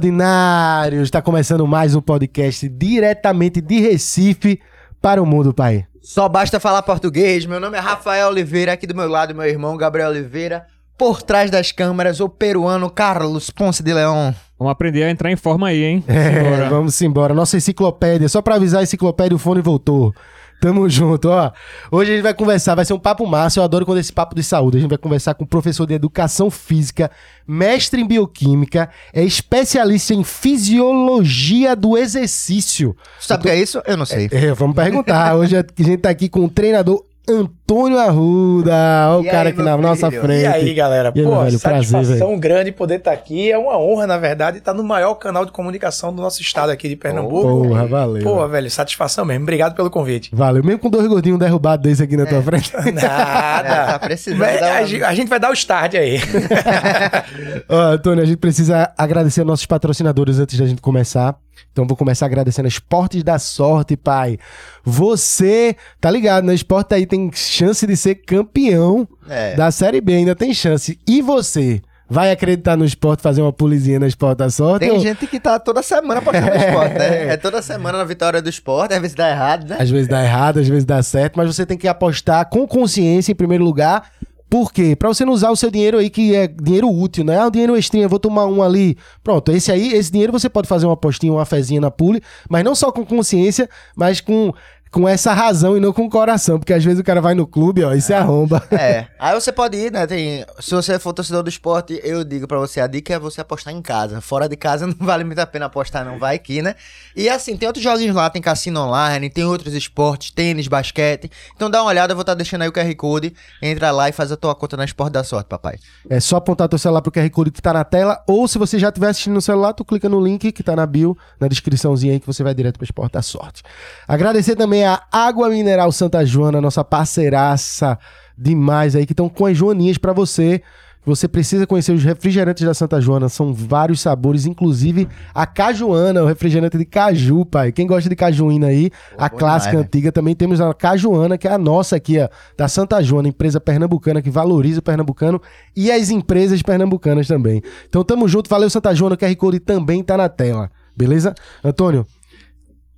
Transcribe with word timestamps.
Fala, 0.00 0.06
ordinários! 0.06 1.02
Está 1.02 1.20
começando 1.20 1.66
mais 1.66 1.94
um 1.94 2.00
podcast 2.00 2.66
diretamente 2.66 3.60
de 3.60 3.80
Recife 3.80 4.58
para 5.00 5.22
o 5.22 5.26
mundo, 5.26 5.52
pai. 5.52 5.84
Só 6.00 6.26
basta 6.26 6.58
falar 6.58 6.82
português. 6.82 7.44
Meu 7.44 7.60
nome 7.60 7.76
é 7.76 7.80
Rafael 7.80 8.28
Oliveira, 8.28 8.72
aqui 8.72 8.86
do 8.86 8.94
meu 8.94 9.06
lado, 9.06 9.34
meu 9.34 9.44
irmão 9.44 9.76
Gabriel 9.76 10.08
Oliveira. 10.08 10.64
Por 10.96 11.20
trás 11.20 11.50
das 11.50 11.70
câmeras, 11.70 12.18
o 12.18 12.30
peruano 12.30 12.88
Carlos 12.88 13.50
Ponce 13.50 13.82
de 13.82 13.92
Leão. 13.92 14.34
Vamos 14.58 14.72
aprender 14.72 15.02
a 15.02 15.10
entrar 15.10 15.30
em 15.30 15.36
forma 15.36 15.68
aí, 15.68 15.84
hein? 15.84 16.04
É, 16.08 16.66
vamos 16.70 17.00
embora. 17.02 17.34
Nossa 17.34 17.58
enciclopédia, 17.58 18.28
só 18.28 18.40
para 18.40 18.54
avisar 18.54 18.80
a 18.80 18.84
enciclopédia, 18.84 19.36
o 19.36 19.38
fone 19.38 19.60
voltou. 19.60 20.14
Tamo 20.60 20.88
junto, 20.90 21.30
ó. 21.30 21.50
Hoje 21.90 22.10
a 22.10 22.14
gente 22.14 22.22
vai 22.22 22.34
conversar, 22.34 22.74
vai 22.74 22.84
ser 22.84 22.92
um 22.92 22.98
papo 22.98 23.26
massa. 23.26 23.58
Eu 23.58 23.64
adoro 23.64 23.86
quando 23.86 23.98
esse 23.98 24.12
papo 24.12 24.34
de 24.34 24.42
saúde. 24.42 24.76
A 24.76 24.80
gente 24.80 24.90
vai 24.90 24.98
conversar 24.98 25.34
com 25.34 25.44
o 25.44 25.46
professor 25.46 25.86
de 25.86 25.94
educação 25.94 26.50
física, 26.50 27.10
mestre 27.46 28.02
em 28.02 28.06
bioquímica, 28.06 28.90
é 29.12 29.24
especialista 29.24 30.12
em 30.12 30.22
fisiologia 30.22 31.74
do 31.74 31.96
exercício. 31.96 32.94
Sabe 33.18 33.40
o 33.40 33.42
que 33.44 33.50
é 33.50 33.58
isso? 33.58 33.80
Eu 33.86 33.96
não 33.96 34.04
sei. 34.04 34.28
É, 34.30 34.52
vamos 34.52 34.76
perguntar. 34.76 35.34
Hoje 35.34 35.56
a 35.56 35.64
gente 35.78 35.98
tá 35.98 36.10
aqui 36.10 36.28
com 36.28 36.44
o 36.44 36.48
treinador 36.50 37.04
Antônio 37.28 37.59
Arruda, 37.74 38.72
olha 39.10 39.20
o 39.20 39.24
E 39.24 39.30
cara 39.30 39.48
aí, 39.48 39.52
aqui 39.54 39.62
na 39.62 39.76
nossa 39.76 40.10
filho? 40.10 40.22
frente. 40.22 40.42
E 40.42 40.46
aí, 40.46 40.74
galera? 40.74 41.12
E 41.14 41.20
aí, 41.20 41.24
Pô, 41.26 41.38
velho, 41.42 41.58
satisfação 41.58 42.16
prazer, 42.28 42.38
grande 42.40 42.72
poder 42.72 42.96
estar 42.96 43.12
aqui. 43.12 43.50
É 43.50 43.56
uma 43.56 43.78
honra, 43.78 44.06
na 44.06 44.18
verdade, 44.18 44.58
estar 44.58 44.74
no 44.74 44.82
maior 44.82 45.14
canal 45.14 45.44
de 45.46 45.52
comunicação 45.52 46.12
do 46.14 46.20
nosso 46.20 46.40
estado 46.42 46.70
aqui 46.70 46.88
de 46.88 46.96
Pernambuco. 46.96 47.68
Porra, 47.68 47.86
valeu. 47.86 48.22
Pô, 48.22 48.46
velho, 48.48 48.70
satisfação 48.70 49.24
mesmo. 49.24 49.42
Obrigado 49.44 49.74
pelo 49.74 49.90
convite. 49.90 50.30
Valeu, 50.32 50.64
mesmo 50.64 50.80
com 50.80 50.90
dois 50.90 51.06
gordinhos 51.06 51.38
derrubados 51.38 51.82
desse 51.88 52.02
aqui 52.02 52.16
na 52.16 52.26
tua 52.26 52.42
frente. 52.42 52.72
Nada. 52.92 53.68
É, 53.68 53.86
tá 53.92 53.98
precisando 53.98 54.38
Mas 54.40 54.58
dar 54.60 54.66
a, 54.66 54.80
uma- 54.80 54.86
gente- 54.86 55.04
a 55.04 55.14
gente 55.14 55.28
vai 55.28 55.38
dar 55.40 55.50
o 55.50 55.54
start 55.54 55.94
aí. 55.94 56.18
Ó, 57.68 57.76
Antônio, 57.92 58.22
a 58.22 58.26
gente 58.26 58.38
precisa 58.38 58.92
agradecer 58.96 59.44
nossos 59.44 59.66
patrocinadores 59.66 60.38
antes 60.38 60.58
da 60.58 60.66
gente 60.66 60.80
começar. 60.82 61.36
Então 61.72 61.86
vou 61.86 61.96
começar 61.96 62.26
agradecendo 62.26 62.66
a 62.66 62.68
Esportes 62.68 63.22
da 63.22 63.38
Sorte, 63.38 63.96
pai. 63.96 64.38
Você, 64.82 65.76
tá 66.00 66.10
ligado, 66.10 66.44
né? 66.44 66.54
Esporte 66.54 66.94
aí 66.94 67.04
tem 67.06 67.30
chance 67.60 67.86
de 67.86 67.96
ser 67.96 68.14
campeão 68.16 69.06
É. 69.28 69.54
da 69.54 69.70
Série 69.70 70.00
B, 70.00 70.14
ainda 70.14 70.34
tem 70.34 70.52
chance. 70.54 70.98
E 71.06 71.20
você? 71.20 71.80
Vai 72.12 72.32
acreditar 72.32 72.76
no 72.76 72.84
esporte, 72.84 73.22
fazer 73.22 73.40
uma 73.40 73.52
pulizinha 73.52 74.00
na 74.00 74.08
Esporte 74.08 74.38
da 74.38 74.50
Sorte? 74.50 74.80
Tem 74.80 74.90
ou- 74.90 74.98
gente 74.98 75.28
que 75.28 75.38
tá 75.38 75.60
toda 75.60 75.80
semana 75.80 76.18
apostando 76.18 76.46
no 76.50 76.56
esporte, 76.56 76.94
né? 76.98 77.26
É 77.32 77.36
toda 77.36 77.62
semana 77.62 77.98
na 77.98 78.04
vitória 78.04 78.42
do 78.42 78.48
esporte, 78.48 78.92
às 78.94 79.00
vezes 79.00 79.14
dá 79.14 79.30
errado, 79.30 79.68
né? 79.68 79.76
Às 79.78 79.88
vezes 79.90 80.08
dá 80.08 80.20
errado, 80.24 80.58
às 80.58 80.66
vezes 80.66 80.84
dá 80.84 81.00
certo, 81.04 81.36
mas 81.36 81.54
você 81.54 81.64
tem 81.64 81.78
que 81.78 81.86
apostar 81.86 82.48
com 82.48 82.66
consciência 82.66 83.30
em 83.30 83.34
primeiro 83.36 83.62
lugar. 83.62 84.10
Por 84.48 84.72
quê? 84.72 84.96
Pra 84.96 85.08
você 85.08 85.24
não 85.24 85.32
usar 85.32 85.50
o 85.50 85.56
seu 85.56 85.70
dinheiro 85.70 85.98
aí 85.98 86.10
que 86.10 86.34
é 86.34 86.48
dinheiro 86.48 86.90
útil, 86.90 87.22
né? 87.24 87.38
Ah, 87.38 87.46
o 87.46 87.50
dinheiro 87.52 87.76
extrinho, 87.76 88.06
eu 88.06 88.08
vou 88.08 88.18
tomar 88.18 88.46
um 88.46 88.60
ali. 88.60 88.98
Pronto, 89.22 89.52
esse 89.52 89.70
aí, 89.70 89.92
esse 89.94 90.10
dinheiro 90.10 90.32
você 90.32 90.48
pode 90.48 90.66
fazer 90.66 90.86
uma 90.86 90.94
apostinha, 90.94 91.32
uma 91.32 91.44
fezinha 91.44 91.80
na 91.80 91.92
pule, 91.92 92.20
mas 92.48 92.64
não 92.64 92.74
só 92.74 92.90
com 92.90 93.06
consciência, 93.06 93.70
mas 93.96 94.20
com, 94.20 94.52
com 94.90 95.08
essa 95.08 95.32
razão 95.32 95.76
e 95.76 95.80
não 95.80 95.92
com 95.92 96.04
o 96.04 96.10
coração, 96.10 96.58
porque 96.58 96.72
às 96.72 96.84
vezes 96.84 96.98
o 96.98 97.04
cara 97.04 97.20
vai 97.20 97.34
no 97.34 97.46
clube, 97.46 97.84
ó, 97.84 97.92
e 97.92 98.00
se 98.00 98.12
arromba. 98.12 98.62
É. 98.72 99.06
Aí 99.18 99.34
você 99.34 99.52
pode 99.52 99.76
ir, 99.76 99.92
né? 99.92 100.06
Tem, 100.06 100.44
se 100.58 100.74
você 100.74 100.98
for 100.98 101.12
torcedor 101.12 101.42
do 101.42 101.48
esporte, 101.48 102.00
eu 102.02 102.24
digo 102.24 102.48
pra 102.48 102.58
você, 102.58 102.80
a 102.80 102.86
dica 102.86 103.14
é 103.14 103.18
você 103.18 103.40
apostar 103.40 103.72
em 103.72 103.80
casa. 103.80 104.20
Fora 104.20 104.48
de 104.48 104.56
casa 104.56 104.86
não 104.88 104.94
vale 104.98 105.22
muito 105.22 105.38
a 105.38 105.46
pena 105.46 105.66
apostar, 105.66 106.04
não. 106.04 106.18
Vai 106.18 106.34
aqui, 106.34 106.60
né? 106.60 106.74
E 107.14 107.28
assim, 107.28 107.56
tem 107.56 107.68
outros 107.68 107.84
joguinhos 107.84 108.16
lá, 108.16 108.28
tem 108.30 108.42
cassino 108.42 108.80
online, 108.80 109.30
tem 109.30 109.44
outros 109.44 109.74
esportes, 109.74 110.30
tênis, 110.30 110.66
basquete. 110.66 111.30
Então 111.54 111.70
dá 111.70 111.82
uma 111.82 111.88
olhada, 111.88 112.12
eu 112.12 112.16
vou 112.16 112.22
estar 112.22 112.34
deixando 112.34 112.62
aí 112.62 112.68
o 112.68 112.72
QR 112.72 112.92
Code. 112.96 113.32
Entra 113.62 113.92
lá 113.92 114.08
e 114.08 114.12
faz 114.12 114.32
a 114.32 114.36
tua 114.36 114.54
conta 114.54 114.76
na 114.76 114.84
Esporte 114.84 115.12
da 115.12 115.22
Sorte, 115.22 115.46
papai. 115.46 115.76
É 116.08 116.18
só 116.18 116.36
apontar 116.36 116.68
teu 116.68 116.78
celular 116.78 117.00
pro 117.00 117.12
QR 117.12 117.30
Code 117.30 117.52
que 117.52 117.62
tá 117.62 117.72
na 117.72 117.84
tela, 117.84 118.22
ou 118.26 118.48
se 118.48 118.58
você 118.58 118.78
já 118.78 118.88
estiver 118.88 119.08
assistindo 119.08 119.34
no 119.34 119.42
celular, 119.42 119.72
tu 119.72 119.84
clica 119.84 120.08
no 120.08 120.20
link 120.20 120.50
que 120.50 120.62
tá 120.62 120.74
na 120.74 120.86
bio, 120.86 121.16
na 121.38 121.46
descriçãozinha 121.46 122.14
aí, 122.14 122.20
que 122.20 122.26
você 122.26 122.42
vai 122.42 122.54
direto 122.54 122.76
pro 122.76 122.84
Esporte 122.84 123.12
da 123.12 123.22
Sorte. 123.22 123.62
Agradecer 124.08 124.56
também 124.56 124.79
a 124.84 125.02
Água 125.10 125.48
Mineral 125.48 125.90
Santa 125.92 126.24
Joana, 126.24 126.60
nossa 126.60 126.84
parceiraça 126.84 127.98
demais 128.36 128.96
aí, 128.96 129.04
que 129.04 129.12
estão 129.12 129.28
com 129.28 129.46
as 129.46 129.56
joaninhas 129.56 129.98
pra 129.98 130.12
você. 130.12 130.62
Você 131.04 131.26
precisa 131.26 131.66
conhecer 131.66 131.92
os 131.92 132.04
refrigerantes 132.04 132.64
da 132.64 132.74
Santa 132.74 133.00
Joana, 133.00 133.28
são 133.30 133.54
vários 133.54 134.02
sabores, 134.02 134.44
inclusive 134.44 135.08
a 135.34 135.46
Cajuana, 135.46 136.22
o 136.22 136.26
refrigerante 136.26 136.76
de 136.76 136.84
caju, 136.84 137.46
pai. 137.46 137.72
Quem 137.72 137.86
gosta 137.86 138.08
de 138.08 138.14
cajuína 138.14 138.66
aí, 138.66 138.90
a 139.16 139.30
clássica 139.30 139.70
demais, 139.70 139.84
né? 139.86 139.86
antiga, 139.86 140.12
também 140.12 140.34
temos 140.34 140.60
a 140.60 140.74
Cajuana, 140.74 141.38
que 141.38 141.48
é 141.48 141.52
a 141.52 141.56
nossa 141.56 141.96
aqui, 141.96 142.20
ó, 142.20 142.28
da 142.54 142.68
Santa 142.68 143.02
Joana, 143.02 143.28
empresa 143.28 143.58
pernambucana 143.58 144.20
que 144.20 144.28
valoriza 144.28 144.80
o 144.80 144.82
pernambucano 144.82 145.40
e 145.74 145.90
as 145.90 146.10
empresas 146.10 146.60
pernambucanas 146.60 147.26
também. 147.26 147.62
Então 147.88 148.04
tamo 148.04 148.28
junto, 148.28 148.50
valeu 148.50 148.68
Santa 148.68 148.94
Joana, 148.94 149.14
o 149.14 149.18
QR 149.18 149.34
Code 149.36 149.58
também 149.58 150.02
tá 150.04 150.18
na 150.18 150.28
tela, 150.28 150.70
beleza? 150.94 151.34
Antônio, 151.64 152.06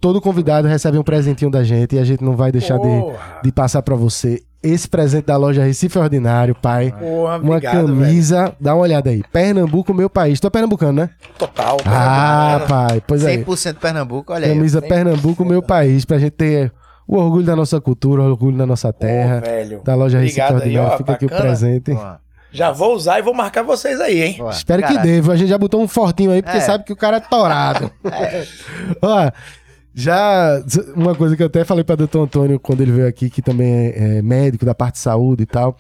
todo 0.03 0.21
convidado 0.21 0.67
recebe 0.67 0.99
um 0.99 1.03
presentinho 1.05 1.49
da 1.51 1.63
gente 1.63 1.95
e 1.95 1.99
a 1.99 2.05
gente 2.05 2.23
não 2.25 2.35
vai 2.37 2.51
deixar 2.51 2.77
de, 2.77 2.83
Porra. 2.83 3.17
de 3.43 3.53
passar 3.53 3.81
pra 3.83 3.95
você 3.95 4.43
esse 4.61 4.89
presente 4.89 5.27
da 5.27 5.37
loja 5.37 5.63
Recife 5.65 5.97
Ordinário, 5.99 6.55
pai. 6.55 6.93
Porra, 6.99 7.39
Uma 7.39 7.57
obrigado, 7.57 7.87
velho. 7.87 7.99
camisa, 8.01 8.53
dá 8.61 8.75
uma 8.75 8.83
olhada 8.83 9.11
aí. 9.11 9.23
Pernambuco, 9.33 9.95
meu 9.95 10.11
país. 10.11 10.39
Tu 10.41 10.47
é 10.47 10.51
pernambucano, 10.51 10.93
né? 10.93 11.11
Total. 11.39 11.77
Ah, 11.87 12.61
pai, 12.69 13.03
pois 13.07 13.25
é. 13.25 13.37
100% 13.39 13.77
Pernambuco, 13.77 14.33
olha 14.33 14.47
aí. 14.47 14.55
Camisa 14.55 14.83
Pernambuco, 14.83 15.45
meu 15.45 15.63
país, 15.63 16.05
pra 16.05 16.19
gente 16.19 16.33
ter 16.33 16.73
o 17.07 17.17
orgulho 17.17 17.45
da 17.45 17.55
nossa 17.57 17.81
cultura, 17.81 18.23
o 18.23 18.27
orgulho 18.27 18.57
da 18.59 18.67
nossa 18.67 18.93
terra. 18.93 19.41
Pô, 19.41 19.47
velho. 19.49 19.81
da 19.85 19.95
loja 19.95 20.19
Recife 20.19 20.41
Obrigado 20.41 20.63
aí, 20.63 20.69
Ordinário. 20.69 20.93
ó, 20.95 20.97
Fica 20.99 21.13
aqui 21.13 21.25
o 21.27 21.29
bacana. 21.29 21.49
presente. 21.49 21.95
Boa, 21.95 22.21
Já 22.53 22.71
vou 22.71 22.95
usar 22.95 23.19
e 23.19 23.23
vou 23.23 23.35
marcar 23.35 23.63
vocês 23.63 24.01
aí, 24.01 24.21
hein? 24.23 24.35
boa. 24.39 24.51
Espero 24.51 24.83
que 24.87 24.99
viu? 24.99 25.33
A 25.33 25.37
gente 25.37 25.49
já 25.49 25.59
botou 25.59 25.81
um 25.81 25.89
fortinho 25.89 26.31
aí, 26.33 26.43
porque 26.43 26.59
É. 26.59 26.61
sabe 26.61 26.85
que 26.85 26.93
o 26.93 26.97
cara 26.97 27.17
é 27.17 27.21
torado. 27.21 27.91
Ó, 29.03 29.31
já. 29.95 30.63
Uma 30.95 31.15
coisa 31.15 31.37
que 31.37 31.43
eu 31.43 31.47
até 31.47 31.65
falei 31.65 31.85
pra 31.85 31.97
doutor 31.97 32.23
Antônio 32.23 32.59
quando 32.59 32.81
ele 32.81 32.93
veio 32.93 33.07
aqui, 33.07 33.29
que 33.29 33.43
também 33.43 33.69
é, 33.69 34.19
é 34.19 34.23
médico 34.23 34.65
da 34.65 34.75
parte 34.75 34.95
de 34.95 35.01
saúde 35.01 35.43
e 35.43 35.47
tal. 35.47 35.77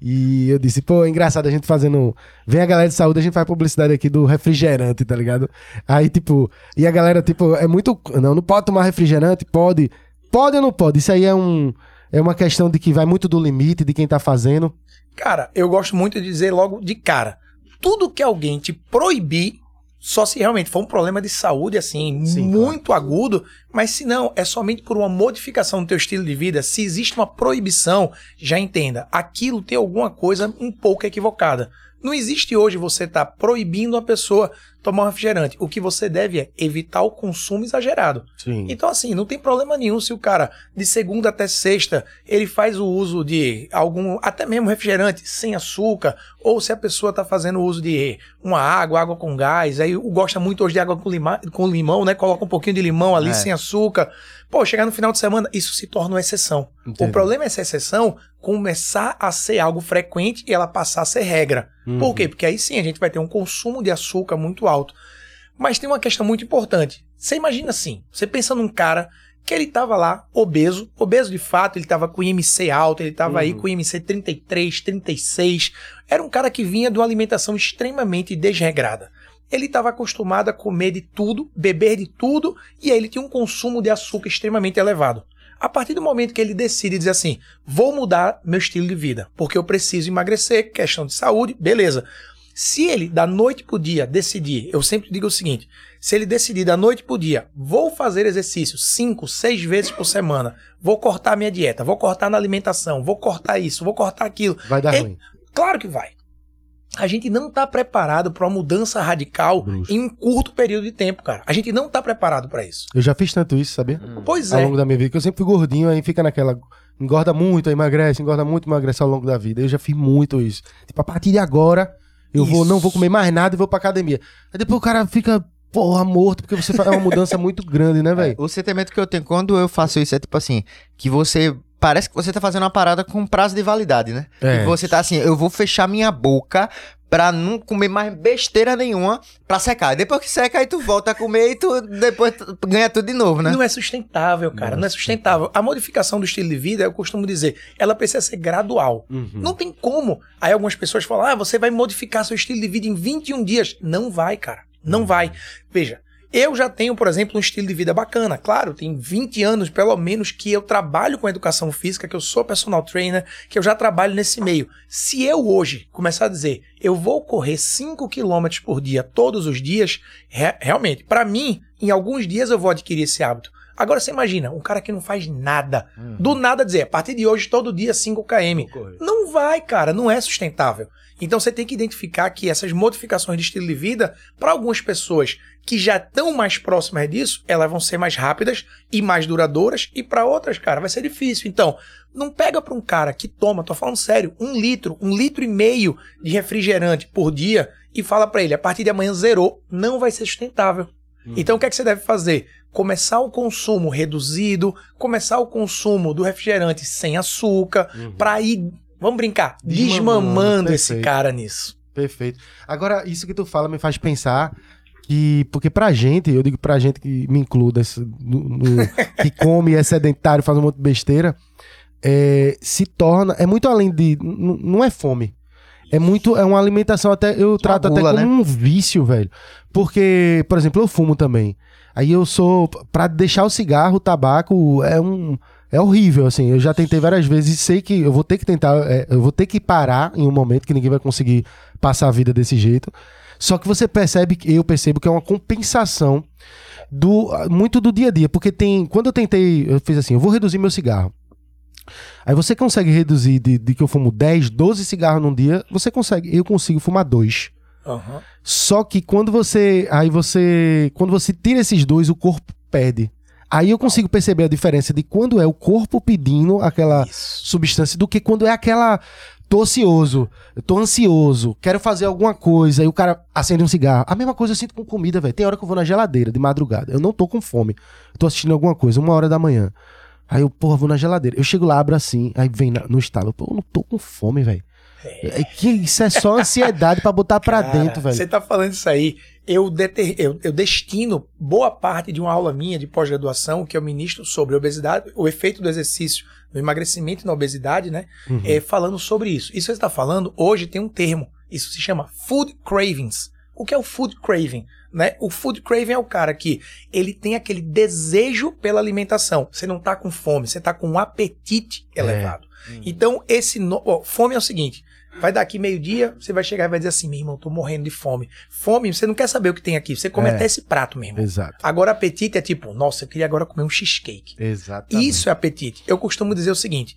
E 0.00 0.50
eu 0.50 0.58
disse, 0.58 0.82
pô, 0.82 1.04
é 1.04 1.08
engraçado 1.08 1.46
a 1.46 1.50
gente 1.50 1.66
fazendo. 1.66 2.16
Vem 2.46 2.60
a 2.60 2.66
galera 2.66 2.88
de 2.88 2.94
saúde, 2.94 3.20
a 3.20 3.22
gente 3.22 3.32
faz 3.32 3.46
publicidade 3.46 3.92
aqui 3.92 4.08
do 4.08 4.24
refrigerante, 4.24 5.04
tá 5.04 5.14
ligado? 5.14 5.48
Aí, 5.86 6.08
tipo, 6.08 6.50
e 6.76 6.86
a 6.86 6.90
galera, 6.90 7.22
tipo, 7.22 7.54
é 7.54 7.66
muito. 7.66 7.98
Não, 8.20 8.34
não 8.34 8.42
pode 8.42 8.66
tomar 8.66 8.82
refrigerante? 8.82 9.44
Pode. 9.44 9.90
Pode 10.30 10.56
ou 10.56 10.62
não 10.62 10.72
pode? 10.72 10.98
Isso 10.98 11.12
aí 11.12 11.24
é 11.24 11.34
um. 11.34 11.72
É 12.10 12.20
uma 12.20 12.34
questão 12.34 12.68
de 12.68 12.78
que 12.78 12.92
vai 12.92 13.06
muito 13.06 13.28
do 13.28 13.40
limite 13.40 13.84
de 13.84 13.94
quem 13.94 14.08
tá 14.08 14.18
fazendo. 14.18 14.74
Cara, 15.14 15.50
eu 15.54 15.68
gosto 15.68 15.94
muito 15.94 16.20
de 16.20 16.26
dizer 16.26 16.50
logo 16.50 16.80
de 16.80 16.94
cara: 16.94 17.38
tudo 17.80 18.10
que 18.10 18.22
alguém 18.22 18.58
te 18.58 18.72
proibir, 18.72 19.60
só 20.04 20.26
se 20.26 20.40
realmente 20.40 20.68
for 20.68 20.80
um 20.80 20.84
problema 20.84 21.22
de 21.22 21.28
saúde, 21.28 21.78
assim, 21.78 22.26
Sim, 22.26 22.42
muito 22.42 22.92
agudo, 22.92 23.44
mas 23.72 23.90
se 23.90 24.04
não, 24.04 24.32
é 24.34 24.44
somente 24.44 24.82
por 24.82 24.96
uma 24.96 25.08
modificação 25.08 25.80
no 25.80 25.86
teu 25.86 25.96
estilo 25.96 26.24
de 26.24 26.34
vida, 26.34 26.60
se 26.60 26.82
existe 26.82 27.14
uma 27.14 27.26
proibição, 27.26 28.10
já 28.36 28.58
entenda, 28.58 29.06
aquilo 29.12 29.62
tem 29.62 29.78
alguma 29.78 30.10
coisa 30.10 30.52
um 30.58 30.72
pouco 30.72 31.06
equivocada. 31.06 31.70
Não 32.02 32.12
existe 32.12 32.56
hoje 32.56 32.76
você 32.76 33.04
estar 33.04 33.24
proibindo 33.24 33.94
uma 33.94 34.02
pessoa 34.02 34.50
tomar 34.82 35.04
um 35.04 35.06
refrigerante. 35.06 35.56
O 35.60 35.68
que 35.68 35.80
você 35.80 36.08
deve 36.08 36.40
é 36.40 36.50
evitar 36.58 37.02
o 37.02 37.10
consumo 37.10 37.64
exagerado. 37.64 38.24
Sim. 38.36 38.66
Então, 38.68 38.88
assim, 38.88 39.14
não 39.14 39.24
tem 39.24 39.38
problema 39.38 39.76
nenhum 39.76 40.00
se 40.00 40.12
o 40.12 40.18
cara, 40.18 40.50
de 40.76 40.84
segunda 40.84 41.28
até 41.28 41.46
sexta, 41.46 42.04
ele 42.26 42.46
faz 42.46 42.78
o 42.78 42.86
uso 42.86 43.24
de 43.24 43.68
algum, 43.72 44.18
até 44.22 44.44
mesmo 44.44 44.68
refrigerante 44.68 45.22
sem 45.28 45.54
açúcar, 45.54 46.16
ou 46.40 46.60
se 46.60 46.72
a 46.72 46.76
pessoa 46.76 47.12
tá 47.12 47.24
fazendo 47.24 47.60
uso 47.62 47.80
de 47.80 48.18
uma 48.42 48.60
água, 48.60 49.00
água 49.00 49.16
com 49.16 49.36
gás, 49.36 49.78
aí 49.78 49.94
gosta 49.94 50.40
muito 50.40 50.64
hoje 50.64 50.72
de 50.74 50.80
água 50.80 50.96
com, 50.96 51.08
lima, 51.08 51.40
com 51.52 51.68
limão, 51.68 52.04
né? 52.04 52.14
Coloca 52.14 52.44
um 52.44 52.48
pouquinho 52.48 52.74
de 52.74 52.82
limão 52.82 53.14
ali 53.14 53.30
É. 53.30 53.34
sem 53.34 53.52
açúcar. 53.52 54.10
Pô, 54.50 54.64
chegar 54.66 54.84
no 54.84 54.92
final 54.92 55.12
de 55.12 55.18
semana, 55.18 55.48
isso 55.52 55.72
se 55.72 55.86
torna 55.86 56.14
uma 56.16 56.20
exceção. 56.20 56.68
Entendi. 56.86 57.08
O 57.08 57.12
problema 57.12 57.44
é 57.44 57.46
essa 57.46 57.62
exceção 57.62 58.16
começar 58.40 59.16
a 59.20 59.30
ser 59.30 59.60
algo 59.60 59.80
frequente 59.80 60.44
e 60.46 60.52
ela 60.52 60.66
passar 60.66 61.02
a 61.02 61.04
ser 61.04 61.22
regra. 61.22 61.70
Uhum. 61.86 61.98
Por 61.98 62.14
quê? 62.14 62.28
Porque 62.28 62.44
aí 62.44 62.58
sim 62.58 62.78
a 62.78 62.82
gente 62.82 62.98
vai 63.00 63.08
ter 63.08 63.18
um 63.20 63.26
consumo 63.26 63.82
de 63.82 63.90
açúcar 63.90 64.36
muito 64.36 64.66
alto. 64.66 64.71
Mas 65.56 65.78
tem 65.78 65.88
uma 65.88 65.98
questão 65.98 66.24
muito 66.24 66.44
importante. 66.44 67.04
Você 67.16 67.36
imagina 67.36 67.70
assim, 67.70 68.02
você 68.10 68.26
pensa 68.26 68.54
num 68.54 68.68
cara 68.68 69.08
que 69.44 69.52
ele 69.54 69.66
tava 69.66 69.96
lá 69.96 70.26
obeso, 70.32 70.90
obeso 70.96 71.30
de 71.30 71.38
fato, 71.38 71.78
ele 71.78 71.84
tava 71.84 72.08
com 72.08 72.22
IMC 72.22 72.70
alto, 72.70 73.02
ele 73.02 73.12
tava 73.12 73.40
aí 73.40 73.54
com 73.54 73.68
IMC 73.68 74.00
33, 74.00 74.80
36. 74.80 75.72
Era 76.08 76.22
um 76.22 76.28
cara 76.28 76.50
que 76.50 76.64
vinha 76.64 76.90
de 76.90 76.98
uma 76.98 77.04
alimentação 77.04 77.56
extremamente 77.56 78.36
desregrada. 78.36 79.10
Ele 79.50 79.66
estava 79.66 79.90
acostumado 79.90 80.48
a 80.48 80.52
comer 80.52 80.92
de 80.92 81.02
tudo, 81.02 81.50
beber 81.54 81.96
de 81.96 82.06
tudo, 82.06 82.56
e 82.80 82.90
aí 82.90 82.96
ele 82.96 83.08
tinha 83.08 83.22
um 83.22 83.28
consumo 83.28 83.82
de 83.82 83.90
açúcar 83.90 84.28
extremamente 84.28 84.78
elevado. 84.78 85.24
A 85.60 85.68
partir 85.68 85.94
do 85.94 86.02
momento 86.02 86.34
que 86.34 86.40
ele 86.40 86.54
decide 86.54 86.98
dizer 86.98 87.10
assim, 87.10 87.38
vou 87.64 87.94
mudar 87.94 88.40
meu 88.44 88.58
estilo 88.58 88.88
de 88.88 88.94
vida, 88.94 89.28
porque 89.36 89.56
eu 89.56 89.62
preciso 89.62 90.08
emagrecer, 90.08 90.72
questão 90.72 91.06
de 91.06 91.14
saúde, 91.14 91.54
beleza. 91.58 92.04
Se 92.54 92.86
ele, 92.86 93.08
da 93.08 93.26
noite 93.26 93.64
pro 93.64 93.78
dia, 93.78 94.06
decidir, 94.06 94.68
eu 94.72 94.82
sempre 94.82 95.10
digo 95.10 95.26
o 95.26 95.30
seguinte: 95.30 95.68
se 96.00 96.14
ele 96.14 96.26
decidir 96.26 96.64
da 96.64 96.76
noite 96.76 97.02
pro 97.02 97.16
dia, 97.18 97.46
vou 97.56 97.90
fazer 97.90 98.26
exercício 98.26 98.76
cinco, 98.76 99.26
seis 99.26 99.62
vezes 99.62 99.90
por 99.90 100.04
semana, 100.04 100.54
vou 100.80 100.98
cortar 100.98 101.36
minha 101.36 101.50
dieta, 101.50 101.82
vou 101.84 101.96
cortar 101.96 102.28
na 102.30 102.36
alimentação, 102.36 103.02
vou 103.02 103.16
cortar 103.16 103.58
isso, 103.58 103.84
vou 103.84 103.94
cortar 103.94 104.26
aquilo. 104.26 104.56
Vai 104.68 104.82
dar 104.82 104.94
Ele- 104.94 105.02
ruim. 105.02 105.18
Claro 105.54 105.78
que 105.78 105.88
vai. 105.88 106.10
A 106.98 107.06
gente 107.06 107.30
não 107.30 107.50
tá 107.50 107.66
preparado 107.66 108.30
para 108.30 108.46
uma 108.46 108.52
mudança 108.54 109.00
radical 109.00 109.62
Brusco. 109.62 109.90
em 109.90 109.98
um 110.00 110.08
curto 110.10 110.52
período 110.52 110.84
de 110.84 110.92
tempo, 110.92 111.22
cara. 111.22 111.42
A 111.46 111.52
gente 111.54 111.72
não 111.72 111.88
tá 111.88 112.02
preparado 112.02 112.50
para 112.50 112.66
isso. 112.66 112.86
Eu 112.94 113.00
já 113.00 113.14
fiz 113.14 113.32
tanto 113.32 113.56
isso, 113.56 113.72
sabia? 113.72 113.98
Pois 114.26 114.52
Ao 114.52 114.60
é. 114.60 114.64
longo 114.64 114.76
da 114.76 114.84
minha 114.84 114.98
vida, 114.98 115.08
que 115.10 115.16
eu 115.16 115.20
sempre 115.22 115.42
fui 115.42 115.46
gordinho, 115.50 115.88
aí 115.88 116.02
fica 116.02 116.22
naquela. 116.22 116.58
Engorda 117.00 117.32
muito, 117.32 117.68
aí 117.70 117.72
emagrece, 117.72 118.20
engorda 118.20 118.44
muito, 118.44 118.68
emagrece 118.68 119.02
ao 119.02 119.08
longo 119.08 119.24
da 119.26 119.38
vida. 119.38 119.62
Eu 119.62 119.68
já 119.68 119.78
fiz 119.78 119.96
muito 119.96 120.38
isso. 120.42 120.62
Tipo, 120.86 121.00
a 121.00 121.04
partir 121.04 121.30
de 121.32 121.38
agora, 121.38 121.90
eu 122.32 122.44
vou, 122.44 122.64
não 122.64 122.78
vou 122.78 122.90
comer 122.90 123.08
mais 123.08 123.32
nada 123.32 123.54
e 123.54 123.58
vou 123.58 123.68
pra 123.68 123.78
academia. 123.78 124.20
Aí 124.52 124.58
depois 124.58 124.78
o 124.78 124.80
cara 124.80 125.06
fica, 125.06 125.44
porra, 125.70 126.04
morto, 126.04 126.42
porque 126.42 126.56
você 126.56 126.72
faz 126.72 126.88
uma 126.88 127.00
mudança 127.00 127.36
muito 127.38 127.64
grande, 127.64 128.02
né, 128.02 128.14
velho? 128.14 128.34
O 128.38 128.48
sentimento 128.48 128.92
que 128.92 129.00
eu 129.00 129.06
tenho 129.06 129.24
quando 129.24 129.58
eu 129.58 129.68
faço 129.68 129.98
isso 129.98 130.14
é 130.14 130.18
tipo 130.18 130.36
assim, 130.36 130.62
que 130.96 131.08
você. 131.10 131.56
Parece 131.80 132.08
que 132.08 132.14
você 132.14 132.32
tá 132.32 132.40
fazendo 132.40 132.62
uma 132.62 132.70
parada 132.70 133.02
com 133.02 133.26
prazo 133.26 133.56
de 133.56 133.62
validade, 133.62 134.12
né? 134.12 134.26
É. 134.40 134.62
E 134.62 134.64
você 134.64 134.86
tá 134.86 135.00
assim, 135.00 135.16
eu 135.16 135.36
vou 135.36 135.50
fechar 135.50 135.88
minha 135.88 136.12
boca 136.12 136.70
pra 137.12 137.30
não 137.30 137.58
comer 137.58 137.88
mais 137.88 138.14
besteira 138.14 138.74
nenhuma 138.74 139.20
pra 139.46 139.58
secar. 139.58 139.94
Depois 139.94 140.22
que 140.22 140.30
seca, 140.30 140.60
aí 140.60 140.66
tu 140.66 140.80
volta 140.80 141.10
a 141.10 141.14
comer 141.14 141.50
e 141.50 141.56
tu 141.56 141.82
depois 141.82 142.32
tu 142.34 142.66
ganha 142.66 142.88
tudo 142.88 143.04
de 143.04 143.12
novo, 143.12 143.42
né? 143.42 143.50
Não 143.50 143.62
é 143.62 143.68
sustentável, 143.68 144.50
cara. 144.50 144.76
Não 144.76 144.86
é 144.86 144.88
sustentável. 144.88 145.50
A 145.52 145.60
modificação 145.60 146.18
do 146.18 146.24
estilo 146.24 146.48
de 146.48 146.56
vida, 146.56 146.84
eu 146.84 146.92
costumo 146.92 147.26
dizer, 147.26 147.56
ela 147.78 147.94
precisa 147.94 148.22
ser 148.22 148.36
gradual. 148.36 149.04
Uhum. 149.10 149.28
Não 149.34 149.52
tem 149.52 149.70
como. 149.78 150.22
Aí 150.40 150.54
algumas 150.54 150.74
pessoas 150.74 151.04
falam, 151.04 151.26
ah, 151.26 151.34
você 151.34 151.58
vai 151.58 151.70
modificar 151.70 152.24
seu 152.24 152.34
estilo 152.34 152.58
de 152.58 152.66
vida 152.66 152.86
em 152.86 152.94
21 152.94 153.44
dias. 153.44 153.76
Não 153.82 154.10
vai, 154.10 154.38
cara. 154.38 154.62
Não 154.82 155.04
vai. 155.04 155.32
Veja, 155.70 156.00
eu 156.32 156.54
já 156.56 156.68
tenho, 156.68 156.96
por 156.96 157.06
exemplo, 157.08 157.36
um 157.36 157.40
estilo 157.40 157.66
de 157.66 157.74
vida 157.74 157.92
bacana. 157.92 158.38
Claro, 158.38 158.72
tem 158.74 158.96
20 158.96 159.42
anos, 159.42 159.68
pelo 159.68 159.96
menos, 159.96 160.30
que 160.32 160.50
eu 160.50 160.62
trabalho 160.62 161.18
com 161.18 161.28
educação 161.28 161.70
física, 161.70 162.08
que 162.08 162.16
eu 162.16 162.20
sou 162.20 162.44
personal 162.44 162.82
trainer, 162.82 163.24
que 163.48 163.58
eu 163.58 163.62
já 163.62 163.74
trabalho 163.74 164.14
nesse 164.14 164.40
meio. 164.40 164.68
Se 164.88 165.22
eu 165.24 165.46
hoje 165.46 165.88
começar 165.92 166.26
a 166.26 166.28
dizer, 166.28 166.62
eu 166.80 166.94
vou 166.94 167.22
correr 167.24 167.56
5 167.56 168.08
km 168.08 168.46
por 168.64 168.80
dia 168.80 169.02
todos 169.02 169.46
os 169.46 169.60
dias, 169.60 170.00
re- 170.28 170.56
realmente, 170.60 171.04
pra 171.04 171.24
mim, 171.24 171.60
em 171.80 171.90
alguns 171.90 172.26
dias 172.26 172.50
eu 172.50 172.58
vou 172.58 172.70
adquirir 172.70 173.02
esse 173.02 173.22
hábito. 173.22 173.52
Agora 173.76 174.00
você 174.00 174.10
imagina, 174.10 174.50
um 174.50 174.60
cara 174.60 174.80
que 174.80 174.92
não 174.92 175.00
faz 175.00 175.26
nada, 175.26 175.86
do 176.18 176.34
nada 176.34 176.64
dizer, 176.64 176.82
a 176.82 176.86
partir 176.86 177.14
de 177.14 177.26
hoje, 177.26 177.48
todo 177.48 177.72
dia 177.72 177.94
5 177.94 178.24
km. 178.24 178.70
Não 179.00 179.32
vai, 179.32 179.60
cara, 179.60 179.92
não 179.92 180.10
é 180.10 180.20
sustentável. 180.20 180.88
Então 181.20 181.38
você 181.38 181.52
tem 181.52 181.64
que 181.64 181.74
identificar 181.74 182.28
que 182.30 182.50
essas 182.50 182.72
modificações 182.72 183.38
de 183.38 183.44
estilo 183.44 183.66
de 183.66 183.74
vida, 183.74 184.14
para 184.38 184.50
algumas 184.50 184.80
pessoas 184.80 185.38
que 185.64 185.78
já 185.78 185.96
estão 185.96 186.32
mais 186.32 186.58
próximas 186.58 187.08
disso, 187.08 187.44
elas 187.46 187.70
vão 187.70 187.78
ser 187.78 187.96
mais 187.96 188.16
rápidas 188.16 188.66
e 188.90 189.00
mais 189.00 189.26
duradouras, 189.26 189.90
e 189.94 190.02
para 190.02 190.24
outras, 190.24 190.58
cara, 190.58 190.80
vai 190.80 190.90
ser 190.90 191.02
difícil. 191.02 191.48
Então, 191.48 191.78
não 192.12 192.30
pega 192.30 192.60
para 192.60 192.74
um 192.74 192.80
cara 192.80 193.12
que 193.12 193.28
toma, 193.28 193.64
tô 193.64 193.74
falando 193.74 193.96
sério, 193.96 194.34
um 194.40 194.52
litro, 194.52 194.98
um 195.00 195.16
litro 195.16 195.44
e 195.44 195.48
meio 195.48 195.96
de 196.22 196.32
refrigerante 196.32 197.06
por 197.06 197.30
dia 197.30 197.70
e 197.94 198.02
fala 198.02 198.26
para 198.26 198.42
ele, 198.42 198.54
a 198.54 198.58
partir 198.58 198.84
de 198.84 198.90
amanhã 198.90 199.14
zerou, 199.14 199.62
não 199.70 199.98
vai 199.98 200.10
ser 200.10 200.26
sustentável. 200.26 200.88
Então 201.36 201.56
o 201.56 201.58
que 201.58 201.66
é 201.66 201.70
que 201.70 201.76
você 201.76 201.84
deve 201.84 202.00
fazer? 202.02 202.46
Começar 202.70 203.20
o 203.20 203.30
consumo 203.30 203.88
reduzido, 203.88 204.74
começar 204.98 205.38
o 205.38 205.46
consumo 205.46 206.14
do 206.14 206.22
refrigerante 206.22 206.84
sem 206.84 207.16
açúcar, 207.16 207.88
pra 208.16 208.40
ir, 208.40 208.72
vamos 209.00 209.16
brincar, 209.18 209.56
Desmamando, 209.62 209.88
desmamando 210.26 210.72
esse 210.72 211.00
cara 211.00 211.30
nisso. 211.30 211.78
Perfeito. 211.94 212.38
Agora, 212.66 213.06
isso 213.06 213.26
que 213.26 213.34
tu 213.34 213.44
fala 213.44 213.68
me 213.68 213.78
faz 213.78 213.98
pensar 213.98 214.56
que, 215.02 215.46
porque 215.52 215.68
pra 215.68 215.92
gente, 215.92 216.30
eu 216.30 216.42
digo 216.42 216.56
pra 216.56 216.78
gente 216.78 216.98
que 216.98 217.26
me 217.28 217.40
incluo 217.40 217.70
desse, 217.70 218.00
no- 218.00 218.48
no- 218.48 218.86
que 219.20 219.30
come, 219.30 219.74
é 219.74 219.82
sedentário, 219.82 220.42
faz 220.42 220.56
um 220.56 220.62
monte 220.62 220.76
de 220.76 220.82
besteira, 220.82 221.36
é, 222.02 222.56
se 222.60 222.86
torna, 222.86 223.34
é 223.38 223.44
muito 223.46 223.68
além 223.68 223.90
de, 223.90 224.16
não 224.20 224.82
é 224.82 224.90
fome. 224.90 225.34
É 225.92 225.98
muito, 225.98 226.38
é 226.38 226.44
uma 226.44 226.58
alimentação 226.58 227.12
até, 227.12 227.40
eu 227.40 227.58
trato 227.58 227.90
gula, 227.90 228.10
até 228.10 228.22
como 228.22 228.36
né? 228.36 228.40
um 228.40 228.42
vício, 228.42 229.04
velho. 229.04 229.30
Porque, 229.70 230.42
por 230.48 230.56
exemplo, 230.56 230.80
eu 230.80 230.88
fumo 230.88 231.14
também. 231.14 231.54
Aí 231.94 232.10
eu 232.10 232.24
sou, 232.24 232.66
pra 232.90 233.06
deixar 233.06 233.44
o 233.44 233.50
cigarro, 233.50 233.96
o 233.96 234.00
tabaco, 234.00 234.82
é 234.82 234.98
um, 234.98 235.36
é 235.70 235.78
horrível, 235.78 236.26
assim. 236.26 236.50
Eu 236.50 236.58
já 236.58 236.72
tentei 236.72 236.98
várias 236.98 237.26
vezes 237.26 237.54
e 237.54 237.56
sei 237.58 237.82
que 237.82 238.00
eu 238.00 238.10
vou 238.10 238.24
ter 238.24 238.38
que 238.38 238.46
tentar, 238.46 238.74
é, 238.90 239.06
eu 239.10 239.20
vou 239.20 239.30
ter 239.30 239.44
que 239.44 239.60
parar 239.60 240.12
em 240.16 240.26
um 240.26 240.30
momento 240.30 240.66
que 240.66 240.72
ninguém 240.72 240.88
vai 240.88 240.98
conseguir 240.98 241.44
passar 241.78 242.08
a 242.08 242.10
vida 242.10 242.32
desse 242.32 242.56
jeito. 242.56 242.90
Só 243.38 243.58
que 243.58 243.68
você 243.68 243.86
percebe, 243.86 244.34
que 244.34 244.50
eu 244.50 244.64
percebo 244.64 244.98
que 244.98 245.06
é 245.06 245.10
uma 245.10 245.20
compensação 245.20 246.24
do 246.90 247.30
muito 247.50 247.80
do 247.80 247.90
dia 247.92 248.08
a 248.08 248.10
dia, 248.10 248.28
porque 248.28 248.52
tem, 248.52 248.86
quando 248.86 249.06
eu 249.06 249.12
tentei, 249.12 249.66
eu 249.68 249.80
fiz 249.80 249.98
assim, 249.98 250.14
eu 250.14 250.20
vou 250.20 250.30
reduzir 250.30 250.58
meu 250.58 250.70
cigarro. 250.70 251.12
Aí 252.24 252.34
você 252.34 252.54
consegue 252.54 252.90
reduzir 252.90 253.38
de, 253.38 253.58
de 253.58 253.74
que 253.74 253.82
eu 253.82 253.88
fumo 253.88 254.10
10, 254.10 254.50
12 254.50 254.84
cigarros 254.84 255.22
num 255.22 255.34
dia, 255.34 255.64
você 255.70 255.90
consegue, 255.90 256.34
eu 256.34 256.44
consigo 256.44 256.78
fumar 256.80 257.04
dois. 257.04 257.50
Aham. 257.86 258.20
Só 258.42 258.84
que 258.84 259.00
quando 259.00 259.30
você. 259.30 259.88
Aí 259.90 260.10
você. 260.10 260.90
Quando 260.94 261.10
você 261.10 261.32
tira 261.32 261.60
esses 261.60 261.84
dois, 261.84 262.08
o 262.08 262.14
corpo 262.14 262.52
perde. 262.70 263.10
Aí 263.50 263.70
eu 263.70 263.78
consigo 263.78 264.08
perceber 264.08 264.44
a 264.44 264.48
diferença 264.48 264.94
de 264.94 265.02
quando 265.02 265.40
é 265.40 265.46
o 265.46 265.52
corpo 265.52 266.00
pedindo 266.00 266.60
aquela 266.60 267.04
Isso. 267.04 267.44
substância 267.44 267.98
do 267.98 268.08
que 268.08 268.18
quando 268.20 268.46
é 268.46 268.50
aquela. 268.50 268.98
Tô 269.48 269.58
ocioso, 269.58 270.30
eu 270.56 270.62
tô 270.62 270.78
ansioso, 270.78 271.54
quero 271.60 271.78
fazer 271.78 272.06
alguma 272.06 272.32
coisa, 272.32 272.82
e 272.82 272.86
o 272.86 272.92
cara 272.92 273.22
acende 273.34 273.62
um 273.62 273.68
cigarro. 273.68 274.06
A 274.08 274.14
mesma 274.14 274.32
coisa 274.32 274.52
eu 274.52 274.56
sinto 274.56 274.74
com 274.74 274.82
comida, 274.82 275.20
velho. 275.20 275.34
Tem 275.34 275.44
hora 275.44 275.58
que 275.58 275.62
eu 275.62 275.66
vou 275.66 275.76
na 275.76 275.84
geladeira 275.84 276.32
de 276.32 276.38
madrugada. 276.38 276.90
Eu 276.90 276.98
não 276.98 277.12
tô 277.12 277.28
com 277.28 277.38
fome. 277.38 277.76
Eu 278.14 278.18
tô 278.18 278.26
assistindo 278.26 278.54
alguma 278.54 278.74
coisa, 278.74 278.98
uma 278.98 279.12
hora 279.12 279.28
da 279.28 279.38
manhã. 279.38 279.70
Aí 280.34 280.42
eu, 280.42 280.48
porra, 280.50 280.76
vou 280.76 280.88
na 280.88 280.96
geladeira. 280.96 281.36
Eu 281.38 281.44
chego 281.44 281.64
lá, 281.66 281.78
abro 281.78 281.94
assim, 281.94 282.32
aí 282.34 282.48
vem 282.52 282.70
na- 282.70 282.86
no 282.88 282.98
estalo. 282.98 283.32
Pô, 283.32 283.46
eu 283.50 283.54
não 283.56 283.62
tô 283.62 283.82
com 283.82 283.98
fome, 283.98 284.42
velho. 284.42 284.62
É 285.22 285.42
que 285.42 285.68
isso 285.68 286.02
é 286.04 286.08
só 286.10 286.38
ansiedade 286.38 287.00
pra 287.00 287.10
botar 287.10 287.40
pra 287.40 287.62
Cara, 287.62 287.78
dentro, 287.82 288.00
velho. 288.00 288.14
Você 288.14 288.26
tá 288.26 288.40
falando 288.40 288.72
isso 288.72 288.88
aí. 288.88 289.16
Eu, 289.46 289.68
deter- 289.68 290.14
eu, 290.16 290.38
eu 290.44 290.52
destino 290.52 291.26
boa 291.38 291.70
parte 291.72 292.12
de 292.12 292.20
uma 292.20 292.30
aula 292.32 292.52
minha 292.52 292.78
de 292.78 292.86
pós-graduação 292.86 293.66
que 293.66 293.76
eu 293.76 293.82
ministro 293.82 294.24
sobre 294.24 294.54
obesidade, 294.54 295.10
o 295.16 295.26
efeito 295.26 295.60
do 295.60 295.68
exercício 295.68 296.24
no 296.54 296.60
emagrecimento 296.60 297.24
e 297.24 297.26
na 297.26 297.32
obesidade, 297.32 297.90
né? 297.90 298.04
Uhum. 298.30 298.40
É, 298.44 298.60
falando 298.60 298.96
sobre 298.98 299.30
isso. 299.30 299.48
Isso 299.48 299.66
que 299.66 299.72
você 299.72 299.72
está 299.72 299.90
falando, 299.90 300.32
hoje 300.36 300.68
tem 300.68 300.80
um 300.80 300.88
termo. 300.88 301.26
Isso 301.50 301.70
se 301.72 301.80
chama 301.80 302.06
food 302.28 302.54
cravings. 302.64 303.32
O 303.56 303.64
que 303.64 303.74
é 303.74 303.78
o 303.78 303.82
food 303.82 304.16
craving? 304.20 304.64
Né? 304.92 305.16
O 305.20 305.30
food 305.30 305.62
craving 305.62 305.92
é 305.92 305.98
o 305.98 306.04
cara 306.04 306.34
que 306.34 306.60
ele 306.92 307.14
tem 307.14 307.34
aquele 307.34 307.62
desejo 307.62 308.52
pela 308.52 308.80
alimentação. 308.80 309.48
Você 309.50 309.66
não 309.66 309.80
tá 309.80 309.96
com 309.96 310.10
fome, 310.10 310.46
você 310.46 310.60
tá 310.60 310.74
com 310.74 310.88
um 310.88 310.98
apetite 310.98 311.86
elevado. 311.96 312.46
Então, 312.84 313.24
esse 313.26 313.58
no... 313.58 313.82
ó, 313.84 314.02
fome 314.02 314.34
é 314.34 314.38
o 314.38 314.40
seguinte: 314.42 314.84
vai 315.20 315.32
daqui 315.32 315.58
meio-dia, 315.58 316.14
você 316.18 316.32
vai 316.32 316.44
chegar 316.44 316.66
e 316.66 316.68
vai 316.68 316.78
dizer 316.78 316.90
assim, 316.90 317.08
meu 317.08 317.18
irmão, 317.18 317.36
tô 317.36 317.50
morrendo 317.50 317.84
de 317.84 317.90
fome. 317.90 318.28
Fome, 318.50 318.92
você 318.92 319.06
não 319.06 319.14
quer 319.14 319.28
saber 319.28 319.50
o 319.50 319.54
que 319.54 319.62
tem 319.62 319.76
aqui, 319.76 319.96
você 319.96 320.08
come 320.08 320.28
É. 320.28 320.34
até 320.34 320.44
esse 320.44 320.62
prato 320.62 320.98
mesmo. 320.98 321.20
Exato. 321.20 321.56
Agora, 321.62 321.90
apetite 321.90 322.38
é 322.38 322.42
tipo, 322.42 322.72
nossa, 322.72 323.04
eu 323.04 323.08
queria 323.08 323.26
agora 323.26 323.44
comer 323.46 323.64
um 323.64 323.68
cheesecake. 323.68 324.36
Exatamente. 324.38 325.08
Isso 325.08 325.28
é 325.28 325.32
apetite. 325.32 325.82
Eu 325.86 325.98
costumo 325.98 326.34
dizer 326.34 326.50
o 326.50 326.56
seguinte: 326.56 326.96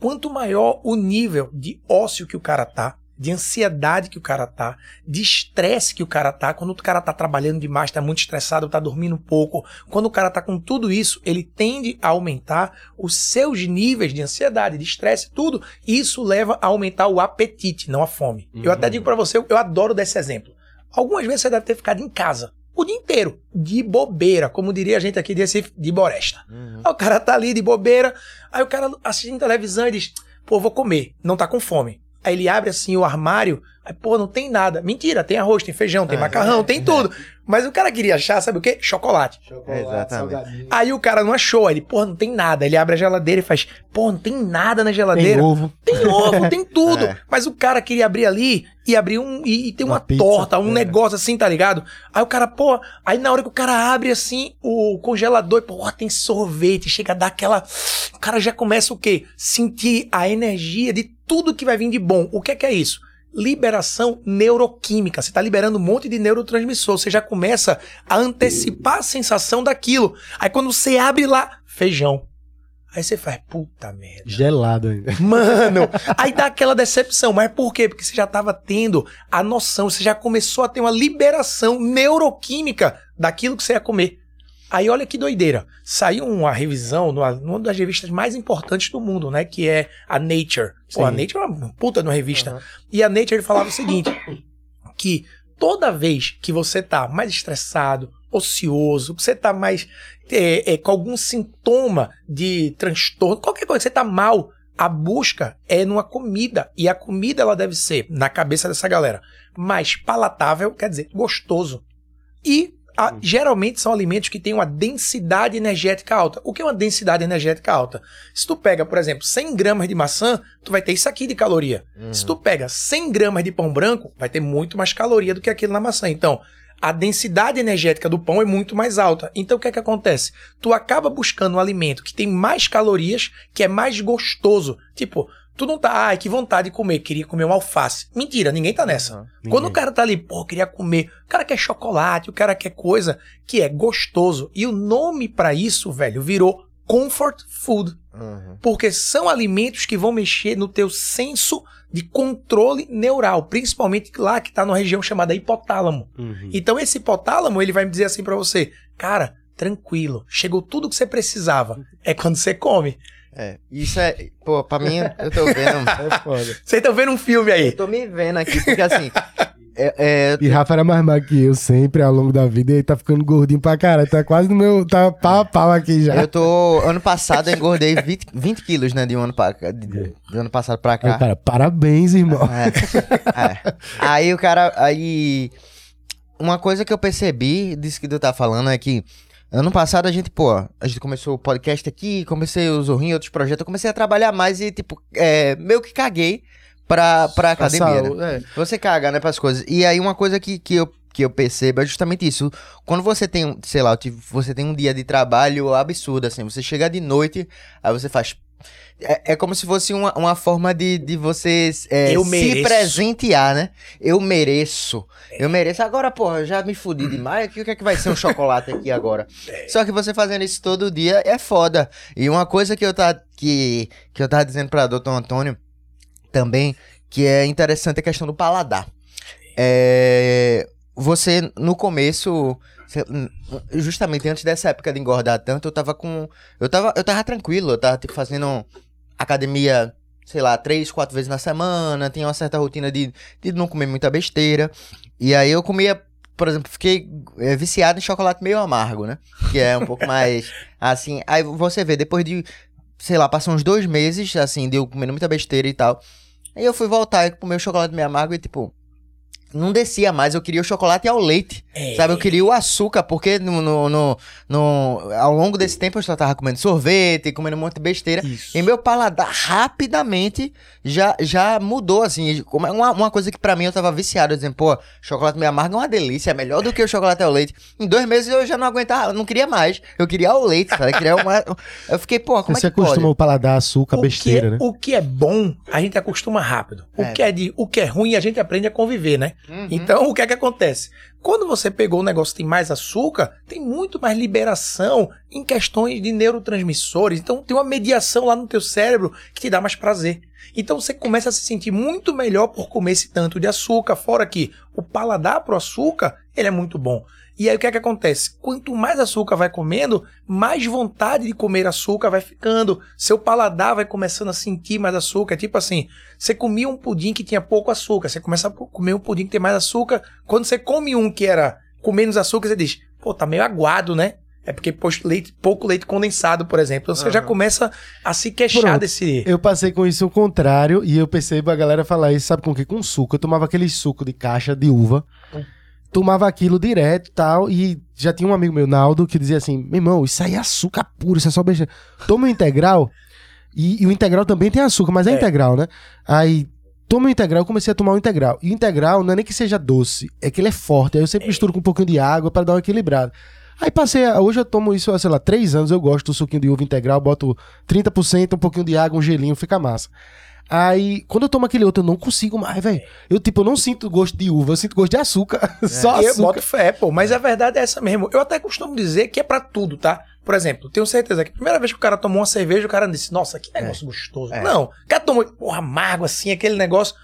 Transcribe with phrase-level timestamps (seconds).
[0.00, 4.46] quanto maior o nível de ócio que o cara tá, de ansiedade que o cara
[4.46, 8.18] tá, de estresse que o cara tá, quando o cara tá trabalhando demais, tá muito
[8.18, 12.72] estressado, tá dormindo pouco, quando o cara tá com tudo isso, ele tende a aumentar
[12.98, 15.62] os seus níveis de ansiedade, de estresse, tudo.
[15.86, 18.48] Isso leva a aumentar o apetite, não a fome.
[18.54, 20.52] Eu até digo pra você, eu adoro desse exemplo.
[20.90, 24.96] Algumas vezes você deve ter ficado em casa o dia inteiro, de bobeira, como diria
[24.96, 26.40] a gente aqui de Recife, de boresta.
[26.84, 28.12] Aí o cara tá ali de bobeira,
[28.50, 30.12] aí o cara assistindo televisão e diz:
[30.44, 32.00] pô, vou comer, não tá com fome.
[32.24, 34.80] Aí ele abre assim o armário, aí, pô, não tem nada.
[34.80, 37.10] Mentira, tem arroz, tem feijão, tem macarrão, tem tudo.
[37.46, 38.78] Mas o cara queria achar, sabe o quê?
[38.80, 39.38] Chocolate.
[39.68, 40.66] Exatamente.
[40.70, 42.64] Aí o cara não achou, ele, pô, não tem nada.
[42.64, 45.34] Ele abre a geladeira e faz, pô, não tem nada na geladeira.
[45.34, 45.72] Tem ovo.
[45.84, 47.04] Tem ovo, tem tudo.
[47.04, 47.18] É.
[47.30, 49.42] Mas o cara queria abrir ali e abrir um.
[49.44, 50.24] E, e tem uma, Uma pizza.
[50.24, 50.72] torta, um É.
[50.72, 51.84] negócio assim, tá ligado?
[52.14, 52.80] Aí o cara, pô.
[53.04, 57.16] Aí na hora que o cara abre assim o congelador, pô, tem sorvete, chega a
[57.16, 57.62] dar aquela.
[58.14, 59.26] O cara já começa o quê?
[59.36, 62.28] Sentir a energia de tudo que vai vir de bom.
[62.32, 63.00] O que é que é isso?
[63.32, 65.20] Liberação neuroquímica.
[65.20, 66.98] Você está liberando um monte de neurotransmissor.
[66.98, 70.14] Você já começa a antecipar a sensação daquilo.
[70.38, 72.26] Aí quando você abre lá, feijão.
[72.94, 74.22] Aí você faz, puta merda.
[74.24, 75.12] Gelado ainda.
[75.18, 77.32] Mano, aí dá aquela decepção.
[77.32, 77.88] Mas por quê?
[77.88, 82.96] Porque você já tava tendo a noção, você já começou a ter uma liberação neuroquímica
[83.18, 84.20] daquilo que você ia comer.
[84.74, 85.68] Aí olha que doideira.
[85.84, 89.44] Saiu uma revisão numa, numa das revistas mais importantes do mundo, né?
[89.44, 90.72] Que é a Nature.
[90.92, 91.12] Pô, a.
[91.12, 92.60] Nature é uma puta de uma revista.
[92.90, 94.10] E a Nature falava o seguinte:
[94.98, 95.26] que
[95.60, 99.88] toda vez que você tá mais estressado, ocioso, que você tá mais
[100.28, 105.56] é, é, com algum sintoma de transtorno, qualquer coisa, que você tá mal, a busca
[105.68, 106.68] é numa comida.
[106.76, 109.22] E a comida ela deve ser, na cabeça dessa galera,
[109.56, 111.84] mais palatável, quer dizer, gostoso.
[112.44, 116.40] E a- geralmente são alimentos que têm uma densidade energética alta.
[116.44, 118.00] O que é uma densidade energética alta?
[118.34, 121.34] Se tu pega, por exemplo, 100 gramas de maçã, tu vai ter isso aqui de
[121.34, 121.84] caloria.
[122.12, 125.50] Se tu pega 100 gramas de pão branco, vai ter muito mais caloria do que
[125.50, 126.08] aquilo na maçã.
[126.08, 126.40] Então,
[126.80, 129.30] a densidade energética do pão é muito mais alta.
[129.34, 130.32] Então, o que é que acontece?
[130.60, 134.76] Tu acaba buscando um alimento que tem mais calorias, que é mais gostoso.
[134.94, 138.06] Tipo, tu não tá, ai, que vontade de comer, queria comer uma alface.
[138.14, 139.18] Mentira, ninguém tá nessa.
[139.18, 139.26] Uhum.
[139.50, 139.68] Quando Ninguém.
[139.68, 143.18] o cara tá ali, pô, queria comer, o cara quer chocolate, o cara quer coisa
[143.46, 144.50] que é gostoso.
[144.54, 147.96] E o nome pra isso, velho, virou comfort food.
[148.12, 148.56] Uhum.
[148.60, 154.52] Porque são alimentos que vão mexer no teu senso de controle neural, principalmente lá que
[154.52, 156.08] tá numa região chamada hipotálamo.
[156.18, 156.50] Uhum.
[156.52, 160.96] Então esse hipotálamo, ele vai me dizer assim pra você, cara, tranquilo, chegou tudo que
[160.96, 161.80] você precisava.
[162.02, 162.98] É quando você come.
[163.36, 164.28] É, isso é.
[164.44, 165.54] Pô, pra mim, eu tô vendo.
[166.14, 166.44] É foda.
[166.44, 167.66] Vocês estão vendo um filme aí.
[167.68, 169.10] Eu tô me vendo aqui, porque assim.
[169.76, 172.74] É, é, E Rafa era mais magro que eu sempre ao longo da vida e
[172.76, 174.08] ele tá ficando gordinho pra caralho.
[174.08, 174.86] Tá quase no meu.
[174.86, 176.14] Tá pau a pau aqui já.
[176.14, 176.78] eu tô.
[176.84, 179.04] Ano passado eu engordei 20, 20 quilos, né?
[179.04, 179.72] De um ano pra cá.
[179.72, 181.18] De, do ano passado pra Aí, cá.
[181.18, 182.48] cara, parabéns, irmão.
[182.52, 182.68] É,
[183.40, 183.74] é.
[183.98, 184.72] Aí o cara.
[184.76, 185.50] Aí.
[186.38, 189.04] Uma coisa que eu percebi disso que tu tá falando é que.
[189.54, 193.30] Ano passado a gente, pô, a gente começou o podcast aqui, comecei o Zorrinho, outros
[193.30, 196.42] projetos, eu comecei a trabalhar mais e, tipo, é, meio que caguei
[196.88, 198.36] pra, pra academia, né?
[198.36, 198.42] É.
[198.56, 199.64] Você caga, né, pras coisas.
[199.68, 202.50] E aí uma coisa que, que, eu, que eu percebo é justamente isso.
[202.84, 206.42] Quando você tem, um- sei lá, tive- você tem um dia de trabalho absurdo, assim,
[206.42, 207.48] você chega de noite,
[207.80, 208.34] aí você faz...
[209.00, 213.54] É, é como se fosse uma, uma forma de, de você é, Eu se presentear,
[213.54, 213.70] né?
[214.00, 215.04] Eu mereço.
[215.38, 215.82] Eu mereço.
[215.82, 217.48] Agora, porra, já me fudi demais.
[217.48, 219.26] O que é que vai ser um chocolate aqui agora?
[219.68, 221.90] Só que você fazendo isso todo dia é foda.
[222.16, 225.56] E uma coisa que eu tá que, que eu tava dizendo pra doutor Antônio
[226.30, 226.76] também,
[227.10, 228.86] que é interessante é a questão do paladar.
[229.56, 232.58] É, você, no começo,
[233.72, 236.28] justamente antes dessa época de engordar tanto, eu tava com.
[236.60, 238.64] Eu tava, eu tava tranquilo, eu tava tipo, fazendo
[239.18, 243.68] academia, sei lá, três, quatro vezes na semana, tinha uma certa rotina de, de não
[243.68, 244.70] comer muita besteira.
[245.18, 246.02] E aí eu comia,
[246.36, 247.08] por exemplo, fiquei
[247.38, 249.18] é, viciado em chocolate meio amargo, né?
[249.50, 251.22] Que é um pouco mais assim.
[251.26, 252.44] Aí você vê, depois de,
[252.98, 256.00] sei lá, passam uns dois meses, assim, de eu comendo muita besteira e tal.
[256.56, 258.72] Aí eu fui voltar e comer o chocolate meio amargo e, tipo,
[259.54, 260.34] não descia mais.
[260.34, 261.64] Eu queria o chocolate ao leite.
[261.76, 261.94] É.
[261.96, 264.18] Sabe, eu queria o açúcar, porque no, no, no,
[264.48, 268.24] no- ao longo desse tempo eu só tava comendo sorvete, comendo um monte de besteira.
[268.24, 268.56] Isso.
[268.56, 269.28] E meu paladar
[269.84, 270.52] rapidamente
[270.84, 272.42] já, já mudou, assim.
[272.44, 275.48] Como é Uma, uma coisa que pra mim eu tava viciado, dizendo, pô, chocolate meio
[275.48, 277.54] amargo é uma delícia, é melhor do que o chocolate ao leite.
[277.78, 279.80] Em dois meses eu já não aguentava, eu não queria mais.
[279.98, 280.90] Eu queria ao leite, sabe?
[280.92, 281.44] Eu, queria uma...
[281.88, 282.88] eu fiquei, pô, como Você é que pode?
[282.88, 284.58] acostuma o paladar açúcar, o besteira, que, né?
[284.60, 286.84] O que é bom, a gente acostuma rápido.
[286.96, 287.12] O, É.
[287.12, 289.32] que é de, o que é ruim, a gente aprende a conviver, né?
[289.48, 289.68] Uhum.
[289.70, 290.90] Então, o que é que acontece?
[291.20, 296.02] Quando você pegou um negócio que tem mais açúcar, tem muito mais liberação em questões
[296.02, 297.20] de neurotransmissores.
[297.20, 300.22] Então, tem uma mediação lá no teu cérebro que te dá mais prazer.
[300.54, 304.26] Então, você começa a se sentir muito melhor por comer esse tanto de açúcar, fora
[304.26, 307.04] que o paladar pro açúcar, ele é muito bom.
[307.36, 308.36] E aí, o que é que acontece?
[308.40, 312.80] Quanto mais açúcar vai comendo, mais vontade de comer açúcar vai ficando.
[312.96, 315.36] Seu paladar vai começando a sentir mais açúcar.
[315.36, 319.00] Tipo assim, você comia um pudim que tinha pouco açúcar, você começa a comer um
[319.00, 320.00] pudim que tem mais açúcar.
[320.26, 323.96] Quando você come um que era com menos açúcar, você diz, pô, tá meio aguado,
[323.96, 324.14] né?
[324.46, 326.84] É porque pôs leite, pouco leite condensado, por exemplo.
[326.92, 327.28] Então você já Aham.
[327.28, 327.72] começa
[328.04, 328.80] a se queixar Pronto.
[328.80, 329.24] desse.
[329.26, 332.50] Eu passei com isso o contrário e eu percebo a galera falar isso, sabe com
[332.50, 332.64] o quê?
[332.64, 333.16] Com suco.
[333.16, 335.04] Eu tomava aquele suco de caixa de uva,
[335.94, 339.56] tomava aquilo direto e tal, e já tinha um amigo meu, Naldo, que dizia assim:
[339.62, 341.72] meu irmão, isso aí é açúcar puro, isso é só besteira.
[342.06, 342.90] Toma o integral,
[343.56, 345.14] e, e o integral também tem açúcar, mas é, É.
[345.14, 345.66] integral, né?
[346.06, 346.46] Aí.
[346.86, 348.38] Toma o integral, eu comecei a tomar o integral.
[348.42, 350.98] E o integral não é nem que seja doce, é que ele é forte.
[350.98, 353.10] Aí eu sempre misturo com um pouquinho de água pra dar uma equilibrada.
[353.58, 356.14] Aí passei, a- hoje eu tomo isso há, sei lá, três anos, eu gosto do
[356.14, 357.34] suquinho de uva integral, boto
[357.66, 359.88] 30%, um pouquinho de água, um gelinho, fica massa.
[360.48, 362.80] Aí, quando eu tomo aquele outro, eu não consigo mais, velho.
[363.08, 365.58] Eu, tipo, eu não sinto gosto de uva, eu sinto gosto de açúcar.
[365.66, 366.26] Só E eu açúcar.
[366.26, 366.90] boto fé, pô.
[366.92, 368.08] Mas a verdade é essa mesmo.
[368.12, 370.02] Eu até costumo dizer que é pra tudo, tá?
[370.24, 372.70] Por exemplo, tenho certeza que a primeira vez que o cara tomou uma cerveja, o
[372.70, 374.32] cara disse, nossa, que negócio gostoso.
[374.32, 374.42] É.
[374.42, 376.94] Não, o cara tomou, porra, amargo assim, aquele negócio.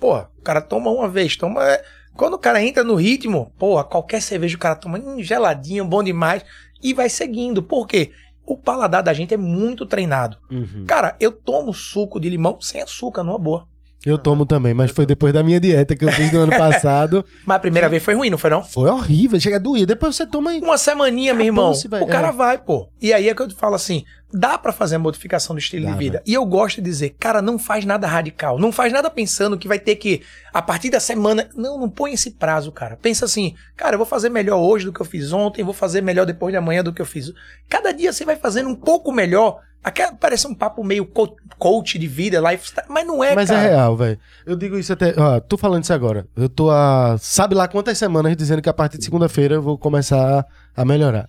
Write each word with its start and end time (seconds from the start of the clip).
Porra, 0.00 0.28
o 0.38 0.42
cara 0.42 0.60
toma 0.60 0.90
uma 0.90 1.08
vez, 1.08 1.36
toma. 1.36 1.64
é, 1.68 1.82
Quando 2.14 2.34
o 2.34 2.38
cara 2.38 2.62
entra 2.62 2.84
no 2.84 2.94
ritmo, 2.94 3.52
porra, 3.58 3.82
qualquer 3.84 4.20
cerveja 4.22 4.56
o 4.56 4.60
cara 4.60 4.76
toma 4.76 4.98
hum, 4.98 5.20
geladinho, 5.22 5.84
bom 5.84 6.02
demais. 6.02 6.44
E 6.80 6.94
vai 6.94 7.08
seguindo. 7.08 7.60
Por 7.62 7.86
quê? 7.88 8.12
O 8.48 8.56
paladar 8.56 9.02
da 9.02 9.12
gente 9.12 9.34
é 9.34 9.36
muito 9.36 9.84
treinado. 9.84 10.38
Uhum. 10.50 10.86
Cara, 10.86 11.14
eu 11.20 11.30
tomo 11.30 11.74
suco 11.74 12.18
de 12.18 12.30
limão 12.30 12.58
sem 12.62 12.80
açúcar, 12.80 13.22
numa 13.22 13.38
boa. 13.38 13.68
Eu 14.06 14.16
tomo 14.16 14.46
também, 14.46 14.72
mas 14.72 14.92
foi 14.92 15.04
depois 15.04 15.32
da 15.32 15.42
minha 15.42 15.58
dieta 15.58 15.96
que 15.96 16.04
eu 16.04 16.12
fiz 16.12 16.32
no 16.32 16.40
ano 16.40 16.52
passado. 16.56 17.24
Mas 17.44 17.56
a 17.56 17.60
primeira 17.60 17.88
vez 17.88 18.02
foi 18.02 18.14
ruim, 18.14 18.30
não 18.30 18.38
foi 18.38 18.48
não? 18.50 18.62
Foi 18.62 18.88
horrível, 18.88 19.40
chega 19.40 19.56
a 19.56 19.58
doer. 19.58 19.86
Depois 19.86 20.14
você 20.14 20.24
toma 20.26 20.54
e. 20.54 20.60
Uma 20.60 20.78
semaninha, 20.78 21.34
meu 21.34 21.46
irmão. 21.46 21.64
Acabou-se, 21.66 21.88
velho. 21.88 22.04
O 22.04 22.08
cara 22.08 22.28
É. 22.28 22.32
vai, 22.32 22.58
pô. 22.58 22.88
E 23.02 23.12
aí 23.12 23.28
é 23.28 23.34
que 23.34 23.42
eu 23.42 23.48
te 23.48 23.56
falo 23.56 23.74
assim: 23.74 24.04
dá 24.32 24.56
pra 24.56 24.72
fazer 24.72 24.96
a 24.96 24.98
modificação 25.00 25.54
do 25.54 25.58
estilo 25.58 25.84
Dá, 25.86 25.92
de 25.92 25.98
vida. 25.98 26.22
E 26.24 26.32
eu 26.32 26.44
gosto 26.46 26.76
de 26.76 26.82
dizer, 26.82 27.16
cara, 27.18 27.42
não 27.42 27.58
faz 27.58 27.84
nada 27.84 28.06
radical. 28.06 28.56
Não 28.56 28.70
faz 28.70 28.92
nada 28.92 29.10
pensando 29.10 29.58
que 29.58 29.66
vai 29.66 29.80
ter 29.80 29.96
que, 29.96 30.22
a 30.54 30.62
partir 30.62 30.90
da 30.90 31.00
semana. 31.00 31.48
Não, 31.56 31.76
não 31.78 31.90
põe 31.90 32.12
esse 32.12 32.30
prazo, 32.30 32.70
cara. 32.70 32.96
Pensa 32.96 33.24
assim, 33.24 33.54
cara, 33.76 33.94
eu 33.94 33.98
vou 33.98 34.06
fazer 34.06 34.28
melhor 34.28 34.58
hoje 34.60 34.84
do 34.86 34.92
que 34.92 35.00
eu 35.02 35.06
fiz 35.06 35.32
ontem, 35.32 35.64
vou 35.64 35.74
fazer 35.74 36.02
melhor 36.02 36.24
depois 36.24 36.52
de 36.52 36.56
amanhã 36.56 36.84
do 36.84 36.92
que 36.92 37.02
eu 37.02 37.06
fiz. 37.06 37.32
Cada 37.68 37.90
dia 37.92 38.12
você 38.12 38.24
vai 38.24 38.36
fazendo 38.36 38.68
um 38.68 38.76
pouco 38.76 39.10
melhor. 39.10 39.58
Aquela, 39.82 40.12
parece 40.12 40.46
um 40.46 40.54
papo 40.54 40.82
meio 40.84 41.06
co- 41.06 41.36
coach 41.56 41.98
de 41.98 42.06
vida, 42.06 42.40
lifestyle, 42.40 42.86
mas 42.90 43.06
não 43.06 43.22
é, 43.22 43.34
Mas 43.34 43.48
cara. 43.48 43.62
é 43.62 43.70
real, 43.70 43.96
velho. 43.96 44.18
Eu 44.44 44.56
digo 44.56 44.76
isso 44.78 44.92
até. 44.92 45.14
Ó, 45.16 45.40
tô 45.40 45.56
falando 45.56 45.84
isso 45.84 45.92
agora. 45.92 46.26
Eu 46.36 46.48
tô 46.48 46.70
há. 46.70 47.16
Sabe 47.18 47.54
lá 47.54 47.68
quantas 47.68 47.96
semanas 47.96 48.36
dizendo 48.36 48.60
que 48.60 48.68
a 48.68 48.74
partir 48.74 48.98
de 48.98 49.04
segunda-feira 49.04 49.54
eu 49.54 49.62
vou 49.62 49.78
começar 49.78 50.44
a 50.76 50.84
melhorar. 50.84 51.28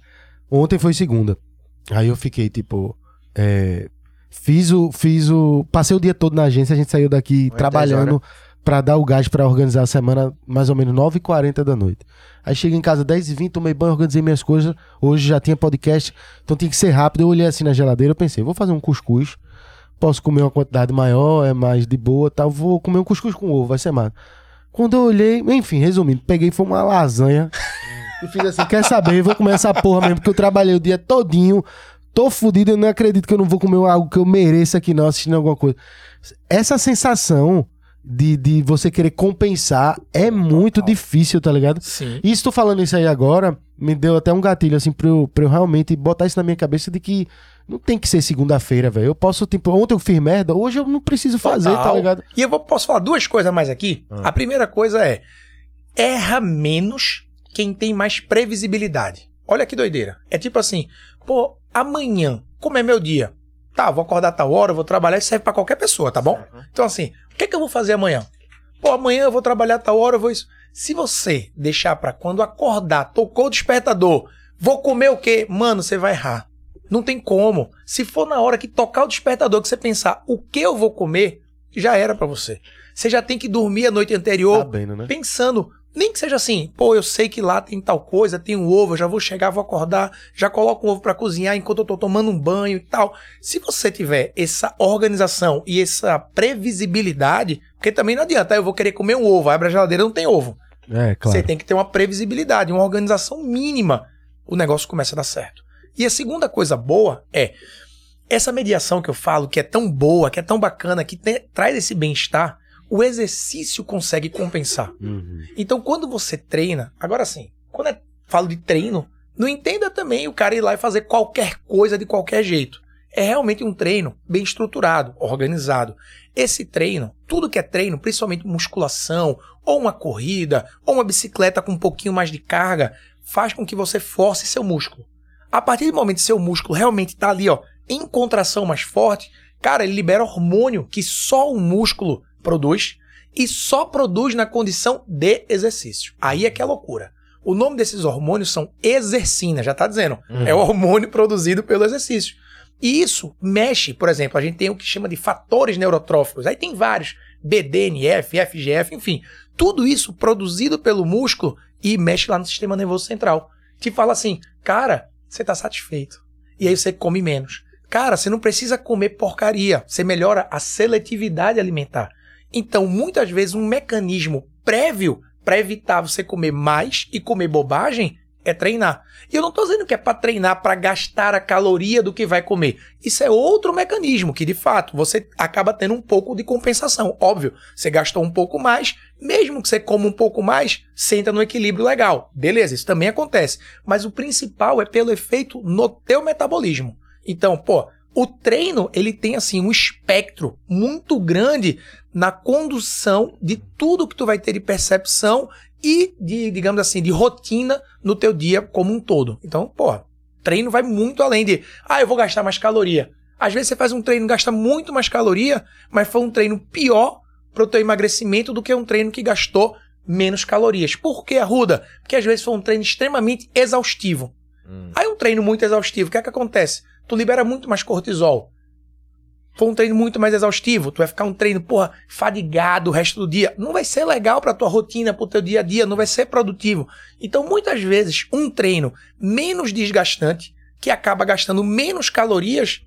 Ontem 0.51 0.79
foi 0.79 0.93
segunda. 0.93 1.37
Aí 1.91 2.07
eu 2.07 2.15
fiquei, 2.15 2.49
tipo. 2.49 2.97
é, 3.35 3.87
fiz 4.29 4.71
o. 4.71 4.91
Fiz 4.91 5.29
o. 5.29 5.65
Passei 5.71 5.95
o 5.95 5.99
dia 5.99 6.13
todo 6.13 6.35
na 6.35 6.43
agência, 6.43 6.73
a 6.73 6.77
gente 6.77 6.89
saiu 6.91 7.07
daqui 7.07 7.51
trabalhando 7.55 8.21
pra 8.63 8.81
dar 8.81 8.97
o 8.97 9.05
gás 9.05 9.27
pra 9.27 9.47
organizar 9.47 9.81
a 9.81 9.87
semana, 9.87 10.33
mais 10.45 10.69
ou 10.69 10.75
menos 10.75 10.93
9h40 10.93 11.63
da 11.63 11.75
noite. 11.75 12.05
Aí 12.43 12.55
cheguei 12.55 12.77
em 12.77 12.81
casa 12.81 13.03
10h20, 13.03 13.51
tomei 13.51 13.73
banho, 13.73 13.93
organizei 13.93 14.21
minhas 14.21 14.43
coisas. 14.43 14.73
Hoje 15.01 15.27
já 15.27 15.39
tinha 15.39 15.55
podcast, 15.55 16.13
então 16.43 16.55
tinha 16.55 16.69
que 16.69 16.75
ser 16.75 16.91
rápido. 16.91 17.21
Eu 17.21 17.27
olhei 17.27 17.45
assim 17.45 17.63
na 17.63 17.73
geladeira, 17.73 18.11
eu 18.11 18.15
pensei, 18.15 18.43
vou 18.43 18.53
fazer 18.53 18.71
um 18.71 18.79
cuscuz. 18.79 19.37
Posso 19.99 20.23
comer 20.23 20.43
uma 20.43 20.51
quantidade 20.51 20.93
maior, 20.93 21.45
é 21.45 21.53
mais 21.53 21.85
de 21.85 21.97
boa 21.97 22.31
tal. 22.31 22.49
Vou 22.49 22.79
comer 22.79 22.99
um 22.99 23.03
cuscuz 23.03 23.35
com 23.35 23.51
ovo, 23.51 23.67
vai 23.67 23.77
ser 23.77 23.91
massa. 23.91 24.13
Quando 24.71 24.95
eu 24.95 25.03
olhei, 25.03 25.39
enfim, 25.39 25.79
resumindo, 25.79 26.21
peguei 26.25 26.51
foi 26.51 26.65
uma 26.65 26.83
lasanha 26.83 27.49
e 28.23 28.27
fiz 28.27 28.45
assim: 28.45 28.65
quer 28.65 28.83
saber? 28.83 29.21
Vou 29.21 29.35
comer 29.35 29.51
essa 29.51 29.73
porra 29.73 30.01
mesmo, 30.01 30.15
porque 30.15 30.29
eu 30.29 30.33
trabalhei 30.33 30.75
o 30.75 30.79
dia 30.79 30.97
todinho, 30.97 31.63
tô 32.13 32.29
fudido, 32.29 32.71
eu 32.71 32.77
não 32.77 32.87
acredito 32.87 33.27
que 33.27 33.33
eu 33.33 33.37
não 33.37 33.45
vou 33.45 33.59
comer 33.59 33.77
algo 33.89 34.09
que 34.09 34.17
eu 34.17 34.25
mereça 34.25 34.77
aqui, 34.77 34.93
não, 34.93 35.07
assistindo 35.07 35.35
alguma 35.35 35.55
coisa. 35.55 35.75
Essa 36.49 36.77
sensação 36.77 37.65
de, 38.03 38.37
de 38.37 38.61
você 38.61 38.89
querer 38.89 39.11
compensar 39.11 39.99
é 40.13 40.31
muito 40.31 40.81
difícil, 40.81 41.39
tá 41.41 41.51
ligado? 41.51 41.81
Sim. 41.81 42.19
E 42.23 42.31
estou 42.31 42.51
falando 42.51 42.81
isso 42.81 42.95
aí 42.95 43.05
agora, 43.05 43.57
me 43.77 43.95
deu 43.95 44.17
até 44.17 44.31
um 44.33 44.41
gatilho, 44.41 44.77
assim, 44.77 44.91
pra 44.91 45.07
eu, 45.07 45.29
pra 45.33 45.43
eu 45.43 45.49
realmente 45.49 45.95
botar 45.95 46.25
isso 46.25 46.39
na 46.39 46.43
minha 46.43 46.55
cabeça 46.55 46.89
de 46.89 46.99
que 46.99 47.27
não 47.67 47.77
tem 47.77 47.99
que 47.99 48.09
ser 48.09 48.21
segunda-feira, 48.21 48.89
velho. 48.89 49.07
Eu 49.07 49.15
posso, 49.15 49.45
tipo, 49.45 49.71
ontem 49.71 49.93
eu 49.93 49.99
fiz 49.99 50.19
merda, 50.19 50.55
hoje 50.55 50.79
eu 50.79 50.87
não 50.87 50.99
preciso 50.99 51.37
fazer, 51.37 51.69
Total. 51.69 51.83
tá 51.83 51.93
ligado? 51.93 52.23
E 52.35 52.41
eu 52.41 52.49
vou, 52.49 52.59
posso 52.59 52.87
falar 52.87 52.99
duas 52.99 53.27
coisas 53.27 53.53
mais 53.53 53.69
aqui. 53.69 54.05
Ah. 54.09 54.29
A 54.29 54.31
primeira 54.31 54.65
coisa 54.65 55.05
é: 55.05 55.21
erra 55.95 56.41
menos 56.41 57.27
quem 57.53 57.73
tem 57.73 57.93
mais 57.93 58.19
previsibilidade. 58.19 59.29
Olha 59.47 59.65
que 59.65 59.75
doideira. 59.75 60.17
É 60.29 60.37
tipo 60.37 60.57
assim, 60.57 60.87
pô, 61.25 61.57
amanhã, 61.73 62.43
como 62.59 62.77
é 62.77 62.83
meu 62.83 62.99
dia? 62.99 63.33
Tá, 63.75 63.89
vou 63.91 64.01
acordar 64.03 64.31
tal 64.33 64.51
hora, 64.51 64.73
vou 64.73 64.83
trabalhar, 64.83 65.17
isso 65.17 65.27
serve 65.27 65.43
pra 65.43 65.53
qualquer 65.53 65.75
pessoa, 65.75 66.11
tá 66.11 66.21
bom? 66.21 66.39
Então 66.71 66.83
assim, 66.83 67.13
o 67.33 67.35
que, 67.35 67.47
que 67.47 67.55
eu 67.55 67.59
vou 67.59 67.69
fazer 67.69 67.93
amanhã? 67.93 68.25
Pô, 68.81 68.91
amanhã 68.91 69.23
eu 69.23 69.31
vou 69.31 69.41
trabalhar 69.41 69.79
tal 69.79 69.97
hora, 69.99 70.15
eu 70.15 70.19
vou 70.19 70.31
isso. 70.31 70.47
Se 70.73 70.93
você 70.93 71.51
deixar 71.55 71.95
pra 71.95 72.13
quando 72.13 72.41
acordar, 72.41 73.05
tocou 73.05 73.47
o 73.47 73.49
despertador, 73.49 74.29
vou 74.57 74.81
comer 74.81 75.09
o 75.09 75.17
quê? 75.17 75.45
Mano, 75.49 75.81
você 75.83 75.97
vai 75.97 76.11
errar. 76.13 76.47
Não 76.89 77.03
tem 77.03 77.19
como. 77.19 77.71
Se 77.85 78.03
for 78.03 78.27
na 78.27 78.39
hora 78.41 78.57
que 78.57 78.67
tocar 78.67 79.03
o 79.03 79.07
despertador, 79.07 79.61
que 79.61 79.67
você 79.67 79.77
pensar 79.77 80.23
o 80.27 80.37
que 80.37 80.59
eu 80.59 80.75
vou 80.75 80.91
comer, 80.91 81.41
já 81.75 81.95
era 81.95 82.15
pra 82.15 82.25
você. 82.25 82.59
Você 82.93 83.09
já 83.09 83.21
tem 83.21 83.37
que 83.37 83.47
dormir 83.47 83.87
a 83.87 83.91
noite 83.91 84.13
anterior 84.13 84.57
Sabendo, 84.59 84.95
né? 84.95 85.05
pensando, 85.07 85.71
nem 85.95 86.13
que 86.13 86.19
seja 86.19 86.35
assim, 86.35 86.71
pô, 86.77 86.93
eu 86.95 87.01
sei 87.03 87.27
que 87.27 87.41
lá 87.41 87.59
tem 87.61 87.81
tal 87.81 87.99
coisa, 88.01 88.37
tem 88.39 88.55
um 88.55 88.67
ovo, 88.71 88.93
eu 88.93 88.97
já 88.97 89.07
vou 89.07 89.19
chegar, 89.19 89.49
vou 89.49 89.61
acordar, 89.61 90.11
já 90.35 90.49
coloco 90.49 90.85
um 90.87 90.91
ovo 90.91 91.01
pra 91.01 91.13
cozinhar 91.15 91.55
enquanto 91.55 91.79
eu 91.79 91.85
tô 91.85 91.97
tomando 91.97 92.29
um 92.29 92.39
banho 92.39 92.77
e 92.77 92.79
tal. 92.79 93.13
Se 93.41 93.59
você 93.59 93.91
tiver 93.91 94.31
essa 94.35 94.73
organização 94.77 95.63
e 95.65 95.81
essa 95.81 96.17
previsibilidade, 96.69 97.61
porque 97.75 97.91
também 97.91 98.15
não 98.15 98.23
adianta, 98.23 98.55
eu 98.55 98.63
vou 98.63 98.73
querer 98.73 98.91
comer 98.91 99.15
um 99.15 99.25
ovo, 99.25 99.49
abre 99.49 99.67
a 99.67 99.71
geladeira, 99.71 100.03
não 100.03 100.11
tem 100.11 100.27
ovo. 100.27 100.57
É, 100.89 101.09
Você 101.09 101.15
claro. 101.15 101.43
tem 101.47 101.57
que 101.57 101.65
ter 101.65 101.73
uma 101.73 101.85
previsibilidade, 101.85 102.71
uma 102.71 102.83
organização 102.83 103.43
mínima. 103.43 104.07
O 104.45 104.55
negócio 104.55 104.87
começa 104.87 105.15
a 105.15 105.17
dar 105.17 105.23
certo. 105.23 105.63
E 105.97 106.05
a 106.05 106.09
segunda 106.09 106.47
coisa 106.49 106.75
boa 106.77 107.23
é 107.33 107.53
essa 108.29 108.51
mediação 108.51 109.01
que 109.01 109.09
eu 109.09 109.13
falo, 109.13 109.47
que 109.47 109.59
é 109.59 109.63
tão 109.63 109.91
boa, 109.91 110.29
que 110.29 110.39
é 110.39 110.43
tão 110.43 110.59
bacana, 110.59 111.03
que 111.03 111.17
te- 111.17 111.47
traz 111.53 111.75
esse 111.75 111.93
bem-estar, 111.93 112.57
o 112.89 113.03
exercício 113.03 113.83
consegue 113.83 114.29
compensar. 114.29 114.91
Uhum. 114.99 115.43
Então, 115.55 115.79
quando 115.79 116.09
você 116.09 116.37
treina, 116.37 116.93
agora 116.99 117.23
sim, 117.23 117.51
quando 117.71 117.89
eu 117.89 117.97
falo 118.25 118.47
de 118.47 118.57
treino, 118.57 119.07
não 119.37 119.47
entenda 119.47 119.89
também 119.89 120.27
o 120.27 120.33
cara 120.33 120.55
ir 120.55 120.61
lá 120.61 120.73
e 120.73 120.77
fazer 120.77 121.01
qualquer 121.01 121.59
coisa 121.67 121.97
de 121.97 122.05
qualquer 122.05 122.43
jeito. 122.43 122.81
É 123.11 123.23
realmente 123.23 123.63
um 123.63 123.73
treino 123.73 124.15
bem 124.27 124.43
estruturado, 124.43 125.15
organizado. 125.19 125.95
Esse 126.35 126.65
treino, 126.65 127.15
tudo 127.27 127.49
que 127.49 127.57
é 127.57 127.63
treino, 127.63 127.97
principalmente 127.97 128.45
musculação, 128.45 129.39
ou 129.65 129.79
uma 129.79 129.93
corrida, 129.93 130.67
ou 130.85 130.95
uma 130.95 131.03
bicicleta 131.03 131.61
com 131.61 131.73
um 131.73 131.77
pouquinho 131.77 132.13
mais 132.13 132.31
de 132.31 132.39
carga, 132.39 132.93
faz 133.23 133.53
com 133.53 133.65
que 133.65 133.75
você 133.75 133.99
force 133.99 134.45
seu 134.45 134.63
músculo. 134.63 135.05
A 135.51 135.61
partir 135.61 135.87
do 135.87 135.95
momento 135.95 136.17
que 136.17 136.23
seu 136.23 136.39
músculo 136.39 136.77
realmente 136.77 137.09
está 137.09 137.29
ali, 137.29 137.49
ó, 137.49 137.61
em 137.87 138.05
contração 138.07 138.65
mais 138.65 138.81
forte, 138.81 139.31
cara, 139.61 139.83
ele 139.83 139.93
libera 139.93 140.23
hormônio 140.23 140.85
que 140.85 141.01
só 141.01 141.51
o 141.51 141.59
músculo 141.59 142.23
produz 142.41 142.97
e 143.35 143.47
só 143.47 143.85
produz 143.85 144.35
na 144.35 144.45
condição 144.45 145.03
de 145.07 145.45
exercício. 145.47 146.13
Aí 146.19 146.45
é 146.45 146.49
que 146.49 146.61
é 146.61 146.65
loucura. 146.65 147.11
O 147.43 147.55
nome 147.55 147.77
desses 147.77 148.03
hormônios 148.03 148.51
são 148.51 148.71
exercina, 148.83 149.63
já 149.63 149.73
tá 149.73 149.87
dizendo. 149.87 150.19
É 150.45 150.53
o 150.53 150.59
hormônio 150.59 151.09
produzido 151.09 151.63
pelo 151.63 151.85
exercício. 151.85 152.35
E 152.81 153.01
isso 153.01 153.35
mexe, 153.41 153.93
por 153.93 154.09
exemplo, 154.09 154.37
a 154.37 154.41
gente 154.41 154.57
tem 154.57 154.69
o 154.69 154.75
que 154.75 154.85
chama 154.85 155.09
de 155.09 155.15
fatores 155.15 155.77
neurotróficos. 155.77 156.47
Aí 156.47 156.55
tem 156.55 156.75
vários, 156.75 157.15
BDNF, 157.43 158.37
FGF, 158.45 158.95
enfim. 158.95 159.21
Tudo 159.55 159.85
isso 159.85 160.13
produzido 160.13 160.79
pelo 160.79 161.05
músculo 161.05 161.57
e 161.83 161.97
mexe 161.97 162.29
lá 162.29 162.37
no 162.37 162.45
sistema 162.45 162.75
nervoso 162.75 163.05
central. 163.05 163.49
Te 163.79 163.91
fala 163.91 164.13
assim, 164.13 164.39
cara, 164.63 165.09
você 165.27 165.43
tá 165.43 165.55
satisfeito. 165.55 166.23
E 166.59 166.67
aí 166.67 166.75
você 166.75 166.91
come 166.91 167.21
menos. 167.21 167.63
Cara, 167.89 168.15
você 168.15 168.29
não 168.29 168.39
precisa 168.39 168.77
comer 168.77 169.09
porcaria. 169.09 169.83
Você 169.87 170.03
melhora 170.03 170.47
a 170.51 170.59
seletividade 170.59 171.59
alimentar. 171.59 172.09
Então, 172.53 172.87
muitas 172.87 173.29
vezes, 173.29 173.55
um 173.55 173.65
mecanismo 173.65 174.47
prévio 174.63 175.21
para 175.43 175.59
evitar 175.59 176.01
você 176.01 176.23
comer 176.23 176.51
mais 176.51 177.07
e 177.11 177.19
comer 177.19 177.47
bobagem 177.47 178.17
é 178.43 178.53
treinar. 178.53 179.03
E 179.31 179.35
eu 179.35 179.41
não 179.41 179.51
tô 179.51 179.63
dizendo 179.63 179.85
que 179.85 179.93
é 179.93 179.97
para 179.97 180.13
treinar 180.13 180.61
para 180.61 180.75
gastar 180.75 181.35
a 181.35 181.41
caloria 181.41 182.01
do 182.01 182.13
que 182.13 182.25
vai 182.25 182.41
comer. 182.41 182.79
Isso 183.03 183.23
é 183.23 183.29
outro 183.29 183.73
mecanismo 183.73 184.33
que, 184.33 184.45
de 184.45 184.53
fato, 184.53 184.95
você 184.95 185.27
acaba 185.37 185.73
tendo 185.73 185.93
um 185.93 186.01
pouco 186.01 186.35
de 186.35 186.43
compensação. 186.43 187.15
Óbvio, 187.19 187.53
você 187.75 187.89
gastou 187.89 188.23
um 188.23 188.31
pouco 188.31 188.57
mais, 188.57 188.95
mesmo 189.21 189.61
que 189.61 189.69
você 189.69 189.79
coma 189.79 190.07
um 190.07 190.11
pouco 190.11 190.41
mais, 190.41 190.83
senta 190.95 191.31
no 191.31 191.41
equilíbrio 191.41 191.85
legal. 191.85 192.31
Beleza, 192.33 192.73
isso 192.73 192.85
também 192.85 193.09
acontece. 193.09 193.59
Mas 193.85 194.05
o 194.05 194.11
principal 194.11 194.81
é 194.81 194.85
pelo 194.85 195.11
efeito 195.11 195.61
no 195.61 195.89
teu 195.89 196.23
metabolismo. 196.23 196.97
Então, 197.25 197.57
pô, 197.57 197.87
o 198.13 198.25
treino, 198.25 198.89
ele 198.93 199.13
tem 199.13 199.35
assim 199.35 199.61
um 199.61 199.71
espectro 199.71 200.57
muito 200.67 201.19
grande 201.19 201.79
na 202.13 202.31
condução 202.31 203.37
de 203.41 203.57
tudo 203.77 204.07
que 204.07 204.15
tu 204.15 204.25
vai 204.25 204.39
ter 204.39 204.53
de 204.53 204.59
percepção 204.59 205.49
e 205.83 206.13
de, 206.19 206.51
digamos 206.51 206.81
assim, 206.81 207.01
de 207.01 207.11
rotina 207.11 207.81
no 208.03 208.15
teu 208.15 208.33
dia 208.33 208.61
como 208.61 208.93
um 208.93 208.99
todo. 208.99 209.39
Então, 209.43 209.67
pô, 209.67 209.99
treino 210.43 210.71
vai 210.71 210.81
muito 210.81 211.23
além 211.23 211.45
de, 211.45 211.63
ah, 211.87 212.01
eu 212.01 212.07
vou 212.07 212.17
gastar 212.17 212.43
mais 212.43 212.57
caloria. 212.57 213.11
Às 213.39 213.53
vezes 213.53 213.69
você 213.69 213.75
faz 213.75 213.91
um 213.91 214.01
treino 214.01 214.25
e 214.25 214.27
gasta 214.27 214.51
muito 214.51 214.91
mais 214.91 215.07
caloria, 215.07 215.63
mas 215.89 216.07
foi 216.07 216.21
um 216.21 216.31
treino 216.31 216.59
pior 216.59 217.21
para 217.53 217.63
o 217.63 217.67
teu 217.67 217.79
emagrecimento 217.79 218.51
do 218.51 218.61
que 218.61 218.73
um 218.73 218.83
treino 218.83 219.11
que 219.11 219.23
gastou 219.23 219.75
menos 220.05 220.43
calorias. 220.43 220.95
Por 220.95 221.23
que, 221.23 221.37
Arruda? 221.37 221.85
Porque 222.01 222.15
às 222.15 222.25
vezes 222.25 222.43
foi 222.43 222.53
um 222.53 222.61
treino 222.61 222.83
extremamente 222.83 223.49
exaustivo. 223.55 224.33
Aí 224.95 225.07
um 225.07 225.15
treino 225.15 225.41
muito 225.41 225.63
exaustivo, 225.63 226.09
o 226.09 226.11
que 226.11 226.17
é 226.17 226.21
que 226.21 226.29
acontece? 226.29 226.83
Tu 227.09 227.15
libera 227.15 227.43
muito 227.43 227.67
mais 227.67 227.81
cortisol. 227.81 228.53
Foi 229.57 229.67
um 229.67 229.73
treino 229.73 229.95
muito 229.95 230.19
mais 230.19 230.33
exaustivo, 230.33 230.91
tu 230.91 230.99
vai 230.99 231.07
ficar 231.07 231.25
um 231.25 231.33
treino, 231.33 231.59
porra, 231.59 231.91
fadigado 232.07 232.89
o 232.89 232.93
resto 232.93 233.19
do 233.19 233.27
dia. 233.27 233.53
Não 233.57 233.73
vai 233.73 233.83
ser 233.83 234.05
legal 234.05 234.39
pra 234.39 234.53
tua 234.53 234.69
rotina, 234.69 235.13
pro 235.13 235.27
teu 235.27 235.41
dia 235.41 235.59
a 235.59 235.63
dia, 235.63 235.87
não 235.87 235.97
vai 235.97 236.07
ser 236.07 236.27
produtivo. 236.27 236.87
Então, 237.19 237.45
muitas 237.45 237.81
vezes, 237.81 238.27
um 238.31 238.49
treino 238.49 238.93
menos 239.19 239.73
desgastante, 239.73 240.55
que 240.79 240.89
acaba 240.89 241.25
gastando 241.25 241.63
menos 241.63 242.09
calorias, 242.09 242.85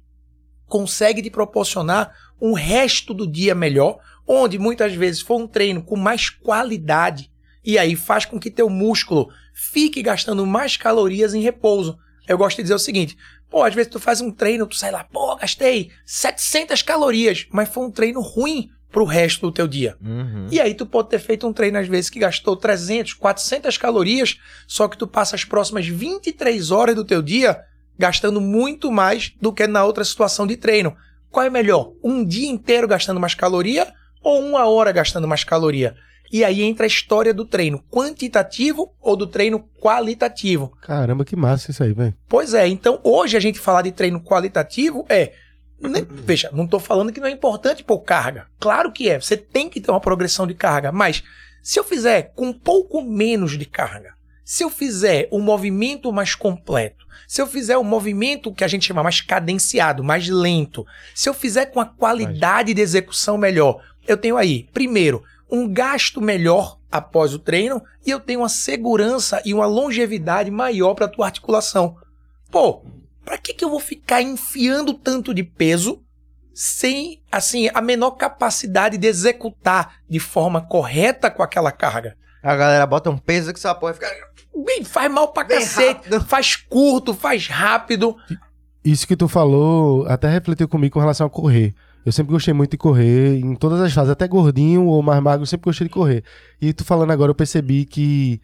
consegue 0.67 1.21
te 1.21 1.29
proporcionar 1.29 2.15
um 2.41 2.55
resto 2.55 3.13
do 3.13 3.27
dia 3.27 3.55
melhor, 3.55 3.99
onde 4.27 4.59
muitas 4.59 4.95
vezes 4.95 5.21
foi 5.21 5.37
um 5.37 5.49
treino 5.49 5.83
com 5.83 5.97
mais 5.97 6.31
qualidade 6.31 7.31
e 7.65 7.77
aí 7.77 7.97
faz 7.97 8.25
com 8.25 8.39
que 8.39 8.51
teu 8.51 8.71
músculo 8.71 9.29
fique 9.53 10.01
gastando 10.01 10.47
mais 10.47 10.77
calorias 10.77 11.35
em 11.35 11.43
repouso. 11.43 11.99
Eu 12.27 12.39
gosto 12.39 12.57
de 12.57 12.63
dizer 12.63 12.75
o 12.75 12.79
seguinte, 12.79 13.17
pô, 13.53 13.63
às 13.63 13.75
vezes 13.75 13.93
tu 13.93 14.01
faz 14.01 14.23
um 14.23 14.31
treino, 14.31 14.67
tu 14.67 14.75
sai 14.75 14.91
lá, 14.91 15.05
pô, 15.05 15.37
gastei 15.37 15.91
700 16.07 16.81
calorias, 16.81 17.47
mas 17.53 17.69
foi 17.69 17.85
um 17.85 17.91
treino 17.91 18.23
ruim 18.23 18.71
pro 18.91 19.05
resto 19.05 19.47
do 19.47 19.53
teu 19.53 19.69
dia. 19.69 19.95
Uhum. 20.03 20.47
E 20.51 20.59
aí 20.59 20.75
tu 20.75 20.87
pode 20.87 21.11
ter 21.11 21.19
feito 21.19 21.47
um 21.47 21.53
treino 21.53 21.79
às 21.79 21.87
vezes 21.87 22.09
que 22.09 22.19
gastou 22.19 22.57
300, 22.57 23.13
400 23.13 23.77
calorias, 23.77 24.39
só 24.67 24.89
que 24.89 24.97
tu 24.97 25.07
passa 25.07 25.37
as 25.37 25.45
próximas 25.45 25.87
23 25.87 26.71
horas 26.71 26.95
do 26.95 27.05
teu 27.05 27.21
dia 27.21 27.61
gastando 27.99 28.41
muito 28.41 28.91
mais 28.91 29.35
do 29.41 29.53
que 29.53 29.67
na 29.67 29.85
outra 29.85 30.03
situação 30.03 30.47
de 30.47 30.57
treino. 30.57 30.97
Qual 31.31 31.45
é 31.45 31.51
melhor? 31.51 31.93
Um 32.03 32.25
dia 32.25 32.49
inteiro 32.49 32.89
gastando 32.89 33.21
mais 33.21 33.35
caloria 33.35 33.93
ou 34.23 34.41
uma 34.41 34.67
hora 34.67 34.93
gastando 34.93 35.29
mais 35.29 35.45
caloria? 35.45 35.95
E 36.33 36.43
aí 36.43 36.63
entra 36.63 36.87
a 36.87 36.89
história 36.89 37.35
do 37.35 37.45
treino 37.45 37.85
quantitativo 37.91 38.95
ou 38.99 39.15
do 39.15 39.27
treino 39.27 39.69
qualitativo. 39.79 40.73
Caramba, 40.81 41.27
que 41.27 41.37
massa 41.37 41.71
isso 41.71 41.83
aí, 41.83 41.93
velho. 41.93 42.15
Pois 42.27 42.55
é, 42.55 42.67
então 42.67 42.99
hoje 43.05 43.37
a 43.37 43.41
gente 43.41 43.61
falar 43.61 43.83
de 43.83 43.93
treino 43.93 44.19
qualitativo 44.19 45.05
é. 45.11 45.33
né, 45.79 46.07
veja, 46.09 46.49
não 46.51 46.65
estou 46.65 46.81
falando 46.81 47.13
que 47.13 47.21
não 47.21 47.29
é 47.29 47.31
importante 47.31 47.85
pôr 47.85 48.01
carga. 48.01 48.47
Claro 48.59 48.91
que 48.91 49.11
é, 49.11 49.21
você 49.21 49.37
tem 49.37 49.69
que 49.69 49.79
ter 49.79 49.91
uma 49.91 50.01
progressão 50.01 50.47
de 50.47 50.55
carga, 50.55 50.91
mas 50.91 51.23
se 51.63 51.79
eu 51.79 51.85
fizer 51.85 52.33
com 52.35 52.47
um 52.47 52.53
pouco 52.53 53.03
menos 53.03 53.59
de 53.59 53.67
carga, 53.67 54.15
se 54.43 54.65
eu 54.65 54.71
fizer 54.71 55.29
um 55.31 55.41
movimento 55.41 56.11
mais 56.11 56.35
completo, 56.35 57.07
se 57.29 57.43
eu 57.43 57.47
fizer 57.47 57.77
um 57.77 57.85
movimento 57.85 58.53
que 58.53 58.65
a 58.65 58.69
gente 58.69 58.87
chama 58.87 59.03
mais 59.03 59.21
cadenciado, 59.21 60.03
mais 60.03 60.29
lento, 60.29 60.85
se 61.15 61.29
eu 61.29 61.35
fizer 61.35 61.67
com 61.67 61.81
a 61.81 61.87
qualidade 61.87 62.75
de 62.75 62.81
execução 62.81 63.37
melhor, 63.37 63.83
eu 64.07 64.17
tenho 64.17 64.37
aí, 64.37 64.69
primeiro, 64.73 65.23
um 65.53 65.71
gasto 65.71 66.19
melhor 66.19 66.79
após 66.91 67.35
o 67.35 67.39
treino 67.39 67.83
e 68.07 68.11
eu 68.11 68.19
tenho 68.19 68.41
uma 68.41 68.49
segurança 68.49 69.43
e 69.45 69.53
uma 69.53 69.67
longevidade 69.67 70.51
maior 70.51 70.95
para 70.95 71.05
a 71.05 71.09
tua 71.09 71.27
articulação. 71.27 71.95
Pô, 72.51 72.83
para 73.23 73.37
que, 73.37 73.53
que 73.53 73.63
eu 73.63 73.69
vou 73.69 73.79
ficar 73.79 74.23
enfiando 74.23 74.95
tanto 74.95 75.35
de 75.35 75.45
peso 75.45 76.03
sem, 76.55 77.23
assim, 77.31 77.69
a 77.73 77.83
menor 77.83 78.13
capacidade 78.13 78.97
de 78.97 79.07
executar 79.07 79.97
de 80.09 80.19
forma 80.19 80.63
correta 80.63 81.31
com 81.31 81.43
aquela 81.43 81.71
carga? 81.71 82.17
A 82.43 82.57
galera 82.57 82.87
bota 82.87 83.11
um 83.11 83.19
peso 83.19 83.53
que 83.53 83.59
essa 83.59 83.75
porra 83.75 83.93
fica. 83.95 84.09
Bem, 84.65 84.83
faz 84.85 85.11
mal 85.11 85.29
pra 85.29 85.45
Bem 85.45 85.61
cacete, 85.61 85.95
rápido. 85.95 86.25
faz 86.25 86.57
curto, 86.57 87.15
faz 87.15 87.47
rápido. 87.47 88.17
Isso 88.85 89.07
que 89.07 89.17
tu 89.17 89.29
falou 89.29 90.07
até 90.09 90.29
refletiu 90.29 90.67
comigo 90.67 90.95
com 90.95 91.01
relação 91.01 91.27
a 91.27 91.31
correr. 91.31 91.75
Eu 92.05 92.11
sempre 92.13 92.33
gostei 92.33 92.53
muito 92.53 92.73
de 92.73 92.77
correr, 92.77 93.39
em 93.39 93.55
todas 93.55 93.81
as 93.81 93.93
fases, 93.93 94.11
até 94.11 94.27
gordinho 94.27 94.87
ou 94.87 95.03
mais 95.03 95.23
magro, 95.23 95.43
eu 95.43 95.47
sempre 95.47 95.67
gostei 95.67 95.87
de 95.87 95.93
correr. 95.93 96.25
E 96.61 96.73
tu 96.73 96.85
falando 96.85 97.13
agora, 97.13 97.31
eu 97.31 97.35
percebi 97.35 97.85
que 97.85 98.41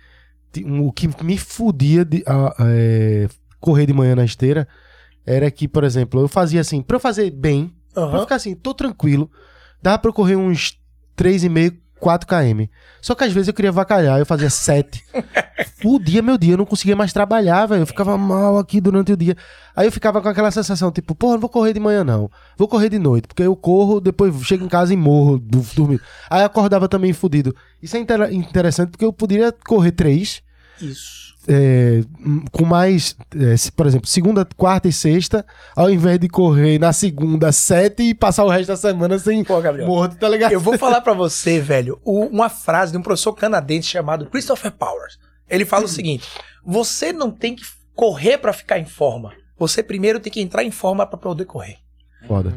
o 0.81 0.93
que 0.93 1.09
me 1.25 1.37
fudia 1.37 2.05
de 2.05 2.23
ah, 2.27 2.55
é, 2.61 3.29
correr 3.61 3.87
de 3.87 3.93
manhã 3.93 4.15
na 4.15 4.25
esteira 4.25 4.67
era 5.27 5.51
que, 5.51 5.67
por 5.69 5.85
exemplo, 5.85 6.21
eu 6.21 6.29
fazia 6.29 6.61
assim, 6.61 6.81
pra 6.81 6.97
eu 6.97 7.01
fazer 7.01 7.31
bem, 7.31 7.75
pra 7.93 8.03
Aham. 8.03 8.21
ficar 8.21 8.37
assim, 8.37 8.55
tô 8.55 8.73
tranquilo, 8.73 9.31
dava 9.83 9.99
pra 9.99 10.09
eu 10.09 10.15
correr 10.15 10.37
uns 10.37 10.81
3,5, 11.17 11.77
4 11.99 12.27
km. 12.27 12.65
Só 13.01 13.15
que 13.15 13.25
às 13.25 13.33
vezes 13.33 13.49
eu 13.49 13.55
queria 13.55 13.71
vacalhar, 13.73 14.19
eu 14.19 14.27
fazia 14.27 14.51
7. 14.51 15.05
Fudia 15.81 16.21
meu 16.23 16.37
dia, 16.39 16.55
eu 16.55 16.59
não 16.59 16.65
conseguia 16.67 16.97
mais 16.97 17.13
trabalhar, 17.13 17.67
velho. 17.67 17.83
Eu 17.83 17.87
ficava 17.87 18.17
mal 18.19 18.59
aqui 18.59 18.81
durante 18.81 19.13
o 19.13 19.17
dia. 19.17 19.37
Aí 19.77 19.87
eu 19.87 19.93
ficava 19.93 20.21
com 20.21 20.29
aquela 20.29 20.51
sensação, 20.51 20.91
tipo, 20.91 21.15
porra, 21.15 21.35
não 21.35 21.41
vou 21.41 21.51
correr 21.51 21.73
de 21.73 21.81
manhã 21.81 22.03
não. 22.03 22.31
Vou 22.57 22.67
correr 22.69 22.89
de 22.89 22.99
noite, 22.99 23.29
porque 23.29 23.43
eu 23.43 23.55
corro, 23.55 24.01
depois 24.01 24.35
chego 24.43 24.65
em 24.65 24.69
casa 24.69 24.93
e 24.93 24.97
morro, 24.97 25.39
dormindo. 25.39 26.01
Aí 26.29 26.41
eu 26.43 26.47
acordava 26.47 26.89
também 26.89 27.13
fudido. 27.13 27.55
Isso 27.83 27.97
é 27.97 28.01
inter- 28.01 28.33
interessante 28.33 28.91
porque 28.91 29.05
eu 29.05 29.13
poderia 29.13 29.53
correr 29.53 29.93
três, 29.93 30.43
Isso. 30.81 31.28
É, 31.49 32.03
com 32.53 32.65
mais, 32.65 33.17
é, 33.35 33.55
por 33.75 33.87
exemplo, 33.87 34.07
segunda, 34.07 34.47
quarta 34.57 34.87
e 34.87 34.93
sexta, 34.93 35.45
ao 35.75 35.91
invés 35.91 36.19
de 36.19 36.29
correr 36.29 36.79
na 36.79 36.93
segunda, 36.93 37.51
sete 37.53 38.03
e 38.03 38.15
passar 38.15 38.45
o 38.45 38.49
resto 38.49 38.69
da 38.69 38.77
semana 38.77 39.19
sem 39.19 39.43
Pô, 39.43 39.61
Gabriel. 39.61 39.89
morto, 39.89 40.17
tá 40.17 40.29
ligado? 40.29 40.53
Eu 40.53 40.61
vou 40.61 40.77
falar 40.77 41.01
pra 41.01 41.15
você, 41.15 41.59
velho, 41.59 41.99
uma 42.05 42.49
frase 42.49 42.93
de 42.93 42.99
um 42.99 43.03
professor 43.03 43.33
canadense 43.33 43.89
chamado 43.89 44.27
Christopher 44.27 44.73
Powers. 44.73 45.19
Ele 45.49 45.65
fala 45.65 45.87
o 45.87 45.89
seguinte: 45.89 46.29
você 46.65 47.13
não 47.13 47.31
tem 47.31 47.57
que 47.57 47.65
correr 47.95 48.39
pra 48.39 48.53
ficar 48.53 48.79
em 48.79 48.85
forma. 48.85 49.33
Você 49.59 49.83
primeiro 49.83 50.21
tem 50.21 50.33
que 50.33 50.41
entrar 50.41 50.63
em 50.63 50.71
forma 50.71 51.07
pra 51.07 51.19
poder 51.19 51.47
correr. 51.47 51.79
Foda. 52.27 52.53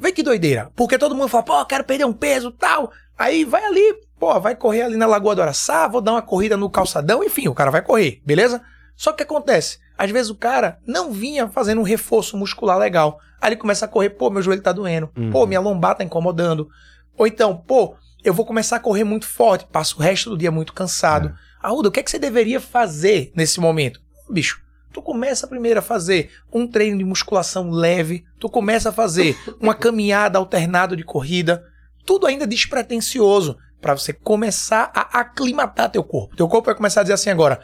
Vê 0.00 0.12
que 0.12 0.22
doideira. 0.22 0.70
Porque 0.74 0.98
todo 0.98 1.14
mundo 1.14 1.28
fala, 1.28 1.44
pô, 1.44 1.64
quero 1.66 1.84
perder 1.84 2.06
um 2.06 2.12
peso 2.12 2.50
tal. 2.50 2.90
Aí 3.18 3.44
vai 3.44 3.62
ali, 3.64 3.94
pô, 4.20 4.38
vai 4.38 4.54
correr 4.54 4.82
ali 4.82 4.96
na 4.96 5.06
Lagoa 5.06 5.34
do 5.34 5.40
Araçá, 5.42 5.88
vou 5.88 6.02
dar 6.02 6.12
uma 6.12 6.22
corrida 6.22 6.54
no 6.54 6.68
calçadão, 6.68 7.24
enfim, 7.24 7.48
o 7.48 7.54
cara 7.54 7.70
vai 7.70 7.80
correr, 7.80 8.20
beleza? 8.24 8.60
Só 8.94 9.10
que 9.10 9.14
o 9.14 9.16
que 9.26 9.32
acontece? 9.32 9.78
Às 9.96 10.10
vezes 10.10 10.30
o 10.30 10.34
cara 10.34 10.78
não 10.86 11.10
vinha 11.10 11.48
fazendo 11.48 11.80
um 11.80 11.84
reforço 11.84 12.36
muscular 12.36 12.78
legal. 12.78 13.18
Aí 13.40 13.48
ele 13.48 13.56
começa 13.56 13.86
a 13.86 13.88
correr, 13.88 14.10
pô, 14.10 14.28
meu 14.28 14.42
joelho 14.42 14.60
tá 14.60 14.72
doendo, 14.72 15.08
pô, 15.32 15.46
minha 15.46 15.58
lombar 15.58 15.96
tá 15.96 16.04
incomodando. 16.04 16.68
Ou 17.16 17.26
então, 17.26 17.56
pô, 17.56 17.96
eu 18.22 18.34
vou 18.34 18.44
começar 18.44 18.76
a 18.76 18.80
correr 18.80 19.04
muito 19.04 19.26
forte, 19.26 19.66
passo 19.72 19.96
o 19.96 20.02
resto 20.02 20.28
do 20.28 20.36
dia 20.36 20.50
muito 20.50 20.74
cansado. 20.74 21.34
Arruda, 21.62 21.88
o 21.88 21.92
que 21.92 22.00
é 22.00 22.02
que 22.02 22.10
você 22.10 22.18
deveria 22.18 22.60
fazer 22.60 23.32
nesse 23.34 23.58
momento? 23.58 24.02
Bicho, 24.28 24.60
tu 24.92 25.00
começa 25.00 25.46
primeiro 25.46 25.78
a 25.78 25.82
fazer 25.82 26.30
um 26.52 26.66
treino 26.66 26.98
de 26.98 27.04
musculação 27.04 27.70
leve, 27.70 28.26
tu 28.38 28.50
começa 28.50 28.90
a 28.90 28.92
fazer 28.92 29.34
uma 29.58 29.72
caminhada 29.74 30.38
alternada 30.38 30.94
de 30.94 31.04
corrida, 31.04 31.64
tudo 32.04 32.26
ainda 32.26 32.46
despretensioso 32.46 33.56
para 33.80 33.94
você 33.94 34.12
começar 34.12 34.90
a 34.94 35.20
aclimatar 35.20 35.90
teu 35.90 36.04
corpo. 36.04 36.36
Teu 36.36 36.48
corpo 36.48 36.66
vai 36.66 36.74
começar 36.74 37.00
a 37.00 37.04
dizer 37.04 37.14
assim 37.14 37.30
agora, 37.30 37.60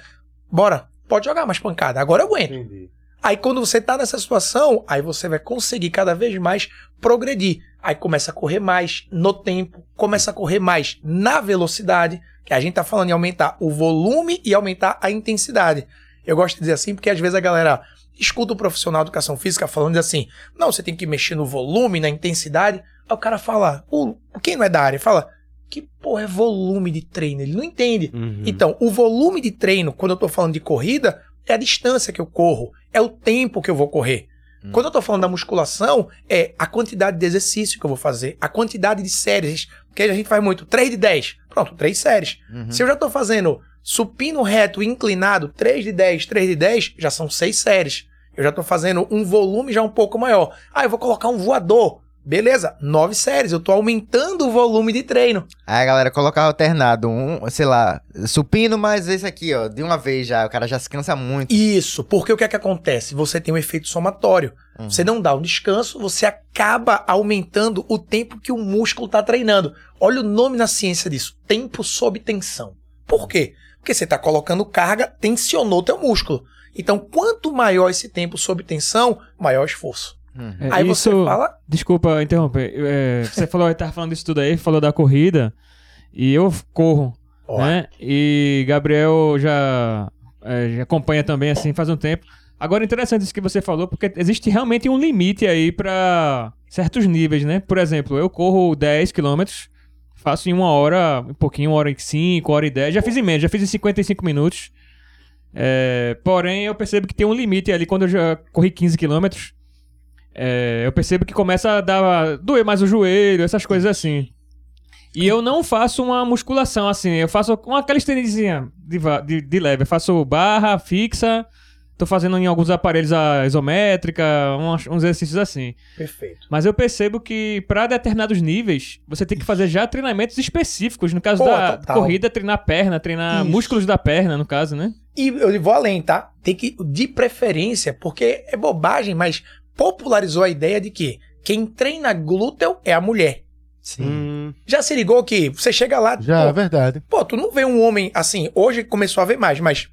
bora, 0.50 0.88
pode 1.08 1.26
jogar 1.26 1.46
mais 1.46 1.58
pancada, 1.58 2.00
agora 2.00 2.22
eu 2.22 2.26
aguento. 2.26 2.88
Aí 3.22 3.36
quando 3.36 3.60
você 3.60 3.80
tá 3.80 3.96
nessa 3.96 4.18
situação, 4.18 4.84
aí 4.86 5.02
você 5.02 5.28
vai 5.28 5.38
conseguir 5.38 5.90
cada 5.90 6.14
vez 6.14 6.36
mais 6.38 6.68
progredir. 7.00 7.60
Aí 7.82 7.94
começa 7.94 8.30
a 8.30 8.34
correr 8.34 8.60
mais 8.60 9.06
no 9.10 9.32
tempo, 9.32 9.84
começa 9.96 10.30
a 10.30 10.34
correr 10.34 10.58
mais 10.58 10.98
na 11.02 11.40
velocidade, 11.40 12.20
que 12.44 12.54
a 12.54 12.60
gente 12.60 12.74
tá 12.74 12.84
falando 12.84 13.08
em 13.10 13.12
aumentar 13.12 13.56
o 13.60 13.70
volume 13.70 14.40
e 14.44 14.54
aumentar 14.54 14.98
a 15.00 15.10
intensidade. 15.10 15.86
Eu 16.24 16.36
gosto 16.36 16.54
de 16.56 16.60
dizer 16.60 16.72
assim 16.72 16.94
porque 16.94 17.10
às 17.10 17.18
vezes 17.18 17.34
a 17.34 17.40
galera 17.40 17.82
escuta 18.18 18.52
o 18.52 18.56
profissional 18.56 19.02
de 19.02 19.08
educação 19.08 19.36
física 19.36 19.66
falando 19.66 19.96
assim: 19.96 20.28
"Não, 20.56 20.70
você 20.70 20.82
tem 20.82 20.94
que 20.94 21.06
mexer 21.06 21.34
no 21.34 21.44
volume, 21.44 22.00
na 22.00 22.08
intensidade". 22.08 22.78
Aí 23.08 23.14
o 23.14 23.18
cara 23.18 23.38
fala: 23.38 23.84
"O 23.90 24.16
quem 24.40 24.56
não 24.56 24.64
é 24.64 24.68
da 24.68 24.80
área 24.80 25.00
fala: 25.00 25.28
"Que 25.68 25.82
porra 26.00 26.22
é 26.22 26.26
volume 26.26 26.90
de 26.90 27.02
treino?". 27.02 27.42
Ele 27.42 27.54
não 27.54 27.64
entende. 27.64 28.10
Então, 28.46 28.76
o 28.80 28.90
volume 28.90 29.40
de 29.40 29.50
treino, 29.50 29.92
quando 29.92 30.12
eu 30.12 30.16
tô 30.16 30.28
falando 30.28 30.52
de 30.54 30.60
corrida, 30.60 31.22
é 31.46 31.54
a 31.54 31.58
distância 31.58 32.12
que 32.12 32.20
eu 32.20 32.26
corro, 32.26 32.72
é 32.92 33.00
o 33.00 33.08
tempo 33.08 33.62
que 33.62 33.70
eu 33.70 33.74
vou 33.76 33.88
correr. 33.88 34.28
Quando 34.72 34.86
eu 34.86 34.90
tô 34.90 35.00
falando 35.00 35.22
da 35.22 35.28
musculação, 35.28 36.08
é 36.28 36.52
a 36.58 36.66
quantidade 36.66 37.18
de 37.18 37.24
exercício 37.24 37.78
que 37.78 37.86
eu 37.86 37.88
vou 37.88 37.96
fazer, 37.96 38.36
a 38.40 38.48
quantidade 38.48 39.00
de 39.00 39.08
séries, 39.08 39.68
porque 39.86 40.02
a 40.02 40.12
gente 40.12 40.28
faz 40.28 40.42
muito 40.42 40.66
3 40.66 40.90
de 40.90 40.96
10. 40.96 41.36
Pronto, 41.48 41.74
3 41.76 41.96
séries. 41.96 42.38
Se 42.72 42.82
eu 42.82 42.86
já 42.88 42.96
tô 42.96 43.08
fazendo 43.08 43.60
supino 43.80 44.42
reto 44.42 44.82
e 44.82 44.86
inclinado, 44.86 45.50
3 45.50 45.84
de 45.84 45.92
10, 45.92 46.26
3 46.26 46.48
de 46.48 46.56
10, 46.56 46.94
já 46.98 47.10
são 47.10 47.30
6 47.30 47.56
séries. 47.56 48.08
Eu 48.36 48.42
já 48.42 48.50
tô 48.50 48.62
fazendo 48.64 49.06
um 49.08 49.24
volume 49.24 49.72
já 49.72 49.82
um 49.82 49.88
pouco 49.88 50.18
maior. 50.18 50.52
Ah, 50.74 50.82
eu 50.84 50.90
vou 50.90 50.98
colocar 50.98 51.28
um 51.28 51.38
voador. 51.38 52.00
Beleza, 52.26 52.76
9 52.80 53.14
séries. 53.14 53.52
Eu 53.52 53.60
tô 53.60 53.70
aumentando 53.70 54.48
o 54.48 54.50
volume 54.50 54.92
de 54.92 55.04
treino. 55.04 55.46
Aí 55.64 55.80
a 55.80 55.84
galera 55.84 56.10
coloca 56.10 56.42
alternado, 56.42 57.08
um, 57.08 57.48
sei 57.48 57.64
lá, 57.64 58.00
supino, 58.26 58.76
mas 58.76 59.06
esse 59.06 59.24
aqui, 59.24 59.54
ó, 59.54 59.68
de 59.68 59.80
uma 59.80 59.96
vez 59.96 60.26
já, 60.26 60.44
o 60.44 60.50
cara 60.50 60.66
já 60.66 60.76
se 60.76 60.90
cansa 60.90 61.14
muito. 61.14 61.54
Isso, 61.54 62.02
porque 62.02 62.32
o 62.32 62.36
que 62.36 62.42
é 62.42 62.48
que 62.48 62.56
acontece? 62.56 63.14
Você 63.14 63.40
tem 63.40 63.54
um 63.54 63.56
efeito 63.56 63.86
somatório. 63.86 64.52
Uhum. 64.76 64.90
Você 64.90 65.04
não 65.04 65.20
dá 65.20 65.36
um 65.36 65.40
descanso, 65.40 66.00
você 66.00 66.26
acaba 66.26 67.04
aumentando 67.06 67.86
o 67.88 67.96
tempo 67.96 68.40
que 68.40 68.50
o 68.50 68.58
músculo 68.58 69.06
está 69.06 69.22
treinando. 69.22 69.72
Olha 70.00 70.20
o 70.20 70.24
nome 70.24 70.56
na 70.56 70.66
ciência 70.66 71.08
disso: 71.08 71.36
tempo 71.46 71.84
sob 71.84 72.18
tensão. 72.18 72.74
Por 73.06 73.28
quê? 73.28 73.54
Porque 73.78 73.94
você 73.94 74.02
está 74.02 74.18
colocando 74.18 74.66
carga, 74.66 75.06
tensionou 75.06 75.80
teu 75.80 75.96
músculo. 75.96 76.42
Então, 76.74 76.98
quanto 76.98 77.52
maior 77.52 77.88
esse 77.88 78.08
tempo 78.08 78.36
sob 78.36 78.64
tensão, 78.64 79.20
maior 79.38 79.62
o 79.62 79.68
esforço. 80.42 80.64
É, 80.64 80.68
Aí 80.72 80.84
você 80.84 81.08
isso- 81.10 81.24
fala. 81.24 81.56
Desculpa 81.68 82.22
interromper. 82.22 82.72
É, 82.76 83.22
você 83.24 83.46
falou, 83.46 83.74
tava 83.74 83.92
falando 83.92 84.10
disso 84.10 84.24
tudo 84.24 84.40
aí, 84.40 84.56
falou 84.56 84.80
da 84.80 84.92
corrida. 84.92 85.52
E 86.12 86.32
eu 86.32 86.52
corro, 86.72 87.12
Ó, 87.46 87.64
né? 87.64 87.86
E 88.00 88.64
Gabriel 88.66 89.36
já, 89.38 90.10
é, 90.42 90.70
já 90.76 90.82
acompanha 90.82 91.22
também, 91.22 91.50
assim, 91.50 91.72
faz 91.72 91.88
um 91.88 91.96
tempo. 91.96 92.24
Agora, 92.58 92.82
interessante 92.84 93.22
isso 93.22 93.34
que 93.34 93.40
você 93.40 93.60
falou, 93.60 93.86
porque 93.86 94.10
existe 94.16 94.48
realmente 94.48 94.88
um 94.88 94.98
limite 94.98 95.46
aí 95.46 95.70
pra 95.70 96.52
certos 96.68 97.06
níveis, 97.06 97.44
né? 97.44 97.60
Por 97.60 97.76
exemplo, 97.76 98.16
eu 98.16 98.30
corro 98.30 98.74
10 98.74 99.12
km, 99.12 99.42
faço 100.14 100.48
em 100.48 100.54
uma 100.54 100.70
hora, 100.70 101.22
um 101.28 101.34
pouquinho, 101.34 101.70
uma 101.70 101.76
hora 101.76 101.90
e 101.90 101.94
5, 101.98 102.50
uma 102.50 102.56
hora 102.56 102.66
e 102.66 102.70
10. 102.70 102.94
Já 102.94 103.02
fiz 103.02 103.14
em 103.16 103.22
menos, 103.22 103.42
já 103.42 103.48
fiz 103.50 103.62
em 103.62 103.66
55 103.66 104.24
minutos. 104.24 104.70
É, 105.54 106.16
porém, 106.24 106.64
eu 106.64 106.74
percebo 106.74 107.06
que 107.06 107.14
tem 107.14 107.26
um 107.26 107.32
limite 107.34 107.70
ali 107.72 107.86
quando 107.86 108.02
eu 108.02 108.08
já 108.08 108.36
corri 108.52 108.70
15 108.70 108.96
km. 108.96 109.26
É, 110.38 110.82
eu 110.84 110.92
percebo 110.92 111.24
que 111.24 111.32
começa 111.32 111.78
a 111.78 111.80
dar 111.80 112.36
doer 112.36 112.64
mais 112.64 112.82
o 112.82 112.86
joelho, 112.86 113.42
essas 113.42 113.64
coisas 113.64 113.90
assim. 113.90 114.28
E 115.14 115.26
eu 115.26 115.40
não 115.40 115.64
faço 115.64 116.02
uma 116.04 116.26
musculação 116.26 116.86
assim, 116.86 117.12
eu 117.12 117.26
faço 117.26 117.58
uma 117.64 117.82
calisteniazinha 117.82 118.68
de, 118.76 118.98
de, 119.24 119.40
de 119.40 119.58
leve. 119.58 119.82
Eu 119.84 119.86
faço 119.86 120.22
barra 120.26 120.78
fixa, 120.78 121.46
tô 121.96 122.04
fazendo 122.04 122.36
em 122.36 122.44
alguns 122.44 122.68
aparelhos 122.68 123.14
a 123.14 123.46
isométrica, 123.46 124.22
uns, 124.60 124.86
uns 124.86 124.96
exercícios 124.96 125.38
assim. 125.38 125.74
Perfeito. 125.96 126.46
Mas 126.50 126.66
eu 126.66 126.74
percebo 126.74 127.18
que 127.18 127.64
para 127.66 127.86
determinados 127.86 128.42
níveis, 128.42 129.00
você 129.08 129.24
tem 129.24 129.38
que 129.38 129.44
fazer 129.44 129.68
já 129.68 129.86
treinamentos 129.86 130.36
específicos. 130.36 131.14
No 131.14 131.20
caso 131.22 131.42
Pô, 131.42 131.48
da 131.48 131.78
total. 131.78 131.96
corrida, 131.96 132.28
treinar 132.28 132.62
perna, 132.66 133.00
treinar 133.00 133.40
Isso. 133.40 133.50
músculos 133.50 133.86
da 133.86 133.96
perna, 133.96 134.36
no 134.36 134.44
caso, 134.44 134.76
né? 134.76 134.92
E 135.16 135.28
eu 135.28 135.62
vou 135.62 135.72
além, 135.72 136.02
tá? 136.02 136.30
Tem 136.42 136.54
que, 136.54 136.76
de 136.84 137.08
preferência, 137.08 137.94
porque 137.94 138.44
é 138.48 138.56
bobagem, 138.56 139.14
mas 139.14 139.42
popularizou 139.76 140.42
a 140.42 140.48
ideia 140.48 140.80
de 140.80 140.90
que 140.90 141.18
quem 141.44 141.66
treina 141.66 142.12
glúteo 142.12 142.76
é 142.84 142.92
a 142.92 143.00
mulher. 143.00 143.42
Sim. 143.82 144.02
Hum, 144.04 144.54
Já 144.66 144.82
se 144.82 144.94
ligou 144.96 145.22
que 145.22 145.48
você 145.50 145.72
chega 145.72 145.98
lá, 146.00 146.18
já, 146.20 146.42
é 146.42 146.46
pô, 146.48 146.52
verdade. 146.52 147.02
pô, 147.08 147.24
tu 147.24 147.36
não 147.36 147.52
vê 147.52 147.64
um 147.64 147.80
homem 147.80 148.10
assim, 148.14 148.50
hoje 148.54 148.82
começou 148.82 149.22
a 149.22 149.24
ver 149.26 149.38
mais, 149.38 149.60
mas 149.60 149.88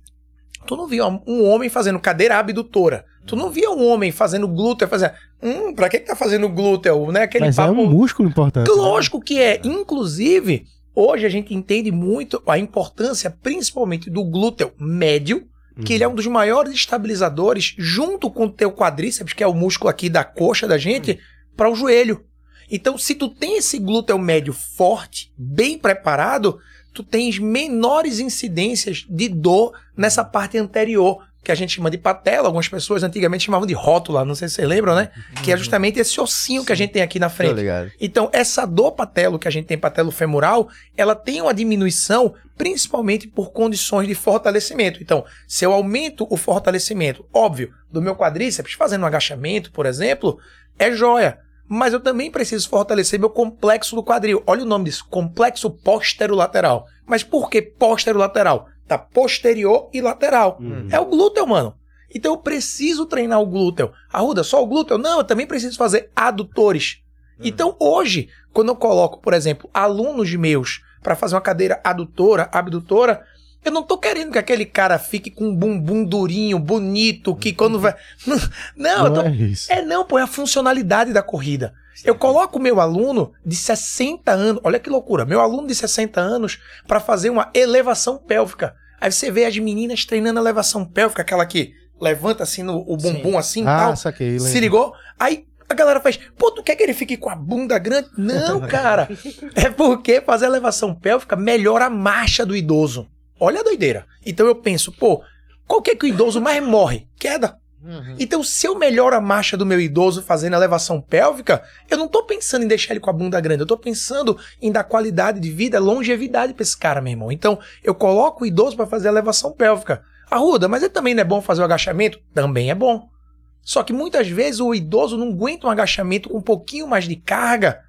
tu 0.65 0.75
não 0.75 0.87
via 0.87 1.05
um 1.05 1.43
homem 1.45 1.69
fazendo 1.69 1.99
cadeira 1.99 2.37
abdutora. 2.39 3.05
Tu 3.27 3.35
não 3.35 3.49
via 3.51 3.69
um 3.69 3.85
homem 3.87 4.11
fazendo 4.11 4.47
glúteo, 4.47 4.87
fazendo, 4.87 5.13
hum, 5.41 5.73
pra 5.73 5.87
que 5.89 5.99
que 5.99 6.07
tá 6.07 6.15
fazendo 6.15 6.49
glúteo, 6.49 7.11
né? 7.11 7.21
Aquele 7.21 7.45
Mas 7.45 7.57
é 7.57 7.61
papo 7.61 7.79
um 7.81 7.89
músculo 7.89 8.27
importante. 8.27 8.67
né? 8.69 8.75
Lógico 8.75 9.21
que 9.21 9.39
é. 9.39 9.61
Inclusive, 9.63 10.65
hoje 10.95 11.25
a 11.25 11.29
gente 11.29 11.53
entende 11.53 11.89
muito 11.91 12.41
a 12.47 12.57
importância, 12.57 13.29
principalmente, 13.29 14.09
do 14.09 14.23
glúteo 14.25 14.73
médio, 14.77 15.47
que 15.81 15.93
ele 15.93 16.03
é 16.03 16.07
um 16.07 16.15
dos 16.15 16.27
maiores 16.27 16.73
estabilizadores, 16.73 17.73
junto 17.77 18.29
com 18.29 18.45
o 18.45 18.51
teu 18.51 18.71
quadríceps, 18.71 19.33
que 19.33 19.43
é 19.43 19.47
o 19.47 19.53
músculo 19.53 19.89
aqui 19.89 20.09
da 20.09 20.23
coxa 20.23 20.67
da 20.67 20.77
gente, 20.77 21.19
para 21.55 21.69
o 21.69 21.75
joelho. 21.75 22.23
Então, 22.69 22.97
se 22.97 23.15
tu 23.15 23.29
tem 23.29 23.57
esse 23.57 23.79
glúteo 23.79 24.17
médio 24.17 24.53
forte, 24.53 25.31
bem 25.37 25.77
preparado, 25.77 26.59
tu 26.93 27.03
tens 27.03 27.39
menores 27.39 28.19
incidências 28.19 29.05
de 29.09 29.27
dor 29.27 29.73
nessa 29.97 30.23
parte 30.23 30.57
anterior, 30.57 31.25
que 31.43 31.51
a 31.51 31.55
gente 31.55 31.75
chama 31.75 31.91
de 31.91 31.97
patela. 31.97 32.47
Algumas 32.47 32.67
pessoas 32.67 33.03
antigamente 33.03 33.45
chamavam 33.45 33.67
de 33.67 33.73
rótula, 33.73 34.23
não 34.23 34.33
sei 34.33 34.47
se 34.47 34.55
vocês 34.55 34.67
lembram, 34.67 34.95
né? 34.95 35.09
Que 35.43 35.51
é 35.51 35.57
justamente 35.57 35.99
esse 35.99 36.19
ossinho 36.19 36.63
que 36.63 36.71
a 36.71 36.75
gente 36.75 36.91
tem 36.91 37.01
aqui 37.01 37.19
na 37.19 37.29
frente. 37.29 37.53
ligado. 37.53 37.91
Então, 37.99 38.29
essa 38.31 38.65
dor 38.65 38.93
patelo 38.93 39.37
que 39.37 39.47
a 39.47 39.51
gente 39.51 39.65
tem 39.65 39.77
patelo 39.77 40.11
femoral, 40.11 40.69
ela 40.95 41.15
tem 41.15 41.41
uma 41.41 41.53
diminuição 41.53 42.33
principalmente 42.57 43.27
por 43.27 43.51
condições 43.51 44.07
de 44.07 44.15
fortalecimento. 44.15 45.01
Então, 45.01 45.25
se 45.47 45.65
eu 45.65 45.73
aumento 45.73 46.25
o 46.29 46.37
fortalecimento, 46.37 47.25
óbvio, 47.33 47.73
do 47.91 48.01
meu 48.01 48.15
quadríceps, 48.15 48.73
fazendo 48.73 49.03
um 49.03 49.07
agachamento, 49.07 49.71
por 49.71 49.85
exemplo, 49.85 50.39
é 50.79 50.91
joia. 50.91 51.39
Mas 51.67 51.93
eu 51.93 51.99
também 51.99 52.29
preciso 52.29 52.69
fortalecer 52.69 53.19
meu 53.19 53.29
complexo 53.29 53.95
do 53.95 54.03
quadril. 54.03 54.43
Olha 54.45 54.63
o 54.63 54.67
nome 54.67 54.85
disso, 54.85 55.05
complexo 55.09 55.69
posterolateral. 55.69 56.85
Mas 57.05 57.23
por 57.23 57.49
que 57.49 57.61
posterolateral? 57.61 58.67
Tá 58.87 58.97
posterior 58.97 59.89
e 59.93 60.01
lateral. 60.01 60.59
É 60.89 60.99
o 60.99 61.05
glúteo, 61.05 61.47
mano. 61.47 61.75
Então 62.13 62.33
eu 62.33 62.37
preciso 62.37 63.05
treinar 63.05 63.41
o 63.41 63.45
glúteo. 63.45 63.91
Arruda, 64.11 64.43
só 64.43 64.61
o 64.63 64.67
glúteo? 64.67 64.97
Não, 64.97 65.19
eu 65.19 65.23
também 65.23 65.47
preciso 65.47 65.77
fazer 65.77 66.09
adutores. 66.15 67.01
Então 67.43 67.75
hoje, 67.79 68.29
quando 68.51 68.69
eu 68.69 68.75
coloco, 68.75 69.19
por 69.19 69.33
exemplo, 69.33 69.69
alunos 69.73 70.33
meus 70.35 70.81
para 71.01 71.15
fazer 71.15 71.35
uma 71.35 71.41
cadeira 71.41 71.81
adutora, 71.83 72.49
abdutora, 72.51 73.25
eu 73.65 73.71
não 73.71 73.83
tô 73.83 73.97
querendo 73.97 74.31
que 74.31 74.37
aquele 74.37 74.65
cara 74.65 74.99
fique 74.99 75.31
com 75.31 75.45
um 75.45 75.55
bumbum 75.55 76.03
durinho, 76.03 76.59
bonito, 76.59 77.35
que 77.35 77.53
quando 77.53 77.79
vai. 77.79 77.95
Não, 78.75 79.05
eu 79.05 79.11
Não 79.11 79.23
tô... 79.23 79.29
é 79.29 79.31
isso. 79.31 79.71
É 79.71 79.81
não, 79.81 80.05
pô, 80.05 80.19
é 80.19 80.23
a 80.23 80.27
funcionalidade 80.27 81.13
da 81.13 81.23
corrida. 81.23 81.73
Eu 82.03 82.15
coloco 82.15 82.57
o 82.57 82.61
meu 82.61 82.79
aluno 82.79 83.33
de 83.45 83.55
60 83.55 84.31
anos, 84.31 84.61
olha 84.63 84.79
que 84.79 84.89
loucura, 84.89 85.25
meu 85.25 85.39
aluno 85.39 85.67
de 85.67 85.75
60 85.75 86.19
anos 86.19 86.59
para 86.87 86.99
fazer 86.99 87.29
uma 87.29 87.49
elevação 87.53 88.17
pélvica. 88.17 88.75
Aí 88.99 89.11
você 89.11 89.29
vê 89.29 89.45
as 89.45 89.57
meninas 89.57 90.05
treinando 90.05 90.39
elevação 90.39 90.85
pélvica, 90.85 91.21
aquela 91.21 91.45
que 91.45 91.73
levanta 91.99 92.43
assim 92.43 92.63
no, 92.63 92.77
o 92.87 92.97
bumbum 92.97 93.37
assim 93.37 93.63
e 93.63 93.67
Ah, 93.67 93.77
tal. 93.77 93.95
saquei. 93.95 94.39
Se 94.39 94.59
ligou? 94.59 94.93
Aí 95.19 95.45
a 95.69 95.73
galera 95.73 95.99
faz, 95.99 96.19
pô, 96.37 96.51
tu 96.51 96.61
quer 96.63 96.75
que 96.75 96.83
ele 96.83 96.93
fique 96.93 97.17
com 97.17 97.29
a 97.29 97.35
bunda 97.35 97.77
grande? 97.79 98.09
Não, 98.17 98.61
cara. 98.67 99.07
É 99.55 99.69
porque 99.69 100.21
fazer 100.21 100.45
elevação 100.45 100.93
pélvica 100.95 101.35
melhora 101.35 101.85
a 101.85 101.89
marcha 101.89 102.45
do 102.45 102.55
idoso. 102.55 103.07
Olha 103.39 103.59
a 103.61 103.63
doideira. 103.63 104.05
Então 104.25 104.45
eu 104.47 104.55
penso, 104.55 104.91
pô, 104.91 105.21
qual 105.67 105.81
que 105.81 105.91
é 105.91 105.95
que 105.95 106.05
o 106.05 106.07
idoso 106.09 106.39
mais 106.41 106.61
morre? 106.63 107.07
Queda. 107.19 107.57
Então, 108.17 108.43
se 108.43 108.65
eu 108.65 108.77
melhoro 108.77 109.15
a 109.15 109.21
marcha 109.21 109.57
do 109.57 109.65
meu 109.65 109.79
idoso 109.79 110.21
fazendo 110.21 110.55
elevação 110.55 111.01
pélvica, 111.01 111.63
eu 111.89 111.97
não 111.97 112.07
tô 112.07 112.23
pensando 112.23 112.63
em 112.63 112.67
deixar 112.67 112.93
ele 112.93 112.99
com 112.99 113.09
a 113.09 113.13
bunda 113.13 113.39
grande, 113.41 113.61
eu 113.61 113.67
tô 113.67 113.77
pensando 113.77 114.37
em 114.61 114.71
dar 114.71 114.83
qualidade 114.83 115.39
de 115.39 115.51
vida, 115.51 115.79
longevidade 115.79 116.53
pra 116.53 116.63
esse 116.63 116.77
cara, 116.77 117.01
meu 117.01 117.11
irmão. 117.11 117.31
Então, 117.31 117.59
eu 117.83 117.93
coloco 117.93 118.43
o 118.43 118.47
idoso 118.47 118.75
pra 118.75 118.85
fazer 118.85 119.09
elevação 119.09 119.51
pélvica. 119.51 120.03
Arruda, 120.31 120.67
mas 120.67 120.81
ele 120.81 120.91
também 120.91 121.13
não 121.13 121.21
é 121.21 121.25
bom 121.25 121.41
fazer 121.41 121.61
o 121.61 121.65
agachamento? 121.65 122.19
Também 122.33 122.71
é 122.71 122.75
bom. 122.75 123.09
Só 123.61 123.83
que 123.83 123.93
muitas 123.93 124.27
vezes 124.27 124.59
o 124.59 124.73
idoso 124.73 125.17
não 125.17 125.29
aguenta 125.29 125.67
um 125.67 125.69
agachamento 125.69 126.29
com 126.29 126.37
um 126.37 126.41
pouquinho 126.41 126.87
mais 126.87 127.05
de 127.05 127.15
carga 127.15 127.81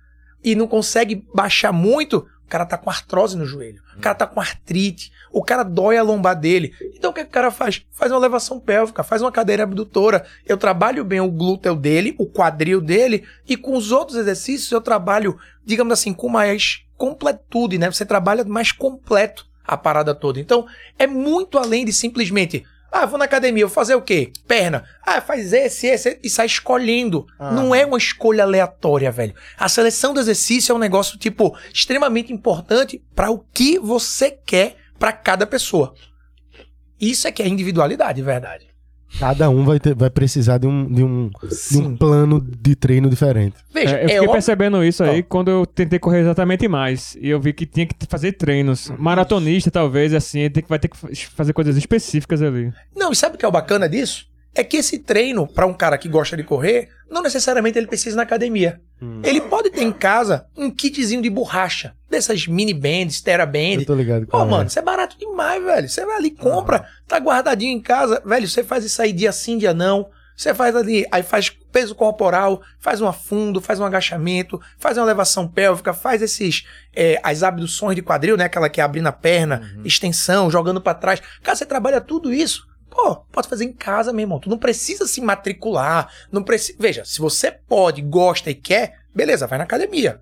e 0.43 0.55
não 0.55 0.67
consegue 0.67 1.27
baixar 1.35 1.73
muito, 1.73 2.27
o 2.47 2.49
cara 2.49 2.67
tá 2.67 2.77
com 2.77 2.91
artrose 2.91 3.37
no 3.37 3.47
joelho, 3.47 3.83
o 3.97 4.01
cara 4.01 4.15
tá 4.15 4.27
com 4.27 4.41
artrite, 4.41 5.11
o 5.33 5.43
cara 5.43 5.63
dói 5.63 5.97
a 5.97 6.03
lombar 6.03 6.39
dele. 6.39 6.73
Então 6.95 7.11
o 7.11 7.15
que, 7.15 7.23
que 7.23 7.31
o 7.31 7.33
cara 7.33 7.51
faz? 7.51 7.85
Faz 7.91 8.13
uma 8.13 8.19
elevação 8.19 8.61
pélvica, 8.61 9.03
faz 9.03 9.23
uma 9.23 9.33
cadeira 9.33 9.63
abdutora. 9.63 10.25
Eu 10.47 10.57
trabalho 10.57 11.05
bem 11.05 11.21
o 11.21 11.31
glúteo 11.31 11.75
dele, 11.75 12.15
o 12.19 12.27
quadril 12.27 12.81
dele, 12.81 13.25
e 13.49 13.57
com 13.57 13.77
os 13.77 13.91
outros 13.91 14.17
exercícios 14.17 14.71
eu 14.71 14.81
trabalho, 14.81 15.39
digamos 15.65 15.93
assim, 15.93 16.13
com 16.13 16.29
mais 16.29 16.85
completude, 16.97 17.79
né? 17.79 17.91
Você 17.91 18.05
trabalha 18.05 18.45
mais 18.45 18.71
completo 18.71 19.47
a 19.67 19.77
parada 19.77 20.15
toda. 20.15 20.39
Então 20.39 20.67
é 20.99 21.07
muito 21.07 21.59
além 21.59 21.85
de 21.85 21.93
simplesmente. 21.93 22.65
Ah, 22.97 23.07
vou 23.07 23.19
na 23.19 23.25
academia, 23.25 23.67
vou 23.67 23.75
fazer 23.75 23.97
o 23.97 24.01
quê? 24.01 24.33
Perna. 24.47 24.85
Ah, 25.05 25.21
faz 25.21 25.53
esse, 25.53 25.89
esse, 25.89 26.21
e 26.23 26.31
sai 26.31 26.47
escolhendo. 26.47 27.27
Não 27.41 27.75
é 27.75 27.85
uma 27.85 27.99
escolha 27.99 28.45
aleatória, 28.45 29.11
velho. 29.11 29.35
A 29.59 29.69
seleção 29.69 30.15
do 30.15 30.21
exercício 30.21 30.73
é 30.73 30.77
um 30.77 30.79
negócio, 30.79 31.19
tipo, 31.19 31.59
extremamente 31.73 32.33
importante 32.33 33.05
para 33.13 33.33
o 33.33 33.41
que 33.53 33.81
você 33.81 34.31
quer 34.31 34.77
para 34.97 35.13
cada 35.13 35.45
pessoa. 35.45 35.93
Isso 37.01 37.27
é 37.27 37.33
que 37.33 37.43
é 37.43 37.49
individualidade, 37.49 38.23
verdade. 38.23 38.74
Cada 39.19 39.49
um 39.49 39.65
vai, 39.65 39.79
ter, 39.79 39.95
vai 39.95 40.11
precisar 40.11 40.59
de 40.59 40.67
um, 40.67 40.87
de, 40.93 41.03
um, 41.05 41.31
de 41.71 41.79
um 41.79 41.97
plano 41.97 42.41
de 42.41 42.75
treino 42.75 43.09
diferente. 43.09 43.57
Veja, 43.73 43.97
É, 43.97 43.99
eu 43.99 43.99
é, 43.99 44.03
fiquei 44.03 44.19
óbvio. 44.21 44.33
percebendo 44.33 44.85
isso 44.85 45.05
aí 45.05 45.23
quando 45.23 45.51
eu 45.51 45.65
tentei 45.67 45.99
correr 45.99 46.21
exatamente 46.21 46.67
mais. 46.69 47.17
E 47.21 47.29
eu 47.31 47.41
vi 47.41 47.53
que 47.53 47.65
tinha 47.67 47.87
que 47.87 47.95
fazer 48.09 48.33
treinos. 48.33 48.91
Maratonista, 48.99 49.71
talvez, 49.71 50.13
assim, 50.13 50.49
tem 50.51 50.63
que, 50.63 50.69
vai 50.69 50.79
ter 50.79 50.89
que 50.89 50.97
fa- 50.97 51.09
fazer 51.37 51.53
coisas 51.53 51.77
específicas 51.77 52.43
ali. 52.43 52.73
Não, 52.97 53.13
e 53.13 53.17
sabe 53.17 53.37
o 53.37 53.39
que 53.39 53.45
é 53.45 53.49
o 53.49 53.53
bacana 53.53 53.89
disso? 53.89 54.27
É 54.57 54.63
que 54.63 54.77
esse 54.77 54.99
treino, 55.01 55.47
para 55.49 55.67
um 55.67 55.75
cara 55.75 55.99
que 55.99 56.09
gosta 56.09 56.37
de 56.37 56.45
correr, 56.45 56.89
não 57.11 57.23
necessariamente 57.23 57.77
ele 57.77 57.89
precisa 57.89 58.15
ir 58.15 58.19
na 58.19 58.23
academia. 58.23 58.81
Ele 59.23 59.41
pode 59.41 59.71
ter 59.71 59.83
em 59.83 59.93
casa 59.93 60.47
um 60.57 60.71
kitzinho 60.71 61.23
de 61.23 61.31
borracha, 61.31 61.95
dessas 62.11 62.47
mini 62.47 62.75
bands, 62.75 63.21
teraband. 63.21 63.81
Eu 63.81 63.87
tô 63.87 63.95
ligado. 63.95 64.27
Pô, 64.27 64.43
é. 64.43 64.45
mano, 64.45 64.67
isso 64.67 64.79
é 64.79 64.83
barato 64.83 65.19
demais, 65.19 65.63
velho. 65.63 65.89
Você 65.89 66.05
vai 66.05 66.17
ali, 66.17 66.31
compra, 66.31 66.87
tá 67.07 67.19
guardadinho 67.19 67.77
em 67.77 67.81
casa. 67.81 68.23
Velho, 68.25 68.49
você 68.49 68.63
faz 68.63 68.85
isso 68.85 69.01
aí 69.01 69.13
dia 69.13 69.33
sim, 69.33 69.59
dia 69.59 69.75
não. 69.75 70.09
Você 70.37 70.53
faz 70.53 70.75
ali, 70.75 71.07
aí 71.13 71.23
faz 71.23 71.49
peso 71.49 71.95
corporal, 71.95 72.61
faz 72.79 73.01
um 73.01 73.07
afundo, 73.07 73.61
faz 73.61 73.79
um 73.79 73.85
agachamento, 73.85 74.61
faz 74.79 74.97
uma 74.97 75.05
elevação 75.05 75.47
pélvica, 75.47 75.95
faz 75.95 76.23
esses, 76.23 76.67
é, 76.95 77.21
as 77.23 77.43
abduções 77.43 77.95
de 77.95 78.03
quadril, 78.03 78.37
né? 78.37 78.45
Aquela 78.45 78.69
que 78.69 78.81
é 78.81 78.85
abrindo 78.85 79.07
a 79.07 79.13
perna, 79.13 79.79
extensão, 79.85 80.51
jogando 80.51 80.81
pra 80.81 80.95
trás. 80.95 81.23
Cara, 81.43 81.57
você 81.57 81.65
trabalha 81.65 82.01
tudo 82.01 82.33
isso. 82.33 82.67
Pô, 82.95 83.17
pode 83.33 83.49
fazer 83.49 83.65
em 83.65 83.73
casa, 83.73 84.13
meu 84.13 84.23
irmão. 84.23 84.39
Tu 84.39 84.49
não 84.49 84.57
precisa 84.57 85.07
se 85.07 85.21
matricular, 85.21 86.09
não 86.31 86.45
precisa... 86.45 86.79
Veja, 86.81 87.05
se 87.05 87.19
você 87.19 87.51
pode, 87.51 88.01
gosta 88.01 88.51
e 88.51 88.55
quer, 88.55 89.01
beleza, 89.13 89.49
vai 89.49 89.59
na 89.59 89.65
academia. 89.65 90.21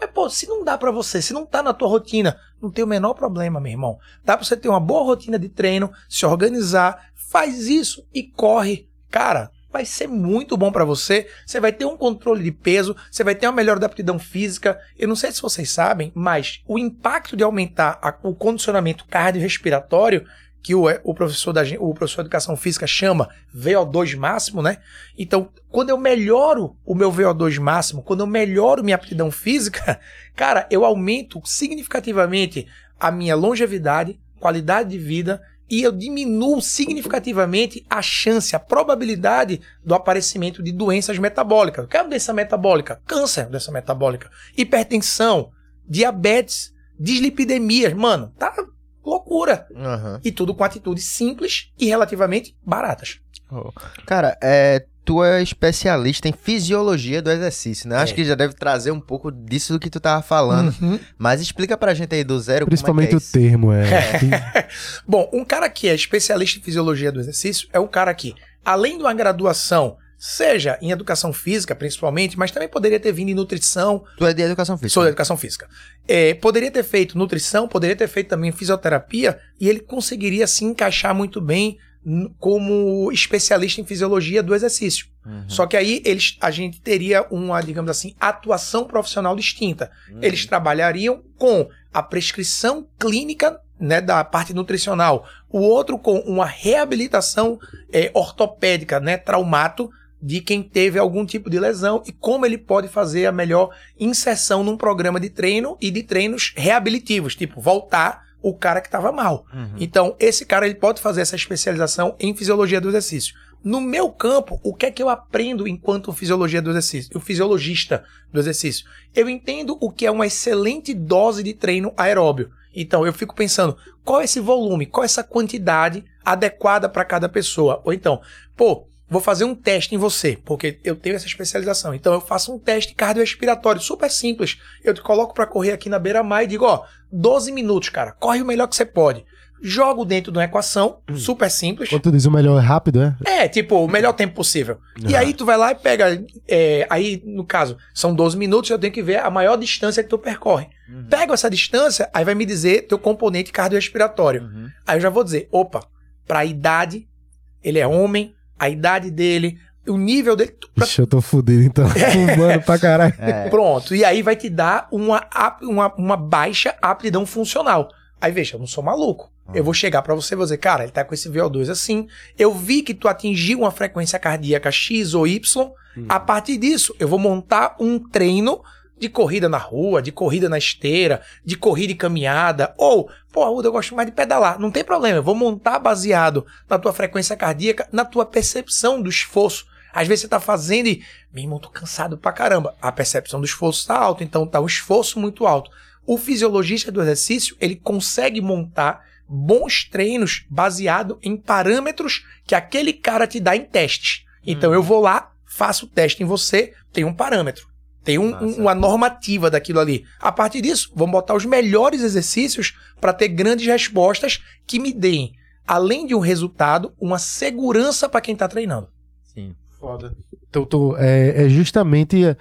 Mas, 0.00 0.10
pô, 0.10 0.28
se 0.30 0.48
não 0.48 0.64
dá 0.64 0.78
pra 0.78 0.90
você, 0.90 1.20
se 1.20 1.34
não 1.34 1.44
tá 1.44 1.62
na 1.62 1.74
tua 1.74 1.86
rotina, 1.86 2.36
não 2.60 2.70
tem 2.70 2.82
o 2.82 2.88
menor 2.88 3.12
problema, 3.12 3.60
meu 3.60 3.70
irmão. 3.70 3.98
Dá 4.24 4.36
pra 4.36 4.44
você 4.44 4.56
ter 4.56 4.68
uma 4.70 4.80
boa 4.80 5.04
rotina 5.04 5.38
de 5.38 5.50
treino, 5.50 5.92
se 6.08 6.24
organizar, 6.24 7.10
faz 7.14 7.68
isso 7.68 8.06
e 8.12 8.22
corre. 8.22 8.88
Cara, 9.10 9.50
vai 9.70 9.84
ser 9.84 10.08
muito 10.08 10.56
bom 10.56 10.72
pra 10.72 10.84
você. 10.84 11.28
Você 11.46 11.60
vai 11.60 11.72
ter 11.72 11.84
um 11.84 11.96
controle 11.96 12.42
de 12.42 12.50
peso, 12.52 12.96
você 13.10 13.22
vai 13.22 13.34
ter 13.34 13.46
uma 13.46 13.52
melhor 13.52 13.82
aptidão 13.84 14.18
física. 14.18 14.80
Eu 14.98 15.08
não 15.08 15.16
sei 15.16 15.30
se 15.30 15.42
vocês 15.42 15.70
sabem, 15.70 16.10
mas 16.14 16.62
o 16.66 16.78
impacto 16.78 17.36
de 17.36 17.44
aumentar 17.44 17.98
a- 18.00 18.16
o 18.22 18.34
condicionamento 18.34 19.04
cardiorrespiratório, 19.06 20.26
que 20.64 20.74
o, 20.74 20.86
o 21.04 21.14
professor 21.14 21.52
da 21.52 21.62
o 21.78 21.92
professor 21.92 22.22
de 22.22 22.28
educação 22.28 22.56
física 22.56 22.86
chama 22.86 23.28
VO2 23.54 24.16
máximo, 24.16 24.62
né? 24.62 24.78
Então, 25.16 25.50
quando 25.68 25.90
eu 25.90 25.98
melhoro 25.98 26.74
o 26.86 26.94
meu 26.94 27.12
VO2 27.12 27.60
máximo, 27.60 28.02
quando 28.02 28.20
eu 28.20 28.26
melhoro 28.26 28.82
minha 28.82 28.96
aptidão 28.96 29.30
física, 29.30 30.00
cara, 30.34 30.66
eu 30.70 30.82
aumento 30.82 31.38
significativamente 31.44 32.66
a 32.98 33.10
minha 33.10 33.36
longevidade, 33.36 34.18
qualidade 34.40 34.88
de 34.88 34.98
vida 34.98 35.42
e 35.70 35.82
eu 35.82 35.92
diminuo 35.92 36.62
significativamente 36.62 37.84
a 37.90 38.00
chance, 38.00 38.56
a 38.56 38.58
probabilidade 38.58 39.60
do 39.84 39.94
aparecimento 39.94 40.62
de 40.62 40.72
doenças 40.72 41.18
metabólicas. 41.18 41.84
O 41.84 41.88
que 41.88 41.96
é 41.98 42.04
doença 42.04 42.32
metabólica? 42.32 43.02
Câncer, 43.06 43.50
doença 43.50 43.70
metabólica, 43.70 44.30
hipertensão, 44.56 45.50
diabetes, 45.86 46.72
dislipidemias. 46.98 47.92
Mano, 47.92 48.32
tá 48.38 48.54
loucura. 49.04 49.66
Aham. 49.76 50.20
E 50.24 50.32
tudo 50.32 50.54
com 50.54 50.64
atitudes 50.64 51.04
simples 51.04 51.70
e 51.78 51.86
relativamente 51.86 52.56
baratas. 52.64 53.18
Cara, 54.06 54.36
é, 54.42 54.84
tu 55.04 55.22
é 55.22 55.40
especialista 55.42 56.28
em 56.28 56.32
fisiologia 56.32 57.22
do 57.22 57.30
exercício, 57.30 57.88
né? 57.88 57.96
Acho 57.96 58.12
É. 58.12 58.16
que 58.16 58.24
já 58.24 58.34
deve 58.34 58.54
trazer 58.54 58.90
um 58.90 59.00
pouco 59.00 59.30
disso 59.30 59.72
do 59.74 59.78
que 59.78 59.88
tu 59.90 60.00
tava 60.00 60.22
falando. 60.22 60.74
Uhum. 60.80 60.98
Mas 61.16 61.40
explica 61.40 61.76
pra 61.76 61.94
gente 61.94 62.14
aí 62.14 62.24
do 62.24 62.38
zero 62.40 62.66
Principalmente 62.66 63.10
como 63.10 63.16
é 63.16 63.18
o 63.18 63.20
que 63.20 63.38
é 63.38 63.40
isso. 63.40 63.50
termo, 63.50 63.72
é. 63.72 64.68
Bom, 65.06 65.28
um 65.32 65.44
cara 65.44 65.68
que 65.68 65.88
é 65.88 65.94
especialista 65.94 66.58
em 66.58 66.62
fisiologia 66.62 67.12
do 67.12 67.20
exercício 67.20 67.68
é 67.72 67.78
um 67.78 67.86
cara 67.86 68.12
que, 68.14 68.34
além 68.64 68.96
de 68.96 69.04
uma 69.04 69.14
graduação, 69.14 69.96
seja 70.18 70.78
em 70.80 70.90
educação 70.90 71.32
física, 71.32 71.74
principalmente, 71.74 72.38
mas 72.38 72.50
também 72.50 72.68
poderia 72.68 73.00
ter 73.00 73.12
vindo 73.12 73.30
em 73.30 73.34
nutrição, 73.34 74.04
Tu 74.16 74.26
é 74.26 74.32
de 74.32 74.42
educação 74.42 74.76
física. 74.76 74.94
Sou 74.94 75.02
da 75.02 75.08
educação 75.08 75.36
física. 75.36 75.68
É, 76.06 76.34
poderia 76.34 76.70
ter 76.70 76.82
feito 76.82 77.18
nutrição, 77.18 77.68
poderia 77.68 77.96
ter 77.96 78.08
feito 78.08 78.28
também 78.28 78.52
fisioterapia, 78.52 79.38
e 79.60 79.68
ele 79.68 79.80
conseguiria 79.80 80.46
se 80.46 80.64
encaixar 80.64 81.14
muito 81.14 81.40
bem 81.40 81.78
como 82.38 83.10
especialista 83.10 83.80
em 83.80 83.84
fisiologia 83.84 84.42
do 84.42 84.54
exercício. 84.54 85.06
Uhum. 85.24 85.44
Só 85.48 85.66
que 85.66 85.76
aí 85.76 86.02
eles, 86.04 86.36
a 86.40 86.50
gente 86.50 86.80
teria 86.80 87.26
uma, 87.30 87.60
digamos 87.62 87.90
assim, 87.90 88.14
atuação 88.20 88.84
profissional 88.84 89.34
distinta. 89.34 89.90
Uhum. 90.10 90.18
Eles 90.20 90.44
trabalhariam 90.44 91.22
com 91.38 91.68
a 91.92 92.02
prescrição 92.02 92.86
clínica 92.98 93.58
né, 93.80 94.00
da 94.00 94.22
parte 94.22 94.52
nutricional, 94.52 95.26
o 95.50 95.60
outro 95.60 95.98
com 95.98 96.18
uma 96.20 96.46
reabilitação 96.46 97.58
é, 97.92 98.10
ortopédica, 98.14 99.00
né, 99.00 99.16
traumato, 99.16 99.90
de 100.24 100.40
quem 100.40 100.62
teve 100.62 100.98
algum 100.98 101.26
tipo 101.26 101.50
de 101.50 101.60
lesão 101.60 102.02
e 102.06 102.10
como 102.10 102.46
ele 102.46 102.56
pode 102.56 102.88
fazer 102.88 103.26
a 103.26 103.32
melhor 103.32 103.68
inserção 104.00 104.64
num 104.64 104.74
programa 104.74 105.20
de 105.20 105.28
treino 105.28 105.76
e 105.78 105.90
de 105.90 106.02
treinos 106.02 106.54
reabilitivos, 106.56 107.36
tipo 107.36 107.60
voltar 107.60 108.24
o 108.40 108.54
cara 108.54 108.80
que 108.80 108.88
estava 108.88 109.12
mal. 109.12 109.44
Uhum. 109.52 109.76
Então, 109.78 110.16
esse 110.18 110.46
cara 110.46 110.64
ele 110.64 110.76
pode 110.76 111.02
fazer 111.02 111.20
essa 111.20 111.36
especialização 111.36 112.16
em 112.18 112.34
fisiologia 112.34 112.80
do 112.80 112.88
exercício. 112.88 113.34
No 113.62 113.82
meu 113.82 114.10
campo, 114.10 114.58
o 114.62 114.74
que 114.74 114.86
é 114.86 114.90
que 114.90 115.02
eu 115.02 115.10
aprendo 115.10 115.68
enquanto 115.68 116.12
fisiologia 116.12 116.62
do 116.62 116.70
exercício? 116.70 117.10
O 117.14 117.20
fisiologista 117.20 118.02
do 118.32 118.40
exercício. 118.40 118.86
Eu 119.14 119.28
entendo 119.28 119.76
o 119.78 119.90
que 119.90 120.06
é 120.06 120.10
uma 120.10 120.26
excelente 120.26 120.94
dose 120.94 121.42
de 121.42 121.52
treino 121.52 121.92
aeróbio. 121.98 122.50
Então, 122.74 123.06
eu 123.06 123.12
fico 123.12 123.34
pensando, 123.34 123.76
qual 124.02 124.22
é 124.22 124.24
esse 124.24 124.40
volume, 124.40 124.86
qual 124.86 125.04
é 125.04 125.06
essa 125.06 125.22
quantidade 125.22 126.02
adequada 126.24 126.88
para 126.88 127.04
cada 127.04 127.28
pessoa? 127.28 127.82
Ou 127.84 127.92
então, 127.92 128.20
pô, 128.56 128.88
vou 129.14 129.22
fazer 129.22 129.44
um 129.44 129.54
teste 129.54 129.94
em 129.94 129.98
você, 129.98 130.36
porque 130.44 130.80
eu 130.84 130.96
tenho 130.96 131.14
essa 131.14 131.26
especialização. 131.26 131.94
Então, 131.94 132.12
eu 132.12 132.20
faço 132.20 132.52
um 132.52 132.58
teste 132.58 132.94
cardiorrespiratório 132.94 133.80
super 133.80 134.10
simples. 134.10 134.58
Eu 134.82 134.92
te 134.92 135.00
coloco 135.00 135.32
para 135.32 135.46
correr 135.46 135.72
aqui 135.72 135.88
na 135.88 135.98
beira-mar 135.98 136.42
e 136.42 136.48
digo, 136.48 136.64
ó, 136.64 136.84
12 137.12 137.52
minutos, 137.52 137.88
cara, 137.90 138.12
corre 138.12 138.42
o 138.42 138.44
melhor 138.44 138.66
que 138.66 138.74
você 138.74 138.84
pode. 138.84 139.24
Jogo 139.62 140.04
dentro 140.04 140.32
de 140.32 140.38
uma 140.38 140.44
equação, 140.44 140.98
super 141.14 141.48
simples. 141.48 141.88
Quando 141.88 142.02
tu 142.02 142.12
diz 142.12 142.26
o 142.26 142.30
melhor 142.30 142.60
é 142.60 142.66
rápido, 142.66 143.00
é? 143.00 143.16
É, 143.24 143.48
tipo, 143.48 143.82
o 143.82 143.88
melhor 143.88 144.12
tempo 144.12 144.34
possível. 144.34 144.78
E 145.08 145.16
aí 145.16 145.32
tu 145.32 145.46
vai 145.46 145.56
lá 145.56 145.70
e 145.70 145.74
pega. 145.76 146.22
é, 146.46 146.86
aí, 146.90 147.22
no 147.24 147.46
caso, 147.46 147.78
são 147.94 148.14
12 148.14 148.36
minutos, 148.36 148.68
eu 148.68 148.78
tenho 148.78 148.92
que 148.92 149.02
ver 149.02 149.20
a 149.20 149.30
maior 149.30 149.56
distância 149.56 150.02
que 150.02 150.10
tu 150.10 150.18
percorre. 150.18 150.68
Pego 151.08 151.32
essa 151.32 151.48
distância, 151.48 152.10
aí 152.12 152.24
vai 152.24 152.34
me 152.34 152.44
dizer 152.44 152.88
teu 152.88 152.98
componente 152.98 153.52
cardiorrespiratório. 153.52 154.42
Uhum. 154.42 154.68
Aí 154.86 154.96
eu 154.96 155.00
já 155.00 155.08
vou 155.08 155.24
dizer, 155.24 155.48
opa, 155.50 155.80
pra 156.26 156.44
idade, 156.44 157.08
ele 157.62 157.78
é 157.78 157.86
homem, 157.86 158.34
a 158.58 158.68
idade 158.68 159.10
dele, 159.10 159.58
o 159.86 159.96
nível 159.96 160.34
dele. 160.36 160.52
tu- 160.52 160.68
pra- 160.74 160.84
Ixi, 160.86 161.00
eu 161.00 161.06
tô 161.06 161.20
fudido, 161.20 161.62
então. 161.62 161.86
Fumando 161.88 162.62
pra 162.62 162.78
caralho. 162.78 163.14
É. 163.18 163.48
Pronto. 163.50 163.94
E 163.94 164.04
aí 164.04 164.22
vai 164.22 164.36
te 164.36 164.48
dar 164.48 164.88
uma, 164.90 165.26
uma, 165.62 165.94
uma 165.96 166.16
baixa 166.16 166.74
aptidão 166.80 167.26
funcional. 167.26 167.88
Aí 168.20 168.32
veja, 168.32 168.56
eu 168.56 168.60
não 168.60 168.66
sou 168.66 168.82
maluco. 168.82 169.30
Eu 169.52 169.62
vou 169.62 169.74
chegar 169.74 170.00
pra 170.00 170.14
você 170.14 170.32
e 170.34 170.36
vou 170.36 170.46
dizer, 170.46 170.56
cara, 170.56 170.84
ele 170.84 170.92
tá 170.92 171.04
com 171.04 171.12
esse 171.12 171.28
VO2 171.28 171.68
assim. 171.68 172.06
Eu 172.38 172.54
vi 172.54 172.80
que 172.80 172.94
tu 172.94 173.06
atingiu 173.08 173.58
uma 173.58 173.70
frequência 173.70 174.18
cardíaca 174.18 174.70
X 174.70 175.12
ou 175.12 175.26
Y. 175.26 175.70
A 176.08 176.18
partir 176.18 176.56
disso, 176.56 176.94
eu 176.98 177.06
vou 177.06 177.18
montar 177.18 177.76
um 177.78 177.98
treino 177.98 178.62
de 178.98 179.08
corrida 179.08 179.48
na 179.48 179.58
rua, 179.58 180.00
de 180.00 180.12
corrida 180.12 180.48
na 180.48 180.58
esteira, 180.58 181.22
de 181.44 181.56
corrida 181.56 181.92
e 181.92 181.96
caminhada. 181.96 182.74
Ou, 182.78 183.10
pô, 183.32 183.42
Arruda, 183.42 183.68
eu 183.68 183.72
gosto 183.72 183.94
mais 183.94 184.06
de 184.06 184.14
pedalar. 184.14 184.58
Não 184.58 184.70
tem 184.70 184.84
problema, 184.84 185.18
eu 185.18 185.22
vou 185.22 185.34
montar 185.34 185.78
baseado 185.78 186.46
na 186.68 186.78
tua 186.78 186.92
frequência 186.92 187.36
cardíaca, 187.36 187.88
na 187.92 188.04
tua 188.04 188.24
percepção 188.24 189.02
do 189.02 189.08
esforço. 189.08 189.66
Às 189.92 190.08
vezes 190.08 190.22
você 190.22 190.28
tá 190.28 190.40
fazendo 190.40 190.88
e, 190.88 191.02
meu 191.32 191.44
irmão, 191.44 191.58
tô 191.58 191.68
cansado 191.68 192.18
pra 192.18 192.32
caramba. 192.32 192.74
A 192.82 192.90
percepção 192.90 193.40
do 193.40 193.46
esforço 193.46 193.86
tá 193.86 193.96
alta, 193.96 194.24
então 194.24 194.46
tá 194.46 194.60
um 194.60 194.66
esforço 194.66 195.20
muito 195.20 195.46
alto. 195.46 195.70
O 196.06 196.18
fisiologista 196.18 196.90
do 196.90 197.00
exercício, 197.00 197.56
ele 197.60 197.76
consegue 197.76 198.40
montar 198.40 199.04
bons 199.28 199.84
treinos 199.84 200.44
baseado 200.50 201.18
em 201.22 201.36
parâmetros 201.36 202.26
que 202.46 202.54
aquele 202.54 202.92
cara 202.92 203.26
te 203.26 203.40
dá 203.40 203.56
em 203.56 203.64
testes. 203.64 204.24
Então 204.46 204.74
eu 204.74 204.82
vou 204.82 205.00
lá, 205.00 205.32
faço 205.46 205.86
o 205.86 205.88
teste 205.88 206.22
em 206.22 206.26
você, 206.26 206.74
tem 206.92 207.04
um 207.04 207.14
parâmetro. 207.14 207.73
Tem 208.04 208.18
um- 208.18 208.30
Massa. 208.32 208.44
um- 208.44 208.54
uma 208.62 208.74
normativa 208.74 209.50
daquilo 209.50 209.80
ali. 209.80 210.04
A 210.20 210.30
partir 210.30 210.60
disso, 210.60 210.92
vamos 210.94 211.12
botar 211.12 211.34
os 211.34 211.44
melhores 211.46 212.02
exercícios 212.02 212.76
para 213.00 213.12
ter 213.14 213.28
grandes 213.28 213.66
respostas 213.66 214.42
que 214.66 214.78
me 214.78 214.92
deem, 214.92 215.32
além 215.66 216.06
de 216.06 216.14
um 216.14 216.20
resultado, 216.20 216.92
uma 217.00 217.18
segurança 217.18 218.08
para 218.08 218.20
quem 218.20 218.34
está 218.34 218.46
treinando. 218.46 218.88
Sim. 219.24 219.54
Foda. 219.80 220.14
Então, 220.48 220.64
tô- 220.64 220.96
é, 220.96 221.44
é 221.44 221.48
justamente 221.48 222.36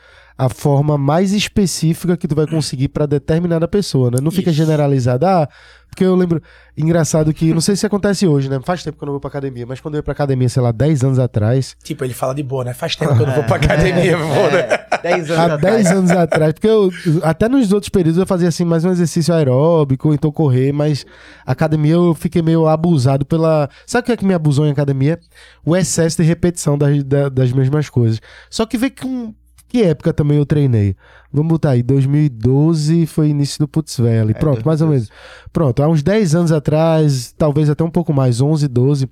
a, 0.46 0.50
forma 0.50 0.98
mais 0.98 1.32
específica 1.34 2.16
que 2.18 2.28
tu 2.28 2.36
vai 2.36 2.48
conseguir 2.48 2.90
pra 2.90 3.06
determinada 3.06 3.68
pessoa, 3.68 4.10
né? 4.12 4.18
Não 4.22 4.32
fica 4.32 4.50
Isso. 4.50 4.58
generalizado. 4.58 5.26
Ah, 5.26 5.48
porque 5.90 6.04
eu 6.04 6.16
lembro, 6.16 6.42
engraçado 6.76 7.32
que, 7.32 7.54
não 7.54 7.62
sei 7.62 7.76
se 7.76 7.86
acontece 7.86 8.26
hoje, 8.26 8.50
né? 8.50 8.60
Faz 8.66 8.82
tempo 8.84 8.98
que 8.98 9.04
eu 9.04 9.06
não 9.06 9.14
vou 9.14 9.20
pra 9.22 9.28
academia, 9.30 9.64
mas 9.66 9.80
quando 9.80 9.94
eu 9.94 10.00
ia 10.00 10.04
pra 10.04 10.12
academia, 10.14 10.50
sei 10.50 10.62
lá, 10.64 10.72
10 10.72 11.04
anos 11.04 11.20
atrás, 11.20 11.76
Tipo, 11.84 12.04
ele 12.04 12.16
fala 12.16 12.34
de 12.34 12.42
boa, 12.42 12.64
né? 12.64 12.74
Faz 12.74 12.96
tempo 12.96 13.16
que 13.16 13.22
eu 13.22 13.28
não 13.28 13.36
vou 13.36 13.44
pra 13.44 13.58
academia, 13.64 14.18
vou, 14.18 14.52
né? 14.52 14.60
É, 14.70 14.98
10 15.04 15.30
anos 15.30 15.38
há 15.38 15.54
atrás. 15.54 15.76
10 15.76 15.92
anos 15.92 16.12
atrás, 16.12 16.54
porque 16.54 16.68
eu, 16.68 16.90
até 17.22 17.48
nos 17.48 17.72
outros 17.72 17.90
períodos 17.90 18.18
eu 18.20 18.26
fazia 18.26 18.48
assim, 18.48 18.66
mais 18.66 18.84
um 18.84 18.90
exercício 18.92 19.32
aeróbico, 19.36 20.12
então 20.16 20.32
correr, 20.32 20.72
mas 20.74 21.06
academia 21.46 21.94
eu 21.94 22.16
fiquei 22.16 22.42
meio 22.42 22.66
abusado 22.68 23.24
pela. 23.24 23.70
Sabe 23.86 24.02
o 24.02 24.06
que 24.08 24.12
é 24.14 24.18
que 24.18 24.26
me 24.26 24.34
abusou 24.34 24.66
em 24.66 24.72
academia? 24.72 25.20
O 25.64 25.76
excesso 25.78 26.18
de 26.18 26.24
repetição 26.28 26.76
das, 26.76 27.04
da- 27.04 27.30
das 27.30 27.52
mesmas 27.52 27.88
coisas. 27.88 28.20
Só 28.50 28.66
que 28.66 28.78
vê 28.80 28.90
com. 28.90 29.32
Que 29.74 29.82
época 29.82 30.14
também 30.14 30.38
eu 30.38 30.46
treinei? 30.46 30.96
Vamos 31.32 31.50
botar 31.50 31.72
aí, 31.72 31.82
2012 31.82 33.08
foi 33.08 33.30
início 33.30 33.58
do 33.58 33.68
Putz 33.68 33.98
Valley. 33.98 34.36
Pronto, 34.36 34.64
mais 34.64 34.82
ou 34.84 34.88
menos. 34.88 35.10
Pronto, 35.52 35.82
há 35.82 35.88
uns 35.88 36.04
10 36.04 36.36
anos 36.36 36.52
atrás, 36.52 37.34
talvez 37.36 37.72
até 37.72 37.84
um 37.84 37.90
pouco 37.90 38.14
mais, 38.14 38.40
11, 38.40 38.68
12. 38.68 39.10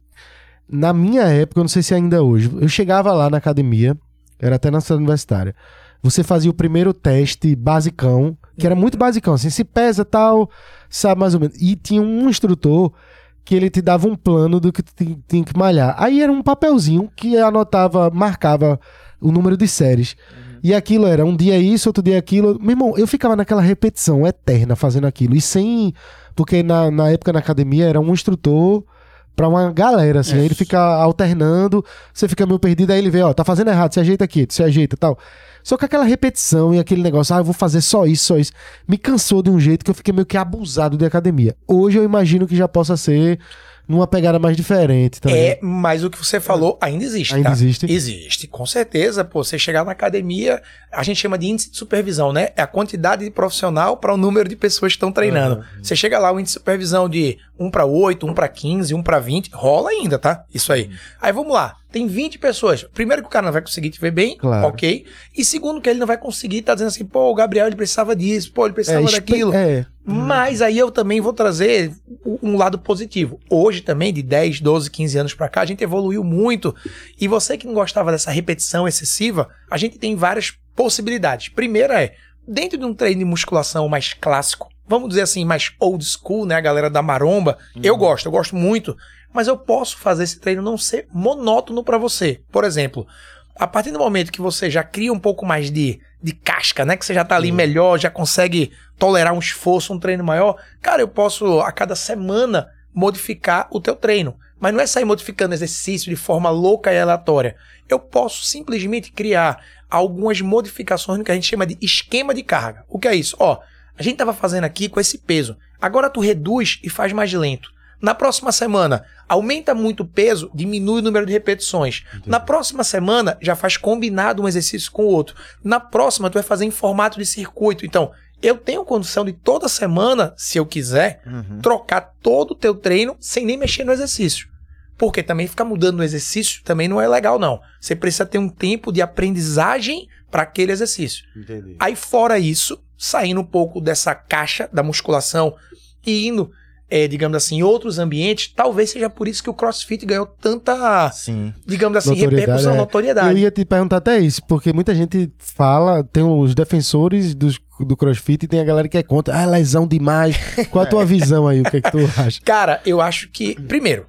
Na 0.70 0.94
minha 0.94 1.24
época, 1.24 1.60
eu 1.60 1.64
não 1.64 1.68
sei 1.68 1.82
se 1.82 1.96
ainda 1.96 2.18
é 2.18 2.22
hoje, 2.22 2.52
eu 2.62 2.68
chegava 2.70 3.12
lá 3.12 3.28
na 3.28 3.38
academia, 3.38 3.98
era 4.40 4.58
até 4.58 4.70
na 4.70 4.80
cidade 4.82 5.00
universitária. 5.00 5.56
Você 6.04 6.22
fazia 6.22 6.52
o 6.52 6.54
primeiro 6.54 6.94
teste 6.94 7.56
basicão, 7.56 8.38
que 8.56 8.68
era 8.68 8.76
muito 8.76 9.00
basicão, 9.00 9.34
assim, 9.34 9.50
se 9.50 9.64
pesa 9.64 10.06
tal, 10.06 10.48
sabe 10.92 11.22
mais 11.22 11.34
ou 11.34 11.40
menos. 11.40 11.60
E 11.60 11.76
tinha 11.76 12.04
um 12.04 12.30
instrutor 12.30 12.94
que 13.44 13.56
ele 13.56 13.68
te 13.72 13.82
dava 13.82 14.08
um 14.08 14.16
plano 14.16 14.60
do 14.60 14.72
que 14.72 14.84
tinha 15.28 15.44
que 15.44 15.58
malhar. 15.58 15.96
Aí 15.98 16.22
era 16.22 16.32
um 16.32 16.44
papelzinho 16.44 17.10
que 17.16 17.36
anotava, 17.36 18.12
marcava 18.12 18.80
o 19.20 19.32
número 19.32 19.58
de 19.58 19.68
séries. 19.68 20.16
E 20.64 20.74
aquilo 20.74 21.08
era 21.08 21.26
um 21.26 21.36
dia 21.36 21.58
isso, 21.58 21.90
outro 21.90 22.04
dia 22.04 22.18
aquilo. 22.18 22.58
Meu 22.60 22.72
irmão, 22.72 22.94
eu 22.98 23.08
ficava 23.08 23.36
naquela 23.36 23.62
repetição 23.62 24.26
eterna 24.28 24.76
fazendo 24.76 25.08
aquilo. 25.08 25.36
E 25.36 25.42
sem. 25.42 25.94
Porque 26.36 26.62
na, 26.62 26.92
na 26.92 27.10
época 27.10 27.34
na 27.34 27.40
academia 27.40 27.86
era 27.86 28.00
um 28.00 28.14
instrutor 28.14 28.84
pra 29.36 29.48
uma 29.48 29.72
galera, 29.72 30.20
assim. 30.20 30.36
Aí 30.36 30.46
ele 30.46 30.56
fica 30.56 30.80
alternando, 30.80 31.84
você 32.14 32.28
fica 32.28 32.46
meio 32.46 32.60
perdido, 32.60 32.92
aí 32.92 33.00
ele 33.00 33.10
vê, 33.10 33.22
ó, 33.22 33.34
tá 33.34 33.44
fazendo 33.44 33.70
errado, 33.70 33.94
se 33.94 34.00
ajeita 34.00 34.24
aqui, 34.24 34.46
se 34.50 34.62
ajeita 34.62 34.96
e 34.96 35.00
tal. 35.00 35.18
Só 35.64 35.78
que 35.78 35.86
aquela 35.86 36.04
repetição 36.04 36.74
e 36.74 36.80
aquele 36.80 37.02
negócio, 37.02 37.36
ah, 37.36 37.40
eu 37.40 37.44
vou 37.44 37.54
fazer 37.54 37.82
só 37.82 38.06
isso, 38.06 38.26
só 38.26 38.38
isso, 38.38 38.52
me 38.88 38.98
cansou 38.98 39.44
de 39.44 39.50
um 39.50 39.60
jeito 39.60 39.86
que 39.86 39.92
eu 39.92 39.96
fiquei 39.96 40.14
meio 40.14 40.26
que 40.26 40.38
abusado 40.38 40.98
de 40.98 41.06
academia. 41.06 41.56
Hoje 41.68 41.98
eu 41.98 42.04
imagino 42.04 42.48
que 42.48 42.56
já 42.56 42.68
possa 42.68 42.98
ser 42.98 43.40
numa 43.88 44.08
pegada 44.08 44.40
mais 44.40 44.56
diferente 44.56 45.20
também. 45.20 45.38
É, 45.38 45.60
mas 45.62 46.04
o 46.04 46.10
que 46.10 46.18
você 46.18 46.40
falou 46.40 46.78
ainda 46.82 47.04
existe. 47.04 47.36
Ainda 47.36 47.50
tá? 47.50 47.54
existe? 47.54 47.92
Existe, 47.92 48.48
com 48.48 48.66
certeza. 48.66 49.24
Pô, 49.24 49.44
você 49.44 49.58
chegar 49.60 49.84
na 49.84 49.92
academia, 49.92 50.62
a 50.92 51.04
gente 51.04 51.20
chama 51.20 51.38
de 51.38 51.48
índice 51.48 51.72
de 51.72 51.78
supervisão, 51.78 52.32
né? 52.32 52.50
É 52.56 52.62
a 52.62 52.68
quantidade 52.68 53.24
de 53.24 53.32
profissional 53.32 53.98
para 53.98 54.14
o 54.14 54.18
número 54.18 54.48
de 54.48 54.56
pessoas 54.56 54.94
que 54.94 54.98
estão 54.98 55.12
treinando. 55.12 55.64
Você 55.82 55.96
chega 55.96 56.20
lá, 56.20 56.32
o 56.32 56.40
índice 56.40 56.54
de 56.54 56.60
supervisão 56.60 57.10
de 57.10 57.38
1 57.60 57.70
para 57.70 57.86
8, 57.86 58.26
1 58.26 58.34
para 58.34 58.48
15, 58.48 58.94
1 58.94 59.04
para 59.04 59.20
20, 59.20 59.52
rola 59.54 59.90
ainda, 59.90 60.18
tá? 60.18 60.46
Isso 60.54 60.72
aí. 60.72 60.90
Aí 61.22 61.32
vamos 61.32 61.54
lá. 61.54 61.78
Tem 61.92 62.08
20 62.08 62.40
pessoas. 62.40 62.84
Primeiro 62.84 63.22
que 63.22 63.28
o 63.28 63.32
cara 63.32 63.46
não 63.46 63.52
vai 63.54 63.62
conseguir 63.62 63.90
te 63.90 64.00
ver 64.00 64.12
bem, 64.12 64.38
Claro. 64.38 64.68
ok? 64.68 65.06
E 65.38 65.44
segundo 65.44 65.82
que 65.82 65.90
ele 65.90 66.00
não 66.00 66.08
vai 66.08 66.18
conseguir 66.18 66.60
estar 66.60 66.74
dizendo 66.74 66.88
assim, 66.88 67.06
pô, 67.06 67.30
o 67.30 67.36
Gabriel 67.36 67.68
ele 67.68 67.76
precisava 67.76 68.16
disso, 68.16 68.52
pô, 68.54 68.66
ele 68.66 68.74
precisava 68.74 69.04
espe- 69.06 69.20
daquilo. 69.20 69.54
É, 69.54 69.86
Mas 70.04 70.62
aí 70.62 70.78
eu 70.78 70.90
também 70.90 71.22
vou 71.22 71.34
trazer 71.34 71.92
um 72.42 72.58
lado 72.58 72.80
positivo. 72.80 73.40
Hoje 73.50 73.82
também, 73.82 74.12
de 74.14 74.24
10, 74.24 74.60
12, 74.62 74.90
15 74.90 75.18
anos 75.18 75.34
pra 75.34 75.48
cá, 75.50 75.62
a 75.62 75.66
gente 75.66 75.84
evoluiu 75.84 76.24
muito. 76.24 76.74
E 77.20 77.28
você 77.28 77.58
que 77.58 77.68
não 77.68 77.74
gostava 77.74 78.12
dessa 78.12 78.32
repetição 78.32 78.88
excessiva, 78.88 79.48
a 79.70 79.78
gente 79.78 80.00
tem 80.00 80.16
várias 80.16 80.54
possibilidades. 80.76 81.50
Primeira 81.50 82.02
é, 82.02 82.16
dentro 82.48 82.78
de 82.78 82.86
um 82.86 82.94
treino 82.94 83.20
de 83.20 83.26
musculação 83.26 83.88
mais 83.88 84.14
clássico, 84.14 84.70
vamos 84.88 85.10
dizer 85.10 85.22
assim, 85.22 85.46
mais 85.46 85.72
old 85.80 86.04
school, 86.04 86.46
né, 86.46 86.56
a 86.56 86.62
galera 86.62 86.90
da 86.90 87.02
maromba, 87.02 87.58
eu 87.82 87.96
gosto, 87.96 88.26
eu 88.26 88.32
gosto 88.32 88.56
muito, 88.56 88.98
mas 89.34 89.48
eu 89.48 89.58
posso 89.58 89.98
fazer 89.98 90.24
esse 90.24 90.40
treino 90.40 90.62
não 90.62 90.78
ser 90.78 91.08
monótono 91.14 91.84
pra 91.84 91.98
você. 91.98 92.42
Por 92.52 92.64
exemplo, 92.64 93.08
a 93.56 93.68
partir 93.68 93.92
do 93.92 94.00
momento 94.00 94.32
que 94.32 94.42
você 94.42 94.70
já 94.70 94.84
cria 94.84 95.14
um 95.14 95.20
pouco 95.20 95.46
mais 95.46 95.72
de, 95.72 96.00
de 96.22 96.34
casca, 96.34 96.86
né? 96.86 96.98
Que 96.98 97.06
você 97.06 97.14
já 97.14 97.24
tá 97.24 97.36
ali 97.36 97.52
melhor, 97.52 98.00
já 98.00 98.10
consegue 98.10 98.72
tolerar 98.98 99.34
um 99.34 99.40
esforço, 99.40 99.94
um 99.94 100.00
treino 100.00 100.24
maior. 100.24 100.56
Cara, 100.82 101.02
eu 101.02 101.08
posso 101.08 101.60
a 101.62 101.72
cada 101.72 101.96
semana 101.96 102.70
modificar 102.94 103.68
o 103.72 103.80
teu 103.80 103.96
treino. 103.96 104.36
Mas 104.60 104.74
não 104.74 104.82
é 104.82 104.86
sair 104.86 105.06
modificando 105.06 105.54
exercício 105.54 106.10
de 106.10 106.16
forma 106.16 106.50
louca 106.50 106.94
e 106.94 107.00
aleatória. 107.00 107.56
Eu 107.90 108.00
posso 108.00 108.44
simplesmente 108.46 109.12
criar 109.12 109.64
algumas 109.92 110.40
modificações 110.40 111.20
no 111.20 111.26
que 111.26 111.32
a 111.32 111.36
gente 111.36 111.48
chama 111.48 111.68
de 111.68 111.78
esquema 111.82 112.34
de 112.34 112.42
carga. 112.42 112.86
O 112.88 112.98
que 112.98 113.08
é 113.08 113.14
isso? 113.16 113.36
Ó, 113.38 113.60
a 113.98 114.02
gente 114.02 114.16
tava 114.18 114.34
fazendo 114.34 114.64
aqui 114.64 114.88
com 114.88 115.00
esse 115.00 115.18
peso. 115.18 115.58
Agora 115.80 116.10
tu 116.10 116.22
reduz 116.22 116.80
e 116.82 116.90
faz 116.90 117.12
mais 117.12 117.32
lento. 117.34 117.70
Na 118.02 118.16
próxima 118.16 118.52
semana, 118.52 119.06
aumenta 119.30 119.76
muito 119.76 120.02
o 120.02 120.08
peso, 120.08 120.50
diminui 120.56 121.02
o 121.02 121.04
número 121.04 121.26
de 121.26 121.34
repetições. 121.34 122.04
Na 122.26 122.40
próxima 122.40 122.84
semana, 122.84 123.38
já 123.40 123.56
faz 123.56 123.78
combinado 123.78 124.42
um 124.42 124.48
exercício 124.48 124.92
com 124.92 125.04
o 125.04 125.10
outro. 125.10 125.36
Na 125.64 125.80
próxima, 125.80 126.28
tu 126.28 126.36
vai 126.36 126.44
fazer 126.44 126.66
em 126.66 126.72
formato 126.72 127.20
de 127.20 127.26
circuito. 127.26 127.86
Então, 127.86 128.12
eu 128.42 128.58
tenho 128.58 128.84
condição 128.84 129.24
de 129.24 129.34
toda 129.34 129.70
semana, 129.70 130.34
se 130.36 130.58
eu 130.58 130.66
quiser, 130.66 131.22
trocar 131.62 132.12
todo 132.24 132.52
o 132.52 132.56
teu 132.56 132.74
treino 132.74 133.16
sem 133.20 133.46
nem 133.46 133.56
mexer 133.56 133.84
no 133.84 133.92
exercício. 133.92 134.48
Porque 134.98 135.24
também 135.24 135.48
ficar 135.48 135.66
mudando 135.66 135.98
no 135.98 136.04
exercício 136.04 136.62
também 136.64 136.88
não 136.88 137.02
é 137.02 137.08
legal, 137.08 137.40
não. 137.40 137.60
Você 137.80 137.96
precisa 137.96 138.26
ter 138.26 138.38
um 138.38 138.50
tempo 138.50 138.92
de 138.92 139.02
aprendizagem 139.02 140.08
para 140.30 140.44
aquele 140.44 140.72
exercício. 140.72 141.26
entendi. 141.36 141.76
Aí, 141.80 141.96
fora 141.96 142.40
isso, 142.40 142.80
saindo 142.98 143.42
um 143.42 143.46
pouco 143.46 143.82
dessa 143.82 144.16
caixa 144.16 144.70
da 144.72 144.82
musculação 144.82 145.56
e 146.06 146.28
indo, 146.28 146.52
eh, 146.90 147.08
digamos 147.08 147.36
assim, 147.36 147.58
em 147.58 147.64
outros 147.64 148.00
ambientes, 148.00 148.52
talvez 148.56 148.92
seja 148.92 149.10
por 149.10 149.28
isso 149.28 149.44
que 149.44 149.50
o 149.50 149.54
CrossFit 149.54 150.06
ganhou 150.06 150.26
tanta, 150.26 151.10
Sim. 151.12 151.54
digamos 151.66 151.98
assim, 151.98 152.10
Notoriedade, 152.10 152.40
repercussão, 152.40 152.74
é. 152.74 152.78
notoriedade. 152.78 153.32
Eu 153.32 153.38
ia 153.38 153.52
te 153.52 153.66
perguntar 153.66 153.98
até 153.98 154.20
isso, 154.20 154.42
porque 154.46 154.72
muita 154.72 154.96
gente 154.96 155.32
fala, 155.38 156.04
tem 156.04 156.24
os 156.24 156.56
defensores 156.56 157.36
dos, 157.36 157.60
do 157.80 157.98
crossfit 157.98 158.46
e 158.46 158.48
tem 158.48 158.60
a 158.60 158.64
galera 158.64 158.88
que 158.88 158.98
é 158.98 159.04
contra. 159.04 159.36
Ah, 159.36 159.46
lesão 159.46 159.88
demais. 159.88 160.36
Qual 160.70 160.84
a 160.84 160.88
tua 160.88 161.04
visão 161.06 161.48
aí? 161.48 161.62
O 161.62 161.64
que 161.64 161.78
é 161.78 161.82
que 161.82 161.92
tu 161.92 162.00
acha? 162.18 162.42
Cara, 162.44 162.82
eu 162.86 163.02
acho 163.02 163.30
que, 163.30 163.60
primeiro, 163.62 164.06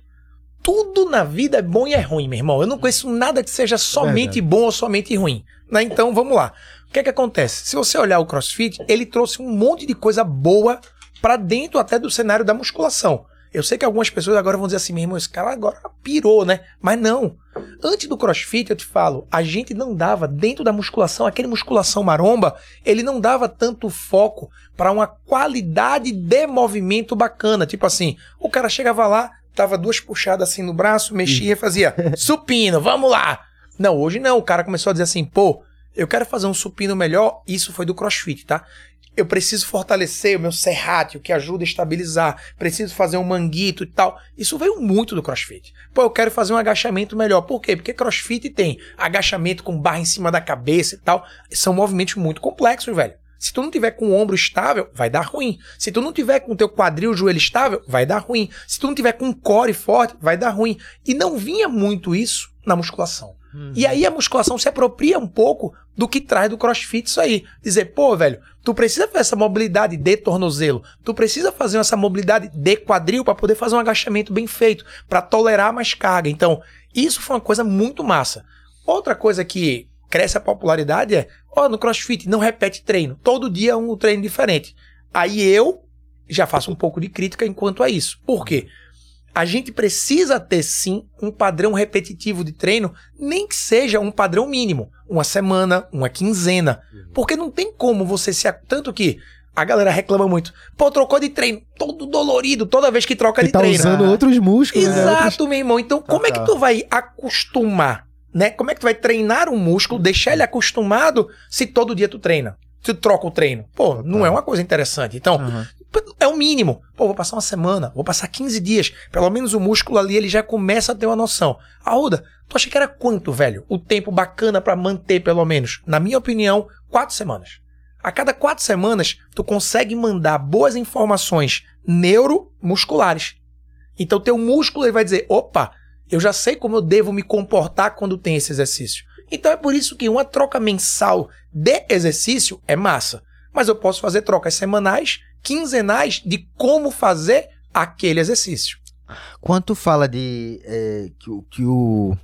tudo 0.62 1.08
na 1.08 1.24
vida 1.24 1.58
é 1.58 1.62
bom 1.62 1.86
e 1.86 1.94
é 1.94 2.00
ruim, 2.00 2.28
meu 2.28 2.38
irmão. 2.38 2.60
Eu 2.60 2.66
não 2.66 2.78
conheço 2.78 3.10
nada 3.10 3.42
que 3.42 3.50
seja 3.50 3.76
somente 3.76 4.34
Verdade. 4.34 4.40
bom 4.42 4.62
ou 4.62 4.72
somente 4.72 5.14
ruim. 5.16 5.44
Né? 5.70 5.82
Então, 5.82 6.14
vamos 6.14 6.36
lá. 6.36 6.52
O 6.88 6.92
que 6.92 6.98
é 6.98 7.02
que 7.02 7.10
acontece? 7.10 7.66
Se 7.66 7.74
você 7.74 7.98
olhar 7.98 8.18
o 8.18 8.26
CrossFit, 8.26 8.78
ele 8.88 9.06
trouxe 9.06 9.40
um 9.40 9.48
monte 9.50 9.86
de 9.86 9.94
coisa 9.94 10.22
boa 10.22 10.80
pra 11.20 11.36
dentro 11.36 11.78
até 11.78 11.98
do 11.98 12.10
cenário 12.10 12.44
da 12.44 12.52
musculação. 12.52 13.24
Eu 13.52 13.62
sei 13.62 13.76
que 13.76 13.84
algumas 13.84 14.08
pessoas 14.08 14.36
agora 14.36 14.56
vão 14.56 14.66
dizer 14.66 14.78
assim, 14.78 14.94
meu 14.94 15.02
irmão, 15.02 15.16
esse 15.16 15.28
cara 15.28 15.52
agora 15.52 15.78
pirou, 16.02 16.44
né? 16.44 16.60
Mas 16.80 16.98
não. 16.98 17.36
Antes 17.82 18.08
do 18.08 18.16
CrossFit, 18.16 18.70
eu 18.70 18.76
te 18.76 18.84
falo, 18.84 19.26
a 19.30 19.42
gente 19.42 19.74
não 19.74 19.94
dava 19.94 20.26
dentro 20.26 20.64
da 20.64 20.72
musculação, 20.72 21.26
aquele 21.26 21.48
musculação 21.48 22.02
maromba, 22.02 22.56
ele 22.84 23.02
não 23.02 23.20
dava 23.20 23.48
tanto 23.48 23.90
foco 23.90 24.50
para 24.74 24.90
uma 24.90 25.06
qualidade 25.06 26.12
de 26.12 26.46
movimento 26.46 27.14
bacana. 27.14 27.66
Tipo 27.66 27.84
assim, 27.84 28.16
o 28.40 28.48
cara 28.48 28.70
chegava 28.70 29.06
lá, 29.06 29.30
tava 29.54 29.78
duas 29.78 30.00
puxadas 30.00 30.50
assim 30.50 30.62
no 30.62 30.74
braço, 30.74 31.14
mexia 31.14 31.52
e 31.52 31.56
fazia 31.56 31.94
supino, 32.16 32.80
vamos 32.80 33.10
lá. 33.10 33.40
Não, 33.78 33.96
hoje 33.96 34.18
não. 34.18 34.38
O 34.38 34.42
cara 34.42 34.64
começou 34.64 34.90
a 34.90 34.92
dizer 34.92 35.04
assim, 35.04 35.24
pô, 35.24 35.62
eu 35.94 36.06
quero 36.06 36.24
fazer 36.26 36.46
um 36.46 36.54
supino 36.54 36.94
melhor. 36.96 37.42
Isso 37.46 37.72
foi 37.72 37.84
do 37.84 37.94
CrossFit, 37.94 38.46
tá? 38.46 38.64
Eu 39.14 39.26
preciso 39.26 39.66
fortalecer 39.66 40.38
o 40.38 40.40
meu 40.40 40.52
serrátil, 40.52 41.20
que 41.20 41.32
ajuda 41.32 41.62
a 41.62 41.66
estabilizar. 41.66 42.42
Preciso 42.58 42.94
fazer 42.94 43.18
um 43.18 43.24
manguito 43.24 43.84
e 43.84 43.86
tal. 43.86 44.18
Isso 44.38 44.56
veio 44.56 44.80
muito 44.80 45.14
do 45.14 45.22
CrossFit. 45.22 45.74
Pô, 45.92 46.02
eu 46.02 46.10
quero 46.10 46.30
fazer 46.30 46.54
um 46.54 46.56
agachamento 46.56 47.14
melhor. 47.14 47.42
Por 47.42 47.60
quê? 47.60 47.76
Porque 47.76 47.92
CrossFit 47.92 48.48
tem 48.48 48.78
agachamento 48.96 49.62
com 49.62 49.78
barra 49.78 50.00
em 50.00 50.04
cima 50.06 50.30
da 50.30 50.40
cabeça 50.40 50.94
e 50.94 50.98
tal. 50.98 51.26
São 51.50 51.74
movimentos 51.74 52.14
muito 52.14 52.40
complexos, 52.40 52.96
velho. 52.96 53.14
Se 53.42 53.52
tu 53.52 53.60
não 53.60 53.72
tiver 53.72 53.90
com 53.90 54.10
o 54.10 54.14
ombro 54.14 54.36
estável, 54.36 54.88
vai 54.94 55.10
dar 55.10 55.22
ruim. 55.22 55.58
Se 55.76 55.90
tu 55.90 56.00
não 56.00 56.12
tiver 56.12 56.38
com 56.38 56.52
o 56.52 56.56
teu 56.56 56.68
quadril, 56.68 57.12
joelho 57.12 57.38
estável, 57.38 57.82
vai 57.88 58.06
dar 58.06 58.18
ruim. 58.18 58.48
Se 58.68 58.78
tu 58.78 58.86
não 58.86 58.94
tiver 58.94 59.10
com 59.14 59.26
um 59.26 59.32
core 59.32 59.72
forte, 59.72 60.14
vai 60.20 60.36
dar 60.36 60.50
ruim. 60.50 60.78
E 61.04 61.12
não 61.12 61.36
vinha 61.36 61.68
muito 61.68 62.14
isso 62.14 62.52
na 62.64 62.76
musculação. 62.76 63.34
E 63.74 63.84
aí 63.84 64.06
a 64.06 64.12
musculação 64.12 64.56
se 64.56 64.68
apropria 64.68 65.18
um 65.18 65.26
pouco 65.26 65.74
do 65.96 66.06
que 66.06 66.20
traz 66.20 66.48
do 66.48 66.56
crossfit 66.56 67.08
isso 67.08 67.20
aí. 67.20 67.44
Dizer, 67.60 67.86
pô, 67.86 68.16
velho, 68.16 68.40
tu 68.62 68.72
precisa 68.72 69.08
fazer 69.08 69.18
essa 69.18 69.36
mobilidade 69.36 69.96
de 69.96 70.16
tornozelo, 70.16 70.82
tu 71.02 71.12
precisa 71.12 71.50
fazer 71.50 71.78
essa 71.78 71.96
mobilidade 71.96 72.48
de 72.48 72.76
quadril 72.76 73.24
para 73.24 73.34
poder 73.34 73.56
fazer 73.56 73.74
um 73.74 73.80
agachamento 73.80 74.32
bem 74.32 74.46
feito, 74.46 74.86
para 75.08 75.20
tolerar 75.20 75.72
mais 75.72 75.94
carga. 75.94 76.30
Então, 76.30 76.62
isso 76.94 77.20
foi 77.20 77.34
uma 77.34 77.42
coisa 77.42 77.64
muito 77.64 78.04
massa. 78.04 78.44
Outra 78.86 79.16
coisa 79.16 79.44
que 79.44 79.88
cresce 80.12 80.36
a 80.36 80.40
popularidade 80.40 81.14
é, 81.16 81.26
ó, 81.56 81.70
no 81.70 81.78
crossfit 81.78 82.28
não 82.28 82.38
repete 82.38 82.84
treino, 82.84 83.18
todo 83.24 83.48
dia 83.48 83.72
é 83.72 83.76
um 83.76 83.96
treino 83.96 84.22
diferente. 84.22 84.76
Aí 85.12 85.40
eu 85.42 85.80
já 86.28 86.46
faço 86.46 86.70
um 86.70 86.74
pouco 86.74 87.00
de 87.00 87.08
crítica 87.08 87.46
enquanto 87.46 87.82
a 87.82 87.88
isso. 87.88 88.18
Por 88.26 88.44
quê? 88.44 88.66
A 89.34 89.46
gente 89.46 89.72
precisa 89.72 90.38
ter 90.38 90.62
sim 90.62 91.06
um 91.22 91.30
padrão 91.30 91.72
repetitivo 91.72 92.44
de 92.44 92.52
treino, 92.52 92.92
nem 93.18 93.48
que 93.48 93.56
seja 93.56 93.98
um 93.98 94.10
padrão 94.10 94.46
mínimo, 94.46 94.90
uma 95.08 95.24
semana, 95.24 95.88
uma 95.90 96.10
quinzena, 96.10 96.82
porque 97.14 97.34
não 97.34 97.50
tem 97.50 97.72
como 97.72 98.04
você 98.04 98.34
se 98.34 98.50
tanto 98.68 98.92
que 98.92 99.18
a 99.56 99.64
galera 99.64 99.90
reclama 99.90 100.28
muito. 100.28 100.52
Pô, 100.76 100.90
trocou 100.90 101.18
de 101.18 101.30
treino, 101.30 101.62
todo 101.78 102.04
dolorido 102.06 102.66
toda 102.66 102.90
vez 102.90 103.06
que 103.06 103.16
troca 103.16 103.40
Ele 103.40 103.48
de 103.48 103.52
tá 103.52 103.60
treino. 103.60 103.78
usando 103.78 104.04
outros 104.04 104.38
músculos, 104.38 104.86
né? 104.88 104.94
Outros- 104.94 105.16
Exato, 105.20 105.48
meu 105.48 105.58
irmão. 105.58 105.80
Então, 105.80 106.02
como 106.02 106.26
é 106.26 106.30
que 106.30 106.44
tu 106.44 106.58
vai 106.58 106.84
acostumar, 106.90 108.06
né? 108.32 108.50
Como 108.50 108.70
é 108.70 108.74
que 108.74 108.80
tu 108.80 108.84
vai 108.84 108.94
treinar 108.94 109.48
um 109.48 109.58
músculo, 109.58 110.00
deixar 110.00 110.32
ele 110.32 110.42
acostumado 110.42 111.28
se 111.50 111.66
todo 111.66 111.94
dia 111.94 112.08
tu 112.08 112.18
treina? 112.18 112.56
Tu 112.82 112.94
troca 112.94 113.26
o 113.26 113.30
treino. 113.30 113.64
Pô, 113.74 114.02
não 114.02 114.26
é 114.26 114.30
uma 114.30 114.42
coisa 114.42 114.62
interessante. 114.62 115.16
Então, 115.16 115.38
é 116.18 116.26
o 116.26 116.36
mínimo. 116.36 116.82
Pô, 116.96 117.06
vou 117.06 117.14
passar 117.14 117.36
uma 117.36 117.42
semana, 117.42 117.92
vou 117.94 118.02
passar 118.02 118.26
15 118.26 118.58
dias. 118.60 118.92
Pelo 119.10 119.30
menos 119.30 119.54
o 119.54 119.60
músculo 119.60 119.98
ali, 119.98 120.16
ele 120.16 120.28
já 120.28 120.42
começa 120.42 120.92
a 120.92 120.94
ter 120.94 121.06
uma 121.06 121.14
noção. 121.14 121.58
Arruda, 121.84 122.24
tu 122.48 122.56
acha 122.56 122.68
que 122.68 122.76
era 122.76 122.88
quanto, 122.88 123.32
velho? 123.32 123.64
O 123.68 123.78
tempo 123.78 124.10
bacana 124.10 124.60
pra 124.60 124.74
manter, 124.74 125.20
pelo 125.20 125.44
menos? 125.44 125.80
Na 125.86 126.00
minha 126.00 126.18
opinião, 126.18 126.66
quatro 126.88 127.14
semanas. 127.14 127.60
A 128.02 128.10
cada 128.10 128.34
quatro 128.34 128.64
semanas, 128.64 129.18
tu 129.32 129.44
consegue 129.44 129.94
mandar 129.94 130.38
boas 130.38 130.74
informações 130.74 131.64
neuromusculares. 131.86 133.36
Então, 133.96 134.18
teu 134.18 134.36
músculo 134.36 134.84
ele 134.84 134.92
vai 134.92 135.04
dizer: 135.04 135.24
opa, 135.28 135.70
eu 136.12 136.20
já 136.20 136.32
sei 136.32 136.54
como 136.56 136.76
eu 136.76 136.82
devo 136.82 137.12
me 137.12 137.22
comportar 137.22 137.94
quando 137.96 138.16
tem 138.18 138.36
esse 138.36 138.52
exercício. 138.52 139.04
Então, 139.30 139.50
é 139.50 139.56
por 139.56 139.74
isso 139.74 139.96
que 139.96 140.08
uma 140.08 140.24
troca 140.24 140.60
mensal 140.60 141.28
de 141.52 141.84
exercício 141.88 142.60
é 142.68 142.76
massa. 142.76 143.22
Mas 143.52 143.66
eu 143.68 143.74
posso 143.74 144.00
fazer 144.00 144.22
trocas 144.22 144.54
semanais, 144.54 145.20
quinzenais 145.42 146.22
de 146.24 146.46
como 146.56 146.90
fazer 146.90 147.48
aquele 147.72 148.20
exercício. 148.20 148.78
Quando 149.40 149.64
tu 149.64 149.74
fala 149.74 150.06
de 150.08 150.60
é, 150.64 151.10
que, 151.18 151.30
o- 151.30 151.42
que 151.50 151.64
o, 151.64 152.16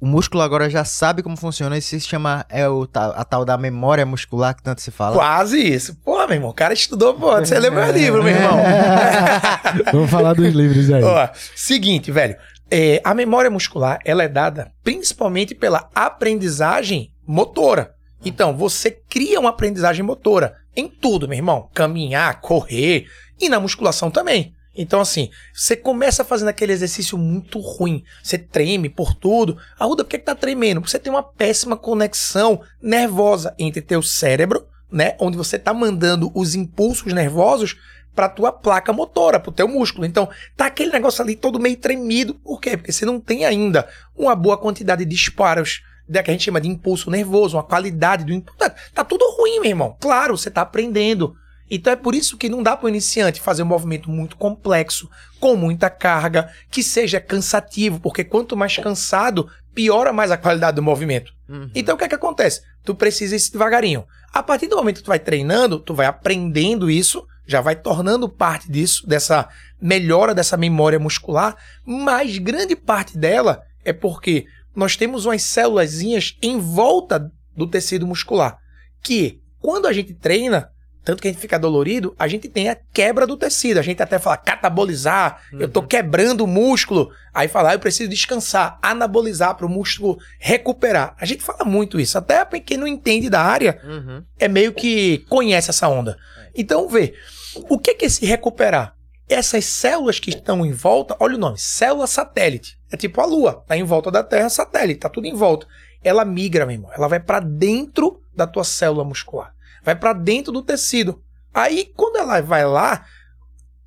o 0.00 0.06
músculo 0.06 0.42
agora 0.42 0.68
já 0.68 0.84
sabe 0.84 1.22
como 1.22 1.36
funciona, 1.36 1.76
isso 1.78 1.88
se 1.88 2.00
chama 2.00 2.44
é 2.48 2.68
o, 2.68 2.86
a 2.94 3.24
tal 3.24 3.44
da 3.44 3.56
memória 3.56 4.04
muscular 4.04 4.54
que 4.54 4.62
tanto 4.62 4.80
se 4.82 4.90
fala. 4.90 5.16
Quase 5.16 5.58
isso. 5.58 5.94
Pô, 6.04 6.18
meu 6.26 6.36
irmão, 6.36 6.50
o 6.50 6.54
cara 6.54 6.72
estudou, 6.74 7.14
pô. 7.14 7.36
Você 7.38 7.58
lê 7.58 7.70
meu 7.70 7.90
livro, 7.92 8.22
meu 8.22 8.34
irmão. 8.34 8.56
Vamos 9.92 10.10
falar 10.10 10.34
dos 10.34 10.52
livros 10.54 10.90
aí. 10.90 11.02
Ó, 11.02 11.28
seguinte, 11.54 12.10
velho. 12.10 12.36
É, 12.70 13.00
a 13.02 13.12
memória 13.14 13.50
muscular, 13.50 13.98
ela 14.04 14.22
é 14.22 14.28
dada 14.28 14.72
principalmente 14.82 15.54
pela 15.54 15.90
aprendizagem 15.94 17.12
motora. 17.26 17.94
Então, 18.24 18.56
você 18.56 18.90
cria 18.90 19.40
uma 19.40 19.50
aprendizagem 19.50 20.04
motora 20.04 20.56
em 20.76 20.88
tudo, 20.88 21.26
meu 21.26 21.36
irmão. 21.36 21.68
Caminhar, 21.74 22.40
correr 22.40 23.06
e 23.40 23.48
na 23.48 23.58
musculação 23.58 24.10
também. 24.10 24.54
Então, 24.76 25.00
assim, 25.00 25.30
você 25.52 25.74
começa 25.74 26.24
fazendo 26.24 26.48
aquele 26.48 26.72
exercício 26.72 27.18
muito 27.18 27.58
ruim. 27.58 28.04
Você 28.22 28.38
treme 28.38 28.88
por 28.88 29.14
tudo. 29.14 29.58
Arruda, 29.78 30.04
por 30.04 30.10
que, 30.10 30.18
que 30.18 30.24
tá 30.24 30.34
tremendo? 30.34 30.80
Porque 30.80 30.90
você 30.90 30.98
tem 30.98 31.12
uma 31.12 31.22
péssima 31.22 31.76
conexão 31.76 32.60
nervosa 32.80 33.54
entre 33.58 33.82
teu 33.82 34.02
cérebro, 34.02 34.66
né? 34.90 35.16
Onde 35.18 35.36
você 35.36 35.58
tá 35.58 35.74
mandando 35.74 36.30
os 36.34 36.54
impulsos 36.54 37.12
nervosos 37.12 37.76
pra 38.14 38.28
tua 38.28 38.52
placa 38.52 38.92
motora, 38.92 39.40
pro 39.40 39.52
teu 39.52 39.68
músculo. 39.68 40.04
Então, 40.04 40.28
tá 40.56 40.66
aquele 40.66 40.90
negócio 40.90 41.22
ali 41.22 41.36
todo 41.36 41.60
meio 41.60 41.76
tremido. 41.76 42.34
Por 42.34 42.60
quê? 42.60 42.76
Porque 42.76 42.92
você 42.92 43.04
não 43.04 43.20
tem 43.20 43.44
ainda 43.44 43.88
uma 44.16 44.34
boa 44.34 44.58
quantidade 44.58 45.04
de 45.04 45.10
disparos 45.10 45.82
da 46.08 46.22
que 46.22 46.30
a 46.30 46.34
gente 46.34 46.44
chama 46.44 46.60
de 46.60 46.68
impulso 46.68 47.10
nervoso, 47.10 47.56
uma 47.56 47.62
qualidade 47.62 48.24
do 48.24 48.32
impulso. 48.32 48.58
Tá, 48.58 48.74
tá 48.92 49.04
tudo 49.04 49.24
ruim, 49.36 49.60
meu 49.60 49.70
irmão. 49.70 49.96
Claro, 50.00 50.36
você 50.36 50.50
tá 50.50 50.62
aprendendo. 50.62 51.36
Então 51.70 51.92
é 51.92 51.96
por 51.96 52.16
isso 52.16 52.36
que 52.36 52.48
não 52.48 52.64
dá 52.64 52.76
para 52.76 52.86
o 52.86 52.88
iniciante 52.88 53.40
fazer 53.40 53.62
um 53.62 53.66
movimento 53.66 54.10
muito 54.10 54.36
complexo, 54.36 55.08
com 55.38 55.54
muita 55.54 55.88
carga, 55.88 56.52
que 56.68 56.82
seja 56.82 57.20
cansativo, 57.20 58.00
porque 58.00 58.24
quanto 58.24 58.56
mais 58.56 58.76
cansado, 58.76 59.48
piora 59.72 60.12
mais 60.12 60.32
a 60.32 60.36
qualidade 60.36 60.74
do 60.74 60.82
movimento. 60.82 61.32
Uhum. 61.48 61.70
Então 61.72 61.94
o 61.94 61.98
que 61.98 62.04
é 62.04 62.08
que 62.08 62.14
acontece? 62.14 62.62
Tu 62.84 62.92
precisa 62.92 63.36
ir 63.36 63.52
devagarinho. 63.52 64.04
A 64.32 64.42
partir 64.42 64.66
do 64.66 64.76
momento 64.76 64.96
que 64.96 65.04
tu 65.04 65.08
vai 65.08 65.20
treinando, 65.20 65.78
tu 65.78 65.94
vai 65.94 66.06
aprendendo 66.06 66.90
isso, 66.90 67.24
já 67.50 67.60
vai 67.60 67.74
tornando 67.76 68.28
parte 68.28 68.70
disso, 68.70 69.06
dessa 69.06 69.48
melhora 69.80 70.34
dessa 70.34 70.56
memória 70.56 70.98
muscular, 70.98 71.56
mas 71.84 72.38
grande 72.38 72.76
parte 72.76 73.16
dela 73.18 73.62
é 73.84 73.92
porque 73.92 74.46
nós 74.74 74.96
temos 74.96 75.26
umas 75.26 75.42
células 75.42 76.00
em 76.00 76.58
volta 76.58 77.30
do 77.56 77.66
tecido 77.66 78.06
muscular, 78.06 78.58
que 79.02 79.40
quando 79.58 79.86
a 79.86 79.92
gente 79.92 80.14
treina, 80.14 80.70
tanto 81.04 81.22
que 81.22 81.28
a 81.28 81.32
gente 81.32 81.40
fica 81.40 81.58
dolorido, 81.58 82.14
a 82.18 82.28
gente 82.28 82.48
tem 82.48 82.68
a 82.68 82.76
quebra 82.92 83.26
do 83.26 83.36
tecido. 83.36 83.78
A 83.78 83.82
gente 83.82 84.02
até 84.02 84.18
fala 84.18 84.36
catabolizar, 84.36 85.42
eu 85.52 85.66
tô 85.68 85.82
quebrando 85.82 86.42
o 86.42 86.46
músculo. 86.46 87.10
Aí 87.32 87.48
fala, 87.48 87.70
ah, 87.70 87.74
eu 87.74 87.78
preciso 87.80 88.08
descansar, 88.08 88.78
anabolizar 88.82 89.54
para 89.54 89.66
o 89.66 89.68
músculo 89.68 90.18
recuperar. 90.38 91.14
A 91.18 91.24
gente 91.24 91.42
fala 91.42 91.64
muito 91.64 91.98
isso. 91.98 92.16
Até 92.18 92.44
quem 92.60 92.76
não 92.76 92.86
entende 92.86 93.28
da 93.30 93.42
área 93.42 93.80
Uhum. 93.82 94.22
é 94.38 94.46
meio 94.46 94.72
que 94.72 95.24
conhece 95.28 95.70
essa 95.70 95.88
onda. 95.88 96.16
Então, 96.54 96.86
vê, 96.88 97.14
o 97.54 97.78
que 97.78 97.94
que 97.94 98.04
é 98.04 98.08
esse 98.08 98.24
recuperar? 98.24 98.94
Essas 99.28 99.64
células 99.64 100.18
que 100.18 100.30
estão 100.30 100.66
em 100.66 100.72
volta, 100.72 101.16
olha 101.20 101.36
o 101.36 101.38
nome, 101.38 101.58
célula 101.58 102.06
satélite. 102.06 102.76
É 102.90 102.96
tipo 102.96 103.20
a 103.20 103.26
Lua, 103.26 103.64
tá 103.66 103.76
em 103.76 103.84
volta 103.84 104.10
da 104.10 104.24
Terra, 104.24 104.48
satélite, 104.48 105.00
tá 105.00 105.08
tudo 105.08 105.26
em 105.26 105.34
volta. 105.34 105.66
Ela 106.02 106.24
migra, 106.24 106.66
meu 106.66 106.74
irmão. 106.74 106.90
Ela 106.92 107.06
vai 107.06 107.20
para 107.20 107.40
dentro 107.40 108.20
da 108.34 108.46
tua 108.46 108.64
célula 108.64 109.04
muscular. 109.04 109.54
Vai 109.84 109.94
para 109.94 110.12
dentro 110.12 110.52
do 110.52 110.62
tecido. 110.62 111.22
Aí, 111.54 111.92
quando 111.96 112.16
ela 112.16 112.40
vai 112.40 112.64
lá, 112.64 113.04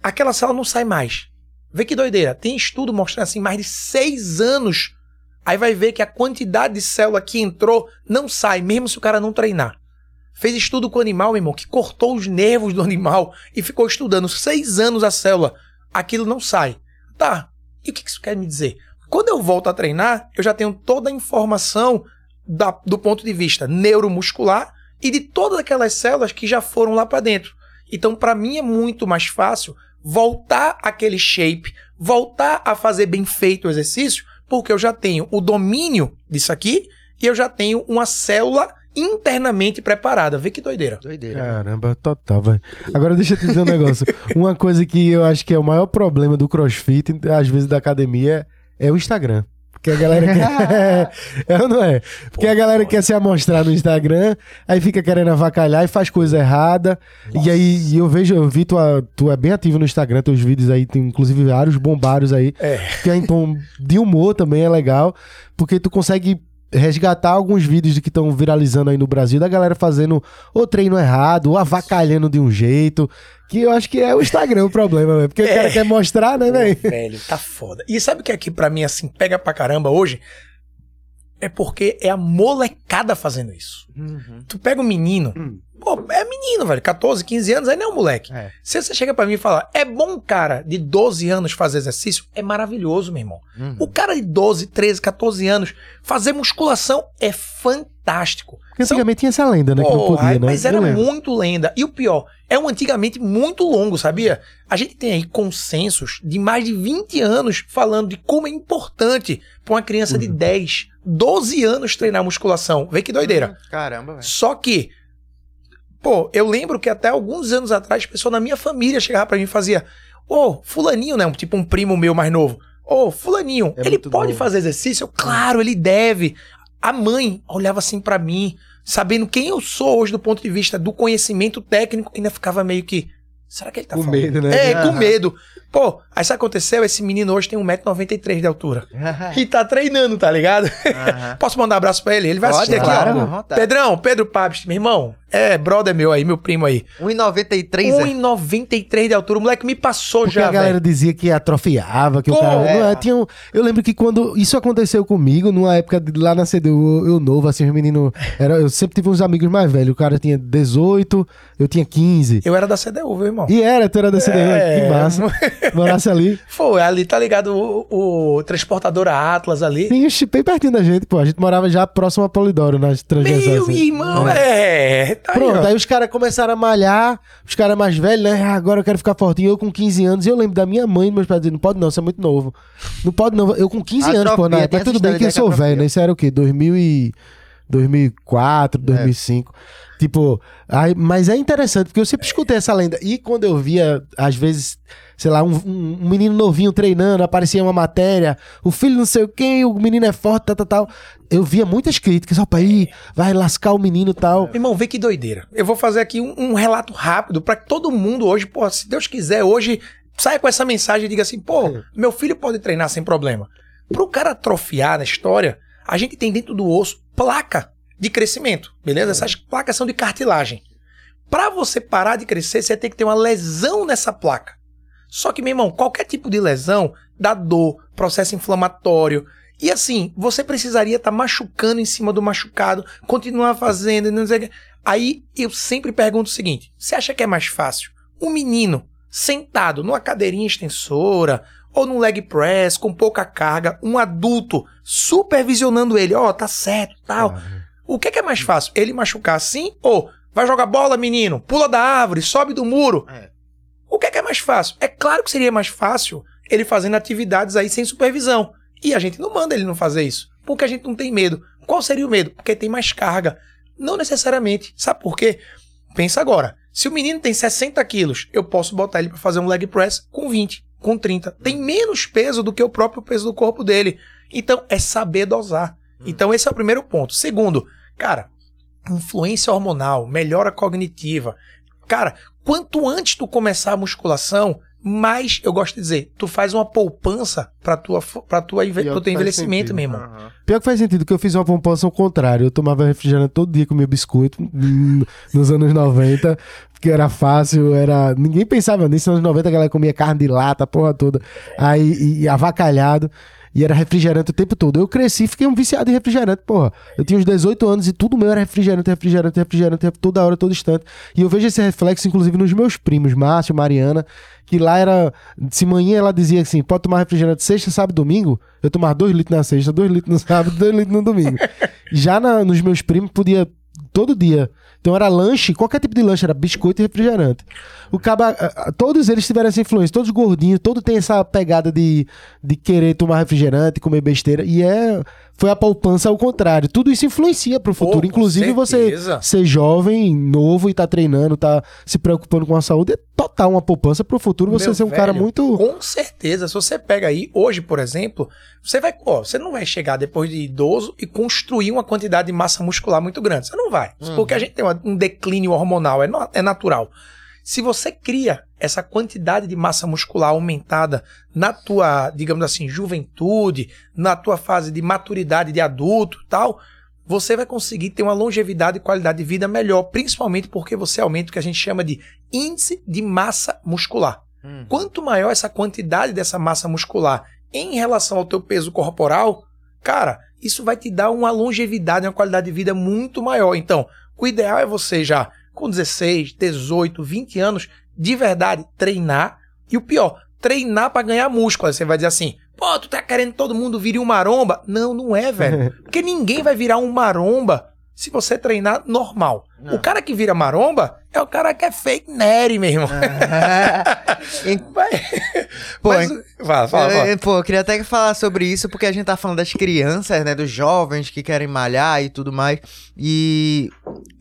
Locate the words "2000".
186.29-186.77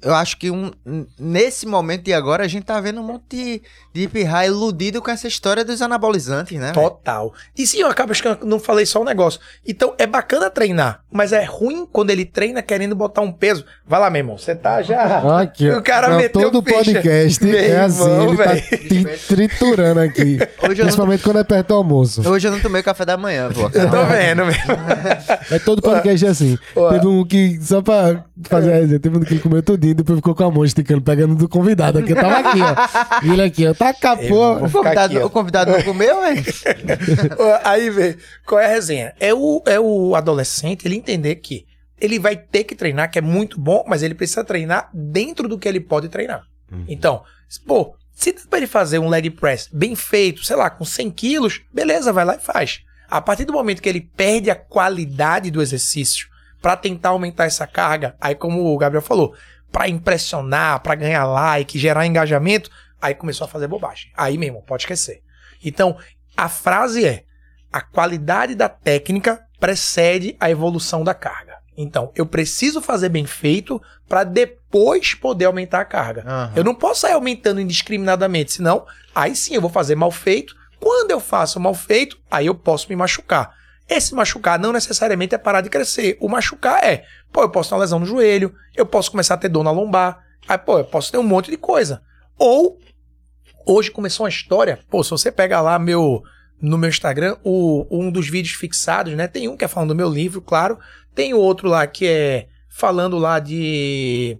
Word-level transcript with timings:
eu 0.02 0.14
acho 0.14 0.36
que 0.36 0.50
um, 0.50 0.70
nesse 1.18 1.66
momento 1.66 2.04
de 2.04 2.12
agora 2.12 2.44
a 2.44 2.48
gente 2.48 2.64
tá 2.64 2.80
vendo 2.80 3.00
um 3.00 3.04
monte 3.04 3.24
de, 3.30 3.62
de 3.92 4.08
pirra 4.08 4.46
iludido 4.46 5.00
com 5.00 5.10
essa 5.10 5.26
história 5.26 5.64
dos 5.64 5.80
anabolizantes, 5.80 6.58
né? 6.58 6.72
Total. 6.72 7.32
E 7.56 7.66
sim, 7.66 7.80
eu 7.80 7.88
acabo 7.88 8.12
acho 8.12 8.22
que 8.22 8.28
eu 8.28 8.38
não 8.42 8.58
falei 8.58 8.84
só 8.84 9.00
um 9.00 9.04
negócio. 9.04 9.40
Então 9.66 9.94
é 9.98 10.06
bacana 10.06 10.50
treinar, 10.50 11.02
mas 11.10 11.32
é 11.32 11.44
ruim 11.44 11.86
quando 11.90 12.10
ele 12.10 12.24
treina 12.24 12.62
querendo 12.62 12.94
botar 12.94 13.22
um 13.22 13.32
peso. 13.32 13.64
Vai 13.86 14.00
lá, 14.00 14.10
meu 14.10 14.20
irmão, 14.20 14.38
você 14.38 14.54
tá 14.54 14.82
já. 14.82 15.40
Aqui, 15.40 15.68
o 15.72 15.82
cara 15.82 16.16
meteu 16.16 16.50
todo 16.50 16.62
ficha. 16.62 16.81
Podcast 16.84 17.44
meu 17.44 17.58
é 17.58 17.80
assim, 17.80 18.02
irmão, 18.02 18.28
ele 18.72 19.04
tá 19.04 19.10
triturando 19.28 20.00
aqui. 20.00 20.38
Principalmente 20.60 21.20
não... 21.20 21.24
quando 21.24 21.38
é 21.40 21.44
perto 21.44 21.68
do 21.68 21.74
almoço. 21.74 22.28
Hoje 22.28 22.48
eu 22.48 22.52
não 22.52 22.60
tomei 22.60 22.82
café 22.82 23.04
da 23.04 23.16
manhã, 23.16 23.50
pô. 23.50 23.62
Eu 23.72 23.90
tô 23.90 24.04
vendo, 24.06 24.46
mesmo. 24.46 24.62
É 25.50 25.58
todo 25.58 25.82
podcast 25.82 26.26
assim. 26.26 26.58
Teve 26.90 27.06
um 27.06 27.24
que, 27.24 27.58
só 27.60 27.82
pra 27.82 28.24
fazer 28.44 28.72
a 28.72 28.76
resenha, 28.76 29.00
teve 29.00 29.16
um 29.16 29.20
que 29.20 29.34
ele 29.34 29.40
comeu 29.40 29.62
tudinho, 29.62 29.94
depois 29.94 30.18
ficou 30.18 30.34
com 30.34 30.44
a 30.44 30.50
mão 30.50 30.64
esticando, 30.64 31.02
pegando 31.02 31.34
do 31.34 31.48
convidado 31.48 31.98
aqui. 31.98 32.12
Eu 32.12 32.16
tava 32.16 32.38
aqui, 32.38 32.58
ó. 32.60 33.32
Ele 33.32 33.42
aqui, 33.42 33.66
ó. 33.66 33.74
Tá 33.74 33.92
capô. 33.92 34.54
O 34.54 34.70
convidado, 34.70 35.16
aqui, 35.16 35.26
o 35.26 35.30
convidado 35.30 35.72
não 35.72 35.82
comeu, 35.82 36.24
hein? 36.24 36.42
Aí, 37.64 37.90
vê, 37.90 38.16
qual 38.46 38.60
é 38.60 38.66
a 38.66 38.68
resenha? 38.68 39.12
É 39.20 39.34
o, 39.34 39.62
é 39.66 39.78
o 39.78 40.14
adolescente 40.14 40.86
ele 40.86 40.96
entender 40.96 41.36
que 41.36 41.66
ele 42.02 42.18
vai 42.18 42.36
ter 42.36 42.64
que 42.64 42.74
treinar, 42.74 43.10
que 43.10 43.18
é 43.18 43.22
muito 43.22 43.60
bom, 43.60 43.84
mas 43.86 44.02
ele 44.02 44.14
precisa 44.14 44.42
treinar 44.42 44.90
dentro 44.92 45.48
do 45.48 45.56
que 45.56 45.68
ele 45.68 45.78
pode 45.78 46.08
treinar. 46.08 46.42
Uhum. 46.72 46.84
Então, 46.88 47.24
pô, 47.66 47.94
se 48.12 48.32
dá 48.32 48.42
pra 48.48 48.58
ele 48.58 48.66
fazer 48.66 48.98
um 48.98 49.08
leg 49.08 49.30
press 49.30 49.68
bem 49.72 49.94
feito, 49.94 50.44
sei 50.44 50.56
lá, 50.56 50.70
com 50.70 50.84
100 50.84 51.10
quilos, 51.10 51.60
beleza, 51.72 52.12
vai 52.12 52.24
lá 52.24 52.36
e 52.36 52.40
faz. 52.40 52.82
A 53.08 53.20
partir 53.20 53.44
do 53.44 53.52
momento 53.52 53.82
que 53.82 53.88
ele 53.88 54.00
perde 54.00 54.50
a 54.50 54.54
qualidade 54.54 55.50
do 55.50 55.60
exercício 55.60 56.28
para 56.60 56.76
tentar 56.76 57.10
aumentar 57.10 57.44
essa 57.44 57.66
carga, 57.66 58.16
aí 58.20 58.34
como 58.34 58.72
o 58.72 58.78
Gabriel 58.78 59.02
falou, 59.02 59.34
para 59.70 59.88
impressionar, 59.88 60.80
para 60.80 60.94
ganhar 60.94 61.24
like, 61.24 61.78
gerar 61.78 62.06
engajamento, 62.06 62.70
aí 63.00 63.14
começou 63.14 63.46
a 63.46 63.48
fazer 63.48 63.66
bobagem. 63.66 64.12
Aí 64.16 64.38
mesmo, 64.38 64.62
pode 64.62 64.84
esquecer. 64.84 65.22
Então, 65.64 65.96
a 66.36 66.48
frase 66.48 67.04
é: 67.04 67.24
a 67.72 67.80
qualidade 67.80 68.54
da 68.54 68.68
técnica 68.68 69.44
precede 69.58 70.36
a 70.38 70.50
evolução 70.50 71.02
da 71.02 71.14
carga. 71.14 71.51
Então, 71.76 72.12
eu 72.14 72.26
preciso 72.26 72.80
fazer 72.82 73.08
bem 73.08 73.26
feito 73.26 73.80
para 74.08 74.24
depois 74.24 75.14
poder 75.14 75.46
aumentar 75.46 75.80
a 75.80 75.84
carga. 75.84 76.22
Uhum. 76.22 76.52
Eu 76.56 76.64
não 76.64 76.74
posso 76.74 77.00
sair 77.00 77.12
aumentando 77.12 77.60
indiscriminadamente, 77.60 78.52
senão 78.52 78.86
aí 79.14 79.34
sim 79.34 79.54
eu 79.54 79.60
vou 79.60 79.70
fazer 79.70 79.94
mal 79.94 80.10
feito. 80.10 80.54
Quando 80.78 81.10
eu 81.10 81.20
faço 81.20 81.58
mal 81.58 81.74
feito, 81.74 82.18
aí 82.30 82.46
eu 82.46 82.54
posso 82.54 82.88
me 82.88 82.96
machucar. 82.96 83.54
Esse 83.88 84.14
machucar 84.14 84.58
não 84.58 84.72
necessariamente 84.72 85.34
é 85.34 85.38
parar 85.38 85.60
de 85.60 85.70
crescer. 85.70 86.16
O 86.20 86.28
machucar 86.28 86.84
é, 86.84 87.04
pô, 87.32 87.42
eu 87.42 87.50
posso 87.50 87.70
ter 87.70 87.74
uma 87.74 87.80
lesão 87.80 87.98
no 87.98 88.06
joelho, 88.06 88.54
eu 88.76 88.84
posso 88.84 89.10
começar 89.10 89.34
a 89.34 89.38
ter 89.38 89.48
dor 89.48 89.64
na 89.64 89.70
lombar, 89.70 90.18
aí, 90.48 90.58
pô, 90.58 90.78
eu 90.78 90.84
posso 90.84 91.10
ter 91.10 91.18
um 91.18 91.22
monte 91.22 91.50
de 91.50 91.56
coisa. 91.56 92.02
Ou 92.38 92.78
Hoje 93.64 93.90
começou 93.90 94.24
uma 94.24 94.30
história. 94.30 94.80
Pô, 94.90 95.02
se 95.04 95.10
você 95.10 95.30
pega 95.30 95.60
lá 95.60 95.78
meu 95.78 96.22
no 96.60 96.78
meu 96.78 96.88
Instagram, 96.88 97.36
o, 97.42 97.86
um 97.90 98.10
dos 98.10 98.28
vídeos 98.28 98.54
fixados, 98.54 99.14
né? 99.14 99.26
Tem 99.26 99.48
um 99.48 99.56
que 99.56 99.64
é 99.64 99.68
falando 99.68 99.88
do 99.88 99.96
meu 99.96 100.08
livro, 100.08 100.40
claro. 100.40 100.78
Tem 101.14 101.34
outro 101.34 101.68
lá 101.68 101.86
que 101.86 102.06
é 102.06 102.46
falando 102.68 103.18
lá 103.18 103.38
de. 103.38 104.38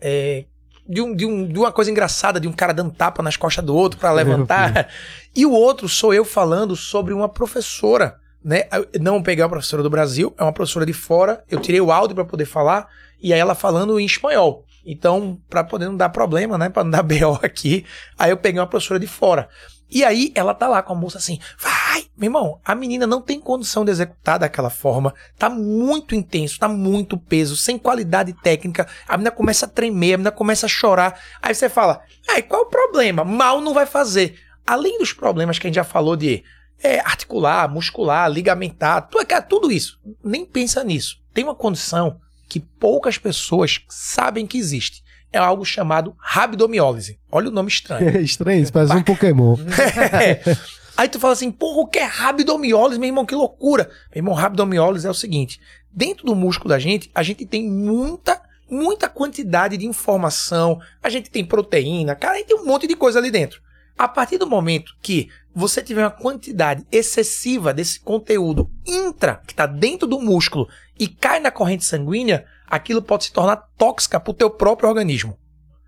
É, 0.00 0.44
de, 0.86 1.00
um, 1.00 1.14
de, 1.14 1.24
um, 1.24 1.46
de 1.46 1.58
uma 1.58 1.72
coisa 1.72 1.90
engraçada, 1.90 2.38
de 2.38 2.46
um 2.46 2.52
cara 2.52 2.74
dando 2.74 2.92
tapa 2.92 3.22
nas 3.22 3.36
costas 3.36 3.64
do 3.64 3.74
outro 3.74 3.98
para 3.98 4.12
levantar. 4.12 4.88
e 5.34 5.46
o 5.46 5.52
outro 5.52 5.88
sou 5.88 6.12
eu 6.12 6.24
falando 6.24 6.76
sobre 6.76 7.14
uma 7.14 7.28
professora. 7.28 8.16
Né? 8.44 8.64
Eu 8.70 9.00
não 9.00 9.22
peguei 9.22 9.42
uma 9.42 9.48
professora 9.48 9.82
do 9.82 9.88
Brasil, 9.88 10.34
é 10.38 10.42
uma 10.42 10.52
professora 10.52 10.84
de 10.84 10.92
fora. 10.92 11.42
Eu 11.50 11.58
tirei 11.58 11.80
o 11.80 11.90
áudio 11.90 12.14
para 12.14 12.24
poder 12.24 12.44
falar, 12.44 12.86
e 13.20 13.32
aí 13.32 13.40
ela 13.40 13.54
falando 13.54 13.98
em 13.98 14.04
espanhol. 14.04 14.66
Então, 14.84 15.40
para 15.48 15.64
poder 15.64 15.86
não 15.86 15.96
dar 15.96 16.10
problema, 16.10 16.58
né? 16.58 16.68
Para 16.68 16.84
não 16.84 16.90
dar 16.90 17.02
BO 17.02 17.38
aqui, 17.42 17.86
aí 18.18 18.30
eu 18.30 18.36
peguei 18.36 18.60
uma 18.60 18.66
professora 18.66 19.00
de 19.00 19.06
fora. 19.06 19.48
E 19.94 20.04
aí 20.04 20.32
ela 20.34 20.52
tá 20.52 20.66
lá 20.66 20.82
com 20.82 20.92
a 20.92 20.96
moça 20.96 21.18
assim, 21.18 21.38
vai, 21.56 22.06
meu 22.16 22.26
irmão, 22.26 22.60
a 22.64 22.74
menina 22.74 23.06
não 23.06 23.22
tem 23.22 23.38
condição 23.38 23.84
de 23.84 23.92
executar 23.92 24.40
daquela 24.40 24.68
forma, 24.68 25.14
tá 25.38 25.48
muito 25.48 26.16
intenso, 26.16 26.58
tá 26.58 26.66
muito 26.66 27.16
peso, 27.16 27.56
sem 27.56 27.78
qualidade 27.78 28.32
técnica, 28.32 28.88
a 29.06 29.16
menina 29.16 29.30
começa 29.30 29.66
a 29.66 29.68
tremer, 29.68 30.14
a 30.14 30.16
menina 30.16 30.32
começa 30.32 30.66
a 30.66 30.68
chorar, 30.68 31.22
aí 31.40 31.54
você 31.54 31.68
fala, 31.68 32.02
aí 32.28 32.42
qual 32.42 32.62
o 32.62 32.66
problema? 32.66 33.22
Mal 33.22 33.60
não 33.60 33.72
vai 33.72 33.86
fazer. 33.86 34.36
Além 34.66 34.98
dos 34.98 35.12
problemas 35.12 35.60
que 35.60 35.66
a 35.66 35.68
gente 35.68 35.76
já 35.76 35.84
falou 35.84 36.16
de 36.16 36.42
é, 36.82 36.98
articular, 36.98 37.68
muscular, 37.68 38.28
ligamentar, 38.28 39.08
é, 39.28 39.40
tudo 39.42 39.70
isso, 39.70 40.00
nem 40.24 40.44
pensa 40.44 40.82
nisso. 40.82 41.20
Tem 41.32 41.44
uma 41.44 41.54
condição 41.54 42.18
que 42.48 42.58
poucas 42.58 43.16
pessoas 43.16 43.80
sabem 43.88 44.44
que 44.44 44.58
existe 44.58 45.03
é 45.34 45.38
algo 45.38 45.64
chamado 45.64 46.14
rabdomiólise. 46.18 47.18
Olha 47.30 47.48
o 47.48 47.52
nome 47.52 47.68
estranho. 47.68 48.08
É 48.08 48.20
estranho, 48.22 48.62
isso 48.62 48.72
parece 48.72 48.94
um 48.94 49.02
Pokémon. 49.02 49.56
é. 50.22 50.40
Aí 50.96 51.08
tu 51.08 51.18
fala 51.18 51.32
assim, 51.32 51.50
porra, 51.50 51.80
o 51.80 51.86
que 51.88 51.98
é 51.98 52.04
rabdomiólise, 52.04 53.00
meu 53.00 53.08
irmão? 53.08 53.26
Que 53.26 53.34
loucura. 53.34 53.90
Meu 54.14 54.20
irmão, 54.20 54.32
rabdomiólise 54.32 55.06
é 55.06 55.10
o 55.10 55.14
seguinte: 55.14 55.60
dentro 55.92 56.24
do 56.24 56.36
músculo 56.36 56.68
da 56.68 56.78
gente, 56.78 57.10
a 57.12 57.22
gente 57.22 57.44
tem 57.44 57.68
muita, 57.68 58.40
muita 58.70 59.08
quantidade 59.08 59.76
de 59.76 59.86
informação. 59.86 60.80
A 61.02 61.08
gente 61.08 61.28
tem 61.30 61.44
proteína, 61.44 62.14
cara, 62.14 62.34
a 62.34 62.36
gente 62.38 62.46
tem 62.46 62.56
um 62.56 62.64
monte 62.64 62.86
de 62.86 62.94
coisa 62.94 63.18
ali 63.18 63.30
dentro. 63.30 63.60
A 63.98 64.08
partir 64.08 64.38
do 64.38 64.46
momento 64.46 64.92
que 65.02 65.28
você 65.54 65.82
tiver 65.82 66.02
uma 66.02 66.10
quantidade 66.10 66.84
excessiva 66.90 67.72
desse 67.72 68.00
conteúdo 68.00 68.70
intra, 68.84 69.40
que 69.46 69.52
está 69.52 69.66
dentro 69.66 70.06
do 70.06 70.20
músculo, 70.20 70.68
e 70.98 71.08
cai 71.08 71.40
na 71.40 71.50
corrente 71.50 71.84
sanguínea, 71.84 72.44
aquilo 72.74 73.02
pode 73.02 73.24
se 73.24 73.32
tornar 73.32 73.56
tóxica 73.78 74.18
para 74.18 74.30
o 74.30 74.34
teu 74.34 74.50
próprio 74.50 74.88
organismo. 74.88 75.38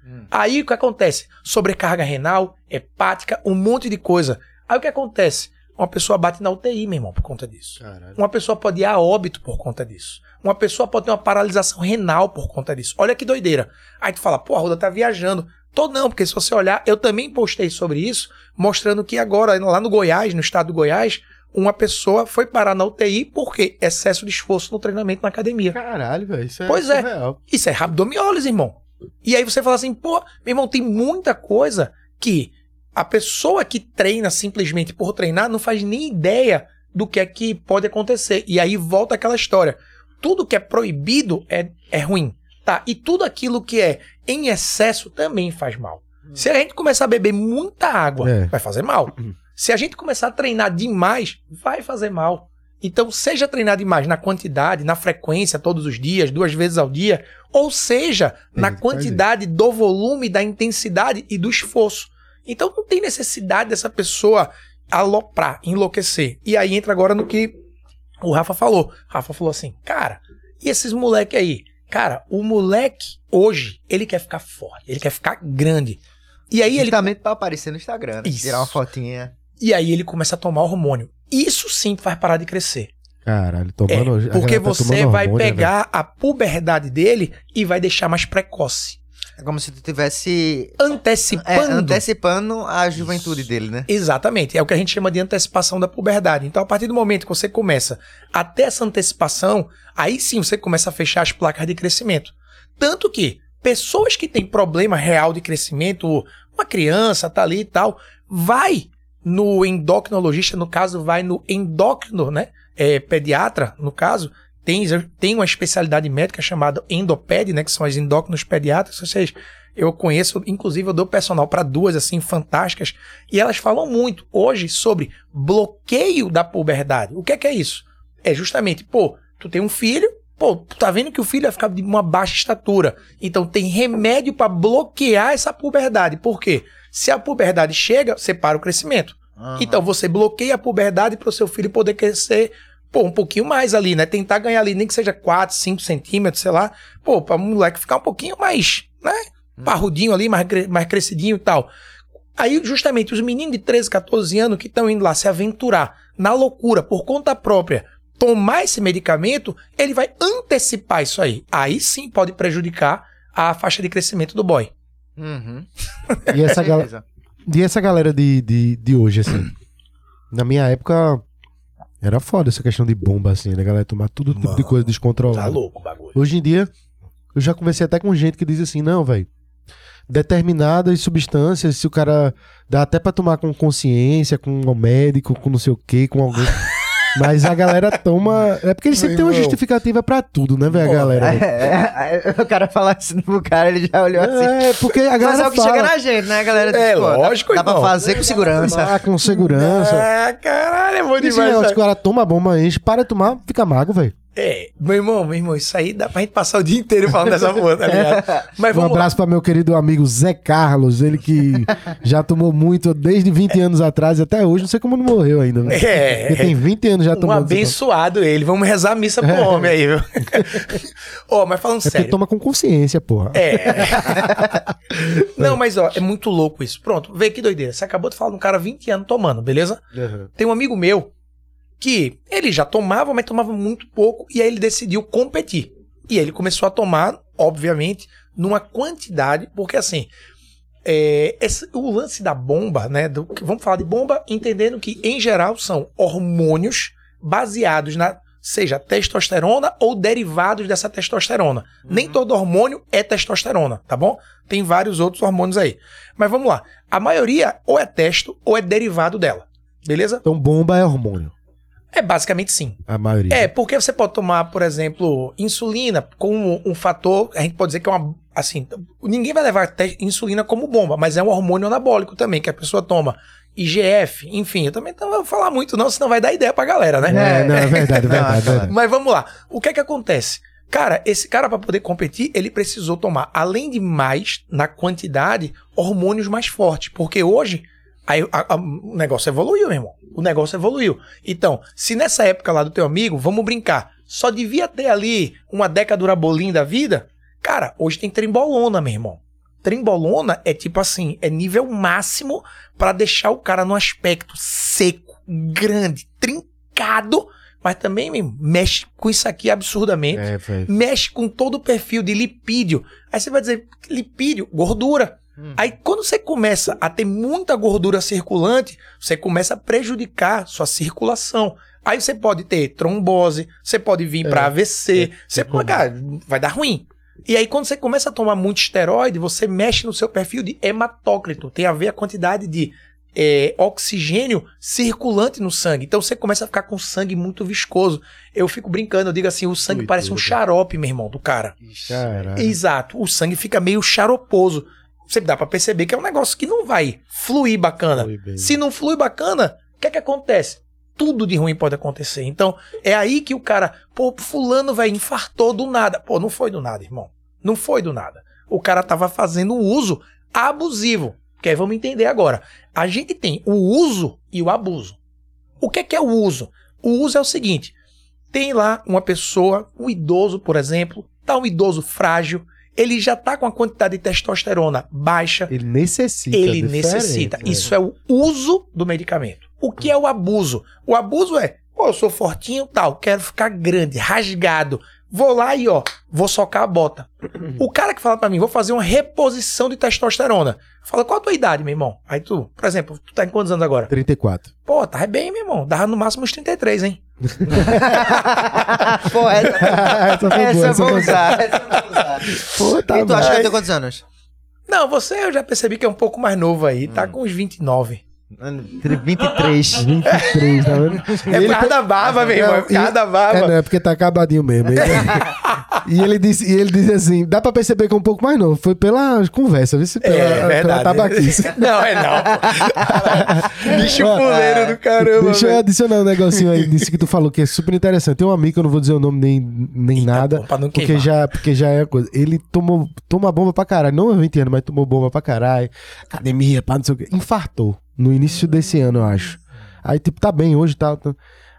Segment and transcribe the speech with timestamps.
[0.04, 0.26] Hum.
[0.30, 1.26] Aí o que acontece?
[1.42, 4.38] Sobrecarga renal, hepática, um monte de coisa.
[4.68, 5.50] Aí o que acontece?
[5.76, 7.80] Uma pessoa bate na UTI, meu irmão, por conta disso.
[7.80, 8.14] Caralho.
[8.16, 10.22] Uma pessoa pode ir a óbito por conta disso.
[10.42, 12.94] Uma pessoa pode ter uma paralisação renal por conta disso.
[12.96, 13.68] Olha que doideira.
[14.00, 15.46] Aí tu fala, pô, a Ruda tá viajando.
[15.74, 19.78] Tô não, porque se você olhar, eu também postei sobre isso, mostrando que agora, lá
[19.78, 21.20] no Goiás, no estado do Goiás,
[21.56, 25.72] uma pessoa foi parar na UTI porque excesso de esforço no treinamento na academia.
[25.72, 27.00] Caralho, velho, isso é Pois é.
[27.00, 27.42] Surreal.
[27.50, 28.76] Isso é rabdomiólise, irmão.
[29.24, 32.52] E aí você fala assim, pô, meu irmão, tem muita coisa que
[32.94, 37.54] a pessoa que treina simplesmente por treinar não faz nem ideia do que é que
[37.54, 38.44] pode acontecer.
[38.46, 39.78] E aí volta aquela história.
[40.20, 42.34] Tudo que é proibido é, é ruim.
[42.64, 46.02] Tá, e tudo aquilo que é em excesso também faz mal.
[46.24, 46.34] Hum.
[46.34, 48.46] Se a gente começar a beber muita água, é.
[48.46, 49.14] vai fazer mal.
[49.56, 52.50] Se a gente começar a treinar demais, vai fazer mal.
[52.82, 57.24] Então, seja treinar demais na quantidade, na frequência, todos os dias, duas vezes ao dia,
[57.50, 62.10] ou seja, na quantidade do volume, da intensidade e do esforço.
[62.46, 64.50] Então, não tem necessidade dessa pessoa
[64.90, 66.38] aloprar, enlouquecer.
[66.44, 67.54] E aí entra agora no que
[68.22, 68.92] o Rafa falou.
[69.08, 70.20] Rafa falou assim, cara,
[70.62, 71.64] e esses moleque aí?
[71.90, 75.98] Cara, o moleque hoje, ele quer ficar forte, ele quer ficar grande.
[76.50, 77.22] E aí Justamente ele.
[77.22, 78.22] pra aparecer no Instagram, né?
[78.26, 78.42] Isso.
[78.42, 79.35] Tirar uma fotinha.
[79.60, 81.10] E aí ele começa a tomar hormônio.
[81.30, 82.88] Isso sim faz parar de crescer.
[83.24, 84.28] Caralho, tomando.
[84.28, 85.84] É, porque tá você vai hormônio, pegar né?
[85.92, 88.98] a puberdade dele e vai deixar mais precoce.
[89.38, 93.50] É como se tu tivesse antecipando, é, antecipando a juventude Isso.
[93.50, 93.84] dele, né?
[93.86, 94.56] Exatamente.
[94.56, 96.46] É o que a gente chama de antecipação da puberdade.
[96.46, 97.98] Então, a partir do momento que você começa
[98.32, 102.32] a ter essa antecipação, aí sim você começa a fechar as placas de crescimento.
[102.78, 107.98] Tanto que pessoas que têm problema real de crescimento, uma criança tá ali e tal,
[108.30, 108.88] vai
[109.28, 112.50] no endocrinologista, no caso, vai no endócrino, né?
[112.76, 114.30] É, pediatra, no caso,
[114.64, 114.86] tem,
[115.18, 117.64] tem uma especialidade médica chamada endoped, né?
[117.64, 119.00] Que são as endócrinos pediatras.
[119.00, 119.34] Vocês,
[119.74, 122.94] eu conheço, inclusive eu dou personal para duas, assim, fantásticas.
[123.32, 127.12] E elas falam muito hoje sobre bloqueio da puberdade.
[127.16, 127.84] O que é que é isso?
[128.22, 130.08] É justamente, pô, tu tem um filho,
[130.38, 132.94] pô, tu tá vendo que o filho vai ficar de uma baixa estatura.
[133.20, 136.16] Então tem remédio para bloquear essa puberdade.
[136.16, 136.64] Por quê?
[136.90, 139.16] Se a puberdade chega, você para o crescimento.
[139.36, 139.58] Uhum.
[139.60, 142.52] Então você bloqueia a puberdade para o seu filho poder crescer
[142.96, 144.06] pô, um pouquinho mais ali, né?
[144.06, 146.72] Tentar ganhar ali, nem que seja 4, 5 centímetros, sei lá.
[147.04, 149.12] Pô, pra um moleque ficar um pouquinho mais, né?
[149.58, 149.64] Hum.
[149.64, 151.68] Parrudinho ali, mais, mais crescidinho e tal.
[152.34, 156.32] Aí, justamente, os meninos de 13, 14 anos que estão indo lá se aventurar na
[156.32, 157.84] loucura, por conta própria,
[158.18, 161.44] tomar esse medicamento, ele vai antecipar isso aí.
[161.50, 164.70] Aí sim pode prejudicar a faixa de crescimento do boy.
[165.16, 165.64] Uhum.
[166.34, 166.82] E, essa gal...
[167.54, 169.50] e essa galera de, de, de hoje, assim?
[170.30, 171.22] Na minha época,
[172.00, 173.84] era foda essa questão de bomba, assim, né, galera?
[173.84, 175.42] Tomar todo tipo de coisa descontrolada.
[175.42, 176.12] Tá louco o bagulho.
[176.14, 176.68] Hoje em dia,
[177.34, 179.26] eu já conversei até com gente que diz assim, não, velho.
[180.08, 182.32] Determinadas substâncias, se o cara
[182.68, 186.22] dá até pra tomar com consciência, com um médico, com não sei o que, com
[186.22, 186.46] alguém.
[187.18, 188.58] Mas a galera toma.
[188.62, 191.34] É porque ele sempre tem uma justificativa pra tudo, né, velho, a galera?
[191.34, 194.44] É, é, o cara falar assim pro cara, ele já olhou assim.
[194.44, 195.30] É, porque a galera.
[195.30, 195.70] Mas é o que fala...
[195.70, 196.78] chega na gente, né, a galera?
[196.78, 198.82] É, lógico, Dá, dá pra fazer com segurança.
[198.82, 199.94] Ah, com segurança.
[199.94, 201.56] É, caralho, é bom demais.
[201.56, 204.12] Os caras tomam bomba, enche, para de tomar, fica mago, velho.
[204.38, 207.30] É, meu irmão, meu irmão, isso aí dá pra gente passar o dia inteiro falando
[207.30, 208.44] dessa porra, tá ligado?
[208.58, 208.96] Mas Um vamos lá.
[208.98, 211.64] abraço para meu querido amigo Zé Carlos, ele que
[212.04, 215.40] já tomou muito desde 20 anos atrás e até hoje, não sei como não morreu
[215.40, 215.62] ainda.
[215.62, 215.76] Né?
[215.78, 216.26] É.
[216.26, 217.44] Ele tem 20 anos já Um tomando.
[217.44, 218.44] abençoado ele.
[218.44, 220.00] Vamos rezar a missa pro homem aí, viu?
[221.30, 222.10] Ó, mas falando É sério.
[222.10, 223.30] toma com consciência, porra.
[223.34, 223.56] É.
[225.36, 226.80] Não, mas ó, é muito louco isso.
[226.80, 227.72] Pronto, vê que doideira.
[227.72, 229.80] Você acabou de falar de um cara 20 anos tomando, beleza?
[229.96, 230.26] Uhum.
[230.36, 231.12] Tem um amigo meu
[231.78, 235.72] que ele já tomava, mas tomava muito pouco, e aí ele decidiu competir.
[236.08, 240.06] E aí ele começou a tomar, obviamente, numa quantidade, porque assim,
[240.84, 243.08] é, esse- o lance da bomba, né?
[243.08, 248.18] do- vamos falar de bomba, entendendo que, em geral, são hormônios baseados na.
[248.40, 251.64] Seja testosterona ou derivados dessa testosterona.
[251.84, 254.16] Nem todo hormônio é testosterona, tá bom?
[254.48, 255.76] Tem vários outros hormônios aí.
[256.16, 256.62] Mas vamos lá.
[256.88, 259.48] A maioria ou é testo ou é derivado dela.
[259.84, 260.18] Beleza?
[260.20, 261.32] Então bomba é hormônio,
[261.92, 262.76] É basicamente sim.
[262.86, 263.34] a maioria.
[263.34, 267.80] É, porque você pode tomar, por exemplo, insulina como um fator, a gente pode dizer
[267.80, 268.14] que é uma.
[268.34, 268.68] Assim,
[269.02, 272.82] ninguém vai levar insulina como bomba, mas é um hormônio anabólico também, que a pessoa
[272.82, 273.16] toma.
[273.56, 277.00] IGF, enfim, eu também não vou falar muito, não, senão vai dar ideia pra galera,
[277.00, 277.40] né?
[277.40, 278.38] É, não, é verdade, é verdade.
[278.38, 278.72] é verdade.
[278.72, 279.24] Mas vamos lá.
[279.48, 280.40] O que é que acontece?
[280.70, 286.28] Cara, esse cara para poder competir, ele precisou tomar, além de mais, na quantidade, hormônios
[286.28, 286.90] mais fortes.
[286.92, 287.62] Porque hoje,
[288.06, 289.92] aí, a- a- o negócio evoluiu, meu irmão.
[290.16, 290.98] O negócio evoluiu.
[291.22, 295.68] Então, se nessa época lá do teu amigo, vamos brincar, só devia ter ali uma
[295.68, 297.08] decadurabolim da vida,
[297.42, 299.20] cara, hoje tem trembolona, meu irmão.
[299.62, 302.42] Trembolona é tipo assim, é nível máximo
[302.78, 307.28] para deixar o cara num aspecto seco, grande, trincado,
[307.62, 308.10] mas também
[308.40, 310.18] mexe com isso aqui absurdamente.
[310.18, 310.38] É.
[310.66, 312.82] Mexe com todo o perfil de lipídio.
[313.12, 315.18] Aí você vai dizer, lipídio, gordura.
[315.56, 321.56] Aí quando você começa a ter muita gordura circulante, você começa a prejudicar sua circulação.
[321.84, 325.68] Aí você pode ter trombose, você pode vir É, para AVC, é, você é pode,
[325.68, 325.94] cara,
[326.26, 326.86] vai dar ruim.
[327.26, 330.58] E aí quando você começa a tomar muito esteroide, você mexe no seu perfil de
[330.60, 331.50] hematócrito.
[331.50, 332.72] Tem a ver a quantidade de
[333.16, 335.86] é, oxigênio circulante no sangue.
[335.86, 338.02] Então você começa a ficar com sangue muito viscoso.
[338.34, 341.18] Eu fico brincando, eu digo assim, o sangue Ui, parece um xarope, meu irmão, do
[341.18, 341.56] cara.
[341.88, 342.42] Caralho.
[342.42, 343.00] Exato.
[343.00, 344.66] O sangue fica meio xaroposo.
[345.06, 348.04] Você dá pra perceber que é um negócio que não vai fluir bacana.
[348.04, 348.38] Flui.
[348.38, 350.60] Se não flui bacana, o que é que acontece?
[350.96, 352.22] Tudo de ruim pode acontecer.
[352.24, 356.00] Então, é aí que o cara, pô, fulano, vai infartou do nada.
[356.00, 357.10] Pô, não foi do nada, irmão.
[357.42, 358.22] Não foi do nada.
[358.48, 360.00] O cara tava fazendo um uso
[360.32, 361.14] abusivo.
[361.42, 362.42] Que aí vamos entender agora.
[362.74, 364.98] A gente tem o uso e o abuso.
[365.60, 366.50] O que é que é o uso?
[366.82, 367.74] O uso é o seguinte:
[368.32, 372.46] tem lá uma pessoa, um idoso, por exemplo, tá um idoso frágil,
[372.76, 376.36] ele já tá com a quantidade de testosterona baixa, Ele necessita.
[376.36, 377.38] ele necessita.
[377.38, 377.50] velho.
[377.50, 379.48] Isso é o uso do medicamento.
[379.60, 380.62] O que é o abuso?
[380.86, 384.80] O abuso é, pô, eu sou fortinho tal, quero ficar grande, rasgado.
[385.10, 387.08] Vou lá e, ó, vou socar a bota.
[387.58, 390.58] O cara que fala pra mim, vou fazer uma reposição de testosterona.
[390.84, 391.98] Fala, qual a tua idade, meu irmão?
[392.08, 393.86] Aí tu, por exemplo, tu tá em quantos anos agora?
[393.86, 394.52] 34.
[394.64, 395.66] Pô, tá bem, meu irmão.
[395.66, 397.02] Dava no máximo uns 33, hein?
[399.12, 401.40] Pô, essa, essa boa, essa vou usar.
[401.40, 402.20] Essa eu vou usar.
[402.58, 404.04] Pô, tá e tu acha que eu tenho quantos anos?
[404.68, 406.88] Não, você eu já percebi que é um pouco mais novo aí.
[406.88, 408.05] Tá com uns 29.
[408.28, 409.84] Entre 23.
[409.84, 410.96] 23, tá vendo?
[411.32, 412.56] É por causa da barba, meu irmão.
[412.56, 413.38] É por causa da barba.
[413.38, 414.70] É, não, é porque tá acabadinho mesmo.
[414.70, 414.80] Ele-
[415.86, 418.36] e ele disse, e ele disse assim: dá pra perceber que é um pouco mais
[418.36, 418.56] novo.
[418.60, 419.86] Foi pela conversa, viu?
[420.00, 420.16] Pela,
[420.52, 421.44] É, pela tabaquice.
[421.56, 422.02] Não, é não.
[423.80, 425.22] Bicho fuleiro do caramba.
[425.30, 428.16] Deixa eu adicionar um negocinho aí disso que tu falou, que é super interessante.
[428.16, 430.46] Tem um amigo, que eu não vou dizer o nome nem, nem Eita, nada, pô,
[430.48, 431.02] pra não porque queimar.
[431.04, 432.08] já, porque já é coisa.
[432.12, 435.70] Ele tomou toma bomba pra caralho, não há 20 anos, mas tomou bomba pra caralho.
[436.10, 437.08] Academia, pá, não sei o quê.
[437.12, 439.38] Infartou no início desse ano, eu acho.
[439.82, 440.96] Aí, tipo, tá bem hoje, tá.
[440.96, 441.14] tá.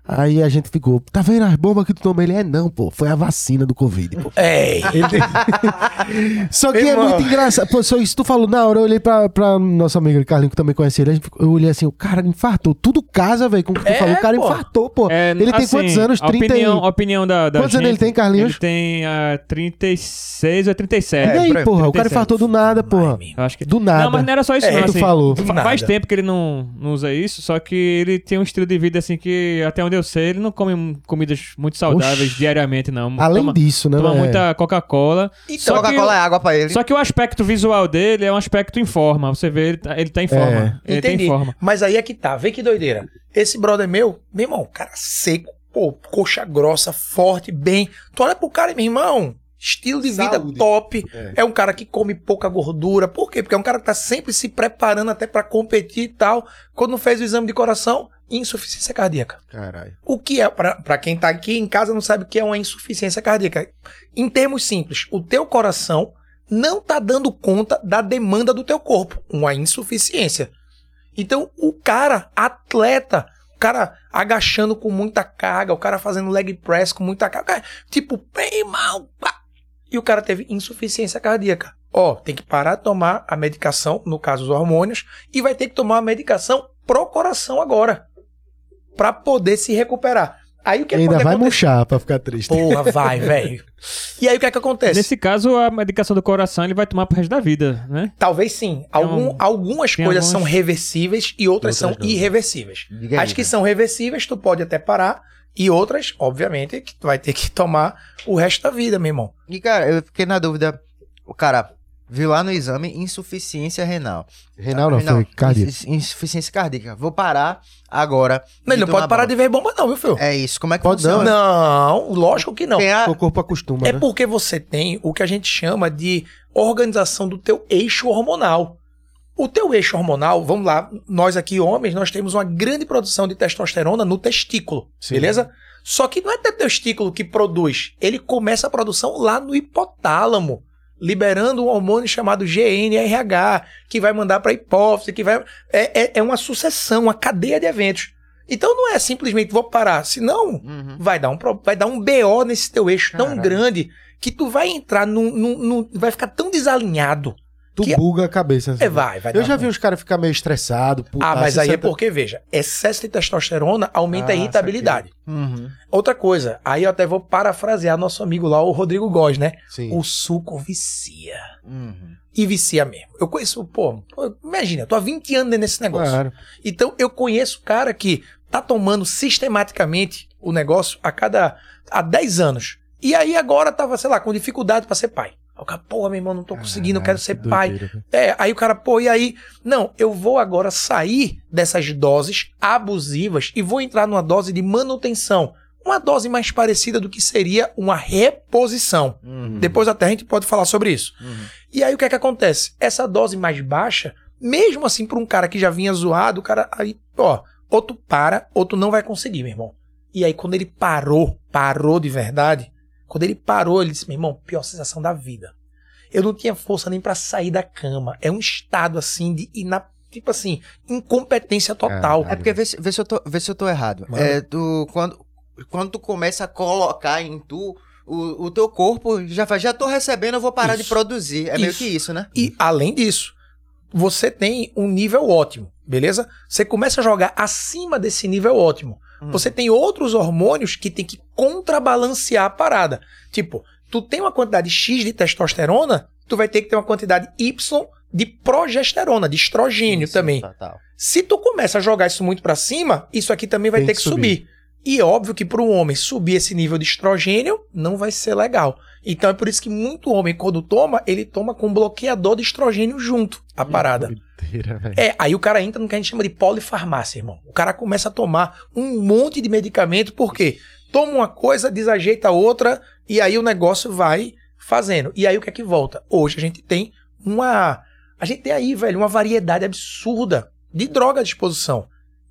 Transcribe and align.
Aí 0.08 0.42
a 0.42 0.48
gente 0.48 0.70
ficou, 0.70 1.02
tá 1.12 1.22
vendo 1.22 1.44
as 1.44 1.56
bombas 1.56 1.84
que 1.86 1.94
tu 1.94 2.02
toma? 2.02 2.24
Ele 2.24 2.34
é, 2.34 2.44
não, 2.44 2.70
pô, 2.70 2.90
foi 2.90 3.10
a 3.10 3.16
vacina 3.16 3.66
do 3.66 3.76
Covid, 3.76 4.16
pô. 4.18 4.32
Ei. 4.38 4.82
Só 6.50 6.72
que 6.72 6.80
Meu 6.80 6.88
é 6.88 6.92
irmão. 6.92 7.10
muito 7.10 7.24
engraçado. 7.28 7.68
Pô, 7.70 7.84
só 7.84 7.98
isso 7.98 8.16
tu 8.16 8.24
falou 8.24 8.48
na 8.48 8.66
hora, 8.66 8.80
eu 8.80 8.84
olhei 8.84 9.00
pra, 9.00 9.28
pra 9.30 9.60
nosso 9.60 9.98
amigo 9.98 10.24
Carlinho, 10.26 10.50
que 10.50 10.56
também 10.56 10.74
conhece 10.74 11.02
ele. 11.02 11.16
ficou- 11.20 11.46
Eu 11.46 11.52
olhei 11.52 11.70
assim, 11.70 11.86
o 11.86 11.92
cara 11.92 12.26
infartou. 12.26 12.74
Tudo 12.74 13.02
casa, 13.02 13.50
velho, 13.50 13.64
com 13.64 13.74
o 13.74 13.76
que 13.76 13.82
tu 13.84 13.88
É, 13.88 13.96
falou. 13.96 14.14
O 14.16 14.22
cara 14.22 14.38
pô. 14.38 14.46
infartou, 14.46 14.90
pô. 14.90 15.08
É, 15.12 15.32
ele 15.32 15.52
tem 15.52 15.56
assim, 15.56 15.76
quantos 15.76 15.98
anos? 15.98 16.22
a 16.22 16.28
30 16.28 16.46
e- 16.46 16.48
opinião, 16.48 16.78
a 16.84 16.88
opinião 16.88 17.28
da, 17.28 17.50
da 17.50 17.60
Quantos 17.60 17.76
anos 17.76 17.88
gente, 17.88 17.96
ele 17.96 17.98
tem, 18.06 18.14
Carlinhos? 18.14 18.52
Ele 18.52 18.60
tem 18.60 19.06
ah, 19.06 19.40
36 19.48 20.68
ou 20.68 20.76
37. 20.76 21.28
e 21.28 21.38
aí, 21.40 21.58
aí, 21.58 21.64
porra? 21.64 21.88
O 21.88 21.92
cara 21.92 22.04
37. 22.10 22.12
infartou 22.14 22.38
do 22.38 22.48
nada, 22.48 22.84
porra. 22.84 23.20
Acho 23.38 23.58
que... 23.58 23.66
Do 23.66 23.80
nada. 23.80 24.04
Não, 24.06 24.12
mas 24.12 24.24
não 24.26 24.32
era 24.32 24.44
só 24.44 24.56
isso, 24.56 24.68
É, 24.68 24.72
não. 24.72 24.84
tu 24.84 24.90
assim, 24.92 25.00
falou. 25.00 25.34
Do 25.34 25.44
fa- 25.44 25.54
nada. 25.54 25.68
Faz 25.68 25.82
tempo 25.82 26.08
que 26.08 26.16
ele 26.16 26.22
não, 26.22 26.70
não 26.80 26.94
usa 26.94 27.14
isso, 27.14 27.42
só 27.42 27.60
que 27.60 27.76
ele 27.76 28.20
tem 28.20 28.38
um 28.38 28.44
estilo 28.44 28.66
de 28.66 28.78
vida 28.78 29.00
assim 29.00 29.18
que, 29.18 29.64
até 29.68 29.84
onde 29.84 29.97
eu 29.98 30.04
sei, 30.04 30.30
ele 30.30 30.40
não 30.40 30.52
come 30.52 30.98
comidas 31.06 31.54
muito 31.58 31.78
saudáveis 31.78 32.30
Oxi. 32.30 32.38
diariamente, 32.38 32.92
não. 32.92 33.16
Além 33.20 33.44
toma, 33.44 33.54
disso, 33.54 33.90
né? 33.90 33.98
toma 33.98 34.16
é. 34.16 34.18
muita 34.18 34.54
Coca-Cola. 34.56 35.32
Então, 35.50 35.76
Coca-Cola 35.76 36.16
é 36.16 36.20
água 36.20 36.40
pra 36.40 36.56
ele. 36.56 36.70
só 36.70 36.84
que 36.84 36.94
o 36.94 36.98
aspecto 36.98 37.44
visual 37.44 37.88
dele 37.88 38.26
é 38.26 38.32
um 38.32 38.38
aspecto 38.38 38.80
em 38.80 38.86
forma. 38.86 39.34
Você 39.34 39.50
vê, 39.50 39.70
ele 39.70 39.78
tá, 39.78 40.00
ele 40.00 40.10
tá 40.10 40.24
em 40.24 40.28
forma. 40.28 40.82
Ele 40.86 41.02
tá 41.02 41.10
em 41.10 41.14
Entendi. 41.14 41.28
forma. 41.28 41.56
Mas 41.60 41.84
aí 41.84 41.98
é 41.98 42.02
que 42.02 42.14
tá. 42.14 42.36
Vê 42.38 42.52
que 42.52 42.64
doideira. 42.64 43.08
Esse 43.36 43.60
brother 43.60 43.88
meu, 43.88 44.20
meu 44.34 44.46
irmão, 44.46 44.68
cara 44.72 44.92
seco, 44.96 45.52
pô, 45.72 45.94
coxa 45.94 46.44
grossa, 46.46 46.92
forte, 46.94 47.52
bem. 47.52 47.90
Tu 48.16 48.24
olha 48.24 48.36
pro 48.36 48.50
cara 48.50 48.72
e, 48.72 48.76
meu 48.76 48.86
irmão, 48.86 49.36
estilo 49.60 50.02
de 50.02 50.12
vida 50.12 50.32
Saúde. 50.32 50.58
top. 50.58 51.06
É. 51.14 51.34
É. 51.38 51.44
um 51.44 51.52
cara 51.52 51.74
que 51.74 51.86
come 51.86 52.14
pouca 52.14 52.48
gordura. 52.48 53.08
Por 53.08 53.32
quê? 53.32 53.42
Porque 53.42 53.56
é 53.56 53.58
um 53.58 53.64
cara 53.64 53.80
que 53.80 53.86
tá 53.86 53.94
sempre 53.94 54.32
se 54.34 54.50
preparando 54.50 55.12
até 55.12 55.26
pra 55.26 55.44
competir 55.44 56.04
e 56.04 56.10
tal. 56.10 56.48
Quando 56.74 56.98
fez 56.98 57.20
o 57.20 57.24
exame 57.24 57.48
de 57.48 57.54
coração, 57.54 58.10
insuficiência 58.30 58.94
cardíaca. 58.94 59.40
Caralho. 59.50 59.96
O 60.04 60.20
que 60.20 60.42
é, 60.42 60.50
pra 60.50 60.76
pra 60.76 60.98
quem 60.98 61.18
tá 61.18 61.30
aqui 61.30 61.58
em 61.58 61.68
casa 61.68 61.94
não 61.94 62.02
sabe 62.02 62.24
o 62.24 62.28
que 62.28 62.40
é 62.40 62.44
uma 62.44 62.58
insuficiência 62.58 63.22
cardíaca. 63.22 63.70
Em 64.16 64.30
termos 64.30 64.64
simples, 64.64 65.08
o 65.12 65.22
teu 65.22 65.46
coração 65.46 66.14
não 66.50 66.80
tá 66.82 67.00
dando 67.00 67.32
conta 67.32 67.80
da 67.84 68.02
demanda 68.02 68.54
do 68.54 68.64
teu 68.64 68.80
corpo. 68.80 69.22
Uma 69.30 69.54
insuficiência. 69.54 70.52
Então, 71.16 71.50
o 71.58 71.74
cara, 71.74 72.30
atleta, 72.36 73.26
o 73.56 73.58
cara 73.58 73.98
agachando 74.14 74.76
com 74.76 74.92
muita 74.92 75.24
carga, 75.24 75.74
o 75.74 75.78
cara 75.78 75.98
fazendo 75.98 76.30
leg 76.30 76.54
press 76.54 76.94
com 76.94 77.04
muita 77.04 77.30
carga, 77.30 77.54
cara, 77.56 77.64
tipo, 77.90 78.24
bem 78.34 78.64
mal, 78.64 79.10
pá. 79.20 79.37
E 79.92 79.98
o 79.98 80.02
cara 80.04 80.22
teve 80.22 80.46
insuficiência 80.50 81.20
cardíaca. 81.20 81.74
Ó, 81.94 82.16
tem 82.16 82.36
que 82.36 82.44
parar 82.44 82.76
de 82.76 82.84
tomar 82.84 83.26
a 83.28 83.36
medicação, 83.38 84.02
no 84.06 84.20
caso 84.20 84.44
os 84.44 84.50
hormônios, 84.50 85.06
e 85.34 85.42
vai 85.42 85.56
ter 85.56 85.68
que 85.70 85.76
tomar 85.76 85.98
a 85.98 86.02
medicação 86.02 86.68
pro 86.86 87.06
coração 87.08 87.62
agora, 87.62 88.06
Pra 88.96 89.14
poder 89.14 89.58
se 89.58 89.74
recuperar. 89.74 90.40
Aí 90.66 90.82
o 90.82 90.86
que 90.86 90.96
Ainda 90.96 91.12
vai 91.14 91.22
acontecer? 91.22 91.38
murchar 91.38 91.86
pra 91.86 92.00
ficar 92.00 92.20
triste. 92.20 92.50
Porra, 92.50 92.84
vai, 92.92 93.20
velho. 93.22 93.64
E 94.22 94.28
aí 94.28 94.36
o 94.36 94.40
que 94.40 94.46
é 94.48 94.52
que 94.52 94.58
acontece? 94.58 94.96
Nesse 94.96 95.16
caso, 95.16 95.56
a 95.56 95.70
medicação 95.72 96.14
do 96.16 96.22
coração 96.22 96.64
ele 96.66 96.74
vai 96.74 96.86
tomar 96.88 97.06
pro 97.06 97.16
resto 97.16 97.30
da 97.30 97.40
vida, 97.40 97.86
né? 97.90 98.12
Talvez 98.18 98.52
sim. 98.54 98.86
Algum- 98.92 99.30
um- 99.30 99.36
algumas 99.40 99.96
tem 99.96 100.04
coisas 100.04 100.26
algumas- 100.26 100.42
são 100.42 100.52
reversíveis 100.52 101.34
e 101.40 101.48
outras, 101.48 101.80
Outras 101.82 101.96
são 101.98 102.04
não. 102.06 102.12
irreversíveis. 102.12 102.88
Diga 102.90 103.18
aí, 103.22 103.24
As 103.28 103.34
que 103.34 103.44
são 103.46 103.62
reversíveis, 103.62 104.26
tu 104.26 104.36
pode 104.36 104.62
até 104.64 104.78
parar. 104.80 105.22
E 105.58 105.70
outras, 105.70 106.14
obviamente, 106.20 106.80
que 106.82 106.94
tu 106.96 107.08
vai 107.08 107.18
ter 107.18 107.34
que 107.34 107.50
tomar 107.52 107.96
o 108.26 108.36
resto 108.36 108.62
da 108.64 108.70
vida, 108.70 109.00
meu 109.00 109.10
irmão. 109.10 109.34
E, 109.50 109.60
cara, 109.60 109.90
eu 109.90 110.02
fiquei 110.04 110.26
na 110.26 110.38
dúvida. 110.40 110.80
O 111.26 111.34
cara 111.34 111.72
viu 112.10 112.30
lá 112.30 112.42
no 112.44 112.52
exame 112.52 112.90
insuficiência 112.96 113.84
renal. 113.84 114.26
Renal 114.58 114.90
não, 114.90 115.00
foi 115.02 115.26
cardíaco. 115.26 115.70
ins- 115.70 115.86
Insuficiência 115.86 116.52
cardíaca. 116.54 116.96
Vou 116.96 117.12
parar 117.12 117.62
agora. 117.90 118.44
Não, 118.66 118.74
ele 118.76 118.86
não 118.86 118.88
pode 118.92 119.08
parar 119.10 119.24
bomba. 119.24 119.28
de 119.28 119.36
ver 119.36 119.50
bomba, 119.50 119.74
não, 119.78 119.88
viu, 119.88 119.98
filho? 119.98 120.18
É 120.20 120.34
isso. 120.36 120.58
Como 120.60 120.74
é 120.74 120.78
que 120.78 120.84
Pode 120.84 121.04
não, 121.04 121.20
funciona? 121.20 121.30
Não, 121.38 122.14
lógico 122.14 122.54
que 122.54 122.66
não. 122.66 122.80
A- 122.80 123.10
O 123.10 123.16
corpo 123.16 123.40
acostuma, 123.42 123.86
É 123.88 123.92
né? 123.92 124.00
porque 124.00 124.26
você 124.26 124.58
tem 124.60 125.00
o 125.04 125.14
que 125.14 125.22
a 125.22 125.26
gente 125.26 125.48
chama 125.50 125.90
de 125.92 126.26
organização 126.54 127.28
do 127.28 127.38
teu 127.38 127.66
eixo 127.70 128.08
hormonal. 128.08 128.77
O 129.38 129.48
teu 129.48 129.74
eixo 129.74 129.96
hormonal, 129.96 130.44
vamos 130.44 130.66
lá, 130.66 130.90
nós 131.08 131.38
aqui 131.38 131.60
homens, 131.60 131.94
nós 131.94 132.10
temos 132.10 132.34
uma 132.34 132.44
grande 132.44 132.86
produção 132.86 133.28
de 133.28 133.36
testosterona 133.36 134.04
no 134.04 134.18
testículo, 134.18 134.90
Sim. 135.00 135.14
beleza? 135.16 135.52
Só 135.84 136.08
que 136.08 136.22
não 136.22 136.32
é 136.32 136.38
teu 136.40 136.58
testículo 136.58 137.12
que 137.12 137.24
produz, 137.24 137.94
ele 138.02 138.18
começa 138.20 138.66
a 138.68 138.70
produção 138.70 139.16
lá 139.18 139.40
no 139.40 139.56
hipotálamo, 139.56 140.64
liberando 141.00 141.64
um 141.64 141.68
hormônio 141.68 142.08
chamado 142.10 142.44
GNRH, 142.46 143.64
que 143.88 144.02
vai 144.02 144.12
mandar 144.12 144.40
para 144.40 144.52
a 144.52 144.54
hipófise, 144.56 145.14
que 145.14 145.24
vai 145.24 145.44
é, 145.72 146.02
é, 146.02 146.12
é 146.16 146.22
uma 146.24 146.36
sucessão, 146.38 147.04
uma 147.04 147.14
cadeia 147.14 147.60
de 147.60 147.68
eventos. 147.68 148.14
Então 148.50 148.76
não 148.76 148.92
é 148.94 149.00
simplesmente 149.00 149.52
vou 149.54 149.64
parar, 149.66 150.04
senão 150.06 150.54
Uhum. 150.56 150.96
vai 151.00 151.20
dar 151.20 151.30
um, 151.30 151.38
vai 151.64 151.76
dar 151.76 151.86
um 151.86 152.00
BO 152.00 152.44
nesse 152.46 152.72
teu 152.72 152.90
eixo 152.90 153.12
tão 153.16 153.28
Caralho. 153.28 153.42
grande 153.44 153.90
que 154.20 154.32
tu 154.32 154.50
vai 154.50 154.68
entrar 154.70 155.06
num, 155.06 155.30
num- 155.32 155.58
num- 155.58 155.90
vai 155.94 156.10
ficar 156.12 156.28
tão 156.28 156.50
desalinhado. 156.50 157.36
Tu 157.78 157.84
que- 157.84 157.96
buga 157.96 158.26
a 158.26 158.28
cabeça. 158.28 158.72
assim. 158.74 158.84
É, 158.84 158.90
vai, 158.90 159.20
vai 159.20 159.32
Eu 159.36 159.44
já 159.44 159.54
ruim. 159.54 159.64
vi 159.66 159.68
uns 159.70 159.78
caras 159.78 160.00
ficar 160.00 160.18
meio 160.18 160.32
estressados. 160.32 161.06
Ah, 161.22 161.36
mas 161.36 161.58
aí 161.58 161.70
é 161.70 161.78
porque, 161.78 162.10
veja, 162.12 162.42
excesso 162.52 163.02
de 163.02 163.08
testosterona 163.10 163.90
aumenta 163.94 164.32
a 164.32 164.34
Ah, 164.34 164.36
irritabilidade. 164.36 165.12
Uhum. 165.28 165.70
Outra 165.92 166.16
coisa, 166.16 166.60
aí 166.66 166.84
eu 166.84 166.90
até 166.90 167.06
vou 167.06 167.20
parafrasear 167.20 167.98
nosso 167.98 168.24
amigo 168.24 168.48
lá, 168.48 168.62
o 168.62 168.72
Rodrigo 168.72 169.10
Góes, 169.10 169.38
né? 169.38 169.52
Sim. 169.70 169.96
O 169.96 170.04
suco 170.04 170.58
vicia. 170.58 171.40
Uhum. 171.64 172.16
E 172.36 172.46
vicia 172.46 172.84
mesmo. 172.86 173.08
Eu 173.20 173.28
conheço, 173.28 173.64
pô, 173.66 174.04
imagina, 174.44 174.84
eu 174.84 174.88
tô 174.88 174.96
há 174.96 175.00
20 175.00 175.36
anos 175.36 175.60
desse 175.60 175.82
negócio. 175.82 176.12
Claro. 176.14 176.32
Então 176.66 176.94
eu 177.00 177.10
conheço 177.10 177.62
cara 177.64 177.94
que 177.94 178.24
tá 178.50 178.62
tomando 178.62 179.06
sistematicamente 179.52 180.28
o 180.40 180.52
negócio 180.52 181.00
a 181.02 181.12
cada 181.12 181.58
há 181.90 182.02
10 182.02 182.40
anos. 182.40 182.78
E 183.02 183.14
aí 183.16 183.36
agora 183.36 183.72
tava, 183.72 183.98
sei 183.98 184.10
lá, 184.10 184.20
com 184.20 184.34
dificuldade 184.34 184.86
pra 184.88 184.96
ser 184.96 185.10
pai. 185.10 185.34
Aí 185.58 185.64
O 185.64 185.66
cara, 185.66 185.82
porra, 185.88 186.10
meu 186.10 186.18
irmão, 186.18 186.34
não 186.34 186.44
tô 186.44 186.56
conseguindo, 186.56 187.00
eu 187.00 187.04
quero 187.04 187.18
ser 187.18 187.36
que 187.36 187.50
pai. 187.50 187.70
doideira. 187.70 188.06
É, 188.12 188.36
aí 188.38 188.52
o 188.52 188.56
cara, 188.56 188.76
pô, 188.76 189.00
e 189.00 189.10
aí? 189.10 189.36
Não, 189.64 189.92
eu 189.98 190.14
vou 190.14 190.38
agora 190.38 190.70
sair 190.70 191.40
dessas 191.52 191.92
doses 191.94 192.52
abusivas 192.62 193.52
e 193.56 193.62
vou 193.62 193.82
entrar 193.82 194.08
numa 194.08 194.22
dose 194.22 194.54
de 194.54 194.62
manutenção. 194.62 195.54
Uma 195.86 196.00
dose 196.00 196.28
mais 196.28 196.52
parecida 196.52 197.00
do 197.00 197.10
que 197.10 197.22
seria 197.22 197.72
uma 197.78 197.96
reposição. 197.96 199.18
Uhum. 199.24 199.60
Depois 199.60 199.88
até 199.88 200.06
a 200.06 200.10
gente 200.10 200.26
pode 200.26 200.46
falar 200.46 200.66
sobre 200.66 200.92
isso. 200.92 201.14
Uhum. 201.22 201.46
E 201.74 201.84
aí 201.84 201.94
o 201.94 201.98
que 201.98 202.06
é 202.06 202.10
que 202.10 202.16
acontece? 202.16 202.74
Essa 202.80 203.08
dose 203.08 203.38
mais 203.38 203.60
baixa, 203.62 204.14
mesmo 204.40 204.86
assim 204.86 205.06
para 205.06 205.18
um 205.18 205.26
cara 205.26 205.48
que 205.48 205.58
já 205.60 205.70
vinha 205.70 205.94
zoado, 205.94 206.40
o 206.42 206.44
cara 206.44 206.70
aí, 206.74 206.98
ó, 207.18 207.42
ou 207.70 207.82
tu 207.82 207.96
para, 207.96 208.48
ou 208.54 208.66
tu 208.66 208.76
não 208.76 208.92
vai 208.92 209.02
conseguir, 209.02 209.44
meu 209.44 209.52
irmão. 209.52 209.74
E 210.14 210.24
aí 210.26 210.34
quando 210.34 210.54
ele 210.56 210.66
parou, 210.66 211.40
parou 211.52 212.00
de 212.00 212.10
verdade, 212.10 212.72
quando 213.08 213.24
ele 213.24 213.36
parou, 213.36 213.82
ele 213.82 213.92
disse, 213.92 214.08
meu 214.08 214.16
irmão, 214.16 214.40
pior 214.46 214.64
sensação 214.64 215.02
da 215.02 215.14
vida. 215.14 215.54
Eu 216.12 216.24
não 216.24 216.34
tinha 216.34 216.56
força 216.56 216.90
nem 216.90 217.02
para 217.02 217.16
sair 217.16 217.52
da 217.52 217.64
cama. 217.64 218.18
É 218.22 218.32
um 218.32 218.40
estado 218.40 218.98
assim 218.98 219.34
de 219.34 219.50
tipo 220.10 220.32
assim, 220.32 220.62
incompetência 220.88 221.76
total. 221.76 222.24
Caralho. 222.24 222.34
É 222.34 222.36
porque 222.36 222.54
vê 222.54 222.66
se, 222.66 222.80
vê 222.80 222.92
se 222.92 223.02
eu, 223.02 223.06
tô, 223.06 223.22
vê 223.26 223.40
se 223.40 223.52
eu 223.52 223.56
tô 223.56 223.68
errado. 223.68 224.06
Mano. 224.10 224.24
É, 224.24 224.42
tu, 224.42 224.88
quando, 224.92 225.26
quando 225.70 225.92
tu 225.92 226.00
começa 226.00 226.46
a 226.46 226.48
colocar 226.48 227.22
em 227.22 227.40
tu, 227.40 227.76
o, 228.06 228.46
o 228.46 228.52
teu 228.52 228.70
corpo 228.70 229.26
já 229.28 229.46
faz, 229.46 229.62
já 229.62 229.74
tô 229.74 229.86
recebendo, 229.86 230.36
eu 230.36 230.42
vou 230.42 230.52
parar 230.52 230.76
de 230.76 230.82
Isso. 230.82 230.90
produzir. 230.90 231.50
É 231.50 231.58
meio 231.58 231.70
Isso. 231.70 231.80
que 231.80 231.86
isso, 231.86 232.14
né? 232.14 232.28
E 232.36 232.56
além 232.58 232.94
disso, 232.94 233.34
você 233.92 234.32
tem 234.32 234.72
um 234.76 234.88
nível 234.88 235.30
ótimo, 235.30 235.72
beleza? 235.86 236.28
Você 236.48 236.64
começa 236.64 237.02
a 237.02 237.04
jogar 237.04 237.34
acima 237.36 238.00
desse 238.00 238.28
nível 238.28 238.56
ótimo. 238.56 239.00
Hum. 239.22 239.32
Você 239.32 239.50
tem 239.50 239.70
outros 239.70 240.14
hormônios 240.14 240.76
que 240.76 240.90
tem 240.90 241.06
que 241.06 241.20
contrabalancear 241.36 242.46
a 242.46 242.50
parada. 242.50 243.02
Tipo, 243.32 243.64
tu 243.92 244.02
tem 244.02 244.22
uma 244.22 244.32
quantidade 244.32 244.70
X 244.70 245.04
de 245.04 245.14
testosterona, 245.14 246.08
tu 246.28 246.38
vai 246.38 246.48
ter 246.48 246.62
que 246.62 246.70
ter 246.70 246.76
uma 246.76 246.84
quantidade 246.84 247.30
Y 247.38 247.86
de 248.14 248.26
progesterona, 248.26 249.28
de 249.28 249.36
estrogênio 249.36 250.08
Sim, 250.08 250.12
sim, 250.12 250.20
também. 250.20 250.42
total. 250.42 250.80
Se 250.96 251.22
tu 251.22 251.38
começa 251.38 251.78
a 251.78 251.82
jogar 251.82 252.08
isso 252.08 252.24
muito 252.24 252.42
pra 252.42 252.56
cima, 252.56 253.08
isso 253.14 253.32
aqui 253.32 253.46
também 253.46 253.70
vai 253.70 253.82
Tem 253.82 253.88
ter 253.88 253.94
que 253.94 254.02
que 254.04 254.10
subir. 254.10 254.48
E 254.88 255.02
é 255.02 255.04
óbvio 255.04 255.36
que 255.36 255.44
para 255.44 255.62
um 255.62 255.70
homem 255.70 255.98
subir 255.98 256.36
esse 256.36 256.56
nível 256.56 256.78
de 256.78 256.86
estrogênio 256.86 257.60
não 257.74 257.98
vai 257.98 258.10
ser 258.10 258.34
legal. 258.34 258.80
Então 259.06 259.30
é 259.30 259.34
por 259.34 259.50
isso 259.50 259.62
que 259.62 259.70
muito 259.70 260.10
homem, 260.10 260.34
quando 260.34 260.62
toma, 260.62 261.04
ele 261.06 261.26
toma 261.26 261.54
com 261.54 261.74
bloqueador 261.74 262.38
de 262.38 262.44
estrogênio 262.44 262.98
junto 262.98 263.44
a 263.54 263.66
parada. 263.66 264.08
Doideira. 264.08 264.94
É, 264.96 265.14
aí 265.20 265.36
o 265.36 265.40
cara 265.40 265.62
entra 265.62 265.82
no 265.82 265.90
que 265.90 265.96
a 265.96 265.98
gente 265.98 266.10
chama 266.10 266.24
de 266.24 266.30
polifarmácia, 266.30 267.20
irmão. 267.20 267.42
O 267.46 267.52
cara 267.52 267.74
começa 267.74 268.08
a 268.08 268.12
tomar 268.12 268.62
um 268.74 269.02
monte 269.02 269.42
de 269.42 269.50
medicamento, 269.50 270.14
por 270.14 270.34
quê? 270.34 270.58
Toma 270.90 271.12
uma 271.12 271.28
coisa, 271.28 271.70
desajeita 271.70 272.30
a 272.30 272.32
outra, 272.32 272.82
e 273.10 273.20
aí 273.20 273.38
o 273.38 273.44
negócio 273.44 273.92
vai 273.92 274.36
fazendo. 274.58 275.12
E 275.18 275.28
aí 275.28 275.38
o 275.38 275.42
que 275.42 275.50
é 275.50 275.52
que 275.52 275.64
volta? 275.64 276.02
Hoje 276.10 276.38
a 276.38 276.42
gente 276.42 276.62
tem 276.62 276.94
uma. 277.26 277.84
A 278.18 278.26
gente 278.26 278.42
tem 278.42 278.54
aí, 278.54 278.74
velho, 278.74 279.00
uma 279.00 279.10
variedade 279.10 279.66
absurda 279.66 280.50
de 280.74 280.88
droga 280.88 281.20
à 281.20 281.24
disposição. 281.24 281.90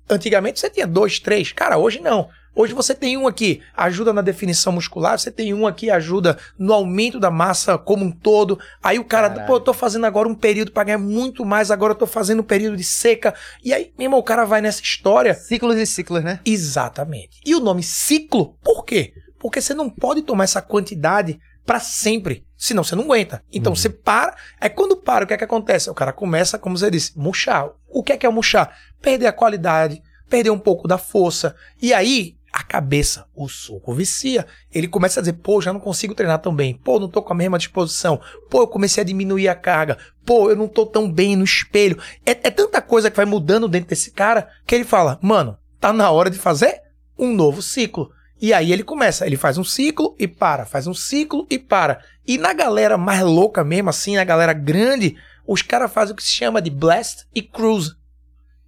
Antigamente 0.09 0.59
você 0.59 0.71
tinha 0.71 0.87
dois, 0.87 1.19
três. 1.19 1.51
Cara, 1.51 1.77
hoje 1.77 1.99
não. 1.99 2.29
Hoje 2.57 2.73
você 2.73 2.95
tem 2.95 3.15
um 3.15 3.27
aqui, 3.27 3.61
ajuda 3.75 4.11
na 4.11 4.23
definição 4.23 4.73
muscular, 4.73 5.19
você 5.19 5.29
tem 5.29 5.53
um 5.53 5.67
aqui, 5.67 5.91
ajuda 5.91 6.39
no 6.57 6.73
aumento 6.73 7.19
da 7.19 7.29
massa 7.29 7.77
como 7.77 8.03
um 8.03 8.09
todo. 8.09 8.59
Aí 8.81 8.97
o 8.97 9.05
cara, 9.05 9.29
Caralho. 9.29 9.45
pô, 9.45 9.57
eu 9.57 9.59
tô 9.59 9.75
fazendo 9.75 10.07
agora 10.07 10.27
um 10.27 10.33
período 10.33 10.71
pra 10.71 10.83
ganhar 10.83 10.97
muito 10.97 11.45
mais, 11.45 11.69
agora 11.69 11.91
eu 11.91 11.95
tô 11.95 12.07
fazendo 12.07 12.39
um 12.39 12.43
período 12.43 12.75
de 12.75 12.83
seca. 12.83 13.35
E 13.63 13.71
aí, 13.71 13.93
meu 13.95 14.05
irmão, 14.05 14.19
o 14.19 14.23
cara 14.23 14.43
vai 14.43 14.59
nessa 14.59 14.81
história. 14.81 15.35
Ciclos 15.35 15.77
e 15.77 15.85
ciclos, 15.85 16.23
né? 16.23 16.39
Exatamente. 16.43 17.39
E 17.45 17.53
o 17.53 17.59
nome 17.59 17.83
ciclo, 17.83 18.57
por 18.63 18.83
quê? 18.83 19.13
Porque 19.37 19.61
você 19.61 19.75
não 19.75 19.87
pode 19.87 20.23
tomar 20.23 20.45
essa 20.45 20.59
quantidade 20.59 21.39
pra 21.63 21.79
sempre, 21.79 22.43
senão 22.57 22.83
você 22.83 22.95
não 22.95 23.03
aguenta. 23.03 23.43
Então 23.53 23.75
você 23.75 23.87
para, 23.87 24.35
aí 24.59 24.71
quando 24.71 24.97
para, 24.97 25.25
o 25.25 25.27
que 25.27 25.33
é 25.35 25.37
que 25.37 25.43
acontece? 25.43 25.91
O 25.91 25.93
cara 25.93 26.11
começa, 26.11 26.57
como 26.57 26.75
você 26.75 26.89
disse, 26.89 27.15
murchar. 27.15 27.69
O 27.87 28.01
que 28.01 28.13
é 28.13 28.17
que 28.17 28.25
é 28.25 28.29
murchar? 28.31 28.75
Perder 28.99 29.27
a 29.27 29.31
qualidade, 29.31 30.01
perder 30.27 30.49
um 30.49 30.57
pouco 30.57 30.87
da 30.87 30.97
força. 30.97 31.55
E 31.79 31.93
aí, 31.93 32.36
a 32.57 32.63
cabeça, 32.63 33.27
o 33.35 33.47
suco 33.47 33.93
vicia. 33.93 34.47
Ele 34.73 34.87
começa 34.87 35.19
a 35.19 35.21
dizer, 35.21 35.33
pô, 35.33 35.61
já 35.61 35.71
não 35.71 35.79
consigo 35.79 36.15
treinar 36.15 36.39
tão 36.39 36.55
bem. 36.55 36.73
Pô, 36.73 36.99
não 36.99 37.07
tô 37.07 37.21
com 37.21 37.31
a 37.31 37.35
mesma 37.35 37.59
disposição. 37.59 38.19
Pô, 38.49 38.61
eu 38.61 38.67
comecei 38.67 39.03
a 39.03 39.05
diminuir 39.05 39.47
a 39.47 39.53
carga. 39.53 39.95
Pô, 40.25 40.49
eu 40.49 40.55
não 40.55 40.67
tô 40.67 40.83
tão 40.83 41.11
bem 41.11 41.35
no 41.35 41.43
espelho. 41.43 41.99
É, 42.25 42.31
é 42.31 42.49
tanta 42.49 42.81
coisa 42.81 43.11
que 43.11 43.17
vai 43.17 43.27
mudando 43.27 43.67
dentro 43.67 43.89
desse 43.89 44.09
cara 44.09 44.49
que 44.65 44.73
ele 44.73 44.85
fala, 44.85 45.19
mano, 45.21 45.55
tá 45.79 45.93
na 45.93 46.09
hora 46.09 46.31
de 46.31 46.39
fazer 46.39 46.81
um 47.15 47.31
novo 47.31 47.61
ciclo. 47.61 48.09
E 48.41 48.51
aí 48.51 48.73
ele 48.73 48.83
começa, 48.83 49.27
ele 49.27 49.37
faz 49.37 49.59
um 49.59 49.63
ciclo 49.63 50.15
e 50.17 50.27
para, 50.27 50.65
faz 50.65 50.87
um 50.87 50.95
ciclo 50.95 51.45
e 51.51 51.59
para. 51.59 52.03
E 52.25 52.39
na 52.39 52.53
galera 52.53 52.97
mais 52.97 53.21
louca 53.21 53.63
mesmo, 53.63 53.91
assim, 53.91 54.15
na 54.15 54.23
galera 54.23 54.53
grande, 54.53 55.15
os 55.45 55.61
caras 55.61 55.93
fazem 55.93 56.13
o 56.13 56.15
que 56.15 56.23
se 56.23 56.31
chama 56.31 56.59
de 56.59 56.71
blast 56.71 57.27
e 57.35 57.41
cruise. 57.43 57.95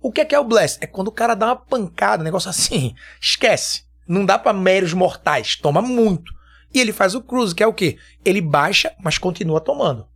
O 0.02 0.12
que 0.12 0.22
é 0.22 0.26
que 0.26 0.36
é 0.36 0.39
o 0.39 0.43
blast? 0.43 0.78
É 0.82 0.88
quando 0.88 1.10
o 1.10 1.12
cara 1.12 1.36
dá 1.36 1.47
uma 1.47 1.56
pancada, 1.56 2.22
um 2.22 2.26
negócio 2.26 2.50
assim, 2.50 2.95
esquece. 3.20 3.84
Não 4.08 4.26
dá 4.26 4.39
pra 4.39 4.54
meros 4.54 4.93
mortais, 4.93 5.56
toma 5.56 5.82
muito. 5.82 6.34
E 6.74 6.80
ele 6.80 6.93
faz 6.93 7.16
o 7.16 7.22
cruise, 7.22 7.54
que 7.54 7.64
é 7.64 7.68
o 7.68 7.74
quê? 7.74 7.97
Ele 8.24 8.41
baixa, 8.41 8.91
mas 9.04 9.18
continua 9.18 9.60
tomando. 9.60 10.08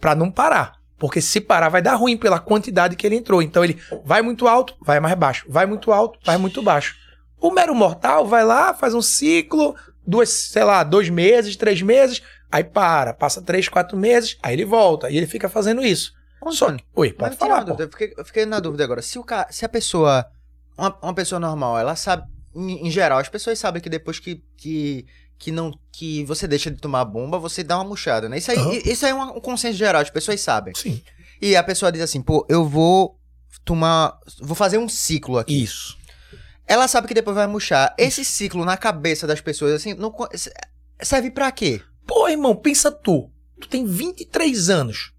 Pra 0.00 0.14
não 0.14 0.30
parar. 0.30 0.80
Porque 0.98 1.20
se 1.20 1.40
parar 1.40 1.68
vai 1.68 1.80
dar 1.80 1.94
ruim 1.94 2.16
pela 2.16 2.38
quantidade 2.38 2.94
que 2.94 3.06
ele 3.06 3.16
entrou. 3.16 3.40
Então 3.40 3.64
ele 3.64 3.80
vai 4.04 4.20
muito 4.20 4.46
alto, 4.46 4.76
vai 4.80 5.00
mais 5.00 5.14
baixo. 5.14 5.46
Vai 5.48 5.66
muito 5.66 5.92
alto, 5.92 6.18
vai 6.24 6.36
muito 6.36 6.62
baixo. 6.62 6.96
O 7.40 7.50
mero 7.50 7.74
mortal 7.74 8.26
vai 8.26 8.44
lá, 8.44 8.74
faz 8.74 8.92
um 8.94 9.00
ciclo, 9.00 9.74
duas, 10.06 10.28
sei 10.28 10.62
lá, 10.62 10.84
dois 10.84 11.08
meses, 11.08 11.56
três 11.56 11.80
meses, 11.80 12.22
aí 12.52 12.62
para, 12.62 13.14
passa 13.14 13.40
três, 13.40 13.68
quatro 13.68 13.96
meses, 13.96 14.36
aí 14.42 14.54
ele 14.54 14.64
volta. 14.64 15.08
E 15.08 15.16
ele 15.16 15.26
fica 15.26 15.48
fazendo 15.48 15.82
isso. 15.82 16.12
Só 16.50 16.66
Antônio, 16.66 16.78
que, 16.78 16.86
oi, 16.94 17.12
pode 17.12 17.36
falar. 17.36 17.64
dúvida, 17.64 17.84
eu 17.84 17.90
fiquei, 17.90 18.14
eu 18.16 18.24
fiquei 18.24 18.46
na 18.46 18.60
dúvida 18.60 18.84
agora. 18.84 19.02
Se, 19.02 19.18
o 19.18 19.24
ca... 19.24 19.48
se 19.50 19.64
a 19.64 19.68
pessoa. 19.68 20.26
Uma, 20.76 20.96
uma 21.02 21.14
pessoa 21.14 21.38
normal, 21.38 21.78
ela 21.78 21.94
sabe. 21.94 22.26
Em, 22.54 22.86
em 22.86 22.90
geral, 22.90 23.18
as 23.18 23.28
pessoas 23.28 23.58
sabem 23.58 23.82
que 23.82 23.88
depois 23.88 24.18
que, 24.18 24.42
que, 24.56 25.06
que, 25.38 25.52
não, 25.52 25.72
que 25.92 26.24
você 26.24 26.48
deixa 26.48 26.70
de 26.70 26.80
tomar 26.80 27.04
bomba, 27.04 27.38
você 27.38 27.62
dá 27.62 27.76
uma 27.76 27.84
murchada, 27.84 28.28
né? 28.28 28.38
Isso 28.38 28.50
aí, 28.50 28.58
Aham. 28.58 28.72
isso 28.84 29.04
aí 29.04 29.12
é 29.12 29.14
um, 29.14 29.36
um 29.36 29.40
consenso 29.40 29.76
geral, 29.76 30.00
as 30.00 30.10
pessoas 30.10 30.40
sabem. 30.40 30.74
Sim. 30.74 31.02
E 31.40 31.56
a 31.56 31.62
pessoa 31.62 31.92
diz 31.92 32.02
assim, 32.02 32.20
pô, 32.20 32.46
eu 32.48 32.66
vou 32.66 33.18
tomar. 33.64 34.18
Vou 34.40 34.54
fazer 34.54 34.78
um 34.78 34.88
ciclo 34.88 35.38
aqui. 35.38 35.62
Isso. 35.62 35.98
Ela 36.66 36.86
sabe 36.86 37.08
que 37.08 37.14
depois 37.14 37.34
vai 37.34 37.46
murchar. 37.46 37.94
Esse 37.98 38.24
ciclo 38.24 38.64
na 38.64 38.76
cabeça 38.76 39.26
das 39.26 39.40
pessoas, 39.40 39.72
assim, 39.72 39.94
não, 39.94 40.14
serve 41.02 41.30
pra 41.30 41.50
quê? 41.50 41.80
Pô, 42.06 42.28
irmão, 42.28 42.54
pensa 42.54 42.92
tu. 42.92 43.30
Tu 43.60 43.68
tem 43.68 43.84
23 43.84 44.70
anos, 44.70 45.12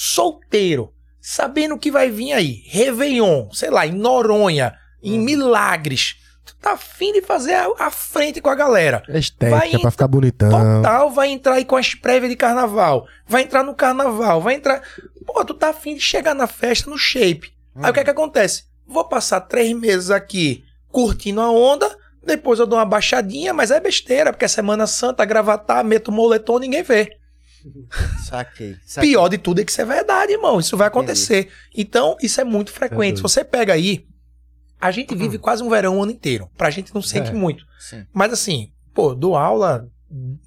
solteiro, 0.00 0.92
sabendo 1.20 1.76
que 1.76 1.90
vai 1.90 2.08
vir 2.08 2.32
aí, 2.32 2.62
Réveillon, 2.68 3.50
sei 3.50 3.68
lá, 3.68 3.84
em 3.84 3.90
Noronha, 3.90 4.72
em 5.02 5.18
Milagres. 5.18 6.14
Tu 6.46 6.54
tá 6.54 6.74
afim 6.74 7.12
de 7.12 7.20
fazer 7.20 7.54
a, 7.54 7.66
a 7.80 7.90
frente 7.90 8.40
com 8.40 8.48
a 8.48 8.54
galera. 8.54 9.02
Estética, 9.08 9.58
Vai 9.58 9.76
pra 9.76 9.90
ficar 9.90 10.06
bonitão. 10.06 10.50
Total, 10.50 11.10
vai 11.10 11.30
entrar 11.30 11.54
aí 11.54 11.64
com 11.64 11.74
as 11.74 11.96
prévias 11.96 12.30
de 12.30 12.36
carnaval. 12.36 13.08
Vai 13.26 13.42
entrar 13.42 13.64
no 13.64 13.74
carnaval, 13.74 14.40
vai 14.40 14.54
entrar. 14.54 14.80
Pô, 15.26 15.44
tu 15.44 15.52
tá 15.52 15.70
afim 15.70 15.96
de 15.96 16.00
chegar 16.00 16.32
na 16.32 16.46
festa 16.46 16.88
no 16.88 16.96
shape. 16.96 17.52
Aí 17.74 17.90
o 17.90 17.92
que 17.92 17.98
é 17.98 18.04
que 18.04 18.10
acontece? 18.10 18.66
Vou 18.86 19.04
passar 19.04 19.40
três 19.40 19.76
meses 19.76 20.12
aqui 20.12 20.64
curtindo 20.92 21.40
a 21.40 21.50
onda, 21.50 21.90
depois 22.24 22.60
eu 22.60 22.68
dou 22.68 22.78
uma 22.78 22.84
baixadinha, 22.84 23.52
mas 23.52 23.72
é 23.72 23.80
besteira, 23.80 24.32
porque 24.32 24.44
é 24.44 24.48
Semana 24.48 24.86
Santa, 24.86 25.24
gravatar, 25.24 25.84
meto 25.84 26.12
moletom, 26.12 26.60
ninguém 26.60 26.84
vê. 26.84 27.17
Saquei. 28.24 28.76
saquei. 28.86 29.10
Pior 29.10 29.28
de 29.28 29.38
tudo 29.38 29.60
é 29.60 29.64
que 29.64 29.70
isso 29.70 29.80
é 29.80 29.84
verdade, 29.84 30.32
irmão. 30.32 30.58
Isso 30.60 30.76
vai 30.76 30.88
acontecer. 30.88 31.48
Então, 31.76 32.16
isso 32.22 32.40
é 32.40 32.44
muito 32.44 32.70
frequente. 32.72 33.16
Se 33.16 33.22
doido. 33.22 33.28
você 33.28 33.44
pega 33.44 33.72
aí, 33.72 34.06
a 34.80 34.90
gente 34.90 35.14
vive 35.14 35.38
quase 35.38 35.62
um 35.62 35.68
verão 35.70 35.98
o 35.98 36.02
ano 36.02 36.12
inteiro. 36.12 36.48
Pra 36.56 36.70
gente 36.70 36.94
não 36.94 37.02
sente 37.02 37.30
É. 37.30 37.34
muito. 37.34 37.64
Sim. 37.78 38.04
Mas 38.12 38.32
assim, 38.32 38.72
pô, 38.94 39.14
dou 39.14 39.36
aula 39.36 39.88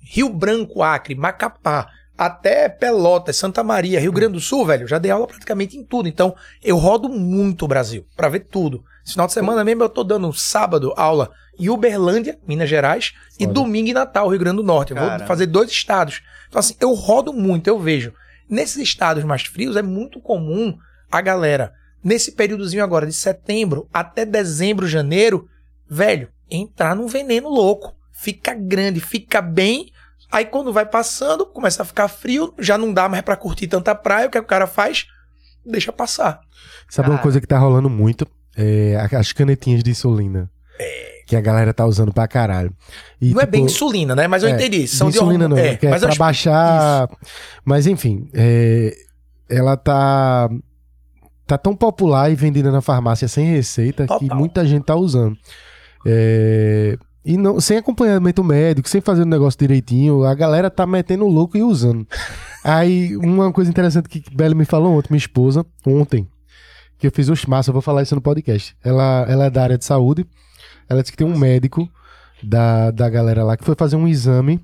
Rio 0.02 0.30
Branco, 0.30 0.82
Acre, 0.82 1.16
Macapá, 1.16 1.88
até 2.22 2.70
Pelotas, 2.70 3.36
Santa 3.36 3.64
Maria, 3.64 4.00
Rio 4.00 4.12
Grande 4.12 4.34
do 4.34 4.40
Sul, 4.40 4.64
velho, 4.64 4.88
já 4.88 5.00
dei 5.00 5.10
aula 5.10 5.26
praticamente 5.26 5.76
em 5.76 5.84
tudo. 5.84 6.08
Então, 6.08 6.36
eu 6.64 6.78
rodo 6.78 7.10
muito 7.10 7.66
o 7.66 7.68
Brasil 7.68 8.06
pra 8.16 8.30
ver 8.30 8.42
tudo. 8.42 8.84
Esse 9.04 9.14
final 9.14 9.26
de 9.26 9.34
semana 9.34 9.64
mesmo 9.64 9.82
eu 9.82 9.90
tô 9.90 10.04
dando 10.04 10.32
sábado 10.32 10.94
aula 10.96 11.32
em 11.58 11.68
Uberlândia, 11.68 12.38
Minas 12.48 12.70
Gerais, 12.70 13.16
e 13.40 13.46
Foda. 13.46 13.56
domingo 13.56 13.90
em 13.90 13.94
Natal, 13.94 14.30
Rio 14.30 14.38
Grande 14.38 14.58
do 14.58 14.64
Norte. 14.64 14.92
Eu 14.92 14.98
vou 14.98 15.26
fazer 15.26 15.48
dois 15.48 15.72
estados. 15.72 16.22
Então, 16.48 16.60
assim, 16.60 16.76
eu 16.80 16.94
rodo 16.94 17.34
muito, 17.34 17.68
eu 17.68 17.80
vejo. 17.80 18.14
Nesses 18.48 18.78
estados 18.78 19.24
mais 19.24 19.42
frios 19.42 19.76
é 19.76 19.82
muito 19.82 20.22
comum 20.22 20.78
a 21.12 21.22
galera, 21.22 21.74
nesse 22.04 22.34
períodozinho 22.34 22.84
agora 22.84 23.08
de 23.08 23.14
setembro 23.14 23.90
até 23.92 24.26
dezembro, 24.26 24.88
janeiro, 24.88 25.50
velho, 25.90 26.30
entrar 26.52 26.96
num 26.96 27.08
veneno 27.08 27.50
louco. 27.50 27.96
Fica 28.12 28.54
grande, 28.54 29.00
fica 29.00 29.42
bem. 29.42 29.92
Aí 30.32 30.46
quando 30.46 30.72
vai 30.72 30.86
passando, 30.86 31.46
começa 31.46 31.84
a 31.84 31.86
ficar 31.86 32.08
frio, 32.08 32.54
já 32.58 32.78
não 32.78 32.94
dá 32.94 33.10
mais 33.10 33.22
pra 33.22 33.36
curtir 33.36 33.68
tanta 33.68 33.94
praia. 33.94 34.28
O 34.28 34.30
que, 34.30 34.38
é 34.38 34.42
que 34.42 34.46
o 34.46 34.48
cara 34.48 34.66
faz? 34.66 35.08
Deixa 35.66 35.92
passar. 35.92 36.42
Sabe 36.90 37.10
uma 37.10 37.16
Cara. 37.16 37.24
coisa 37.24 37.42
que 37.42 37.48
tá 37.48 37.58
rolando 37.60 37.90
muito? 37.90 38.26
É 38.56 38.96
as 39.18 39.32
canetinhas 39.34 39.84
de 39.84 39.92
insulina. 39.92 40.50
Que 41.28 41.36
a 41.36 41.42
galera 41.42 41.74
tá 41.74 41.86
usando 41.86 42.12
pra 42.14 42.28
caralho. 42.28 42.74
E, 43.22 43.34
não 43.34 43.40
é 43.40 43.44
tipo, 43.46 43.52
bem 43.52 43.64
insulina, 43.64 44.16
né? 44.16 44.28
Mas 44.28 44.44
eu 44.44 44.50
é, 44.50 44.52
entendi. 44.54 44.88
São 44.88 45.08
de 45.08 45.14
de, 45.14 45.20
insulina 45.20 45.48
não, 45.48 45.56
hormônio. 45.56 45.78
que 45.78 45.88
é 45.88 45.90
mas 45.90 46.02
eu 46.02 46.08
pra 46.08 46.14
explico. 46.14 46.26
baixar. 46.26 47.10
Mas 47.64 47.88
enfim, 47.88 48.30
é, 48.34 48.94
ela 49.50 49.78
tá 49.78 50.50
tá 51.48 51.58
tão 51.58 51.76
popular 51.76 52.32
e 52.32 52.36
vendida 52.36 52.72
na 52.72 52.82
farmácia 52.82 53.28
sem 53.28 53.46
receita 53.46 54.04
que 54.04 54.20
Total. 54.20 54.38
muita 54.38 54.66
gente 54.66 54.84
tá 54.86 54.96
usando. 54.96 55.38
É, 56.06 56.98
e 57.24 57.38
não, 57.38 57.60
sem 57.60 57.78
acompanhamento 57.78 58.44
médico, 58.44 58.90
sem 58.90 59.00
fazer 59.00 59.22
o 59.22 59.26
negócio 59.26 59.60
direitinho, 59.60 60.24
a 60.24 60.34
galera 60.34 60.70
tá 60.70 60.86
metendo 60.88 61.28
louco 61.28 61.58
e 61.58 61.64
usando. 61.64 62.08
Aí, 62.64 63.16
uma 63.18 63.52
coisa 63.52 63.70
interessante 63.70 64.10
que 64.10 64.24
Bela 64.34 64.56
me 64.56 64.66
falou 64.66 64.98
ontem, 64.98 65.10
minha 65.12 65.20
esposa, 65.20 65.66
ontem, 65.86 66.28
que 66.98 67.08
eu 67.08 67.12
fiz 67.12 67.30
os 67.30 67.46
massa, 67.46 67.70
eu 67.70 67.74
vou 67.74 67.82
falar 67.82 68.02
isso 68.02 68.16
no 68.16 68.22
podcast. 68.22 68.76
Ela, 68.84 69.26
ela 69.28 69.46
é 69.46 69.50
da 69.50 69.64
área 69.64 69.78
de 69.78 69.86
saúde, 69.86 70.26
ela 70.90 71.02
disse 71.02 71.12
que 71.12 71.18
tem 71.18 71.28
um 71.28 71.38
médico 71.38 71.88
da, 72.42 72.90
da 72.92 73.10
galera 73.10 73.44
lá 73.44 73.56
que 73.56 73.64
foi 73.64 73.76
fazer 73.76 73.96
um 73.96 74.08
exame. 74.08 74.60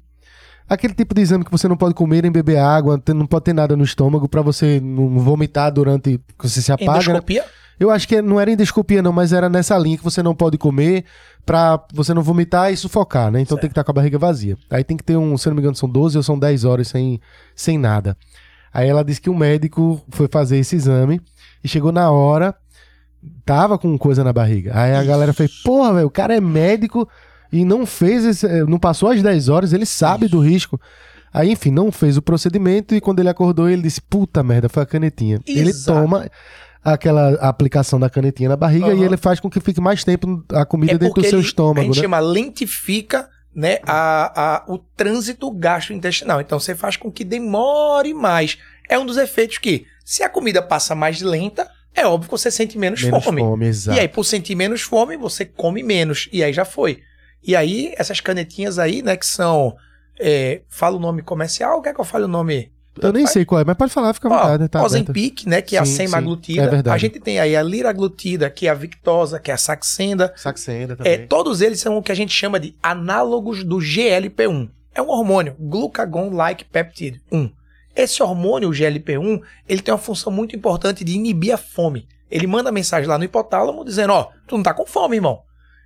Aquele 0.69 0.93
tipo 0.93 1.15
de 1.15 1.21
exame 1.21 1.45
que 1.45 1.51
você 1.51 1.67
não 1.67 1.77
pode 1.77 1.93
comer 1.93 2.23
nem 2.23 2.31
beber 2.31 2.57
água, 2.57 3.01
não 3.15 3.25
pode 3.25 3.45
ter 3.45 3.53
nada 3.53 3.75
no 3.77 3.83
estômago 3.83 4.27
pra 4.27 4.41
você 4.41 4.81
não 4.81 5.17
vomitar 5.19 5.71
durante 5.71 6.19
que 6.37 6.49
você 6.49 6.61
se 6.61 6.71
apaga. 6.71 6.99
né? 7.13 7.21
Eu 7.79 7.91
acho 7.91 8.07
que 8.07 8.21
não 8.21 8.39
era 8.39 8.51
endoscopia 8.51 9.01
não, 9.01 9.13
mas 9.13 9.31
era 9.31 9.49
nessa 9.49 9.77
linha 9.77 9.97
que 9.97 10.03
você 10.03 10.23
não 10.23 10.33
pode 10.33 10.57
comer 10.57 11.05
pra 11.45 11.79
você 11.93 12.13
não 12.13 12.23
vomitar 12.23 12.73
e 12.73 12.77
sufocar, 12.77 13.31
né? 13.31 13.39
Então 13.39 13.57
tem 13.57 13.69
que 13.69 13.71
estar 13.71 13.83
com 13.83 13.91
a 13.91 13.93
barriga 13.93 14.17
vazia. 14.17 14.57
Aí 14.69 14.83
tem 14.83 14.97
que 14.97 15.03
ter 15.03 15.15
um, 15.15 15.37
se 15.37 15.47
não 15.47 15.55
me 15.55 15.61
engano, 15.61 15.75
são 15.75 15.87
12 15.87 16.17
ou 16.17 16.23
são 16.23 16.37
10 16.37 16.65
horas 16.65 16.87
sem, 16.87 17.21
sem 17.55 17.77
nada. 17.77 18.17
Aí 18.73 18.87
ela 18.87 19.03
disse 19.03 19.21
que 19.21 19.29
o 19.29 19.35
médico 19.35 20.01
foi 20.09 20.27
fazer 20.27 20.57
esse 20.57 20.75
exame 20.75 21.21
e 21.63 21.67
chegou 21.67 21.91
na 21.91 22.11
hora, 22.11 22.53
tava 23.45 23.77
com 23.77 23.97
coisa 23.97 24.23
na 24.23 24.33
barriga. 24.33 24.71
Aí 24.75 24.93
a 24.93 25.03
galera 25.03 25.33
fez, 25.33 25.61
porra, 25.63 25.93
velho, 25.93 26.07
o 26.07 26.11
cara 26.11 26.35
é 26.35 26.41
médico 26.41 27.07
e 27.51 27.63
não 27.63 27.85
fez 27.85 28.25
esse, 28.25 28.45
eh, 28.45 28.65
não 28.65 28.77
passou 28.77 29.09
as 29.09 29.21
10 29.21 29.49
horas, 29.49 29.71
ele 29.71 29.85
sabe 29.85 30.27
do 30.27 30.39
risco. 30.39 30.79
Aí, 31.33 31.51
enfim, 31.51 31.71
não 31.71 31.91
fez 31.91 32.17
o 32.17 32.21
procedimento 32.21 32.95
e 32.95 33.01
quando 33.01 33.19
ele 33.19 33.29
acordou, 33.29 33.69
ele 33.69 33.83
disse, 33.83 34.01
puta 34.01 34.43
merda, 34.43 34.67
foi 34.67 34.83
a 34.83 34.85
canetinha. 34.85 35.39
Ele 35.45 35.69
Exato. 35.69 36.01
toma 36.01 36.29
aquela 36.83 37.33
aplicação 37.35 37.99
da 37.99 38.09
canetinha 38.09 38.49
na 38.49 38.55
barriga 38.55 38.87
Aham. 38.87 38.95
e 38.95 39.03
ele 39.03 39.17
faz 39.17 39.39
com 39.39 39.49
que 39.49 39.59
fique 39.59 39.81
mais 39.81 40.03
tempo 40.03 40.43
a 40.53 40.65
comida 40.65 40.93
É 40.93 40.97
dentro 40.97 41.15
do 41.21 41.27
seu 41.27 41.39
ele- 41.39 41.45
a 41.45 41.49
estômago, 41.49 41.81
gente 41.87 41.95
né? 41.97 42.01
chama 42.01 42.19
lentifica 42.19 43.29
né, 43.55 43.79
a, 43.87 44.55
a- 44.57 44.65
o 44.67 44.77
trânsito 44.77 45.49
gastrointestinal. 45.51 46.39
Então 46.41 46.59
você 46.59 46.75
faz 46.75 46.95
com 46.95 47.11
que 47.11 47.23
demore 47.23 48.13
mais. 48.13 48.57
É 48.87 48.97
um 48.99 49.05
dos 49.05 49.17
efeitos 49.17 49.57
que, 49.57 49.85
se 50.05 50.21
a 50.23 50.29
comida 50.29 50.61
passa 50.61 50.93
mais 50.93 51.21
lenta, 51.21 51.67
é 51.95 52.05
óbvio 52.05 52.29
que 52.29 52.37
você 52.37 52.51
sente 52.51 52.77
menos, 52.77 53.01
Menos 53.03 53.23
fome. 53.23 53.41
fome. 53.41 53.71
E 53.95 53.99
aí, 53.99 54.07
por 54.07 54.23
sentir 54.23 54.53
menos 54.55 54.81
fome, 54.83 55.17
você 55.17 55.43
come 55.43 55.81
menos. 55.81 56.29
E 56.31 56.43
aí 56.43 56.53
já 56.53 56.63
foi. 56.63 56.99
E 57.43 57.55
aí, 57.55 57.93
essas 57.97 58.21
canetinhas 58.21 58.77
aí, 58.77 59.01
né, 59.01 59.17
que 59.17 59.25
são. 59.25 59.75
É, 60.19 60.61
fala 60.69 60.95
o 60.97 60.99
nome 60.99 61.21
comercial, 61.21 61.81
quer 61.81 61.93
que 61.93 61.99
eu 62.01 62.05
fale 62.05 62.25
o 62.25 62.27
nome? 62.27 62.71
Eu 63.01 63.13
nem 63.13 63.25
sei 63.27 63.45
qual 63.45 63.61
é, 63.61 63.63
mas 63.65 63.75
pode 63.77 63.91
falar, 63.91 64.13
fica 64.13 64.27
à 64.27 64.31
Ó, 64.31 64.37
vontade. 64.51 64.67
Tá. 64.69 64.83
Ozempic, 64.83 65.45
né, 65.45 65.61
que 65.61 65.75
é 65.75 65.79
a 65.79 65.85
Sim, 65.85 65.91
sim, 65.91 65.97
semaglutida. 66.07 66.61
é 66.63 66.67
verdade. 66.67 66.95
A 66.95 66.97
gente 66.97 67.19
tem 67.19 67.39
aí 67.39 67.55
a 67.55 67.61
liraglutida, 67.63 68.49
que 68.49 68.67
é 68.67 68.69
a 68.69 68.73
Victosa, 68.73 69.39
que 69.39 69.51
é 69.51 69.53
a 69.53 69.57
Saxenda. 69.57 70.33
Saxenda 70.35 70.93
É, 70.93 70.95
também. 70.95 71.27
todos 71.27 71.61
eles 71.61 71.79
são 71.79 71.97
o 71.97 72.01
que 72.03 72.11
a 72.11 72.15
gente 72.15 72.33
chama 72.33 72.59
de 72.59 72.75
análogos 72.81 73.63
do 73.63 73.77
GLP-1. 73.77 74.69
É 74.95 75.01
um 75.01 75.09
hormônio, 75.09 75.55
glucagon-like 75.59 76.65
peptide 76.65 77.21
1. 77.31 77.49
Esse 77.95 78.21
hormônio, 78.21 78.69
o 78.69 78.71
GLP-1, 78.73 79.41
ele 79.67 79.81
tem 79.81 79.91
uma 79.93 79.97
função 79.99 80.31
muito 80.31 80.55
importante 80.55 81.03
de 81.03 81.13
inibir 81.13 81.53
a 81.53 81.57
fome. 81.57 82.07
Ele 82.29 82.45
manda 82.45 82.71
mensagem 82.71 83.07
lá 83.07 83.17
no 83.17 83.23
hipotálamo 83.23 83.85
dizendo, 83.85 84.13
ó, 84.13 84.29
tu 84.47 84.55
não 84.57 84.63
tá 84.63 84.73
com 84.73 84.85
fome, 84.85 85.15
irmão. 85.17 85.41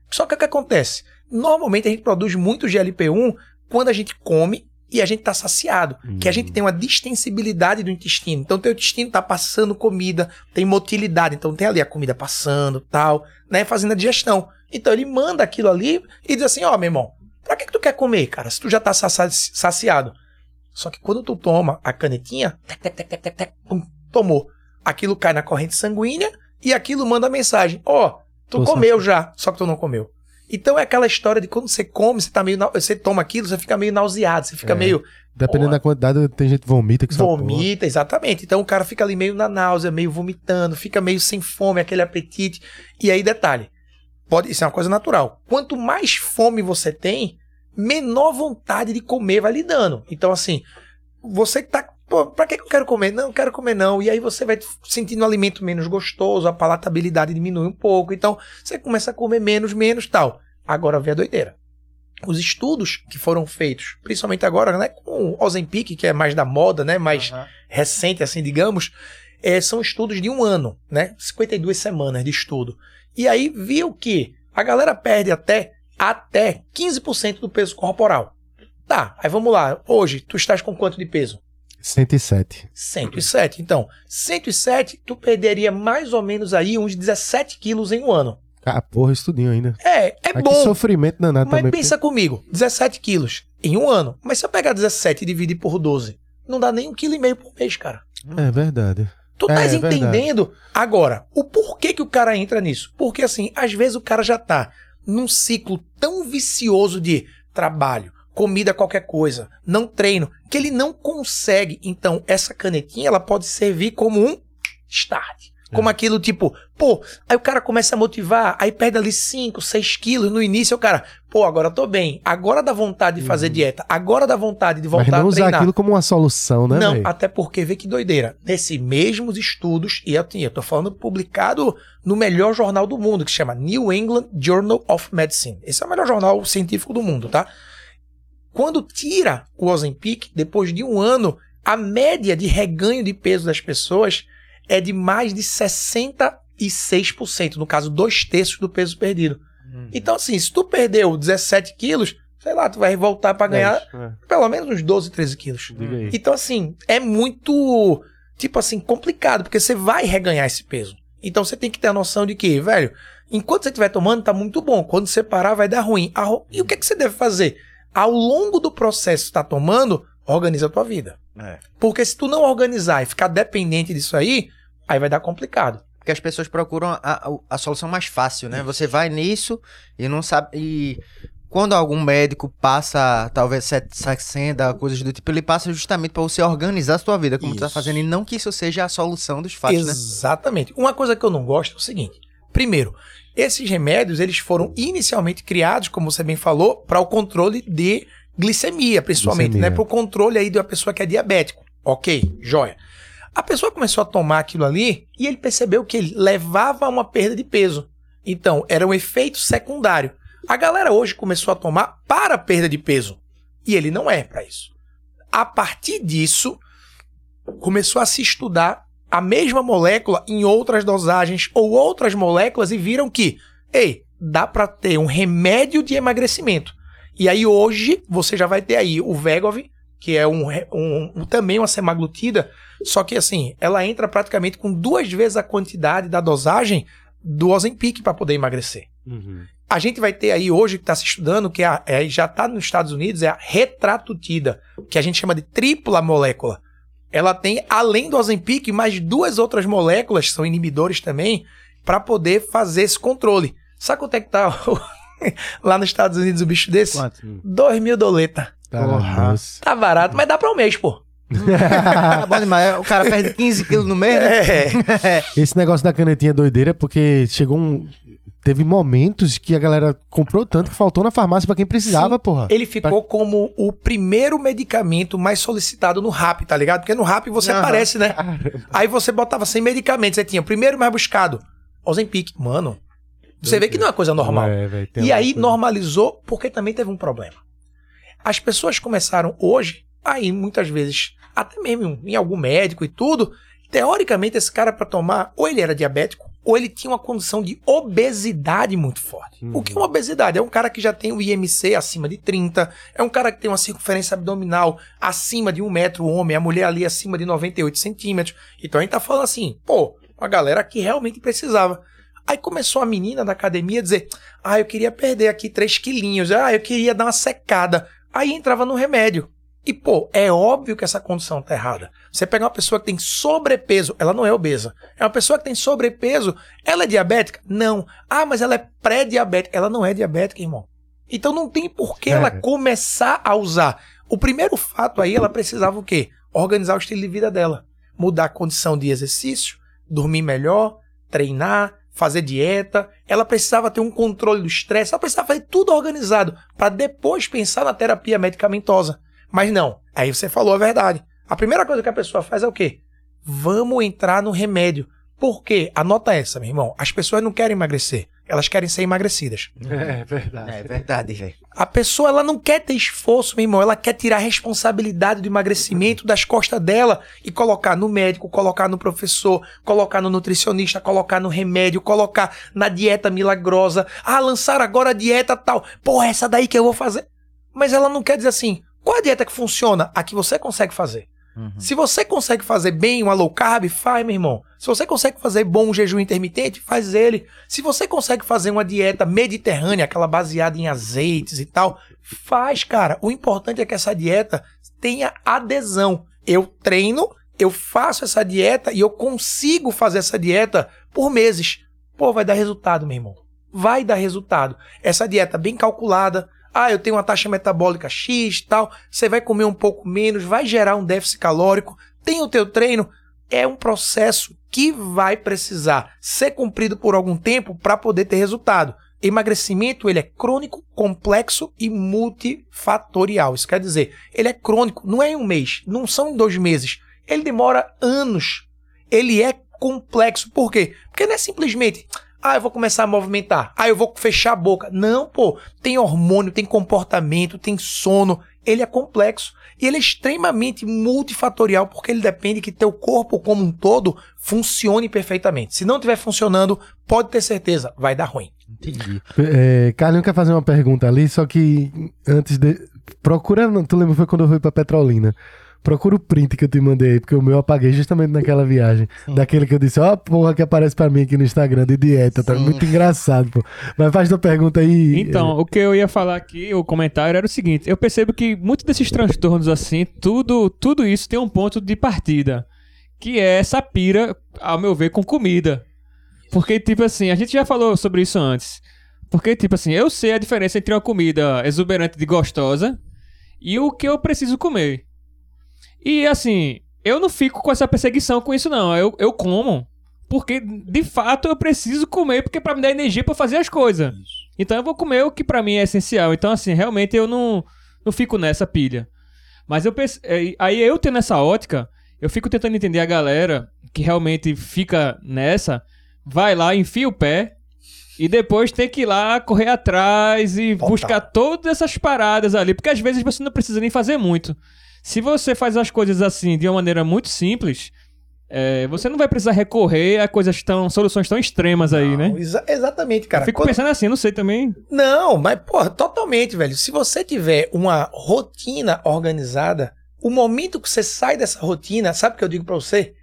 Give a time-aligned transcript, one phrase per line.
[0.09, 1.03] Só que o que acontece?
[1.31, 3.35] Normalmente a gente produz muito GLP-1
[3.69, 7.83] quando a gente come e a gente tá saciado, que a gente tem uma distensibilidade
[7.83, 8.41] do intestino.
[8.41, 13.25] Então teu intestino tá passando comida, tem motilidade, então tem ali a comida passando, tal,
[13.49, 14.49] né, fazendo a digestão.
[14.71, 17.11] Então ele manda aquilo ali e diz assim, ó, meu irmão,
[17.43, 20.13] pra que, que tu quer comer, cara, se tu já tá saci- saciado?
[20.73, 23.81] Só que quando tu toma a canetinha, tec, tec, tec, tec, tec, tec, pum,
[24.11, 24.47] tomou.
[24.83, 26.31] Aquilo cai na corrente sanguínea
[26.61, 28.19] e aquilo manda a mensagem, ó,
[28.49, 30.09] tu Tô comeu já, só que tu não comeu.
[30.51, 33.57] Então é aquela história de quando você come, você tá meio, você toma aquilo, você
[33.57, 34.75] fica meio nauseado, você fica É.
[34.75, 35.03] meio
[35.33, 38.43] Dependendo da quantidade, tem gente que vomita que vomita, exatamente.
[38.43, 42.01] Então o cara fica ali meio na náusea, meio vomitando, fica meio sem fome, aquele
[42.01, 42.61] apetite.
[43.01, 43.69] E aí, detalhe:
[44.27, 45.41] pode, isso é uma coisa natural.
[45.47, 47.37] Quanto mais fome você tem,
[47.75, 50.03] menor vontade de comer vai lhe dando.
[50.11, 50.61] Então, assim,
[51.23, 51.87] você que tá.
[52.11, 53.13] Pô, pra que eu quero comer?
[53.13, 54.01] Não, quero comer não.
[54.01, 58.13] E aí você vai sentindo o alimento menos gostoso, a palatabilidade diminui um pouco.
[58.13, 60.41] Então, você começa a comer menos, menos tal.
[60.67, 61.55] Agora vem a doideira.
[62.27, 66.43] Os estudos que foram feitos, principalmente agora, né, com o Ozempic, que é mais da
[66.43, 67.31] moda, né, mais
[67.69, 68.91] recente, assim, digamos,
[69.41, 72.77] é, são estudos de um ano, né, 52 semanas de estudo.
[73.15, 78.35] E aí viu que a galera perde até, até 15% do peso corporal.
[78.85, 79.81] Tá, aí vamos lá.
[79.87, 81.41] Hoje, tu estás com quanto de peso?
[81.81, 82.69] 107.
[82.73, 83.61] 107.
[83.61, 88.37] Então, 107, tu perderia mais ou menos aí uns 17 quilos em um ano.
[88.63, 89.75] Ah, porra, estudinho ainda.
[89.83, 90.63] É, é Mas que bom.
[90.63, 91.71] sofrimento danado Mas também.
[91.71, 94.17] pensa comigo, 17 quilos em um ano.
[94.21, 97.19] Mas se eu pegar 17 e dividir por 12, não dá nem um quilo e
[97.19, 98.01] meio por mês, cara.
[98.23, 99.09] porque- É verdade.
[99.37, 99.95] Tu É, estás é verdade.
[99.95, 102.93] entendendo agora o porquê que o cara entra nisso?
[102.95, 104.71] Porque assim, às vezes o cara já tá
[105.07, 111.79] num ciclo tão vicioso de trabalho, comida qualquer coisa, não treino, que ele não consegue.
[111.83, 114.35] Então, essa canetinha ela pode servir como um
[114.89, 115.51] start.
[115.71, 119.95] Como aquilo tipo, pô, aí o cara começa a motivar, aí perde ali 5, 6
[119.95, 123.47] quilos no início, o cara, pô, agora eu tô bem, agora dá vontade de fazer
[123.47, 124.95] dieta, agora dá vontade de Uhum.
[124.97, 125.61] Mas voltar não a usar treinar.
[125.61, 127.07] aquilo como uma solução, né, Não, velho?
[127.07, 128.35] até porque vê que doideira.
[128.43, 131.73] Nesses mesmos estudos, e eu, eu tô falando publicado
[132.03, 135.59] no melhor jornal do mundo, que se chama New England Journal of Medicine.
[135.63, 137.47] Esse é o melhor jornal científico do mundo, tá?
[138.53, 143.61] Quando tira o Ozempic, depois de um ano, a média de reganho de peso das
[143.61, 144.25] pessoas
[144.67, 145.41] é de mais de
[146.59, 149.39] 66%, no caso, dois terços do peso perdido.
[149.93, 154.27] Então, assim, se tu perdeu 17 quilos, sei lá, tu vai voltar pra ganhar É,
[154.27, 155.71] pelo menos uns 12, 13 quilos.
[156.13, 158.03] Então, assim, é muito,
[158.37, 160.95] tipo assim, complicado, porque você vai reganhar esse peso.
[161.23, 162.91] Então, você tem que ter a noção de que, velho,
[163.31, 164.83] enquanto você estiver tomando, tá muito bom.
[164.83, 166.11] Quando você parar, vai dar ruim.
[166.51, 167.57] E o que, é que você deve fazer?
[167.93, 171.19] Ao longo do processo que tá tomando, organiza a tua vida.
[171.37, 171.59] É.
[171.79, 174.49] Porque se tu não organizar e ficar dependente disso aí,
[174.87, 175.83] aí vai dar complicado.
[175.97, 178.63] Porque as pessoas procuram a, a, a solução mais fácil, né?
[178.63, 179.61] Você vai nisso
[179.99, 180.47] e não sabe.
[180.57, 180.99] E
[181.47, 186.95] quando algum médico passa, talvez, saxenda, coisas do tipo, ele passa justamente para você organizar
[186.95, 189.53] a sua vida, como tu tá fazendo, e não que isso seja a solução dos
[189.53, 189.91] fatos, né?
[189.91, 190.73] Exatamente.
[190.75, 192.19] Uma coisa que eu não gosto é o seguinte:
[192.51, 192.95] primeiro,
[193.35, 199.01] esses remédios eles foram inicialmente criados, como você bem falou, para o controle de glicemia,
[199.01, 199.69] principalmente, Glicemia.
[199.69, 199.75] né?
[199.75, 201.63] Para o controle aí de uma pessoa que é diabético.
[201.83, 202.75] Ok, joia.
[203.33, 207.05] A pessoa começou a tomar aquilo ali e ele percebeu que ele levava a uma
[207.05, 207.89] perda de peso.
[208.25, 210.11] Então, era um efeito secundário.
[210.47, 213.19] A galera hoje começou a tomar para perda de peso.
[213.65, 214.71] E ele não é para isso.
[215.31, 216.59] A partir disso,
[217.59, 223.09] começou a se estudar a mesma molécula em outras dosagens ou outras moléculas e viram
[223.09, 223.37] que,
[223.73, 226.73] ei, dá para ter um remédio de emagrecimento.
[227.19, 229.57] E aí hoje você já vai ter aí o Vegov,
[229.99, 232.49] que é um, um- também uma semaglutida,
[232.83, 236.87] só que assim, ela entra praticamente com duas vezes a quantidade da dosagem
[237.23, 238.85] do Ozempic para poder emagrecer.
[239.05, 239.43] Uhum.
[239.69, 242.47] A gente vai ter aí hoje que está se estudando, que é é- já está
[242.47, 246.59] nos Estados Unidos, é a retratutida, que a gente chama de tripla molécula.
[247.11, 251.45] Ela tem, além do Ozempic, mais duas outras moléculas, que são inibidores também,
[251.83, 253.55] para poder fazer esse controle.
[253.77, 254.55] Sabe quanto é que tá
[255.63, 256.97] lá nos Estados Unidos o bicho desse?
[256.97, 257.19] Quanto?
[257.43, 258.53] 2 mil doleta.
[258.69, 259.35] Tá, Porra.
[259.59, 261.01] Tá barato, mas dá para um mês, pô.
[261.31, 262.77] Tá bom demais.
[262.79, 264.41] O cara perde 15 quilos no mês, né?
[265.03, 265.23] É.
[265.35, 267.87] Esse negócio da canetinha é doideira porque chegou um.
[268.43, 272.47] Teve momentos que a galera comprou tanto que faltou na farmácia pra quem precisava, porra.
[272.49, 276.81] Ele ficou como o primeiro medicamento mais solicitado no RAP, tá ligado?
[276.81, 278.15] Porque no RAP você aparece, né?
[278.73, 281.39] Aí você botava sem medicamentos, aí tinha o primeiro mais buscado,
[281.85, 282.31] Ozempic.
[282.35, 282.79] Mano,
[283.39, 284.47] você vê que não é coisa normal.
[284.49, 287.35] É, tem E aí coisa- normalizou porque também teve um problema.
[288.23, 293.33] As pessoas começaram hoje, aí muitas vezes, até mesmo em algum médico e tudo,
[293.69, 297.61] teoricamente esse cara para tomar, ou ele era diabético, ou ele tinha uma condição de
[297.65, 299.45] obesidade muito forte.
[299.53, 300.37] O que é uma obesidade?
[300.37, 303.41] É um cara que já tem o IMC acima de 30, é um cara que
[303.41, 307.25] tem uma circunferência abdominal acima de um metro, o homem, a mulher ali acima de
[307.25, 308.35] 98 centímetros.
[308.63, 311.81] Então a gente tá falando assim, pô, uma galera que realmente precisava.
[312.25, 314.07] Aí começou a menina da academia a dizer:
[314.43, 316.31] Ah, eu queria perder aqui 3 quilinhos.
[316.31, 317.87] Ah, eu queria dar uma secada.
[318.13, 319.29] Aí entrava no remédio.
[319.65, 321.91] E, pô, é óbvio que essa condição tá errada.
[322.11, 324.73] Você pega uma pessoa que tem sobrepeso, ela não é obesa.
[324.97, 326.35] É uma pessoa que tem sobrepeso,
[326.65, 327.39] ela é diabética?
[327.45, 327.85] Não.
[328.09, 329.55] Ah, mas ela é pré-diabética.
[329.55, 330.67] Ela não é diabética, irmão.
[331.07, 332.31] Então não tem por que ela É.
[332.31, 333.79] começar a usar.
[334.09, 336.09] O primeiro fato aí, ela precisava o quê?
[336.33, 337.65] Organizar o estilo de vida dela.
[337.97, 339.57] Mudar a condição de exercício,
[339.87, 340.79] dormir melhor,
[341.09, 346.35] treinar, fazer dieta, ela precisava ter um controle do estresse, ela precisava fazer tudo organizado
[346.57, 348.99] para depois pensar na terapia medicamentosa.
[349.31, 351.03] Mas não, aí você falou a verdade.
[351.27, 352.81] A primeira coisa que a pessoa faz é o quê?
[353.23, 354.87] Vamos entrar no remédio.
[355.17, 355.71] Por quê?
[355.75, 356.75] Anota essa, meu irmão.
[356.77, 359.51] As pessoas não querem emagrecer, elas querem ser emagrecidas.
[359.69, 360.51] É verdade.
[360.51, 361.35] É verdade, velho.
[361.51, 363.61] A pessoa ela não quer ter esforço, meu irmão.
[363.61, 368.67] Ela quer tirar a responsabilidade do emagrecimento das costas dela e colocar no médico, colocar
[368.67, 373.85] no professor, colocar no nutricionista, colocar no remédio, colocar na dieta milagrosa.
[374.03, 375.63] Ah, lançar agora a dieta tal.
[375.83, 377.05] Pô, essa daí que eu vou fazer.
[377.53, 379.91] Mas ela não quer dizer assim: qual a dieta que funciona?
[379.95, 381.07] A que você consegue fazer.
[381.57, 384.43] Se você consegue fazer bem uma low carb, faz, meu irmão.
[384.59, 387.25] Se você consegue fazer bom um jejum intermitente, faz ele.
[387.47, 392.97] Se você consegue fazer uma dieta mediterrânea, aquela baseada em azeites e tal, faz, cara.
[393.01, 394.43] O importante é que essa dieta
[394.79, 396.05] tenha adesão.
[396.27, 397.09] Eu treino,
[397.39, 401.59] eu faço essa dieta e eu consigo fazer essa dieta por meses.
[401.97, 403.15] Pô, vai dar resultado, meu irmão.
[403.53, 404.55] Vai dar resultado.
[404.83, 408.71] Essa dieta bem calculada, ah, eu tenho uma taxa metabólica X tal.
[408.89, 411.77] Você vai comer um pouco menos, vai gerar um déficit calórico.
[412.03, 412.89] Tem o teu treino.
[413.29, 418.75] É um processo que vai precisar ser cumprido por algum tempo para poder ter resultado.
[419.01, 423.33] Emagrecimento ele é crônico, complexo e multifatorial.
[423.33, 426.37] Isso quer dizer, ele é crônico, não é em um mês, não são em dois
[426.37, 426.79] meses.
[427.07, 428.47] Ele demora anos.
[428.91, 430.29] Ele é complexo.
[430.31, 430.75] Por quê?
[430.89, 431.87] Porque não é simplesmente
[432.21, 433.53] ah, eu vou começar a movimentar.
[433.57, 434.69] Ah, eu vou fechar a boca.
[434.71, 435.37] Não, pô.
[435.61, 438.19] Tem hormônio, tem comportamento, tem sono.
[438.45, 439.33] Ele é complexo.
[439.59, 444.89] E ele é extremamente multifatorial porque ele depende que teu corpo como um todo funcione
[444.89, 445.55] perfeitamente.
[445.55, 448.31] Se não estiver funcionando, pode ter certeza, vai dar ruim.
[448.49, 449.01] Entendi.
[449.19, 451.71] É, Carlinhos quer fazer uma pergunta ali, só que
[452.07, 452.59] antes de.
[453.03, 453.47] Procura.
[453.65, 455.15] Tu lembra foi quando eu fui pra Petrolina?
[455.63, 458.43] Procura o print que eu te mandei aí, porque o meu eu apaguei justamente naquela
[458.43, 458.87] viagem.
[459.07, 461.77] Daquele que eu disse, ó, a porra que aparece pra mim aqui no Instagram de
[461.77, 462.23] dieta.
[462.23, 462.43] Tá Sim.
[462.43, 463.43] muito engraçado, pô.
[463.77, 464.99] Mas faz tua pergunta aí.
[464.99, 468.35] Então, o que eu ia falar aqui, o comentário era o seguinte: eu percebo que
[468.35, 472.47] muitos desses transtornos assim, tudo, tudo isso tem um ponto de partida,
[472.99, 475.63] que é essa pira, ao meu ver, com comida.
[476.31, 478.61] Porque, tipo assim, a gente já falou sobre isso antes.
[479.11, 482.79] Porque, tipo assim, eu sei a diferença entre uma comida exuberante de gostosa
[483.39, 484.85] e o que eu preciso comer.
[485.83, 488.75] E, assim, eu não fico com essa perseguição com isso, não.
[488.75, 489.67] Eu, eu como.
[490.09, 493.93] Porque, de fato, eu preciso comer, porque pra me dar energia pra fazer as coisas.
[494.37, 496.13] Então eu vou comer o que pra mim é essencial.
[496.13, 497.43] Então, assim, realmente eu não,
[497.85, 498.87] não fico nessa pilha.
[499.47, 501.69] Mas eu pense- eh, aí eu tendo essa ótica,
[502.01, 505.61] eu fico tentando entender a galera que realmente fica nessa,
[506.05, 507.35] vai lá, enfia o pé
[507.99, 512.69] e depois tem que ir lá correr atrás e buscar todas essas paradas ali, porque
[512.69, 514.35] às vezes você não precisa nem fazer muito.
[514.81, 517.71] Se você faz as coisas assim de uma maneira muito simples,
[518.29, 522.09] eh, você não vai precisar recorrer a coisas tão soluções tão extremas aí, né?
[522.09, 523.23] Não, exa- exatamente, cara.
[523.23, 524.55] eu fico Quando- pensando assim, não sei também.
[524.71, 526.55] Não, mas, porra, totalmente, velho.
[526.55, 532.17] Se você tiver uma rotina organizada, o momento que você sai dessa rotina, sabe o
[532.17, 532.93] que eu digo pra você?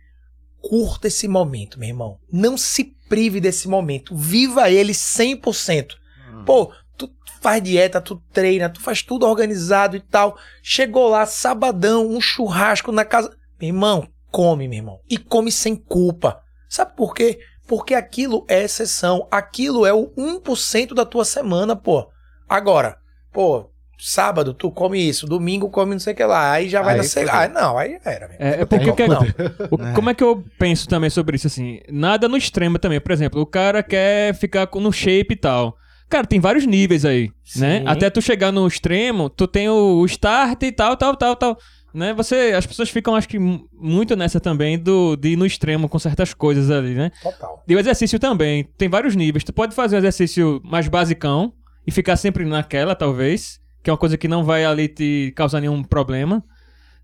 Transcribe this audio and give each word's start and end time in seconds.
Curta 0.61 1.07
esse 1.07 1.29
momento, 1.29 1.79
meu 1.79 1.89
irmão. 1.89 2.19
Não 2.33 2.57
se 2.57 2.97
prive 3.09 3.41
desse 3.41 3.69
momento. 3.69 4.17
Viva 4.17 4.69
ele 4.69 4.93
100%. 4.93 5.97
Pô, 6.45 6.67
tu 6.67 6.73
faz 7.41 7.63
dieta, 7.63 8.01
tu 8.01 8.23
treina, 8.33 8.69
tu 8.69 8.81
faz 8.81 9.03
tudo 9.03 9.27
organizado 9.27 9.97
e 9.97 10.01
tal. 10.01 10.37
Chegou 10.63 11.09
lá, 11.09 11.25
sabadão, 11.27 12.07
um 12.09 12.21
churrasco 12.21 12.93
na 12.93 13.05
casa. 13.05 13.31
Meu 13.61 13.69
irmão, 13.69 14.09
come, 14.31 14.69
meu 14.69 14.79
irmão. 14.79 15.01
E 15.09 15.17
come 15.19 15.51
sem 15.53 15.75
culpa. 15.77 16.41
Sabe 16.69 16.95
por 16.97 17.15
quê? 17.15 17.39
Porque 17.67 17.95
aquilo 17.95 18.45
é 18.49 18.63
exceção. 18.63 19.27
Aquilo 19.31 19.85
é 19.85 19.93
o 19.93 20.11
1% 20.17 20.95
da 20.95 21.05
tua 21.05 21.25
semana, 21.25 21.75
pô. 21.77 22.09
Agora, 22.49 22.97
pô, 23.33 23.71
sábado 23.99 24.55
tu 24.55 24.71
come 24.71 24.99
isso, 25.07 25.27
domingo 25.27 25.69
come 25.69 25.93
não 25.93 25.99
sei 25.99 26.13
o 26.13 26.17
que 26.17 26.25
lá. 26.25 26.53
Aí 26.53 26.69
já 26.69 26.81
vai 26.83 26.93
Aí 26.95 26.99
na 26.99 27.05
segunda. 27.05 27.33
fodeu. 27.33 27.45
Ah, 27.57 27.61
não, 27.63 27.77
aí 27.79 27.99
era. 28.05 28.29
velho. 28.29 28.39
É, 28.41 28.61
é 28.61 28.65
porque 28.65 28.93
que- 28.93 29.07
não. 29.07 29.21
o- 29.71 29.79
como 29.95 30.09
é 30.11 30.15
que 30.15 30.23
eu 30.25 30.43
penso 30.59 30.89
também 30.89 31.11
sobre 31.11 31.37
isso 31.37 31.47
assim? 31.47 31.81
Nada 31.91 32.27
no 32.29 32.37
extremo 32.37 32.79
também. 32.79 33.01
Por 33.01 33.13
exemplo, 33.13 33.41
o 33.41 33.47
cara 33.47 33.83
quer 33.83 34.35
ficar 34.35 34.67
com- 34.67 34.81
no 34.81 34.93
shape 34.93 35.35
e 35.35 35.37
tal. 35.37 35.77
Cara, 36.09 36.27
tem 36.27 36.41
vários 36.41 36.65
níveis 36.67 37.05
aí, 37.05 37.31
né? 37.57 37.81
Sim. 37.81 37.85
Até 37.87 38.09
tu 38.11 38.23
chegar 38.23 38.51
no 38.51 38.67
extremo, 38.67 39.29
tu 39.29 39.47
tem 39.47 39.69
o, 39.69 39.99
o 40.01 40.07
start 40.07 40.63
e 40.63 40.73
tal, 40.73 40.97
tal, 40.97 41.15
tal, 41.17 41.37
tal. 41.37 41.59
Né? 41.93 42.13
Você, 42.15 42.53
as 42.57 42.67
pessoas 42.67 42.91
ficam, 42.91 43.15
acho 43.15 43.29
que, 43.29 43.39
mu- 43.39 43.69
muito 43.73 44.15
nessa 44.17 44.39
também 44.39 44.79
do, 44.79 45.17
de 45.17 45.31
ir 45.31 45.37
no 45.37 45.45
extremo 45.47 45.89
com 45.89 45.99
certas 45.99 46.33
coisas 46.35 46.71
ali, 46.71 46.95
né? 46.95 47.11
Total. 47.23 47.63
E 47.67 47.75
o 47.75 47.79
exercício 47.79 48.19
também, 48.19 48.69
tem 48.77 48.89
vários 48.89 49.17
níveis. 49.17 49.43
Tu 49.45 49.53
pode 49.53 49.75
fazer 49.75 49.97
um 49.97 49.99
exercício 49.99 50.61
mais 50.65 50.87
basicão 50.89 51.53
e 51.87 51.91
ficar 51.91 52.17
sempre 52.17 52.45
naquela, 52.45 52.95
talvez, 52.95 53.59
que 53.83 53.89
é 53.91 53.93
uma 53.93 53.99
coisa 53.99 54.17
que 54.19 54.29
não 54.29 54.45
vai 54.45 54.65
ali 54.65 54.87
te 54.89 55.33
causar 55.35 55.61
nenhum 55.61 55.83
problema. 55.83 56.45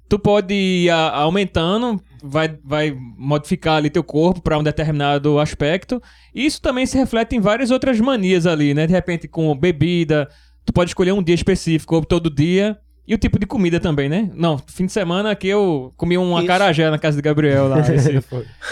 Tu 0.09 0.19
pode 0.19 0.55
ir 0.55 0.91
aumentando, 0.91 2.01
vai, 2.23 2.59
vai 2.63 2.97
modificar 3.17 3.77
ali 3.77 3.91
teu 3.91 4.05
corpo 4.05 4.41
para 4.41 4.59
um 4.59 4.63
determinado 4.63 5.39
aspecto. 5.39 6.01
E 6.35 6.45
isso 6.45 6.61
também 6.61 6.87
se 6.87 6.97
reflete 6.97 7.35
em 7.35 7.41
várias 7.41 7.71
outras 7.71 7.99
manias 8.01 8.47
ali, 8.47 8.75
né? 8.75 8.87
De 8.87 8.93
repente 8.93 9.27
com 9.27 9.55
bebida, 9.57 10.29
tu 10.65 10.73
pode 10.73 10.91
escolher 10.91 11.13
um 11.13 11.23
dia 11.23 11.35
específico 11.35 11.97
ou 11.97 12.05
todo 12.05 12.31
dia. 12.31 12.79
E 13.07 13.15
o 13.15 13.19
tipo 13.19 13.39
de 13.39 13.45
comida 13.45 13.79
também, 13.79 14.09
né? 14.09 14.31
Não, 14.35 14.57
fim 14.67 14.87
de 14.87 14.93
semana 14.93 15.31
aqui 15.31 15.47
eu 15.49 15.93
comi 15.95 16.17
um 16.17 16.35
acarajé 16.39 16.89
na 16.91 16.99
casa 16.99 17.17
de 17.17 17.23
Gabriel 17.23 17.69
lá, 17.69 17.81
esse, 17.93 18.17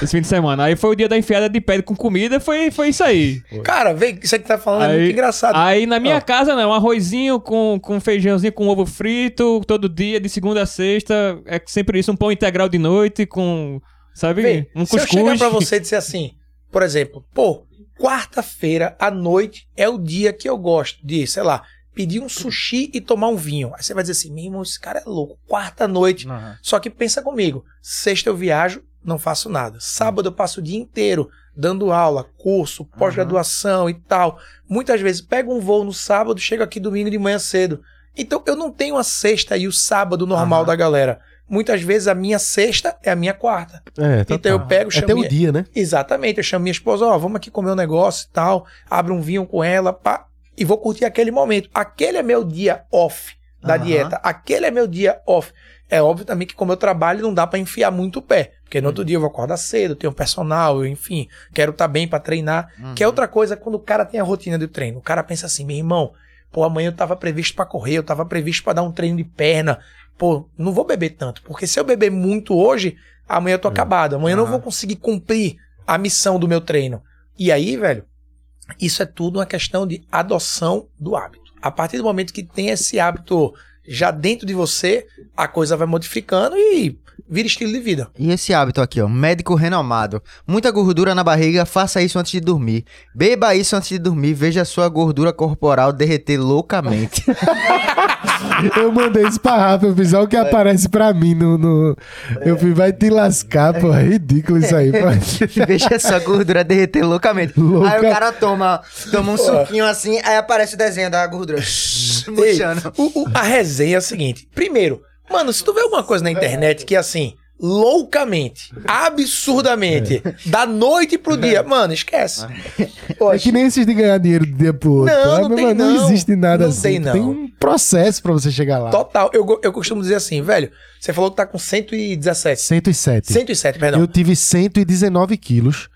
esse 0.03 0.11
fim 0.17 0.23
de 0.23 0.27
semana. 0.27 0.65
Aí 0.65 0.75
foi 0.75 0.91
o 0.91 0.95
dia 0.95 1.07
da 1.07 1.19
enfiada 1.19 1.51
de 1.51 1.61
pé 1.61 1.83
com 1.83 1.95
comida, 1.95 2.41
foi, 2.41 2.71
foi 2.71 2.89
isso 2.89 3.05
aí. 3.05 3.43
Cara, 3.63 3.93
vem, 3.93 4.19
isso 4.23 4.39
que 4.39 4.45
tá 4.47 4.57
falando 4.57 4.85
é 4.85 4.93
Aí- 4.95 4.99
muito 5.01 5.13
engraçado. 5.13 5.55
Aí 5.57 5.85
na 5.85 6.01
minha 6.01 6.19
casa, 6.21 6.57
não, 6.57 6.71
um 6.71 6.73
arrozinho 6.73 7.39
com, 7.39 7.79
com 7.79 8.01
feijãozinho 8.01 8.53
com 8.55 8.69
ovo 8.69 8.87
frito, 8.87 9.61
todo 9.67 9.87
dia, 9.87 10.19
de 10.19 10.31
segunda 10.31 10.63
a 10.63 10.67
sexta. 10.67 11.39
É 11.45 11.61
sempre 11.67 11.99
isso, 11.99 12.11
um 12.11 12.17
pão 12.17 12.33
integral 12.33 12.71
de 12.71 12.79
noite 12.79 13.27
com, 13.27 13.83
sabe, 14.15 14.41
Vê, 14.41 14.71
um 14.75 14.87
se 14.87 14.97
eu 14.97 15.01
cuscuz. 15.01 15.11
chegar 15.25 15.37
pra 15.37 15.49
você 15.51 15.77
e 15.77 15.81
dizer 15.81 15.97
assim, 15.97 16.31
por 16.71 16.83
exemplo, 16.83 17.23
pô, 17.35 17.67
quarta-feira 18.01 18.97
à 18.99 19.11
noite 19.11 19.67
é 19.77 19.89
o 19.89 19.99
dia 19.99 20.33
que 20.33 20.49
eu 20.49 20.57
gosto 20.57 21.05
de, 21.07 21.27
sei 21.27 21.43
lá, 21.43 21.63
pedir 21.95 22.21
um 22.21 22.29
sushi 22.29 22.91
e 22.93 23.01
tomar 23.01 23.29
um 23.29 23.37
vinho. 23.37 23.73
Aí 23.75 23.83
você 23.83 23.93
vai 23.95 24.03
dizer 24.03 24.13
assim, 24.13 24.33
meu 24.33 24.45
irmão, 24.45 24.63
esse 24.63 24.79
cara 24.81 25.01
é 25.01 25.09
louco, 25.09 25.39
quarta-noite. 25.49 26.27
Só 26.61 26.79
que 26.79 26.89
pensa 26.91 27.23
comigo, 27.23 27.65
sexta 27.81 28.29
eu 28.31 28.37
viajo, 28.37 28.83
não 29.05 29.19
faço 29.19 29.49
nada. 29.49 29.79
Sábado 29.81 30.29
eu 30.29 30.33
passo 30.33 30.61
o 30.61 30.63
dia 30.63 30.79
inteiro 30.79 31.29
dando 31.55 31.93
aula, 31.93 32.25
curso, 32.39 32.85
pós-graduação 32.97 33.91
e 33.91 33.95
tal. 33.95 34.39
Muitas 34.69 35.01
vezes 35.01 35.21
pego 35.21 35.55
um 35.55 35.61
voo 35.61 35.85
no 35.85 35.93
sábado, 35.93 36.41
chego 36.41 36.63
aqui 36.63 36.81
domingo 36.81 37.11
de 37.11 37.19
manhã 37.19 37.39
cedo. 37.39 37.83
Então 38.17 38.43
eu 38.47 38.57
não 38.57 38.71
tenho 38.71 38.97
a 38.97 39.05
sexta 39.05 39.57
e 39.57 39.67
o 39.67 39.73
sábado 39.73 40.27
normal 40.27 40.61
Aham. 40.61 40.67
da 40.67 40.77
galera. 40.77 41.21
Muitas 41.49 41.83
vezes 41.83 42.09
a 42.09 42.15
minha 42.15 42.39
sexta 42.39 42.97
é 43.03 43.11
a 43.11 43.17
minha 43.17 43.35
quarta. 43.35 43.83
É, 43.99 44.21
Então 44.21 44.39
total. 44.39 44.53
eu 44.53 44.67
pego, 44.67 44.89
É 44.91 44.93
chamo 44.95 45.05
até 45.05 45.15
o 45.15 45.17
minha- 45.19 45.29
dia, 45.29 45.53
né? 45.53 45.67
Exatamente, 45.75 46.39
eu 46.39 46.45
chamo 46.45 46.63
minha 46.63 46.73
esposa, 46.73 47.05
ó, 47.05 47.19
vamos 47.19 47.37
aqui 47.37 47.51
comer 47.51 47.73
um 47.73 47.75
negócio 47.75 48.27
e 48.31 48.33
tal, 48.33 48.67
abro 48.89 49.15
um 49.15 49.21
vinho 49.21 49.45
com 49.45 49.63
ela, 49.63 49.93
pá, 49.93 50.27
e 50.57 50.65
vou 50.65 50.79
curtir 50.79 51.05
aquele 51.05 51.31
momento. 51.31 51.69
Aquele 51.75 52.19
é 52.19 52.23
meu 52.23 52.45
dia 52.45 52.85
off 52.91 53.35
da 53.63 53.75
Aham. 53.75 53.85
dieta, 53.85 54.17
aquele 54.23 54.67
é 54.67 54.71
meu 54.71 54.87
dia 54.87 55.21
off. 55.27 55.53
É 55.89 56.03
óbvio 56.03 56.25
também 56.25 56.47
que 56.47 56.55
como 56.55 56.73
eu 56.73 56.77
trabalho 56.77 57.23
não 57.23 57.35
dá 57.35 57.47
pra 57.47 57.59
enfiar 57.59 57.91
muito 57.91 58.19
o 58.19 58.23
pé, 58.23 58.55
porque 58.65 58.81
no 58.81 58.89
outro 58.89 59.05
dia 59.05 59.17
eu 59.17 59.21
vou 59.21 59.29
acordar 59.29 59.59
cedo, 59.59 59.95
tenho 59.95 60.13
personal, 60.13 60.87
enfim, 60.87 61.29
quero 61.53 61.71
estar 61.71 61.87
bem 61.87 62.09
pra 62.09 62.19
treinar, 62.19 62.73
que 62.95 63.05
é 63.05 63.07
outra 63.07 63.29
coisa 63.29 63.57
quando 63.57 63.75
o 63.75 63.79
cara 63.81 64.07
tem 64.07 64.19
a 64.19 64.25
rotina 64.25 64.59
do 64.59 64.67
treino. 64.67 64.99
O 64.99 65.03
cara 65.03 65.23
pensa 65.23 65.45
assim, 65.45 65.67
meu 65.67 65.77
irmão, 65.77 66.13
pô, 66.51 66.65
amanhã 66.65 66.89
eu 66.89 66.97
tava 66.97 67.15
previsto 67.15 67.55
pra 67.55 67.67
correr, 67.67 67.99
eu 67.99 68.03
tava 68.03 68.25
previsto 68.25 68.65
pra 68.65 68.73
dar 68.73 68.83
um 68.83 68.91
treino 68.91 69.19
de 69.19 69.25
perna, 69.25 69.81
pô, 70.17 70.49
não 70.57 70.73
vou 70.73 70.85
beber 70.85 71.11
tanto, 71.11 71.43
porque 71.43 71.67
se 71.67 71.79
eu 71.79 71.85
beber 71.85 72.11
muito 72.11 72.57
hoje, 72.57 72.97
amanhã 73.29 73.55
eu 73.55 73.59
tô 73.59 73.69
acabado, 73.69 74.17
amanhã 74.17 74.33
eu 74.33 74.39
não 74.39 74.47
vou 74.47 74.61
conseguir 74.61 74.97
cumprir 74.97 75.57
a 75.87 75.99
missão 75.99 76.39
do 76.39 76.49
meu 76.49 76.61
treino. 76.63 77.03
E 77.39 77.53
aí, 77.53 77.77
velho, 77.77 78.05
isso 78.81 79.03
é 79.03 79.07
tudo 79.07 79.39
uma 79.39 79.47
questão 79.47 79.87
de 79.87 80.03
adoção 80.11 80.89
do 80.99 81.17
hábito. 81.17 81.53
A 81.61 81.71
partir 81.71 81.99
do 81.99 82.05
momento 82.05 82.33
que 82.33 82.43
tem 82.43 82.69
esse 82.69 82.99
hábito 82.99 83.55
já 83.87 84.11
dentro 84.11 84.47
de 84.47 84.55
você, 84.55 85.07
a 85.37 85.47
coisa 85.49 85.77
vai 85.77 85.87
modificando 85.87 86.57
e 86.57 86.99
vira 87.29 87.47
estilo 87.47 87.73
de 87.73 87.81
vida. 87.81 88.09
E 88.19 88.31
esse 88.31 88.53
hábito 88.53 88.81
aqui, 88.81 89.01
ó, 89.01 89.09
médico 89.09 89.55
renomado. 89.55 90.23
Muita 90.47 90.71
gordura 90.71 91.15
na 91.15 91.25
barriga, 91.25 91.65
faça 91.65 92.03
isso 92.03 92.19
antes 92.19 92.33
de 92.33 92.41
dormir. 92.41 92.85
Beba 93.15 93.55
isso 93.55 93.75
antes 93.77 93.89
de 93.89 93.99
dormir, 93.99 94.35
veja 94.35 94.63
a 94.63 94.67
sua 94.67 94.89
gordura 94.89 95.33
corporal 95.33 95.93
derreter 95.93 96.39
loucamente. 96.39 97.25
Eu 98.77 98.93
mandei 98.93 99.27
isso 99.27 99.41
pra 99.41 99.57
Rafa, 99.57 99.87
eu 99.87 99.95
fiz 99.97 100.13
olha 100.13 100.25
o 100.25 100.29
que 100.29 100.37
aparece 100.37 100.89
pra 100.89 101.13
mim 101.13 101.35
no. 101.35 101.57
no- 101.59 101.97
Eu 102.45 102.57
fiz, 102.59 102.75
vai 102.77 102.93
te 102.93 103.09
lascar, 103.11 103.73
pô. 103.81 103.93
É 103.95 104.03
ridículo 104.03 104.59
isso 104.59 104.75
aí, 104.75 104.91
pô. 104.93 104.99
veja 105.67 105.97
a 105.97 105.99
sua 105.99 106.19
gordura 106.19 106.63
derreter 106.65 107.03
loucamente. 107.05 107.59
Louca- 107.59 107.91
Aí 107.91 107.99
o 108.01 108.13
cara 108.13 108.33
toma, 108.33 108.81
toma 109.11 109.33
um 109.33 109.37
suquinho 109.37 109.85
assim, 109.85 110.19
aí 110.25 110.37
aparece 110.37 110.75
o 110.75 110.79
desenho 110.79 111.11
da 111.11 111.27
gordura. 111.27 111.59
Ei, 111.61 112.59
o- 112.97 113.23
o- 113.23 113.27
a 113.35 113.43
resenha 113.43 113.72
é 113.81 113.95
a 113.97 114.01
seguinte: 114.01 114.49
primeiro, 114.55 115.01
mano, 115.31 115.53
se 115.53 115.63
tu 115.65 115.73
vê 115.73 115.81
alguma 115.81 116.03
coisa 116.03 116.23
na 116.25 116.31
internet 116.31 116.85
que 116.85 116.95
é 116.95 116.99
assim, 116.99 117.35
loucamente, 117.61 118.71
absurdamente, 118.87 120.23
da 120.47 120.67
noite 120.67 121.17
pro 121.17 121.37
dia, 121.37 121.63
mano, 121.63 121.93
esquece. 121.93 122.45
É 123.33 123.39
que 123.39 123.53
nem 123.53 123.67
esses 123.67 123.87
de 123.87 123.95
ganhar 123.95 124.19
dinheiro 124.19 124.47
do 124.47 124.53
dia 124.57 124.73
pro 124.75 124.93
outro. 124.93 125.15
Não, 125.15 125.33
Ah, 125.35 125.41
não 125.49 125.55
tem 125.57 125.67
mano, 125.67 125.85
não. 125.85 126.05
existe 126.07 126.35
nada 126.37 126.65
Não 126.65 126.71
assim. 126.71 126.83
tem, 126.83 127.01
não. 127.01 127.31
um 127.31 127.49
processo 127.49 128.23
pra 128.23 128.33
você 128.33 128.51
chegar 128.51 128.79
lá. 128.79 128.91
Total. 128.91 129.31
Eu, 129.33 129.47
eu 129.63 129.73
costumo 129.73 130.03
dizer 130.03 130.17
assim, 130.17 130.43
velho, 130.43 130.71
você 131.01 131.13
falou 131.13 131.31
que 131.31 131.37
tá 131.37 131.47
com 131.47 131.59
117. 131.59 132.61
107. 132.61 133.33
107, 133.33 133.79
perdão. 133.79 134.01
Eu 134.01 134.07
tive 134.07 134.35
119 134.35 135.37
quilos. 135.37 135.89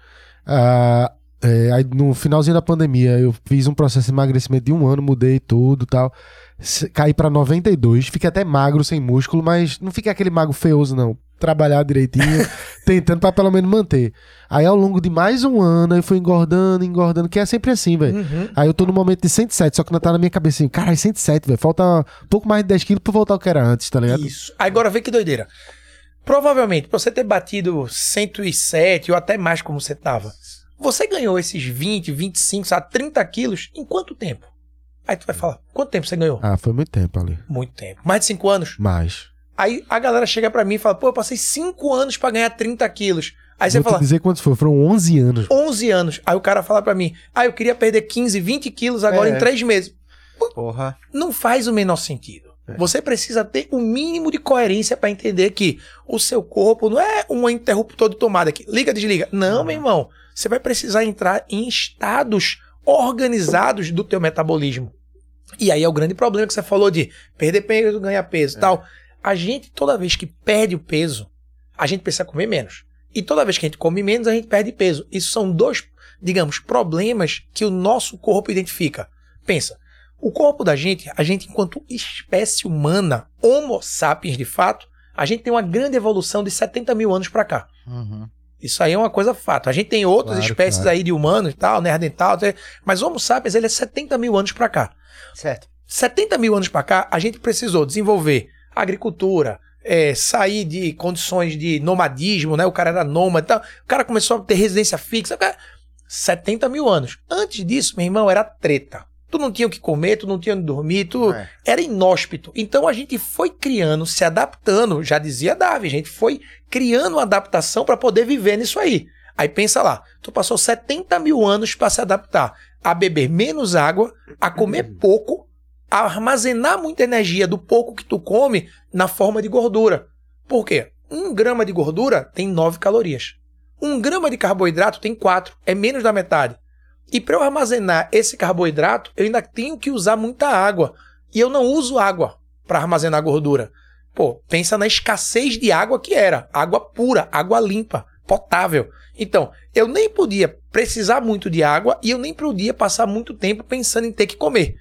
Ah, 0.47 1.13
é, 1.43 1.73
aí 1.73 1.85
no 1.85 2.15
finalzinho 2.15 2.55
da 2.55 2.63
pandemia, 2.63 3.19
eu 3.19 3.35
fiz 3.45 3.67
um 3.67 3.75
processo 3.75 4.07
de 4.07 4.13
emagrecimento 4.13 4.65
de 4.67 4.73
um 4.73 4.87
ano, 4.87 5.03
mudei 5.03 5.39
tudo 5.41 5.83
e 5.83 5.87
tal. 5.87 6.13
Caí 6.93 7.13
pra 7.13 7.29
92. 7.29 8.09
Fiquei 8.09 8.29
até 8.29 8.45
magro, 8.45 8.83
sem 8.83 9.01
músculo, 9.01 9.43
mas 9.43 9.79
não 9.79 9.91
fiquei 9.91 10.11
aquele 10.11 10.31
magro 10.31 10.53
feioso, 10.53 10.97
não. 10.97 11.17
Trabalhar 11.39 11.83
direitinho, 11.83 12.25
tentando 12.87 13.21
pra 13.21 13.31
pelo 13.31 13.51
menos 13.51 13.71
manter. 13.71 14.13
Aí 14.49 14.65
ao 14.65 14.75
longo 14.75 15.01
de 15.01 15.11
mais 15.11 15.45
um 15.45 15.61
ano, 15.61 15.95
eu 15.95 16.03
fui 16.03 16.17
engordando, 16.17 16.83
engordando, 16.83 17.29
que 17.29 17.39
é 17.39 17.45
sempre 17.45 17.71
assim, 17.71 17.99
velho. 17.99 18.17
Uhum. 18.17 18.49
Aí 18.57 18.67
eu 18.67 18.73
tô 18.73 18.87
no 18.87 18.93
momento 18.93 19.21
de 19.21 19.29
107, 19.29 19.77
só 19.77 19.85
que 19.85 19.93
não 19.93 20.01
tá 20.01 20.13
na 20.13 20.19
minha 20.19 20.31
cabeça 20.31 20.63
assim, 20.63 20.69
caralho, 20.69 20.97
107, 20.97 21.47
velho. 21.47 21.59
Falta 21.59 21.85
um 22.25 22.29
pouco 22.29 22.49
mais 22.49 22.63
de 22.63 22.69
10 22.69 22.85
quilos 22.85 23.03
pra 23.03 23.13
voltar 23.13 23.35
ao 23.35 23.39
que 23.39 23.51
era 23.51 23.63
antes, 23.63 23.91
tá 23.91 24.01
ligado? 24.01 24.25
Isso. 24.25 24.55
Agora 24.59 24.89
vê 24.89 25.03
que 25.03 25.11
doideira. 25.11 25.47
Provavelmente, 26.25 26.89
pra 26.89 26.99
você 26.99 27.11
ter 27.11 27.23
batido 27.23 27.87
107 27.87 29.13
ou 29.13 29.17
até 29.17 29.37
mais 29.37 29.61
como 29.61 29.79
você 29.79 29.95
tava, 29.95 30.33
você 30.79 31.07
ganhou 31.07 31.39
esses 31.39 31.63
20, 31.63 32.13
25, 32.13 32.67
sabe, 32.67 32.91
30 32.91 33.25
quilos 33.27 33.71
em 33.75 33.85
quanto 33.85 34.15
tempo? 34.15 34.47
Aí 35.07 35.17
tu 35.17 35.27
vai 35.27 35.35
falar, 35.37 35.59
quanto 35.73 35.91
tempo 35.91 36.07
você 36.07 36.17
ganhou? 36.17 36.41
Ah, 36.43 36.57
foi 36.57 36.73
muito 36.73 36.91
tempo 36.91 37.19
ali. 37.21 37.39
Muito 37.49 37.73
tempo. 37.75 38.01
Mais 38.05 38.21
de 38.21 38.27
5 38.27 38.49
anos. 38.49 38.77
Mas. 38.79 39.27
Aí 39.57 39.85
a 39.89 39.99
galera 39.99 40.27
chega 40.27 40.51
pra 40.51 40.65
mim 40.65 40.75
e 40.75 40.79
fala, 40.79 40.95
pô, 40.95 41.09
eu 41.09 41.13
passei 41.13 41.37
5 41.37 41.95
anos 41.95 42.17
pra 42.17 42.31
ganhar 42.31 42.51
30 42.51 42.89
quilos. 42.91 43.35
Aí 43.59 43.71
você 43.71 43.79
Vou 43.81 43.85
fala, 43.85 43.99
te 43.99 44.03
dizer 44.03 44.21
quantos 44.21 44.43
foi. 44.43 44.55
Foram 44.55 44.85
11 44.85 45.19
anos. 45.19 45.47
11 45.51 45.91
anos. 45.91 46.21
Aí 46.27 46.37
o 46.37 46.41
cara 46.41 46.63
fala 46.63 46.83
pra 46.83 46.95
mim, 46.95 47.15
ah, 47.35 47.47
eu 47.47 47.53
queria 47.53 47.75
perder 47.75 48.03
15, 48.03 48.39
20 48.41 48.71
quilos 48.71 49.03
agora 49.05 49.31
É. 49.31 49.35
em 49.35 49.39
3 49.39 49.63
meses. 49.63 49.95
Porra. 50.55 50.97
não 51.13 51.33
faz 51.33 51.67
o 51.67 51.73
menor 51.73 51.97
sentido. 51.97 52.47
Você 52.77 53.01
precisa 53.01 53.45
ter 53.45 53.69
o 53.71 53.79
mínimo 53.79 54.31
de 54.31 54.39
coerência 54.39 54.97
para 54.97 55.09
entender 55.09 55.51
que 55.51 55.79
o 56.07 56.19
seu 56.19 56.43
corpo 56.43 56.91
não 56.91 56.99
é 57.01 57.25
um 57.31 57.49
interruptor 57.49 58.09
de 58.09 58.17
tomada 58.17 58.51
que 58.51 58.65
liga, 58.69 58.93
desliga. 58.93 59.29
Não, 59.31 59.63
meu 59.65 59.77
irmão. 59.77 60.09
Você 60.35 60.49
vai 60.49 60.59
precisar 60.59 61.05
entrar 61.05 61.45
em 61.49 61.69
estados 61.69 62.61
organizados 62.87 63.91
do 63.91 64.05
teu 64.05 64.21
metabolismo. 64.21 64.93
E 65.59 65.71
aí 65.71 65.83
é 65.83 65.89
o 65.89 65.93
grande 65.93 66.15
problema 66.15 66.47
que 66.47 66.55
você 66.55 66.63
falou 66.63 66.91
de 66.91 67.11
perder 67.37 67.63
peso, 67.63 68.01
ganhar 68.01 68.23
peso 68.25 68.57
e 68.57 68.61
tal. 68.61 68.85
A 69.23 69.35
gente, 69.35 69.71
toda 69.71 69.99
vez 69.99 70.17
que 70.17 70.27
perde 70.27 70.75
o 70.75 70.79
peso, 70.79 71.29
a 71.77 71.87
gente 71.87 72.01
precisa 72.01 72.25
comer 72.25 72.47
menos. 72.47 72.85
E 73.15 73.23
toda 73.23 73.45
vez 73.45 73.59
que 73.59 73.67
a 73.67 73.69
gente 73.69 73.79
come 73.79 74.03
menos, 74.03 74.29
a 74.29 74.33
gente 74.33 74.47
perde 74.47 74.73
peso. 74.73 75.07
Isso 75.11 75.31
são 75.31 75.51
dois, 75.51 75.85
digamos, 76.23 76.59
problemas 76.59 77.43
que 77.53 77.65
o 77.65 77.71
nosso 77.71 78.17
corpo 78.19 78.51
identifica. 78.51 79.09
Pensa, 79.45 79.79
o 80.21 80.31
corpo 80.31 80.65
da 80.65 80.77
gente, 80.77 81.11
a 81.17 81.23
gente, 81.23 81.49
enquanto 81.49 81.85
espécie 81.89 82.67
humana, 82.67 83.29
Homo 83.43 83.81
sapiens 83.83 84.37
de 84.37 84.45
fato, 84.45 84.87
a 85.17 85.25
gente 85.25 85.43
tem 85.43 85.53
uma 85.53 85.63
grande 85.63 85.97
evolução 85.97 86.45
de 86.45 86.51
70 86.51 86.95
mil 86.95 87.15
anos 87.15 87.29
para 87.29 87.45
cá. 87.45 87.69
Uhum. 87.87 88.29
Isso 88.63 88.83
aí 88.83 88.93
é 88.93 88.99
uma 88.99 89.11
coisa 89.11 89.35
fato. 89.35 89.69
A 89.69 89.73
gente 89.73 89.89
tem 89.89 90.05
outras 90.07 90.39
Claro, 90.39 90.53
espécies 90.53 90.83
claro. 90.83 90.97
aí 90.97 91.03
de 91.03 91.13
humanos 91.13 91.53
e 91.53 91.57
tal, 91.57 91.81
neandertal, 91.83 92.33
até- 92.35 92.55
mas 92.85 93.03
Homo 93.03 93.21
sapiens 93.21 93.55
ele 93.55 93.67
é 93.67 93.69
70 93.69 94.17
mil 94.19 94.37
anos 94.37 94.53
para 94.53 94.69
cá. 94.69 94.93
Certo. 95.35 95.69
70 95.87 96.39
mil 96.39 96.55
anos 96.55 96.69
para 96.69 96.83
cá, 96.83 97.09
a 97.11 97.19
gente 97.19 97.39
precisou 97.39 97.85
desenvolver 97.87 98.49
agricultura, 98.75 99.61
é, 99.85 100.15
sair 100.15 100.65
de 100.65 100.93
condições 100.95 101.57
de 101.57 101.79
nomadismo, 101.81 102.57
né? 102.57 102.67
O 102.67 102.73
cara 102.73 102.91
era 102.91 103.05
nômade 103.05 103.45
e 103.45 103.49
tal. 103.49 103.59
O 103.59 103.87
cara 103.87 104.05
começou 104.05 104.39
a 104.39 104.41
ter 104.41 104.55
residência 104.55 104.99
fixa. 104.99 105.35
o 105.35 105.39
cara- 105.39 105.57
70 106.09 106.69
mil 106.69 106.89
anos. 106.89 107.19
Antes 107.31 107.65
disso, 107.65 107.95
meu 107.97 108.05
irmão, 108.07 108.31
era 108.31 108.43
treta. 108.45 109.05
Tu 109.31 109.39
não 109.39 109.51
tinha 109.51 109.67
o 109.67 109.71
que 109.71 109.81
comer, 109.81 110.17
tu 110.17 110.27
não 110.27 110.39
tinha 110.39 110.55
onde 110.55 110.65
dormir, 110.65 111.07
tu 111.07 111.33
É. 111.33 111.49
era 111.65 111.81
inóspito. 111.81 112.53
Então 112.55 112.87
a 112.87 112.93
gente 112.93 113.19
foi 113.19 113.51
criando, 113.51 114.07
se 114.07 114.25
adaptando, 114.25 115.03
já 115.03 115.19
dizia 115.19 115.55
Davi, 115.55 115.89
a 115.89 115.91
gente 115.91 116.09
foi 116.09 116.41
criando 116.71 117.15
uma 117.15 117.23
adaptação 117.23 117.85
para 117.85 117.97
poder 117.97 118.25
viver 118.25 118.57
nisso 118.57 118.79
aí. 118.79 119.07
Aí 119.37 119.49
pensa 119.49 119.83
lá, 119.83 120.03
tu 120.23 120.33
passou 120.33 120.57
70 120.57 121.19
mil 121.19 121.45
anos 121.45 121.75
para 121.75 121.91
se 121.91 122.01
adaptar 122.01 122.55
a 122.83 122.95
beber 122.95 123.29
menos 123.29 123.75
água, 123.75 124.13
a 124.41 124.51
comer 124.51 124.85
pouco, 124.99 125.47
a 125.91 126.01
armazenar 126.01 126.81
muita 126.81 127.03
energia 127.03 127.47
do 127.47 127.59
pouco 127.59 127.95
que 127.95 128.05
tu 128.05 128.19
come 128.19 128.71
na 128.93 129.09
forma 129.09 129.43
de 129.43 129.49
gordura. 129.49 130.07
Por 130.49 130.65
quê? 130.65 130.93
Um 131.11 131.35
grama 131.35 131.65
de 131.67 131.73
gordura 131.73 132.25
tem 132.35 132.49
9 132.49 132.79
calorias. 132.79 133.35
Um 133.83 134.01
grama 134.01 134.31
de 134.31 134.39
carboidrato 134.39 135.01
tem 135.01 135.15
4, 135.15 135.57
é 135.67 135.75
menos 135.75 136.03
da 136.03 136.13
metade. 136.13 136.57
E 137.13 137.21
para 137.21 137.37
eu 137.37 137.43
armazenar 137.43 138.09
esse 138.11 138.37
carboidrato, 138.37 139.13
eu 139.17 139.25
ainda 139.25 139.41
tenho 139.41 139.79
que 139.79 139.91
usar 139.91 140.17
muita 140.17 140.49
água. 140.49 140.95
E 141.35 141.41
eu 141.41 141.49
não 141.49 141.65
uso 141.65 141.99
água 141.99 142.39
para 142.67 142.79
armazenar 142.79 143.23
gordura. 143.23 143.71
Pô, 144.15 144.43
pensa 144.49 144.79
na 144.79 144.87
escassez 144.87 145.59
de 145.59 145.71
água 145.71 146.01
que 146.01 146.15
era. 146.15 146.49
Água 146.53 146.81
pura, 146.81 147.29
água 147.31 147.61
limpa, 147.61 148.07
potável. 148.27 148.91
Então, 149.19 149.53
eu 149.75 149.87
nem 149.87 150.09
podia 150.09 150.59
precisar 150.73 151.21
muito 151.21 151.49
de 151.49 151.63
água 151.63 151.99
e 152.03 152.11
eu 152.11 152.19
nem 152.19 152.35
podia 152.35 152.75
passar 152.75 153.07
muito 153.07 153.35
tempo 153.35 153.63
pensando 153.63 154.07
em 154.07 154.13
ter 154.13 154.27
que 154.27 154.37
comer. 154.37 154.77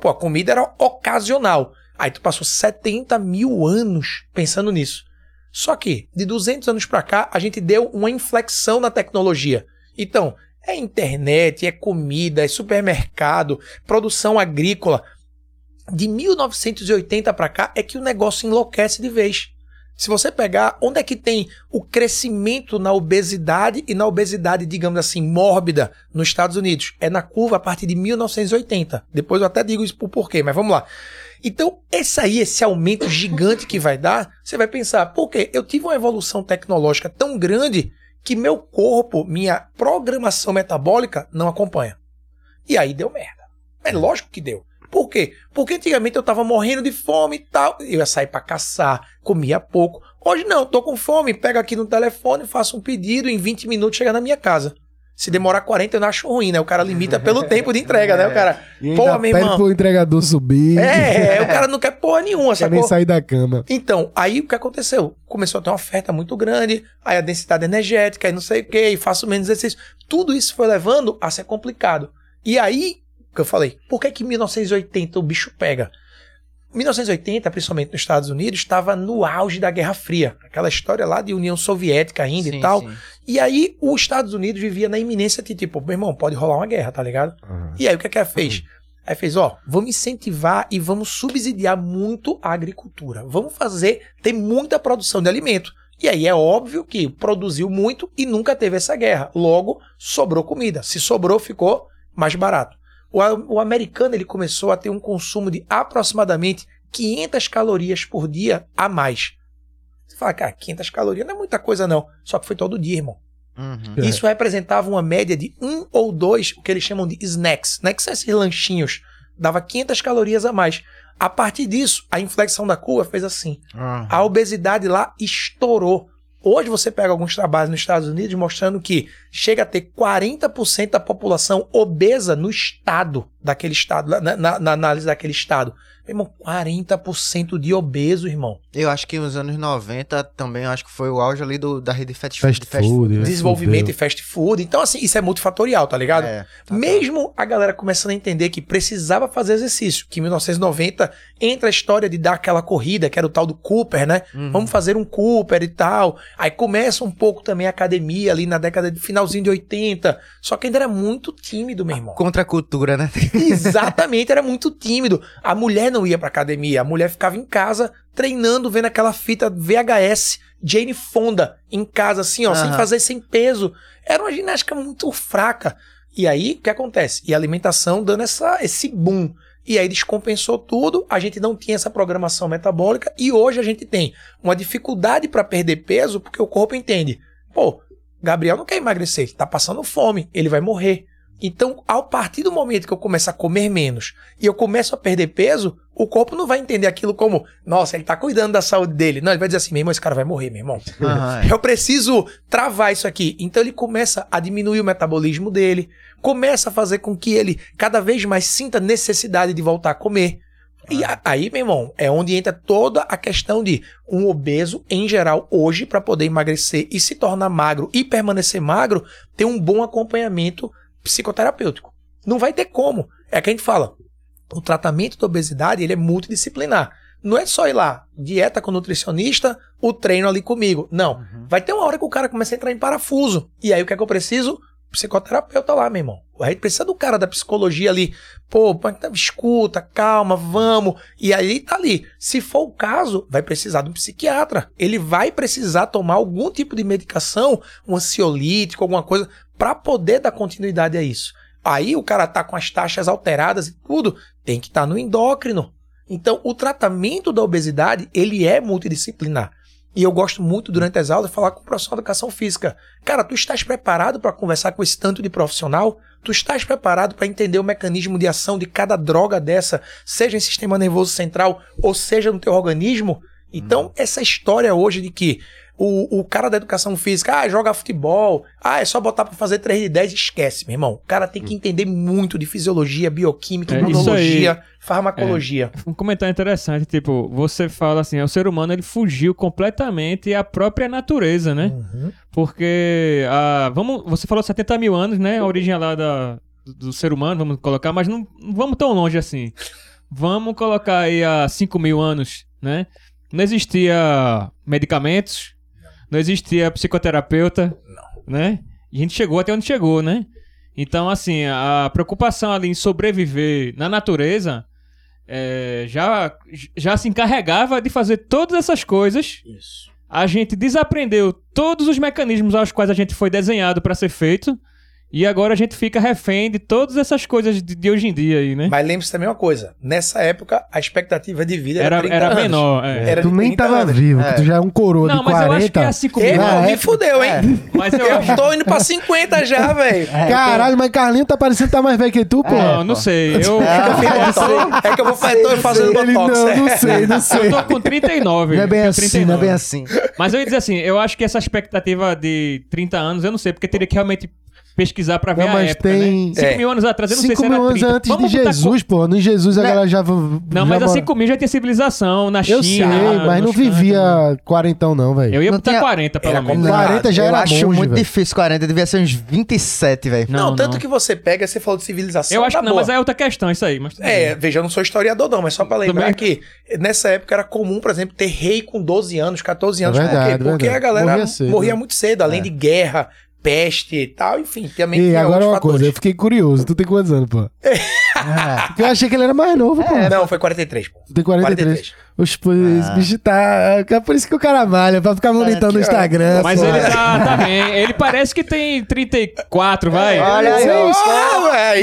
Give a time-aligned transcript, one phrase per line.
[0.00, 1.72] Pô, a comida era ocasional.
[1.98, 5.04] Aí tu passou 70 mil anos pensando nisso.
[5.52, 9.66] Só que, de 200 anos para cá, a gente deu uma inflexão na tecnologia.
[9.96, 10.34] Então,
[10.66, 15.02] é internet, é comida, é supermercado, produção agrícola.
[15.92, 19.52] De 1980 para cá é que o negócio enlouquece de vez.
[19.96, 24.98] Se você pegar onde é que tem o crescimento na obesidade e na obesidade, digamos
[24.98, 29.04] assim, mórbida nos Estados Unidos, é na curva a partir de 1980.
[29.12, 30.86] Depois eu até digo isso por porquê, mas vamos lá.
[31.44, 35.50] Então, esse aí, esse aumento gigante que vai dar, você vai pensar, por quê?
[35.52, 37.92] Eu tive uma evolução tecnológica tão grande
[38.22, 41.98] que meu corpo, minha programação metabólica não acompanha.
[42.68, 43.42] E aí deu merda.
[43.84, 44.64] É lógico que deu.
[44.90, 45.34] Por quê?
[45.54, 47.76] Porque antigamente eu tava morrendo de fome e tal.
[47.80, 50.02] Eu ia sair para caçar, comia pouco.
[50.20, 53.96] Hoje não, tô com fome, pego aqui no telefone, faço um pedido, em 20 minutos
[53.96, 54.74] chega na minha casa.
[55.22, 56.58] Se demorar 40, eu não acho ruim, né?
[56.58, 58.26] O cara limita pelo tempo de entrega, né?
[58.26, 59.56] O cara, E pô, meu irmão.
[59.56, 60.76] pro entregador subir.
[60.76, 62.88] É, o cara não quer porra nenhuma, quer nem sacou?
[62.88, 63.64] sair da cama.
[63.70, 65.14] Então, aí o que aconteceu?
[65.24, 68.64] Começou a ter uma oferta muito grande, aí a densidade energética, e não sei o
[68.64, 69.78] que, e faço menos exercício.
[70.08, 72.10] Tudo isso foi levando a ser complicado.
[72.44, 72.96] E aí,
[73.32, 75.92] que eu falei, por que que em 1980 o bicho pega?
[76.74, 80.36] 1980, principalmente nos Estados Unidos, estava no auge da Guerra Fria.
[80.42, 82.80] Aquela história lá de União Soviética ainda Sim, e tal.
[82.80, 82.94] sim.
[83.26, 86.66] E aí, os Estados Unidos vivia na iminência de tipo, meu irmão, pode rolar uma
[86.66, 87.36] guerra, tá ligado?
[87.78, 88.64] E aí, o que é que ela fez?
[89.06, 93.24] Aí fez, ó, vamos incentivar e vamos subsidiar muito a agricultura.
[93.26, 95.72] Vamos fazer, ter muita produção de alimento.
[96.00, 99.30] E aí é óbvio que produziu muito e nunca teve essa guerra.
[99.34, 100.82] Logo, sobrou comida.
[100.82, 102.76] Se sobrou, ficou mais barato.
[103.12, 103.20] O,
[103.54, 108.88] o americano ele começou a ter um consumo de aproximadamente 500 calorias por dia a
[108.88, 109.34] mais.
[110.06, 112.06] Você fala, cara, 500 calorias não é muita coisa não.
[112.24, 113.18] Só que foi todo dia, irmão.
[113.56, 113.94] Uhum.
[113.96, 114.00] É.
[114.06, 117.92] Isso representava uma média de um ou dois, o que eles chamam de snacks, né?
[117.92, 119.02] Que são esses lanchinhos.
[119.38, 120.82] Dava 500 calorias a mais.
[121.18, 123.60] A partir disso, a inflexão da curva fez assim.
[123.74, 124.06] Uhum.
[124.08, 126.08] A obesidade lá estourou.
[126.42, 131.00] Hoje você pega alguns trabalhos nos Estados Unidos mostrando que chega a ter 40% da
[131.00, 135.74] população obesa no estado daquele estado, na, na- na análise daquele estado.
[136.06, 138.58] Meu irmão, 40% de obeso, irmão.
[138.74, 141.92] Eu acho que nos anos 90 também, acho que foi o auge ali do, da
[141.92, 143.22] rede fast, Fast food, né?
[143.24, 144.62] Desenvolvimento e fast food.
[144.62, 146.24] Então, assim, isso é multifatorial, tá ligado?
[146.24, 151.12] É, tá, Mesmo a galera começando a entender que precisava fazer exercício, que em 1990
[151.40, 154.22] entra a história de dar aquela corrida, que era o tal do Cooper, né?
[154.34, 154.50] Uhum.
[154.50, 156.18] Vamos fazer um Cooper e tal.
[156.36, 160.20] Aí começa um pouco também a academia ali na década de finalzinho de 80.
[160.40, 162.14] Só que ainda era muito tímido, meu irmão.
[162.14, 163.10] Contra a cultura, né?
[163.34, 165.22] Exatamente, era muito tímido.
[165.42, 169.48] A mulher não ia pra academia, a mulher ficava em casa treinando, vendo aquela fita
[169.48, 172.76] VHS Jane Fonda em casa, assim, ó, sem Aham.
[172.76, 173.72] fazer sem peso.
[174.04, 175.76] Era uma ginástica muito fraca.
[176.16, 177.22] E aí, o que acontece?
[177.26, 179.32] E a alimentação dando essa, esse boom.
[179.66, 183.86] E aí descompensou tudo, a gente não tinha essa programação metabólica e hoje a gente
[183.86, 184.12] tem
[184.42, 187.20] uma dificuldade para perder peso porque o corpo entende.
[187.54, 187.80] Pô,
[188.22, 191.06] Gabriel não quer emagrecer, ele tá passando fome, ele vai morrer.
[191.42, 194.98] Então, ao partir do momento que eu começo a comer menos e eu começo a
[194.98, 198.94] perder peso, o corpo não vai entender aquilo como, nossa, ele tá cuidando da saúde
[198.94, 199.20] dele.
[199.20, 200.80] Não, ele vai dizer assim, meu irmão, esse cara vai morrer, meu irmão.
[201.44, 201.52] É.
[201.52, 203.36] Eu preciso travar isso aqui.
[203.40, 205.90] Então ele começa a diminuir o metabolismo dele,
[206.20, 210.38] começa a fazer com que ele cada vez mais sinta necessidade de voltar a comer.
[210.90, 215.08] E a- aí, meu irmão, é onde entra toda a questão de um obeso, em
[215.08, 219.04] geral, hoje, para poder emagrecer e se tornar magro e permanecer magro,
[219.36, 220.70] ter um bom acompanhamento
[221.02, 221.92] psicoterapêutico.
[222.26, 223.08] Não vai ter como.
[223.30, 223.94] É que a gente fala,
[224.52, 226.92] o tratamento da obesidade ele é multidisciplinar.
[227.22, 230.88] Não é só ir lá, dieta com nutricionista, o treino ali comigo.
[230.90, 231.24] Não.
[231.48, 233.48] Vai ter uma hora que o cara começa a entrar em parafuso.
[233.62, 234.58] E aí o que é que eu preciso?
[234.92, 236.20] Psicoterapeuta lá, meu irmão.
[236.40, 238.14] A gente precisa do cara da psicologia ali.
[238.48, 241.00] Pô, então, escuta, calma, vamos.
[241.18, 242.06] E aí tá ali.
[242.18, 244.70] Se for o caso, vai precisar de um psiquiatra.
[244.78, 250.32] Ele vai precisar tomar algum tipo de medicação, um ansiolítico, alguma coisa, para poder dar
[250.32, 251.32] continuidade a isso.
[251.64, 255.72] Aí o cara tá com as taxas alteradas e tudo, tem que estar no endócrino.
[256.08, 259.52] Então, o tratamento da obesidade, ele é multidisciplinar.
[259.94, 262.76] E eu gosto muito, durante as aulas, falar com o profissional de educação física.
[263.04, 265.98] Cara, tu estás preparado para conversar com esse tanto de profissional?
[266.24, 270.40] Tu estás preparado para entender o mecanismo de ação de cada droga dessa, seja em
[270.40, 273.20] sistema nervoso central ou seja no teu organismo?
[273.52, 275.40] Então, essa história hoje de que
[275.76, 279.58] o, o cara da educação física, ah, joga futebol, ah, é só botar para fazer
[279.58, 280.92] 3 de 10, esquece, meu irmão.
[280.94, 285.72] O cara tem que entender muito de fisiologia, bioquímica, É, imunologia, farmacologia.
[285.86, 290.88] Um comentário interessante, tipo, você fala assim, o ser humano ele fugiu completamente à própria
[290.88, 291.72] natureza, né?
[291.72, 292.12] Uhum.
[292.30, 295.38] Porque, ah, vamos, você falou 70 mil anos, né?
[295.38, 298.92] A origem lá da, do, do ser humano, vamos colocar, mas não, não vamos tão
[298.92, 299.52] longe assim.
[300.10, 302.86] Vamos colocar aí há 5 mil anos, né?
[303.32, 305.54] Não existia medicamentos,
[306.12, 307.74] não existia psicoterapeuta,
[308.28, 308.58] né?
[308.92, 310.26] E a gente chegou até onde chegou, né?
[310.76, 314.62] Então, assim, a preocupação ali em sobreviver na natureza
[315.26, 316.36] é, já,
[316.76, 319.90] já se encarregava de fazer todas essas coisas Isso.
[320.06, 324.60] a gente desaprendeu todos os mecanismos aos quais a gente foi desenhado para ser feito
[325.12, 328.38] E agora a gente fica refém de todas essas coisas de, de hoje em dia
[328.38, 328.68] aí, né?
[328.70, 332.26] Mas lembre-se também uma coisa: nessa época, a expectativa de vida era, Era, 30 era
[332.28, 332.42] anos.
[332.42, 332.84] menor.
[332.84, 333.10] é.
[333.10, 333.94] Era tu nem 30 tava anos.
[333.96, 334.32] vivo, É.
[334.32, 335.52] tu já é um coroa Não, de mas 40.
[335.52, 336.32] eu acho que é assim comigo.
[336.32, 337.60] irmão, Na me época- fudeu, hein?
[337.74, 340.06] Mas eu Eu tô indo pra 50 já, velho.
[340.06, 342.54] Caralho, mas Carlinho tá parecendo que tá mais velho que tu, pô.
[342.54, 343.36] Não, não sei.
[343.36, 346.38] Eu, É que eu vou fazer, tô fazendo Ele botox.
[346.38, 346.56] não, é.
[346.56, 347.46] não sei, não sei.
[347.46, 348.56] eu tô com 39.
[348.56, 349.84] Não é bem assim, não é bem assim.
[350.18, 353.38] Mas eu ia dizer assim, eu acho que essa expectativa de 30 anos, eu não
[353.38, 354.30] sei, porque teria que realmente
[354.76, 356.34] pesquisar pra ver Não, a mas época, tem- né?
[356.34, 356.56] 5 É.
[356.56, 357.96] mil anos atrás, eu não sei 5 se era mil anos 30.
[357.96, 359.06] antes Vamos de Jesus, pô.
[359.08, 359.68] No Jesus a Né?
[359.68, 360.02] galera já.
[360.02, 362.62] Não, já mas há mora- 5 mil já tinha civilização na Eu China.
[362.62, 364.36] sei, na- mas não cantos, vivia né?
[364.44, 365.34] quarentão, não, velho.
[365.34, 366.56] Eu ia Não botar tinha- 40, pelo Era menos.
[366.56, 366.86] complicado.
[366.86, 367.94] 40 já eu era acho monge, muito velho.
[368.02, 370.26] difícil 40, devia ser uns 27, velho.
[370.30, 372.36] Não, Não, tanto que você pega, você falou de civilização.
[372.36, 372.82] Eu acho tá que não, boa.
[372.82, 373.78] mas é outra questão isso aí.
[373.78, 376.40] Mas É, veja, eu não sou historiador não, mas só pra lembrar que
[376.78, 379.98] nessa época era comum, por exemplo, ter rei com 12 anos, 14 anos.
[379.98, 380.16] É Por quê?
[380.16, 383.08] verdade, Porque a galera Morria muito cedo, além de guerra,
[383.42, 385.94] peste e tal, enfim, também E agora outros uma coisa, eu fatores.
[385.94, 386.64] fiquei curioso.
[386.64, 387.48] Tu tem quantos anos, pô?
[388.16, 389.94] Ah, Porque eu achei que ele era mais novo, pô.
[390.08, 390.98] Não, foi 43, pô.
[391.08, 391.66] Tu tem 43.
[391.90, 392.02] 43.
[392.18, 393.84] Oxe, pô, esse bicho tá.
[393.88, 395.80] É por isso que o cara malha, pra ficar bonitão no ó.
[395.80, 396.42] Instagram.
[396.42, 396.66] Mas pô.
[396.66, 397.74] ele tá, tá bem.
[397.74, 400.20] Ele parece que tem 34, vai.
[400.20, 400.92] Olha aí, ó.
[400.94, 401.80] Ah, é,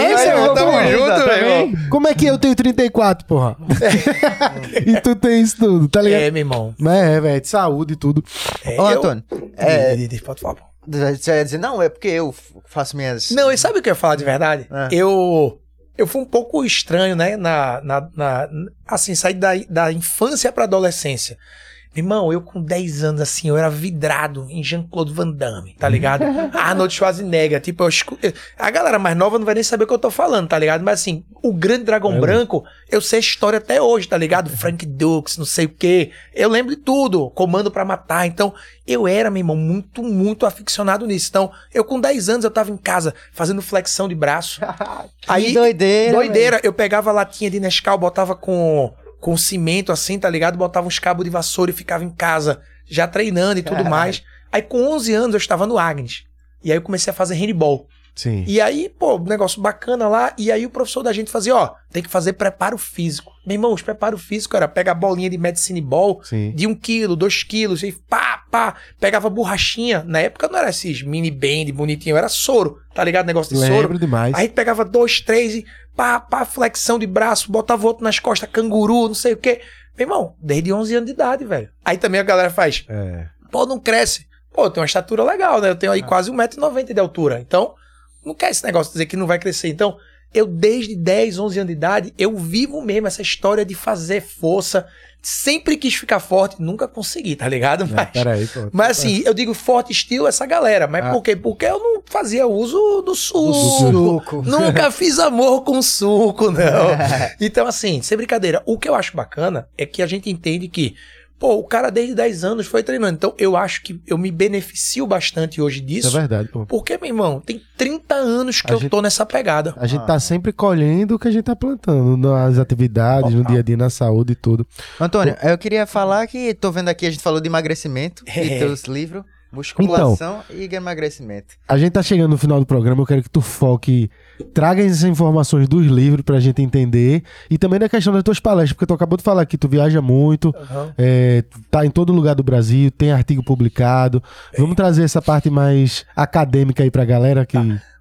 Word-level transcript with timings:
tamo 0.53 0.72
junto, 0.91 1.27
bem? 1.27 1.90
Como 1.90 2.07
é 2.07 2.14
que 2.14 2.27
eu 2.27 2.38
tenho 2.38 2.56
34, 2.56 3.26
porra? 3.26 3.57
e 4.86 5.02
tu 5.02 5.15
tem 5.15 5.41
isso 5.41 5.57
tudo, 5.57 5.88
tá 5.90 6.02
ligado? 6.02 6.22
É, 6.22 6.31
meu 6.31 6.41
irmão. 6.41 6.76
Mas 6.77 6.95
é, 7.02 7.19
velho, 7.22 7.41
de 7.41 7.48
saúde 7.48 7.94
e 7.94 7.95
tudo. 7.95 8.23
É, 8.64 8.80
Ô, 8.80 8.90
eu- 8.91 8.98
Antônio, 8.99 9.23
é, 9.57 9.95
diz, 9.95 10.22
Pode 10.22 10.41
falar, 10.41 10.56
pô. 10.56 10.69
Você 10.90 11.32
ia 11.38 11.44
dizer, 11.45 11.57
não, 11.57 11.82
é 11.82 11.90
porque 11.90 12.07
eu 12.07 12.34
faço 12.66 12.95
minhas... 12.98 13.32
Não, 13.32 13.52
e 13.52 13.57
sabe 13.57 13.80
o 13.80 13.82
que 13.82 13.90
eu 13.90 13.91
ia 13.91 13.95
falar 13.95 14.16
de 14.16 14.24
verdade? 14.26 14.68
É. 14.72 14.88
Eu 14.91 15.60
eu 15.98 16.07
fui 16.07 16.22
um 16.22 16.26
pouco 16.26 16.64
estranho, 16.64 17.14
né? 17.16 17.36
Na, 17.36 17.82
na, 17.82 18.10
na- 18.16 18.49
assim, 18.88 19.14
sair 19.16 19.34
da, 19.34 19.49
da 19.70 19.91
infância 19.91 20.49
pra 20.52 20.64
adolescência. 20.64 21.38
Meu 21.95 22.03
Irmão, 22.06 22.32
eu 22.32 22.40
com 22.40 22.61
10 22.61 23.03
anos, 23.03 23.20
assim, 23.22 23.49
eu 23.49 23.57
era 23.57 23.70
vidrado 23.70 24.45
em 24.49 24.64
Jean-Claude 24.64 25.11
Van 25.11 25.30
Damme, 25.32 25.74
tá 25.78 25.90
ligado? 25.90 26.24
Arnold 26.53 26.94
Schwarzenegger, 26.94 27.60
tipo, 27.60 27.84
eu 27.84 27.90
escu- 27.90 28.18
a 28.57 28.70
galera 28.70 28.99
mais 28.99 29.18
nova 29.18 29.40
não 29.40 29.45
vai 29.45 29.56
nem 29.56 29.64
saber 29.64 29.84
o 29.86 29.88
que 29.88 29.94
eu 29.94 29.99
tô 29.99 30.11
falando, 30.11 30.48
tá 30.48 30.57
ligado? 30.60 30.84
Mas 30.84 31.02
assim, 31.02 31.24
o 31.41 31.52
Grande 31.52 31.86
Dragão 31.86 32.14
É, 32.14 32.20
Branco, 32.20 32.64
eu 32.91 33.02
sei 33.02 33.18
a 33.18 33.20
história 33.20 33.57
até 33.57 33.82
hoje, 33.82 34.07
tá 34.07 34.16
ligado? 34.18 34.49
Frank 34.56 34.86
Dukes, 34.86 35.38
não 35.38 35.45
sei 35.45 35.66
o 35.66 35.70
quê. 35.70 36.11
Eu 36.34 36.48
lembro 36.48 36.76
de 36.76 36.82
tudo, 36.82 37.30
Comando 37.32 37.72
pra 37.72 37.84
Matar. 37.84 38.28
Então, 38.28 38.53
eu 38.86 39.07
era, 39.07 39.30
meu 39.32 39.40
irmão, 39.41 39.56
muito, 39.56 40.03
muito 40.03 40.45
aficionado 40.45 41.06
nisso. 41.07 41.28
Então, 41.30 41.52
eu 41.74 41.84
com 41.84 41.99
10 41.99 42.30
anos, 42.30 42.44
eu 42.45 42.52
tava 42.52 42.70
em 42.72 42.78
casa 42.78 43.14
fazendo 43.34 43.61
flexão 43.64 44.07
de 44.07 44.14
braço. 44.16 44.61
Que 45.48 45.53
doideira, 45.53 46.14
Doideira. 46.16 46.60
Eu 46.64 46.74
pegava 46.74 47.10
a 47.10 47.14
latinha 47.14 47.52
de 47.52 47.60
Nescau, 47.60 47.98
botava 47.98 48.36
com, 48.36 48.91
com 49.20 49.36
cimento 49.38 49.91
assim, 49.91 50.18
tá 50.18 50.30
ligado? 50.30 50.58
Botava 50.58 50.88
uns 50.88 51.00
cabos 51.00 51.24
de 51.24 51.30
vassoura 51.30 51.72
e 51.72 51.74
ficava 51.74 52.04
em 52.04 52.10
casa, 52.10 52.62
já 52.86 53.08
treinando 53.08 53.60
e 53.60 53.64
tudo 53.64 53.78
Caralho. 53.78 53.90
mais. 53.90 54.24
Aí 54.52 54.62
com 54.62 54.82
11 54.94 55.14
anos 55.14 55.34
eu 55.34 55.40
estava 55.40 55.68
no 55.68 55.78
Agnes. 55.78 56.24
E 56.64 56.72
aí 56.72 56.78
eu 56.78 56.82
comecei 56.82 57.12
a 57.12 57.14
fazer 57.14 57.36
handball. 57.36 57.88
Sim. 58.20 58.44
E 58.46 58.60
aí, 58.60 58.90
pô, 58.90 59.18
negócio 59.18 59.62
bacana 59.62 60.10
lá. 60.10 60.34
E 60.38 60.52
aí 60.52 60.66
o 60.66 60.70
professor 60.70 61.02
da 61.02 61.14
gente 61.14 61.32
fazia, 61.32 61.56
ó, 61.56 61.74
tem 61.90 62.04
que 62.04 62.10
fazer 62.10 62.34
preparo 62.34 62.78
físico. 62.78 63.32
Meu 63.46 63.56
irmão, 63.56 63.74
os 63.74 63.82
preparo 63.82 64.18
físico 64.18 64.58
era 64.58 64.68
pegar 64.68 64.91
a 64.91 64.96
bolinha 64.96 65.30
de 65.30 65.38
medicine 65.38 65.80
ball 65.80 66.20
Sim. 66.26 66.52
de 66.54 66.68
um 66.68 66.76
quilo, 66.76 67.16
dois 67.16 67.44
quilos, 67.44 67.82
e 67.82 67.94
pá, 67.94 68.44
pá, 68.52 68.76
pegava 69.00 69.30
borrachinha. 69.30 70.04
Na 70.06 70.20
época 70.20 70.50
não 70.50 70.60
era 70.60 70.70
esses 70.70 71.02
mini 71.02 71.32
band 71.32 71.72
bonitinho, 71.74 72.18
era 72.18 72.28
soro, 72.28 72.82
tá 72.94 73.06
ligado? 73.06 73.26
Negócio 73.26 73.56
de 73.56 73.62
soro. 73.62 73.84
Lembro 73.84 74.00
demais. 74.00 74.34
Aí 74.36 74.50
pegava 74.50 74.84
dois, 74.84 75.22
três 75.22 75.56
e 75.56 75.66
pá, 75.96 76.20
pá, 76.20 76.44
flexão 76.44 77.00
de 77.00 77.08
braço, 77.08 77.50
botava 77.50 77.88
outro 77.88 78.04
nas 78.04 78.20
costas, 78.20 78.50
canguru, 78.52 79.08
não 79.08 79.16
sei 79.16 79.32
o 79.32 79.38
quê. 79.38 79.62
Meu 79.98 80.06
irmão, 80.08 80.36
desde 80.41 80.74
11 80.74 80.96
anos 80.96 81.06
de 81.08 81.14
idade, 81.14 81.46
velho. 81.46 81.70
Aí 81.86 81.98
também 81.98 82.20
a 82.20 82.24
galera 82.24 82.50
faz, 82.50 82.84
É. 82.90 83.28
pô, 83.50 83.66
não 83.66 83.80
cresce. 83.80 84.28
Pô, 84.52 84.66
eu 84.66 84.70
tenho 84.72 84.82
uma 84.82 84.88
estatura 84.88 85.24
legal, 85.24 85.62
né? 85.62 85.70
Eu 85.70 85.76
tenho 85.76 85.94
aí 85.94 86.04
quase 86.04 86.30
1,90m 86.32 86.94
de 86.94 87.00
altura. 87.00 87.40
Então, 87.40 87.76
não 88.26 88.34
quer 88.34 88.50
esse 88.52 88.64
negócio 88.64 88.90
de 88.91 88.94
dizer 88.94 89.06
que 89.06 89.16
não 89.18 89.28
vai 89.28 89.40
crescer. 89.40 89.68
Então, 89.70 89.98
eu 90.34 90.46
desde 90.46 90.96
10, 90.96 91.40
11 91.40 91.60
anos 91.60 91.68
de 91.70 91.74
idade, 91.74 92.14
eu 92.18 92.38
vivo 92.38 92.82
mesmo 92.82 93.08
essa 93.08 93.22
história 93.22 93.66
de 93.66 93.74
fazer 93.76 94.22
força. 94.22 94.86
Sempre 95.22 95.76
quis 95.76 95.96
ficar 95.96 96.22
forte, 96.22 96.62
nunca 96.62 96.88
consegui, 96.88 97.36
tá 97.36 97.46
ligado? 97.48 97.86
Não, 97.86 97.91
Mas, 97.98 98.10
peraí, 98.12 98.48
pô. 98.48 98.70
mas 98.72 98.91
assim, 99.00 99.22
eu 99.26 99.34
digo 99.34 99.54
forte 99.54 99.91
estilo 99.91 100.26
essa 100.28 100.46
galera. 100.46 100.88
Mas 100.88 101.04
Ah. 101.04 101.12
por 101.12 101.22
quê? 101.22 101.36
Porque 101.36 101.66
eu 101.66 101.78
não 101.78 102.02
fazia 102.06 102.48
uso 102.48 103.02
do 103.02 103.14
suco. 103.14 103.54
suco. 103.54 104.41
Nunca 104.44 104.90
fiz 104.94 105.20
amor 105.20 105.64
com 105.64 105.82
suco, 105.82 106.52
não. 106.52 106.91
Então, 107.41 107.68
assim, 107.68 108.02
sem 108.02 108.16
brincadeira, 108.18 108.64
o 108.66 108.78
que 108.80 108.88
eu 108.88 108.96
acho 108.96 109.14
bacana 109.18 109.68
é 109.78 109.86
que 109.86 110.02
a 110.02 110.08
gente 110.08 110.30
entende 110.30 110.70
que, 110.70 110.96
pô, 111.40 111.56
o 111.56 111.64
cara 111.64 111.90
desde 111.90 112.14
10 112.14 112.44
anos 112.44 112.68
foi 112.68 112.84
treinando. 112.84 113.14
Então, 113.16 113.34
eu 113.38 113.56
acho 113.56 113.82
que 113.82 113.99
eu 114.06 114.18
me 114.18 114.30
beneficio 114.30 115.07
bastante 115.07 115.61
hoje 115.61 115.78
Isso 115.80 115.86
disso. 115.88 116.18
é 116.18 116.20
verdade, 116.20 116.49
pô. 116.49 116.66
Porque, 116.66 116.98
meu 116.98 117.07
irmão, 117.07 117.40
tem 117.40 117.61
30 117.78 118.14
anos 118.16 118.61
que 118.61 118.70
A 118.72 118.76
eu 118.76 118.80
gente- 118.82 118.90
tô 118.91 119.02
nessa 119.02 119.26
pegada. 119.26 119.74
A 119.78 119.88
gente 119.88 120.06
tá 120.06 120.20
sempre 120.20 120.52
colhendo 120.52 121.16
o 121.16 121.20
que 121.20 121.28
a 121.28 121.32
gente 121.32 121.44
tá 121.45 121.56
plantando 121.56 122.18
nas 122.18 122.57
atividades, 122.60 123.34
no 123.34 123.44
dia 123.45 123.60
a 123.60 123.64
dia, 123.64 123.78
na 123.78 123.90
saúde 123.90 124.34
e 124.34 124.36
tudo. 124.36 124.68
Antônio, 124.99 125.36
eu 125.41 125.57
queria 125.57 125.88
falar 125.88 126.28
que 126.28 126.53
tô 126.53 126.72
vendo 126.72 126.90
aqui, 126.90 127.06
a 127.06 127.11
gente 127.11 127.24
falou 127.24 127.40
de 127.40 127.48
emagrecimento 127.48 128.24
É. 128.28 128.44
e 128.45 128.60
teus 128.60 128.84
livros, 128.84 129.24
musculação 129.52 130.42
e 130.50 130.64
emagrecimento. 130.74 131.56
A 131.68 131.78
gente 131.78 131.92
tá 131.92 132.04
chegando 132.04 132.32
no 132.32 132.38
final 132.38 132.60
do 132.60 132.66
programa, 132.66 133.02
eu 133.02 133.06
quero 133.06 133.24
que 133.24 133.30
tu 133.30 133.42
foque, 133.42 134.10
traga 134.54 134.84
essas 134.84 135.04
informações 135.04 135.68
dos 135.68 135.86
livros 135.86 136.24
pra 136.24 136.40
gente 136.40 136.62
entender 136.62 137.24
e 137.50 137.58
também 137.58 137.80
da 137.80 137.90
questão 137.90 138.14
das 138.14 138.24
tuas 138.24 138.40
palestras, 138.40 138.74
porque 138.74 138.86
tu 138.86 138.94
acabou 138.94 139.18
de 139.18 139.24
falar 139.24 139.46
que 139.46 139.58
tu 139.58 139.68
viaja 139.68 140.02
muito, 140.02 140.54
é, 140.98 141.42
tu 141.44 141.60
tá 141.70 141.86
em 141.86 141.90
todo 141.90 142.14
lugar 142.14 142.36
do 142.36 142.44
Brasil, 142.44 142.92
tem 142.92 143.12
artigo 143.12 143.44
publicado. 143.44 144.24
Vamos 144.58 144.76
trazer 144.76 145.04
essa 145.04 145.22
parte 145.22 145.50
mais 145.50 146.06
acadêmica 146.16 146.84
aí 146.84 146.92
pra 146.92 147.06
galera 147.06 147.46
que... 147.46 147.58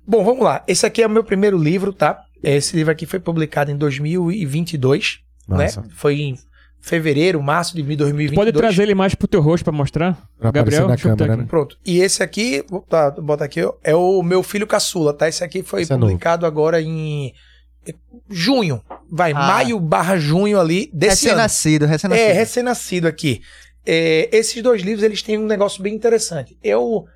Bom, 0.06 0.24
vamos 0.24 0.42
lá. 0.42 0.62
Esse 0.66 0.86
aqui 0.86 1.02
é 1.02 1.06
o 1.06 1.10
meu 1.10 1.22
primeiro 1.22 1.58
livro, 1.58 1.92
tá? 1.92 2.24
Esse 2.42 2.76
livro 2.76 2.92
aqui 2.92 3.04
foi 3.04 3.18
publicado 3.18 3.70
em 3.70 3.76
2022, 3.76 5.20
Massa. 5.46 5.80
né? 5.82 5.88
Foi 5.90 6.20
em 6.20 6.38
fevereiro, 6.80 7.42
março 7.42 7.74
de 7.76 7.82
2022. 7.82 8.34
Pode 8.34 8.52
trazer 8.56 8.82
ele 8.84 8.94
mais 8.94 9.14
pro 9.14 9.28
teu 9.28 9.40
rosto 9.40 9.64
pra 9.64 9.72
mostrar? 9.72 10.18
Pra 10.38 10.50
Gabriel, 10.50 10.88
na 10.88 10.96
câmera, 10.96 11.32
aqui. 11.32 11.42
né? 11.42 11.46
Pronto. 11.48 11.76
E 11.84 12.00
esse 12.00 12.22
aqui, 12.22 12.64
vou 12.68 12.80
botar, 12.80 13.10
botar 13.10 13.44
aqui, 13.44 13.60
é 13.84 13.94
o 13.94 14.22
meu 14.22 14.42
filho 14.42 14.66
caçula, 14.66 15.12
tá? 15.12 15.28
Esse 15.28 15.42
aqui 15.44 15.62
foi 15.62 15.82
Esse 15.82 15.92
é 15.92 15.98
publicado 15.98 16.46
agora 16.46 16.80
em 16.80 17.32
junho. 18.28 18.82
Vai, 19.10 19.32
Ah. 19.32 19.34
maio 19.34 19.80
barra 19.80 20.16
junho 20.18 20.58
ali 20.60 20.90
desse 20.92 21.26
ano. 21.28 21.36
Recém-nascido, 21.36 21.86
recém-nascido. 21.86 22.28
É, 22.28 22.32
recém-nascido 22.32 23.08
aqui. 23.08 23.40
É, 23.86 24.28
esses 24.36 24.62
dois 24.62 24.82
livros, 24.82 25.02
eles 25.02 25.22
têm 25.22 25.38
um 25.38 25.46
negócio 25.46 25.82
bem 25.82 25.94
interessante. 25.94 26.56
Eu, 26.62 27.06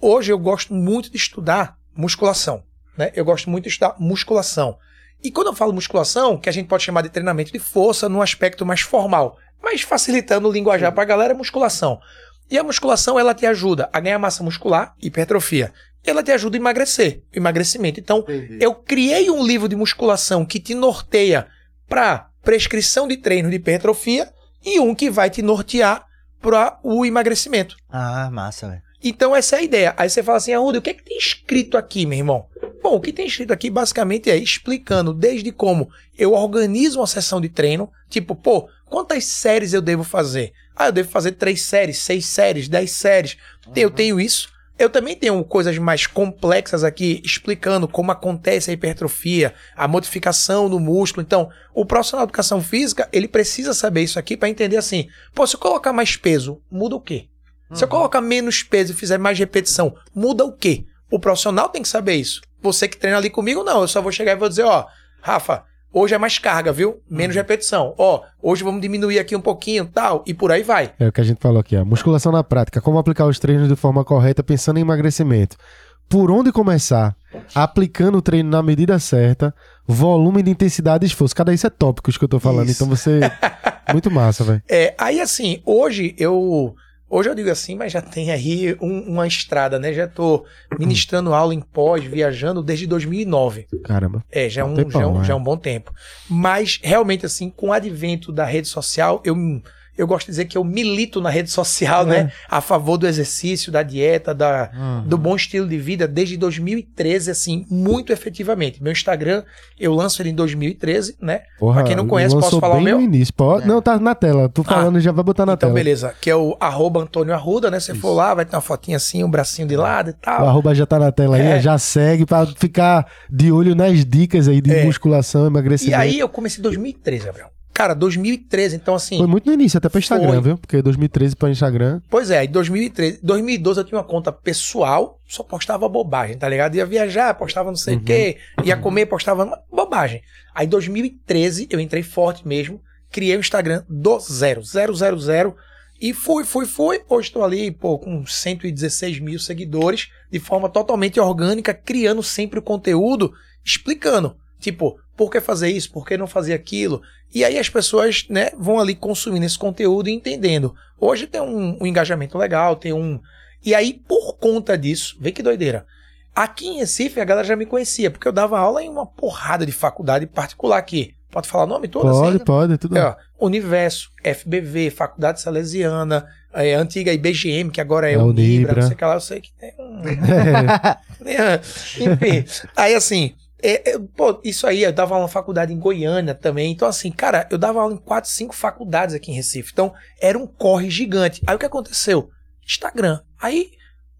hoje, 0.00 0.32
eu 0.32 0.38
gosto 0.38 0.72
muito 0.72 1.10
de 1.10 1.16
estudar 1.16 1.76
musculação, 1.94 2.62
né? 2.96 3.10
Eu 3.14 3.24
gosto 3.24 3.50
muito 3.50 3.64
de 3.64 3.70
estudar 3.70 3.96
musculação. 3.98 4.76
E 5.22 5.30
quando 5.30 5.48
eu 5.48 5.54
falo 5.54 5.72
musculação, 5.72 6.36
que 6.36 6.48
a 6.48 6.52
gente 6.52 6.66
pode 6.66 6.82
chamar 6.82 7.02
de 7.02 7.10
treinamento 7.10 7.52
de 7.52 7.58
força 7.58 8.08
num 8.08 8.20
aspecto 8.20 8.66
mais 8.66 8.80
formal, 8.80 9.38
mas 9.62 9.82
facilitando 9.82 10.48
o 10.48 10.52
linguajar 10.52 10.92
pra 10.92 11.04
galera, 11.04 11.32
é 11.32 11.36
musculação. 11.36 12.00
E 12.50 12.58
a 12.58 12.64
musculação, 12.64 13.18
ela 13.18 13.32
te 13.32 13.46
ajuda 13.46 13.88
a 13.92 14.00
ganhar 14.00 14.18
massa 14.18 14.42
muscular, 14.42 14.94
hipertrofia. 15.00 15.72
E 16.04 16.10
ela 16.10 16.22
te 16.22 16.32
ajuda 16.32 16.56
a 16.56 16.58
emagrecer, 16.58 17.22
emagrecimento. 17.32 18.00
Então, 18.00 18.24
eu 18.60 18.74
criei 18.74 19.30
um 19.30 19.44
livro 19.44 19.68
de 19.68 19.76
musculação 19.76 20.44
que 20.44 20.58
te 20.58 20.74
norteia 20.74 21.46
para 21.88 22.28
prescrição 22.42 23.06
de 23.06 23.16
treino 23.16 23.48
de 23.48 23.56
hipertrofia 23.56 24.32
e 24.64 24.80
um 24.80 24.94
que 24.94 25.08
vai 25.08 25.30
te 25.30 25.40
nortear 25.40 26.04
para 26.40 26.78
o 26.82 27.06
emagrecimento. 27.06 27.76
Ah, 27.88 28.28
massa, 28.30 28.68
velho. 28.68 28.82
Então 29.02 29.34
essa 29.34 29.56
é 29.56 29.58
a 29.58 29.62
ideia. 29.62 29.94
Aí 29.96 30.08
você 30.08 30.22
fala 30.22 30.38
assim, 30.38 30.52
Arruda, 30.52 30.78
o 30.78 30.82
que 30.82 30.90
é 30.90 30.94
que 30.94 31.02
tem 31.02 31.18
escrito 31.18 31.76
aqui, 31.76 32.06
meu 32.06 32.18
irmão? 32.18 32.46
Bom, 32.82 32.96
o 32.96 33.00
que 33.00 33.12
tem 33.12 33.26
escrito 33.26 33.52
aqui 33.52 33.70
basicamente 33.70 34.30
é 34.30 34.36
explicando 34.36 35.12
desde 35.12 35.50
como 35.50 35.88
eu 36.16 36.32
organizo 36.32 37.00
uma 37.00 37.06
sessão 37.06 37.40
de 37.40 37.48
treino, 37.48 37.90
tipo, 38.08 38.34
pô, 38.34 38.68
quantas 38.86 39.24
séries 39.24 39.72
eu 39.72 39.80
devo 39.80 40.04
fazer? 40.04 40.52
Ah, 40.76 40.86
eu 40.86 40.92
devo 40.92 41.08
fazer 41.08 41.32
três 41.32 41.62
séries, 41.62 41.98
seis 41.98 42.26
séries, 42.26 42.68
dez 42.68 42.92
séries. 42.92 43.36
Eu 43.74 43.90
tenho 43.90 44.20
isso. 44.20 44.50
Eu 44.78 44.90
também 44.90 45.14
tenho 45.14 45.44
coisas 45.44 45.76
mais 45.78 46.06
complexas 46.06 46.82
aqui 46.82 47.20
explicando 47.24 47.86
como 47.86 48.10
acontece 48.10 48.70
a 48.70 48.74
hipertrofia, 48.74 49.54
a 49.76 49.86
modificação 49.86 50.68
do 50.68 50.80
músculo. 50.80 51.22
Então, 51.22 51.48
o 51.74 51.84
profissional 51.86 52.26
de 52.26 52.30
educação 52.30 52.60
física, 52.60 53.08
ele 53.12 53.28
precisa 53.28 53.74
saber 53.74 54.02
isso 54.02 54.18
aqui 54.18 54.36
para 54.36 54.48
entender 54.48 54.76
assim: 54.76 55.08
pô, 55.34 55.46
se 55.46 55.54
eu 55.54 55.60
colocar 55.60 55.92
mais 55.92 56.16
peso, 56.16 56.60
muda 56.70 56.96
o 56.96 57.00
quê? 57.00 57.28
Se 57.72 57.84
eu 57.84 57.88
colocar 57.88 58.20
menos 58.20 58.62
peso 58.62 58.92
e 58.92 58.96
fizer 58.96 59.18
mais 59.18 59.38
repetição, 59.38 59.94
muda 60.14 60.44
o 60.44 60.52
quê? 60.52 60.84
O 61.10 61.18
profissional 61.18 61.68
tem 61.68 61.82
que 61.82 61.88
saber 61.88 62.14
isso. 62.14 62.40
Você 62.60 62.86
que 62.86 62.96
treina 62.96 63.18
ali 63.18 63.30
comigo, 63.30 63.64
não. 63.64 63.80
Eu 63.82 63.88
só 63.88 64.00
vou 64.00 64.12
chegar 64.12 64.32
e 64.32 64.36
vou 64.36 64.48
dizer, 64.48 64.64
ó, 64.64 64.86
Rafa, 65.20 65.64
hoje 65.92 66.14
é 66.14 66.18
mais 66.18 66.38
carga, 66.38 66.72
viu? 66.72 67.00
Menos 67.10 67.34
repetição. 67.34 67.94
Ó, 67.98 68.22
hoje 68.40 68.62
vamos 68.62 68.80
diminuir 68.80 69.18
aqui 69.18 69.34
um 69.34 69.40
pouquinho, 69.40 69.86
tal, 69.86 70.22
e 70.26 70.32
por 70.34 70.52
aí 70.52 70.62
vai. 70.62 70.92
É 70.98 71.08
o 71.08 71.12
que 71.12 71.20
a 71.20 71.24
gente 71.24 71.40
falou 71.40 71.60
aqui, 71.60 71.76
ó. 71.76 71.84
Musculação 71.84 72.30
na 72.30 72.44
prática. 72.44 72.80
Como 72.80 72.98
aplicar 72.98 73.26
os 73.26 73.38
treinos 73.38 73.68
de 73.68 73.76
forma 73.76 74.04
correta 74.04 74.42
pensando 74.42 74.78
em 74.78 74.82
emagrecimento. 74.82 75.56
Por 76.08 76.30
onde 76.30 76.52
começar? 76.52 77.16
Aplicando 77.54 78.18
o 78.18 78.22
treino 78.22 78.50
na 78.50 78.62
medida 78.62 78.98
certa, 78.98 79.54
volume 79.86 80.42
de 80.42 80.50
intensidade 80.50 81.04
e 81.04 81.08
esforço. 81.08 81.34
Cada 81.34 81.54
isso 81.54 81.66
é 81.66 81.70
tópicos 81.70 82.18
que 82.18 82.24
eu 82.24 82.28
tô 82.28 82.38
falando, 82.38 82.68
Isso. 82.68 82.84
então 82.84 82.94
você. 82.94 83.20
Muito 83.92 84.10
massa, 84.10 84.44
velho. 84.44 84.62
É, 84.68 84.94
aí 84.98 85.20
assim, 85.20 85.62
hoje 85.64 86.14
eu. 86.18 86.74
Hoje 87.14 87.28
eu 87.28 87.34
digo 87.34 87.50
assim, 87.50 87.74
mas 87.74 87.92
já 87.92 88.00
tem 88.00 88.30
aí 88.30 88.74
um- 88.80 89.00
uma 89.02 89.26
estrada, 89.26 89.78
né? 89.78 89.92
Já 89.92 90.08
tô 90.08 90.46
ministrando 90.78 91.34
aula 91.34 91.54
em 91.54 91.60
pós, 91.60 92.02
viajando 92.02 92.62
desde 92.62 92.86
2009. 92.86 93.66
Caramba. 93.84 94.24
É, 94.32 94.48
já 94.48 94.62
é 94.62 94.64
um, 94.64 94.72
Um 94.72 94.76
tempão, 94.76 95.00
já 95.00 95.02
é 95.02 95.06
um, 95.06 95.20
é. 95.20 95.24
já 95.24 95.32
é 95.34 95.36
um 95.36 95.42
bom 95.42 95.56
tempo. 95.58 95.92
Mas, 96.26 96.80
realmente, 96.82 97.26
assim, 97.26 97.50
com 97.50 97.68
o 97.68 97.72
advento 97.74 98.32
da 98.32 98.46
rede 98.46 98.66
social, 98.68 99.20
eu, 99.26 99.36
eu 99.96 100.06
gosto 100.06 100.26
de 100.26 100.32
dizer 100.32 100.44
que 100.46 100.56
eu 100.56 100.64
milito 100.64 101.20
na 101.20 101.28
rede 101.30 101.50
social, 101.50 102.02
É. 102.04 102.24
né? 102.24 102.32
A 102.48 102.60
favor 102.60 102.96
do 102.96 103.06
exercício, 103.06 103.70
da 103.70 103.82
dieta, 103.82 104.34
da, 104.34 104.70
Uhum. 104.74 105.08
do 105.08 105.18
bom 105.18 105.36
estilo 105.36 105.68
de 105.68 105.76
vida, 105.78 106.08
desde 106.08 106.36
2013, 106.36 107.30
assim, 107.30 107.66
muito 107.70 108.12
efetivamente. 108.12 108.82
Meu 108.82 108.92
Instagram, 108.92 109.42
eu 109.78 109.94
lanço 109.94 110.22
ele 110.22 110.30
em 110.30 110.34
2013, 110.34 111.16
né? 111.20 111.42
Porra, 111.58 111.74
Pra 111.80 111.84
quem 111.84 111.96
não 111.96 112.06
conhece, 112.06 112.34
posso 112.34 112.58
falar 112.60 112.74
o 112.74 112.76
bem 112.76 112.84
meu? 112.84 112.96
no 112.98 113.02
início. 113.04 113.34
Pode... 113.34 113.64
É. 113.64 113.66
Não, 113.66 113.82
tá 113.82 113.98
na 113.98 114.14
tela. 114.14 114.48
Tu 114.48 114.62
falando 114.64 114.98
já 115.00 115.12
vai 115.12 115.24
botar 115.24 115.44
na 115.46 115.52
Então, 115.54 115.68
tela. 115.68 115.74
beleza. 115.74 116.14
Que 116.20 116.30
é 116.30 116.36
o 116.36 116.56
arroba 116.60 117.00
Antônio 117.02 117.34
Arruda, 117.34 117.70
né? 117.70 117.78
Você 117.80 117.94
for 117.94 118.12
lá, 118.12 118.34
vai 118.34 118.44
ter 118.44 118.56
uma 118.56 118.62
fotinha 118.62 118.96
assim, 118.96 119.22
um 119.24 119.30
bracinho 119.30 119.68
de 119.68 119.76
lado 119.76 120.10
e 120.10 120.12
O 120.12 120.14
tal. 120.14 120.46
arroba 120.48 120.74
já 120.74 120.86
tá 120.86 120.98
na 120.98 121.12
tela 121.12 121.36
aí, 121.36 121.42
É. 121.42 121.60
já 121.60 121.76
segue 121.78 122.24
pra 122.26 122.46
ficar 122.46 123.06
de 123.30 123.52
olho 123.52 123.74
nas 123.74 124.04
dicas 124.04 124.48
aí 124.48 124.60
de 124.60 124.72
É. 124.72 124.84
musculação, 124.84 125.46
emagrecimento. 125.46 125.98
E 125.98 126.00
aí 126.02 126.18
eu 126.18 126.28
comecei 126.28 126.60
em 126.60 126.62
2013, 126.62 127.26
Gabriel. 127.26 127.48
Cara, 127.72 127.94
2013, 127.94 128.76
então 128.76 128.94
assim. 128.94 129.16
Foi 129.16 129.26
muito 129.26 129.46
no 129.46 129.52
início, 129.52 129.78
até 129.78 129.88
pra 129.88 129.98
Instagram, 129.98 130.32
Foi. 130.32 130.40
viu? 130.40 130.58
Porque 130.58 130.82
2013 130.82 131.36
pra 131.36 131.50
Instagram. 131.50 132.00
Pois 132.10 132.30
é, 132.30 132.44
em 132.44 132.48
2013, 132.48 133.20
2012 133.22 133.80
eu 133.80 133.84
tinha 133.84 133.98
uma 133.98 134.04
conta 134.04 134.30
pessoal, 134.30 135.18
só 135.26 135.42
postava 135.42 135.88
bobagem, 135.88 136.36
tá 136.36 136.48
ligado? 136.48 136.74
Ia 136.74 136.84
viajar, 136.84 137.34
postava 137.34 137.70
não 137.70 137.76
sei 137.76 137.96
o 137.96 138.00
quê, 138.00 138.36
ia 138.62 138.76
comer, 138.76 139.06
postava 139.06 139.62
bobagem. 139.70 140.22
Aí 140.54 140.66
em 140.66 140.68
2013 140.68 141.68
eu 141.70 141.80
entrei 141.80 142.02
forte 142.02 142.46
mesmo, 142.46 142.80
criei 143.10 143.36
o 143.36 143.40
Instagram 143.40 143.84
do 143.88 144.20
zero, 144.20 144.62
zero, 144.62 144.94
zero, 144.94 145.18
zero, 145.18 145.56
e 146.00 146.12
fui, 146.12 146.44
fui, 146.44 146.66
fui. 146.66 147.00
Hoje 147.08 147.28
estou 147.28 147.44
ali, 147.44 147.70
pô, 147.70 147.96
com 147.96 148.26
116 148.26 149.20
mil 149.20 149.38
seguidores, 149.38 150.08
de 150.30 150.40
forma 150.40 150.68
totalmente 150.68 151.20
orgânica, 151.20 151.72
criando 151.72 152.22
sempre 152.22 152.58
o 152.58 152.62
conteúdo, 152.62 153.32
explicando, 153.64 154.36
tipo, 154.62 154.98
por 155.16 155.30
que 155.30 155.40
fazer 155.40 155.68
isso, 155.68 155.92
por 155.92 156.06
que 156.06 156.16
não 156.16 156.26
fazer 156.26 156.54
aquilo. 156.54 157.02
E 157.34 157.44
aí 157.44 157.58
as 157.58 157.68
pessoas, 157.68 158.26
né, 158.30 158.50
vão 158.56 158.78
ali 158.78 158.94
consumindo 158.94 159.44
esse 159.44 159.58
conteúdo 159.58 160.08
e 160.08 160.12
entendendo. 160.12 160.74
Hoje 160.98 161.26
tem 161.26 161.40
um, 161.40 161.76
um 161.80 161.86
engajamento 161.86 162.38
legal, 162.38 162.76
tem 162.76 162.92
um. 162.92 163.20
E 163.64 163.74
aí, 163.74 163.92
por 164.08 164.34
conta 164.38 164.76
disso, 164.78 165.16
vê 165.20 165.32
que 165.32 165.42
doideira. 165.42 165.84
Aqui 166.34 166.66
em 166.66 166.78
Recife, 166.78 167.20
a 167.20 167.24
galera 167.24 167.46
já 167.46 167.54
me 167.54 167.66
conhecia, 167.66 168.10
porque 168.10 168.26
eu 168.26 168.32
dava 168.32 168.58
aula 168.58 168.82
em 168.82 168.88
uma 168.88 169.06
porrada 169.06 169.66
de 169.66 169.72
faculdade 169.72 170.26
particular 170.26 170.78
aqui. 170.78 171.14
Pode 171.30 171.48
falar 171.48 171.66
nome 171.66 171.88
todo 171.88 172.10
Pode, 172.10 172.36
assim? 172.36 172.44
pode, 172.44 172.78
tudo. 172.78 172.96
É, 172.96 173.04
ó, 173.04 173.16
Universo, 173.40 174.10
FBV, 174.22 174.90
Faculdade 174.90 175.40
Salesiana, 175.40 176.26
é, 176.52 176.74
antiga 176.74 177.12
IBGM, 177.12 177.70
que 177.70 177.80
agora 177.80 178.10
é, 178.10 178.14
É 178.14 178.18
o 178.18 178.26
o 178.26 178.32
Nibra, 178.32 178.58
Nibra. 178.58 178.74
não 178.74 178.82
sei 178.82 178.92
o 178.92 178.96
que 178.96 179.04
lá, 179.04 179.14
eu 179.14 179.20
sei 179.20 179.40
que 179.40 179.50
tem 179.58 179.72
um. 179.78 180.02
É. 181.24 181.54
Enfim, 182.02 182.44
aí 182.76 182.94
assim, 182.94 183.34
é, 183.62 183.90
é, 183.92 183.98
pô, 183.98 184.40
isso 184.42 184.66
aí, 184.66 184.82
eu 184.82 184.92
dava 184.92 185.18
na 185.18 185.28
faculdade 185.28 185.72
em 185.72 185.78
Goiânia 185.78 186.34
também. 186.34 186.72
Então, 186.72 186.88
assim, 186.88 187.10
cara, 187.10 187.46
eu 187.50 187.56
dava 187.56 187.80
aula 187.80 187.94
em 187.94 187.98
quatro, 187.98 188.28
cinco 188.28 188.54
faculdades 188.54 189.14
aqui 189.14 189.30
em 189.30 189.34
Recife. 189.34 189.70
Então, 189.72 189.94
era 190.20 190.36
um 190.36 190.46
corre 190.46 190.90
gigante. 190.90 191.40
Aí 191.46 191.54
o 191.54 191.58
que 191.58 191.66
aconteceu? 191.66 192.28
Instagram. 192.66 193.20
Aí, 193.40 193.70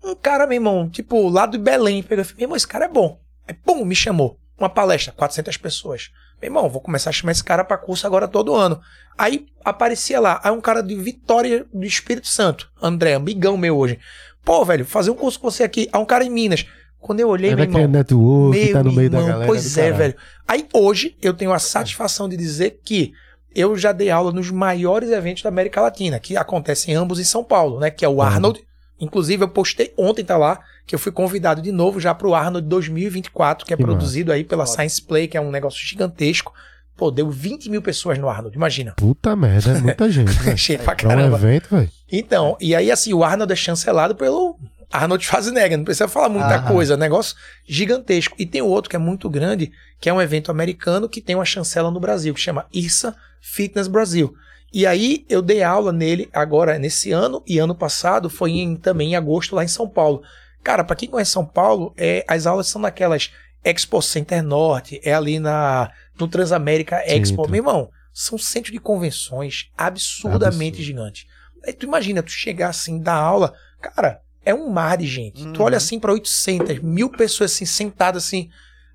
um 0.02 0.14
cara, 0.14 0.46
meu 0.46 0.56
irmão, 0.56 0.88
tipo, 0.88 1.28
lá 1.28 1.46
do 1.46 1.58
Belém, 1.58 2.02
pegou 2.02 2.22
e 2.22 2.24
falou: 2.24 2.38
meu 2.38 2.44
irmão, 2.44 2.56
esse 2.56 2.68
cara 2.68 2.84
é 2.84 2.88
bom. 2.88 3.20
Aí, 3.46 3.54
pum, 3.54 3.84
me 3.84 3.94
chamou. 3.94 4.38
Uma 4.56 4.70
palestra, 4.70 5.12
400 5.12 5.56
pessoas. 5.56 6.10
Meu 6.40 6.48
irmão, 6.48 6.68
vou 6.68 6.80
começar 6.80 7.10
a 7.10 7.12
chamar 7.12 7.32
esse 7.32 7.42
cara 7.42 7.64
pra 7.64 7.76
curso 7.76 8.06
agora 8.06 8.28
todo 8.28 8.54
ano. 8.54 8.80
Aí 9.18 9.46
aparecia 9.64 10.20
lá, 10.20 10.40
aí 10.42 10.52
um 10.52 10.60
cara 10.60 10.82
de 10.82 10.94
Vitória 10.94 11.66
do 11.72 11.84
Espírito 11.84 12.28
Santo, 12.28 12.70
André, 12.80 13.14
amigão 13.14 13.56
meu 13.56 13.76
hoje. 13.76 13.98
Pô, 14.44 14.64
velho, 14.64 14.84
fazer 14.84 15.10
um 15.10 15.14
curso 15.14 15.38
com 15.38 15.50
você 15.50 15.62
aqui. 15.62 15.88
Aí 15.92 16.00
um 16.00 16.04
cara 16.04 16.24
em 16.24 16.30
Minas. 16.30 16.66
Quando 17.02 17.20
eu 17.20 17.28
olhei, 17.28 17.50
Aí 17.50 17.56
meu 17.56 17.64
irmão, 17.64 17.86
network, 17.88 18.58
meu 18.58 18.72
tá 18.72 18.82
no 18.82 18.92
meio 18.92 19.10
da 19.10 19.18
irmão, 19.18 19.32
galera. 19.32 19.46
Pois 19.48 19.76
é, 19.76 19.90
velho. 19.92 20.14
Aí 20.48 20.66
hoje 20.72 21.16
eu 21.20 21.34
tenho 21.34 21.52
a 21.52 21.58
satisfação 21.58 22.28
de 22.28 22.36
dizer 22.36 22.80
que 22.84 23.12
eu 23.54 23.76
já 23.76 23.92
dei 23.92 24.08
aula 24.08 24.32
nos 24.32 24.50
maiores 24.50 25.10
eventos 25.10 25.42
da 25.42 25.48
América 25.50 25.80
Latina, 25.80 26.18
que 26.18 26.36
acontecem 26.36 26.94
ambos 26.94 27.18
em 27.18 27.24
São 27.24 27.42
Paulo, 27.44 27.80
né? 27.80 27.90
Que 27.90 28.04
é 28.04 28.08
o 28.08 28.12
Uhum. 28.14 28.22
Arnold. 28.22 28.60
Inclusive, 29.00 29.42
eu 29.42 29.48
postei 29.48 29.92
ontem, 29.98 30.24
tá 30.24 30.36
lá, 30.38 30.60
que 30.86 30.94
eu 30.94 30.98
fui 30.98 31.10
convidado 31.10 31.60
de 31.60 31.72
novo 31.72 31.98
já 32.00 32.14
pro 32.14 32.34
Arnold 32.34 32.66
2024, 32.68 33.66
que 33.66 33.74
é 33.74 33.76
Que 33.76 33.82
produzido 33.82 34.30
aí 34.32 34.44
pela. 34.44 34.64
Science 34.64 35.02
Play, 35.02 35.26
que 35.26 35.36
é 35.36 35.40
um 35.40 35.50
negócio 35.50 35.84
gigantesco. 35.84 36.52
Pô, 36.96 37.10
deu 37.10 37.28
20 37.30 37.68
mil 37.68 37.82
pessoas 37.82 38.16
no 38.18 38.28
Arnold, 38.28 38.54
imagina. 38.56 38.92
Puta 38.96 39.34
merda, 39.34 39.72
é 39.72 39.80
muita 39.80 40.08
gente. 40.12 40.30
velho. 40.30 40.56
Cheio 40.56 40.78
pra 40.78 40.94
Pra 40.94 41.06
um 41.08 41.10
caramba. 41.10 41.36
evento, 41.36 41.68
velho. 41.74 41.90
Então, 42.12 42.56
e 42.60 42.74
aí 42.76 42.92
assim, 42.92 43.12
o 43.12 43.24
Arnold 43.24 43.52
é 43.52 43.56
chancelado 43.56 44.14
pelo 44.14 44.56
Arnold 44.92 45.24
Schwarzenegger, 45.24 45.78
não 45.78 45.84
precisa 45.84 46.06
falar 46.06 46.28
muita 46.28 46.56
Aham. 46.56 46.68
coisa, 46.68 46.92
é 46.94 46.96
um 46.96 47.00
negócio 47.00 47.34
gigantesco. 47.66 48.36
E 48.38 48.44
tem 48.44 48.60
outro 48.60 48.90
que 48.90 48.96
é 48.96 48.98
muito 48.98 49.28
grande, 49.30 49.72
que 49.98 50.08
é 50.08 50.12
um 50.12 50.20
evento 50.20 50.50
americano 50.50 51.08
que 51.08 51.20
tem 51.20 51.34
uma 51.34 51.44
chancela 51.44 51.90
no 51.90 51.98
Brasil, 51.98 52.34
que 52.34 52.40
chama 52.40 52.66
IRSA 52.72 53.16
Fitness 53.40 53.88
Brasil. 53.88 54.34
E 54.72 54.86
aí 54.86 55.26
eu 55.28 55.42
dei 55.42 55.62
aula 55.62 55.92
nele 55.92 56.28
agora 56.32 56.78
nesse 56.78 57.10
ano 57.12 57.42
e 57.46 57.58
ano 57.58 57.74
passado 57.74 58.30
foi 58.30 58.52
em, 58.52 58.76
também 58.76 59.12
em 59.12 59.16
agosto 59.16 59.54
lá 59.54 59.64
em 59.64 59.68
São 59.68 59.88
Paulo. 59.88 60.22
Cara, 60.62 60.84
pra 60.84 60.96
quem 60.96 61.08
conhece 61.08 61.32
São 61.32 61.44
Paulo, 61.44 61.92
é, 61.96 62.24
as 62.28 62.46
aulas 62.46 62.68
são 62.68 62.80
naquelas 62.80 63.32
Expo 63.64 64.00
Center 64.00 64.42
Norte, 64.42 65.00
é 65.04 65.12
ali 65.12 65.38
na 65.38 65.90
no 66.18 66.26
Transamérica 66.28 67.02
Expo. 67.06 67.44
Sim, 67.44 67.50
Meu 67.50 67.58
irmão, 67.58 67.90
são 68.12 68.38
centros 68.38 68.72
de 68.72 68.78
convenções 68.78 69.70
absurdamente 69.76 70.78
Absurdo. 70.78 70.82
gigantes. 70.82 71.26
Aí 71.66 71.72
tu 71.72 71.84
imagina, 71.86 72.22
tu 72.22 72.30
chegar 72.30 72.70
assim, 72.70 72.98
dar 73.00 73.14
aula, 73.14 73.54
cara, 73.80 74.21
é 74.44 74.54
um 74.54 74.68
mar 74.70 74.96
de 74.98 75.06
gente. 75.06 75.42
Tu 75.52 75.58
Uhum. 75.58 75.64
olha 75.66 75.76
assim 75.76 75.98
pra 75.98 76.12
800, 76.12 76.80
mil 76.80 77.08
pessoas 77.10 77.52
assim, 77.52 77.64
sentadas 77.66 78.24
assim. 78.24 78.48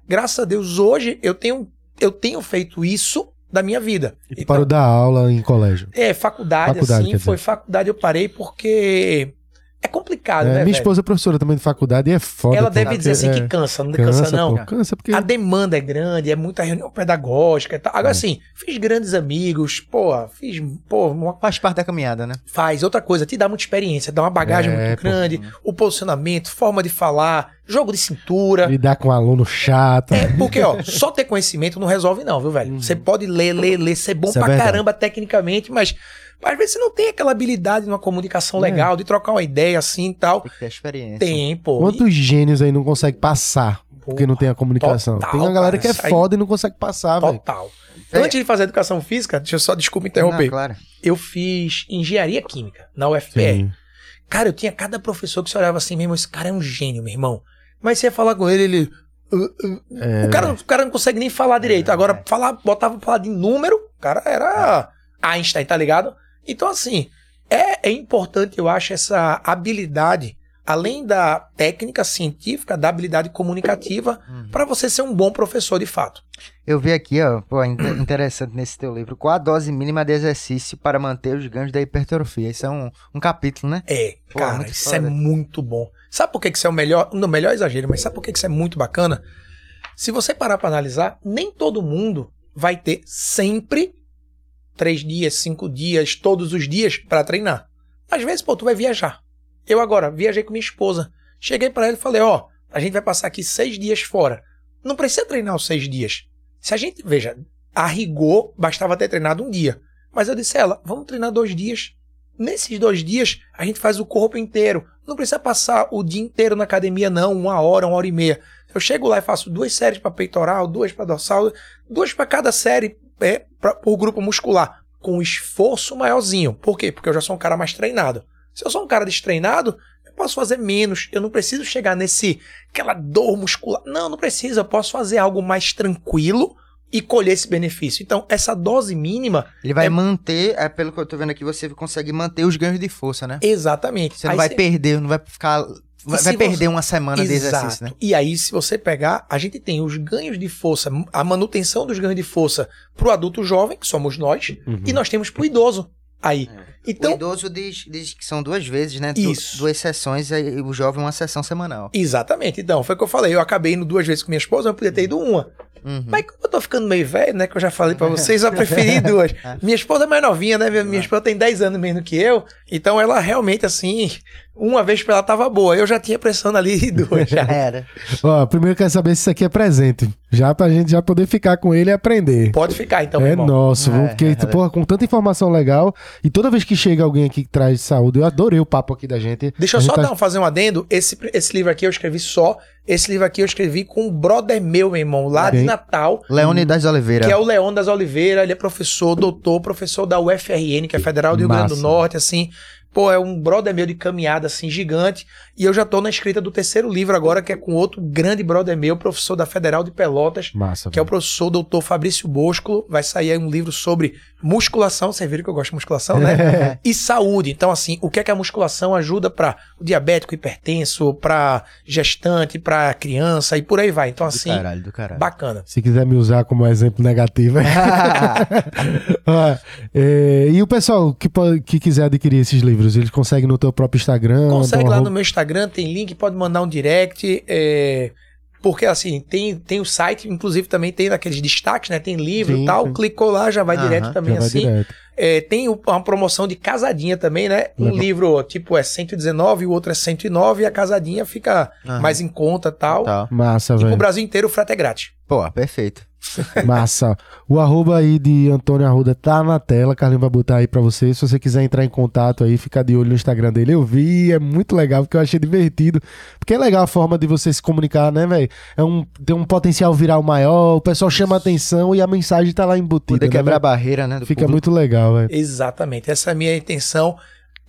Graças 0.08 0.40
a 0.40 0.46
Deus, 0.46 0.80
hoje 0.80 1.20
eu 1.22 1.34
tenho, 1.34 1.70
eu 2.00 2.12
tenho 2.12 2.42
feito 2.42 2.84
isso 2.86 3.30
da 3.52 3.64
minha 3.64 3.80
vida. 3.80 4.18
E 4.30 4.36
tu 4.36 4.42
Então, 4.42 4.46
parou 4.48 4.66
dar 4.66 4.82
aula 4.82 5.32
em 5.32 5.42
colégio. 5.42 5.88
é, 5.94 6.14
faculdade, 6.14 6.74
Faculdade, 6.76 7.08
assim, 7.08 7.18
foi 7.20 7.38
faculdade 7.38 7.90
eu 7.90 7.96
parei 7.96 8.28
porque 8.28 9.34
é 9.82 9.88
complicado, 9.88 10.46
É, 10.46 10.50
né, 10.50 10.54
minha 10.56 10.66
velho? 10.66 10.76
esposa 10.76 11.02
é 11.02 11.04
professora 11.04 11.38
também 11.38 11.56
de 11.56 11.62
faculdade 11.62 12.10
e 12.10 12.14
é 12.14 12.20
foda. 12.20 12.58
Ela 12.58 12.68
pô, 12.70 12.74
deve 12.74 12.98
dizer 12.98 13.12
assim 13.12 13.28
porque- 13.28 13.40
que 13.42 13.46
é, 13.46 13.48
cansa, 13.50 13.84
não 13.84 13.92
cansa, 13.92 14.24
cansa, 14.24 14.36
não. 14.36 14.56
pô, 14.58 14.66
cansa 14.66 14.96
porque 14.96 15.14
A 15.14 15.20
demanda 15.22 15.78
é 15.78 15.82
grande, 15.82 16.32
é 16.32 16.36
muita 16.36 16.64
reunião 16.64 16.90
pedagógica 16.90 17.76
e 17.76 17.80
tal. 17.80 17.92
Agora, 17.94 18.10
É. 18.10 18.12
assim, 18.12 18.40
fiz 18.56 18.78
grandes 18.78 19.14
amigos, 19.14 19.80
pô, 19.80 20.28
fiz, 20.30 20.62
pô, 20.90 21.10
uma- 21.10 21.38
Faz 21.38 21.60
parte 21.60 21.78
da 21.78 21.84
caminhada, 21.84 22.26
né? 22.26 22.34
faz. 22.46 22.82
Outra 22.84 23.02
coisa, 23.02 23.26
te 23.26 23.38
dá 23.38 23.48
muita 23.48 23.64
experiência, 23.64 24.12
dá 24.12 24.24
uma 24.24 24.30
bagagem 24.32 24.72
É, 24.74 24.88
muito 24.88 24.98
pô. 24.98 25.04
grande, 25.08 25.42
o 25.64 25.72
posicionamento, 25.72 26.50
forma 26.52 26.82
de 26.82 26.90
falar, 26.90 27.52
jogo 27.66 27.92
de 27.92 27.98
cintura. 27.98 28.66
lidar 28.66 28.96
com 28.96 29.10
um 29.10 29.12
aluno 29.12 29.46
chato. 29.46 30.14
É, 30.14 30.28
porque, 30.38 30.60
ó, 30.62 30.82
só 30.84 31.12
ter 31.12 31.26
conhecimento 31.26 31.80
não 31.80 31.88
resolve, 31.88 32.24
não, 32.24 32.42
viu, 32.42 32.50
velho? 32.52 32.82
Você 32.82 32.96
pode 32.96 33.26
ler, 33.28 33.54
ler, 33.54 33.78
ler, 33.78 33.96
ser 33.96 34.16
bom 34.16 34.28
Uhum. 34.28 34.32
Isso 34.32 34.40
é 34.40 34.44
pra 34.44 34.58
caramba 34.58 34.92
tecnicamente, 34.94 35.72
mas 35.72 35.96
às 36.44 36.58
vezes 36.58 36.74
você 36.74 36.80
não 36.80 36.92
tem 36.92 37.10
aquela 37.10 37.32
habilidade 37.32 37.86
numa 37.86 38.00
comunicação 38.00 38.60
É. 38.60 38.70
legal, 38.70 38.96
de 38.96 39.04
trocar 39.04 39.32
uma 39.32 39.44
ideia 39.44 39.80
assim 39.80 40.10
e 40.10 40.14
tal. 40.14 40.42
Tem 40.42 40.52
que 40.52 40.60
ter 40.60 40.68
experiência. 40.68 41.20
Tem, 41.20 41.56
pô. 41.58 41.80
Quantos 41.80 42.14
gênios 42.14 42.62
aí 42.62 42.72
não 42.72 42.84
conseguem 42.84 43.20
passar 43.20 43.82
porque 44.02 44.26
não 44.28 44.36
tem 44.36 44.48
a 44.50 44.56
comunicação? 44.56 45.16
total, 45.16 45.32
tem 45.32 45.40
uma 45.40 45.52
galera 45.52 45.72
cara, 45.78 45.82
que 45.82 45.88
é 45.88 45.92
isso 45.92 46.06
aí- 46.06 46.10
foda 46.10 46.36
e 46.36 46.38
não 46.38 46.46
consegue 46.48 46.76
passar, 46.78 47.18
E 47.18 47.22
velho. 47.26 47.34
Total. 47.40 47.72
É. 48.12 48.20
Antes 48.20 48.40
de 48.40 48.46
fazer 48.46 48.64
educação 48.64 49.02
física, 49.02 49.40
deixa 49.40 49.56
eu 49.56 49.60
só, 49.60 49.76
desculpa 49.76 50.08
interromper. 50.08 50.44
Não, 50.44 50.50
claro. 50.50 50.76
Eu 51.04 51.16
fiz 51.16 51.86
engenharia 51.90 52.42
química 52.42 52.88
na 52.96 53.10
UFPR. 53.10 53.54
Sim. 53.56 53.72
Cara, 54.30 54.50
eu 54.50 54.54
tinha 54.54 54.72
cada 54.72 55.00
professor 55.00 55.44
que 55.44 55.50
você 55.50 55.58
olhava 55.58 55.78
assim, 55.78 55.96
meu 55.96 56.04
irmão, 56.04 56.16
esse 56.16 56.28
cara 56.28 56.50
é 56.50 56.52
um 56.54 56.62
gênio, 56.62 57.02
meu 57.04 57.12
irmão. 57.14 57.42
Mas 57.82 58.00
você 58.00 58.08
ia 58.08 58.12
falar 58.12 58.36
com 58.36 58.50
ele, 58.50 58.64
ele. 58.64 58.92
uh, 59.32 59.38
uh, 59.38 59.82
É, 60.00 60.26
o, 60.26 60.30
cara, 60.30 60.52
o 60.54 60.64
cara 60.66 60.84
não 60.86 60.92
consegue 60.92 61.20
nem 61.20 61.30
falar 61.30 61.60
direito. 61.60 61.90
Agora, 61.90 62.22
falar, 62.26 62.54
botava 62.64 62.96
pra 62.98 63.06
falar 63.06 63.18
de 63.20 63.30
número, 63.30 63.76
o 63.76 64.02
cara 64.02 64.22
era 64.26 64.90
Einstein, 65.22 65.66
tá 65.66 65.76
ligado? 65.78 66.14
Então, 66.48 66.70
assim, 66.70 67.10
é, 67.50 67.90
é 67.90 67.92
importante, 67.92 68.58
eu 68.58 68.68
acho, 68.68 68.94
essa 68.94 69.42
habilidade 69.44 70.38
além 70.66 71.06
da 71.06 71.40
técnica 71.56 72.04
científica, 72.04 72.76
da 72.78 72.90
habilidade 72.90 73.30
comunicativa, 73.30 74.20
Uhum. 74.28 74.50
para 74.52 74.66
você 74.66 74.90
ser 74.90 75.02
um 75.02 75.14
bom 75.16 75.32
professor 75.32 75.80
de 75.80 75.86
fato. 75.86 76.22
Eu 76.66 76.78
vi 76.78 76.92
aqui, 76.92 77.22
ó, 77.22 77.40
pô, 77.40 77.64
in- 77.64 77.78
interessante 78.02 78.54
nesse 78.54 78.78
teu 78.78 78.94
livro, 78.94 79.16
qual 79.16 79.36
a 79.36 79.38
dose 79.38 79.72
mínima 79.72 80.04
de 80.04 80.12
exercício 80.12 80.76
para 80.78 81.00
manter 81.00 81.38
os 81.38 81.48
ganhos 81.48 81.72
da 81.72 81.80
hipertrofia? 81.80 82.50
Isso 82.50 82.66
é 82.66 82.70
um, 82.70 82.92
um 83.16 83.20
capítulo, 83.22 83.72
né? 83.72 83.82
É, 83.88 84.18
Pô, 84.30 84.40
cara, 84.40 84.58
muito 84.58 84.72
isso 84.74 84.84
foda. 84.84 84.98
é 84.98 85.00
muito 85.00 85.62
bom. 85.62 85.90
Sabe 86.12 86.34
por 86.34 86.42
que 86.42 86.52
que 86.52 86.58
isso 86.58 86.68
é 86.68 86.70
o 86.70 86.74
melhor? 86.74 87.12
No 87.14 87.30
melhor 87.30 87.54
exagero, 87.54 87.88
mas 87.88 88.02
sabe 88.02 88.16
por 88.16 88.22
que 88.22 88.34
que 88.34 88.38
isso 88.38 88.46
é 88.46 88.50
muito 88.50 88.78
bacana? 88.78 89.24
Se 89.96 90.12
você 90.12 90.34
parar 90.34 90.58
para 90.58 90.68
analisar, 90.68 91.18
nem 91.24 91.50
todo 91.50 91.82
mundo 91.82 92.30
vai 92.54 92.76
ter 92.76 93.00
sempre 93.06 93.94
três 94.78 95.04
dias, 95.04 95.34
cinco 95.34 95.68
dias, 95.68 96.16
todos 96.16 96.54
os 96.54 96.70
dias 96.70 96.98
para 96.98 97.24
treinar. 97.24 97.68
Às 98.10 98.24
vezes, 98.24 98.42
pô, 98.42 98.56
tu 98.56 98.64
vai 98.64 98.76
viajar. 98.76 99.22
Eu 99.68 99.82
agora 99.82 100.10
viajei 100.10 100.44
com 100.44 100.54
minha 100.54 100.62
esposa. 100.62 101.12
Cheguei 101.40 101.70
para 101.70 101.88
ela 101.88 101.98
e 101.98 102.00
falei, 102.00 102.22
ó, 102.22 102.46
a 102.72 102.80
gente 102.80 102.94
vai 102.94 103.02
passar 103.02 103.28
aqui 103.28 103.44
seis 103.44 103.78
dias 103.78 104.02
fora. 104.02 104.42
Não 104.84 104.96
precisa 104.96 105.26
treinar 105.26 105.56
os 105.56 105.66
seis 105.66 105.90
dias. 105.90 106.26
Se 106.62 106.74
a 106.74 106.78
gente, 106.78 107.04
veja, 107.06 107.38
a 107.76 107.86
rigor, 107.86 108.54
bastava 108.58 108.96
ter 108.96 109.10
treinado 109.10 109.44
um 109.44 109.50
dia. 109.50 109.82
Mas 110.14 110.30
eu 110.30 110.36
disse 110.36 110.58
a 110.58 110.62
ela, 110.62 110.82
vamos 110.86 111.06
treinar 111.06 111.32
dois 111.32 111.56
dias. 111.56 111.94
Nesses 112.40 112.80
dois 112.80 113.04
dias, 113.04 113.42
a 113.54 113.66
gente 113.66 113.80
faz 113.80 114.00
o 114.00 114.06
corpo 114.06 114.38
inteiro. 114.38 114.88
Não 115.06 115.16
precisa 115.16 115.40
passar 115.40 115.88
o 115.92 116.04
dia 116.04 116.22
inteiro 116.22 116.56
na 116.56 116.64
academia, 116.64 117.10
não, 117.10 117.34
uma 117.34 117.60
hora, 117.60 117.88
uma 117.88 117.96
hora 117.96 118.08
e 118.08 118.12
meia. 118.12 118.40
Eu 118.74 118.80
chego 118.80 119.08
lá 119.08 119.18
e 119.18 119.22
faço 119.22 119.50
duas 119.50 119.74
séries 119.74 120.00
para 120.00 120.12
peitoral, 120.12 120.68
duas 120.68 120.92
para 120.92 121.06
dorsal, 121.06 121.52
duas 121.90 122.14
para 122.14 122.26
cada 122.26 122.52
série 122.52 122.98
é, 123.20 123.46
pra, 123.60 123.74
por 123.74 123.98
grupo 123.98 124.22
muscular, 124.22 124.82
com 125.00 125.22
esforço 125.22 125.96
maiorzinho. 125.96 126.54
Por 126.54 126.78
quê? 126.78 126.92
Porque 126.92 127.10
eu 127.10 127.14
já 127.14 127.22
sou 127.22 127.36
um 127.36 127.40
cara 127.40 127.58
mais 127.58 127.74
treinado. 127.74 128.24
Se 128.54 128.66
eu 128.66 128.72
sou 128.72 128.84
um 128.84 128.88
cara 128.88 129.06
destreinado, 129.06 129.78
eu 130.06 130.14
posso 130.14 130.36
fazer 130.36 130.58
menos. 130.58 131.08
Eu 131.12 131.22
não 131.22 131.30
preciso 131.30 131.64
chegar 131.64 131.96
nesse 131.96 132.40
aquela 132.70 132.94
dor 132.94 133.38
muscular. 133.38 133.82
Não, 133.86 134.10
não 134.10 134.18
precisa. 134.18 134.62
Eu 134.62 134.66
posso 134.66 134.92
fazer 134.92 135.18
algo 135.20 135.42
mais 135.42 135.74
tranquilo 135.74 136.56
e 136.92 137.02
colher 137.02 137.34
esse 137.34 137.48
benefício. 137.50 138.02
Então, 138.02 138.26
essa 138.30 138.56
dose 138.56 138.96
mínima, 138.96 139.46
Ele 139.64 139.74
vai 139.74 139.88
É- 139.88 139.90
manter, 139.90 140.56
é, 140.58 140.68
pelo 140.70 140.92
que 140.92 140.98
eu 141.00 141.06
tô 141.06 141.18
vendo 141.18 141.30
aqui, 141.32 141.44
você 141.44 141.68
consegue 141.70 142.12
manter 142.14 142.46
os 142.46 142.56
ganhos 142.56 142.80
de 142.80 142.88
força, 142.90 143.28
né? 143.28 143.40
exatamente. 143.44 144.18
Você 144.18 144.26
não 144.28 144.32
Aí 144.32 144.38
vai 144.38 144.50
perder, 144.50 145.00
não 145.02 145.10
vai 145.10 145.20
ficar. 145.24 145.64
Vai, 146.06 146.22
vai 146.22 146.34
você- 146.34 146.38
perder 146.38 146.68
uma 146.70 146.82
semana 146.82 147.26
de 147.26 147.32
Exato. 147.34 147.56
exercício, 147.58 147.86
né? 147.86 147.92
E 148.00 148.14
aí, 148.14 148.38
se 148.38 148.52
você 148.52 148.78
pegar, 148.78 149.26
a 149.30 149.38
gente 149.38 149.60
tem 149.60 149.82
os 149.82 149.98
ganhos 149.98 150.38
de 150.40 150.48
força, 150.48 150.90
a 151.12 151.24
manutenção 151.24 151.86
dos 151.86 152.00
ganhos 152.00 152.16
de 152.16 152.24
força 152.24 152.70
pro 152.96 153.12
adulto 153.12 153.44
jovem, 153.44 153.78
que 153.78 153.88
somos 153.88 154.18
nós, 154.18 154.56
Uhum. 154.66 154.82
e 154.86 154.94
nós 154.94 155.10
temos 155.10 155.30
pro 155.30 155.44
idoso 155.46 155.90
aí. 156.22 156.50
o 156.86 156.90
Então, 156.90 157.14
idoso 157.16 157.50
diz, 157.50 157.84
diz 157.90 158.14
que 158.14 158.26
são 158.26 158.42
duas 158.42 158.66
vezes, 158.66 159.00
né? 159.00 159.12
Du- 159.12 159.20
Isso. 159.32 159.58
duas 159.58 159.78
sessões, 159.78 160.32
e 160.32 160.62
o 160.62 160.72
jovem 160.72 161.02
uma 161.04 161.12
sessão 161.12 161.44
semanal. 161.44 161.90
exatamente. 161.94 162.62
Então, 162.62 162.82
foi 162.84 162.96
o 162.96 162.98
que 162.98 163.04
eu 163.04 163.08
falei. 163.10 163.34
Eu 163.36 163.42
acabei 163.42 163.74
indo 163.74 163.84
duas 163.84 164.08
vezes 164.08 164.24
com 164.24 164.30
minha 164.32 164.38
esposa, 164.38 164.70
eu 164.70 164.74
podia 164.74 164.92
ter 164.92 165.04
ido 165.04 165.18
uma. 165.20 165.52
Uhum. 165.84 166.04
Mas 166.08 166.24
como 166.26 166.40
eu 166.44 166.50
tô 166.50 166.62
ficando 166.62 166.88
meio 166.88 167.06
velho, 167.08 167.34
né? 167.34 167.48
Que 167.48 167.58
eu 167.58 167.62
já 167.62 167.72
falei 167.72 167.96
pra 167.96 168.08
vocês, 168.08 168.44
eu 168.44 168.52
preferi 168.52 169.00
duas. 169.02 169.34
Minha 169.62 169.76
esposa 169.76 170.04
é 170.04 170.08
mais 170.08 170.22
novinha, 170.22 170.58
né? 170.58 170.70
Minha, 170.70 170.84
minha 170.84 171.00
esposa 171.02 171.22
tem 171.22 171.38
10 171.38 171.62
anos 171.62 171.80
menos 171.80 172.04
que 172.04 172.16
eu. 172.16 172.44
Então 172.72 173.00
ela 173.00 173.20
realmente, 173.20 173.66
assim, 173.66 174.12
uma 174.56 174.84
vez 174.84 175.02
pra 175.04 175.16
ela 175.16 175.24
tava 175.24 175.50
boa. 175.50 175.76
Eu 175.76 175.88
já 175.88 176.00
tinha 176.00 176.18
pressão 176.20 176.56
ali 176.56 176.92
duas. 176.92 177.30
Já 177.30 177.42
era. 177.50 177.86
Ó, 178.24 178.46
primeiro 178.46 178.74
eu 178.74 178.76
quero 178.78 178.90
saber 178.90 179.16
se 179.16 179.22
isso 179.22 179.30
aqui 179.30 179.44
é 179.46 179.50
presente. 179.50 180.10
Já 180.32 180.54
pra 180.54 180.70
gente 180.70 180.92
já 180.92 181.02
poder 181.02 181.26
ficar 181.26 181.56
com 181.58 181.74
ele 181.74 181.90
e 181.90 181.94
aprender. 181.94 182.52
Pode 182.52 182.76
ficar, 182.76 183.04
então, 183.04 183.26
é 183.26 183.34
nosso, 183.36 183.90
É, 183.92 184.08
porque, 184.10 184.26
é, 184.26 184.36
porra, 184.48 184.70
com 184.70 184.84
tanta 184.84 185.06
informação 185.06 185.50
legal, 185.50 185.96
e 186.22 186.30
toda 186.30 186.52
vez 186.52 186.66
que 186.66 186.76
chega 186.76 187.02
alguém 187.04 187.24
aqui 187.26 187.44
que 187.44 187.50
traz 187.50 187.80
saúde, 187.80 188.20
eu 188.20 188.26
adorei 188.26 188.60
o 188.60 188.66
papo 188.66 188.94
aqui 188.94 189.08
da 189.08 189.20
gente. 189.20 189.54
Deixa 189.58 189.78
eu 189.78 189.82
só 189.82 189.94
tá- 189.94 190.02
dar, 190.02 190.12
um- 190.12 190.18
fazer 190.18 190.38
um 190.40 190.44
adendo. 190.44 190.86
Esse, 190.90 191.18
esse 191.34 191.54
livro 191.54 191.72
aqui 191.72 191.86
eu 191.86 191.90
escrevi 191.90 192.20
só. 192.20 192.58
Esse 192.88 193.12
livro 193.12 193.26
aqui 193.26 193.42
eu 193.42 193.46
escrevi 193.46 193.84
com 193.84 194.08
um 194.08 194.12
brother 194.12 194.62
meu, 194.62 194.90
meu 194.90 194.96
irmão, 194.96 195.28
lá 195.28 195.50
de 195.50 195.58
Bem- 195.58 195.66
Natal. 195.66 196.24
Leônidas 196.30 196.86
Oliveira. 196.86 197.26
Que 197.26 197.32
é 197.32 197.36
o 197.36 197.44
Leão 197.44 197.74
das 197.74 197.88
Oliveira, 197.88 198.44
ele 198.44 198.54
é 198.54 198.56
professor, 198.56 199.14
doutor, 199.16 199.60
professor 199.60 200.06
da 200.06 200.20
UFRN, 200.20 200.88
que 200.88 200.96
é 200.96 201.00
Federal 201.00 201.36
do 201.36 201.40
Rio 201.40 201.50
Grande 201.50 201.68
do 201.68 201.70
Massa. 201.76 201.82
Norte, 201.82 202.16
assim. 202.18 202.50
Pô, 202.98 203.12
é 203.12 203.20
um 203.20 203.40
brother 203.40 203.76
meu 203.76 203.86
de 203.86 203.94
caminhada, 203.94 204.48
assim, 204.48 204.72
gigante. 204.72 205.28
E 205.56 205.64
eu 205.64 205.72
já 205.72 205.86
tô 205.86 206.02
na 206.02 206.10
escrita 206.10 206.42
do 206.42 206.50
terceiro 206.50 206.92
livro 206.92 207.16
agora, 207.16 207.44
que 207.44 207.54
é 207.54 207.56
com 207.56 207.74
outro 207.74 208.02
grande 208.02 208.42
brother 208.42 208.76
meu, 208.76 208.98
professor 208.98 209.36
da 209.36 209.46
Federal 209.46 209.84
de 209.84 209.92
Pelotas, 209.92 210.52
Massa, 210.52 210.90
que 210.90 210.98
é 210.98 211.02
o 211.02 211.06
velho. 211.06 211.12
professor 211.12 211.52
doutor 211.52 211.84
Fabrício 211.84 212.28
Bosco. 212.28 212.88
Vai 212.90 213.04
sair 213.04 213.34
aí 213.34 213.38
um 213.38 213.52
livro 213.52 213.72
sobre 213.72 214.16
musculação, 214.42 215.12
vocês 215.12 215.30
viram 215.30 215.44
que 215.44 215.50
eu 215.50 215.54
gosto 215.54 215.72
de 215.72 215.76
musculação, 215.76 216.20
né? 216.20 216.78
e 216.86 216.94
saúde. 216.94 217.52
Então, 217.52 217.72
assim, 217.72 217.98
o 218.02 218.10
que 218.10 218.20
é 218.20 218.24
que 218.24 218.32
a 218.32 218.36
musculação 218.36 218.94
ajuda 218.94 219.30
para 219.30 219.58
o 219.80 219.84
diabético, 219.84 220.34
hipertenso, 220.34 221.14
para 221.14 221.64
gestante, 221.86 222.60
para 222.60 222.94
criança 222.94 223.58
e 223.58 223.62
por 223.62 223.80
aí 223.80 223.92
vai. 223.92 224.10
Então, 224.10 224.28
Do 224.28 224.30
assim, 224.30 224.50
caralho, 224.50 224.84
do 224.84 224.92
caralho. 224.92 225.20
bacana. 225.20 225.64
Se 225.66 225.82
quiser 225.82 226.06
me 226.06 226.16
usar 226.16 226.46
como 226.46 226.68
exemplo 226.68 227.04
negativo. 227.04 227.58
Ó, 229.26 229.56
é, 229.94 230.50
e 230.52 230.62
o 230.62 230.68
pessoal 230.68 231.14
que, 231.14 231.30
que 231.66 231.80
quiser 231.80 232.06
adquirir 232.06 232.40
esses 232.40 232.62
livros, 232.62 232.87
eles 232.96 233.10
conseguem 233.10 233.48
no 233.48 233.58
teu 233.58 233.74
próprio 233.74 233.98
Instagram? 234.00 234.50
Consegue 234.50 234.84
então, 234.84 234.96
lá 234.96 235.02
no 235.02 235.12
meu 235.12 235.22
Instagram, 235.22 235.68
tem 235.68 235.92
link, 235.94 236.14
pode 236.16 236.36
mandar 236.36 236.62
um 236.62 236.68
direct. 236.68 237.44
é, 237.48 238.12
porque 238.62 238.86
assim, 238.88 239.20
tem, 239.20 239.56
tem 239.56 239.80
o 239.80 239.86
site, 239.86 240.28
inclusive 240.28 240.68
também 240.68 240.92
tem 240.92 241.10
naqueles 241.10 241.40
destaques, 241.42 241.90
né? 241.92 242.00
Tem 242.00 242.16
livro 242.16 242.56
Sim, 242.56 242.64
e 242.64 242.66
tal. 242.66 242.88
sim. 242.88 242.94
Clicou 242.94 243.30
lá, 243.30 243.52
já 243.52 243.64
vai 243.64 243.78
Aham, 243.78 243.86
direto 243.88 244.14
também 244.14 244.34
Já 244.34 244.40
vai 244.40 244.48
assim. 244.48 244.60
direto. 244.62 244.94
É, 245.16 245.42
tem 245.42 245.68
o- 245.70 245.80
uma 245.88 246.04
promoção 246.04 246.48
de 246.48 246.56
casadinha 246.56 247.18
também, 247.18 247.48
né? 247.50 247.68
Um 247.78 247.86
Legal. 247.86 248.00
livro 248.00 248.44
tipo 248.44 248.76
é 248.78 248.84
119 248.84 249.64
e 249.64 249.68
o 249.68 249.72
outro 249.72 249.92
é 249.92 249.96
109 249.96 250.64
e 250.64 250.66
a 250.66 250.72
casadinha 250.72 251.24
fica 251.26 251.72
Aham. 251.88 252.00
mais 252.02 252.20
em 252.20 252.28
conta 252.28 252.72
tal. 252.72 253.04
Tal. 253.04 253.28
Massa, 253.32 253.74
E 253.74 253.78
pro 253.78 253.86
velho. 253.88 253.98
Brasil 253.98 254.24
inteiro 254.24 254.48
o 254.48 254.50
frete 254.50 254.72
é 254.74 254.76
grátis. 254.76 255.12
Pô, 255.28 255.50
perfeito. 255.52 256.07
Massa. 256.66 257.18
O 257.48 257.60
arroba 257.60 257.98
aí 257.98 258.20
de 258.20 258.50
Antônio 258.50 258.86
Arruda 258.86 259.16
tá 259.16 259.44
na 259.44 259.60
tela. 259.60 259.96
Carlinhos 259.96 260.22
vai 260.22 260.30
botar 260.30 260.58
aí 260.58 260.68
pra 260.68 260.82
você. 260.82 261.14
Se 261.14 261.22
você 261.22 261.40
quiser 261.40 261.64
entrar 261.64 261.86
em 261.86 261.90
contato 261.90 262.44
aí, 262.44 262.58
fica 262.58 262.84
de 262.84 262.96
olho 262.96 263.10
no 263.10 263.16
Instagram 263.16 263.52
dele. 263.54 263.74
Eu 263.74 263.84
vi, 263.84 264.32
é 264.32 264.40
muito 264.40 264.76
legal, 264.76 265.04
porque 265.04 265.18
eu 265.18 265.22
achei 265.22 265.40
divertido. 265.40 266.02
Porque 266.40 266.54
é 266.54 266.58
legal 266.58 266.84
a 266.84 266.88
forma 266.88 267.18
de 267.18 267.28
você 267.28 267.52
se 267.52 267.62
comunicar, 267.62 268.12
né, 268.12 268.26
velho? 268.26 268.50
É 268.76 268.84
um, 268.84 269.06
tem 269.26 269.36
um 269.36 269.46
potencial 269.46 269.94
viral 269.94 270.22
maior, 270.22 270.76
o 270.76 270.82
pessoal 270.82 271.10
chama 271.10 271.36
atenção 271.36 271.96
e 271.96 272.02
a 272.02 272.08
mensagem 272.08 272.54
tá 272.54 272.66
lá 272.66 272.78
embutida. 272.78 273.20
Poder 273.20 273.28
né, 273.28 273.32
quebrar 273.32 273.56
a 273.56 273.60
barreira, 273.60 274.08
né? 274.08 274.20
do 274.20 274.26
Fica 274.26 274.42
público. 274.42 274.52
muito 274.52 274.72
legal, 274.72 275.16
velho. 275.16 275.30
Exatamente. 275.32 276.12
Essa 276.12 276.32
é 276.32 276.34
a 276.34 276.36
minha 276.36 276.56
intenção. 276.56 277.18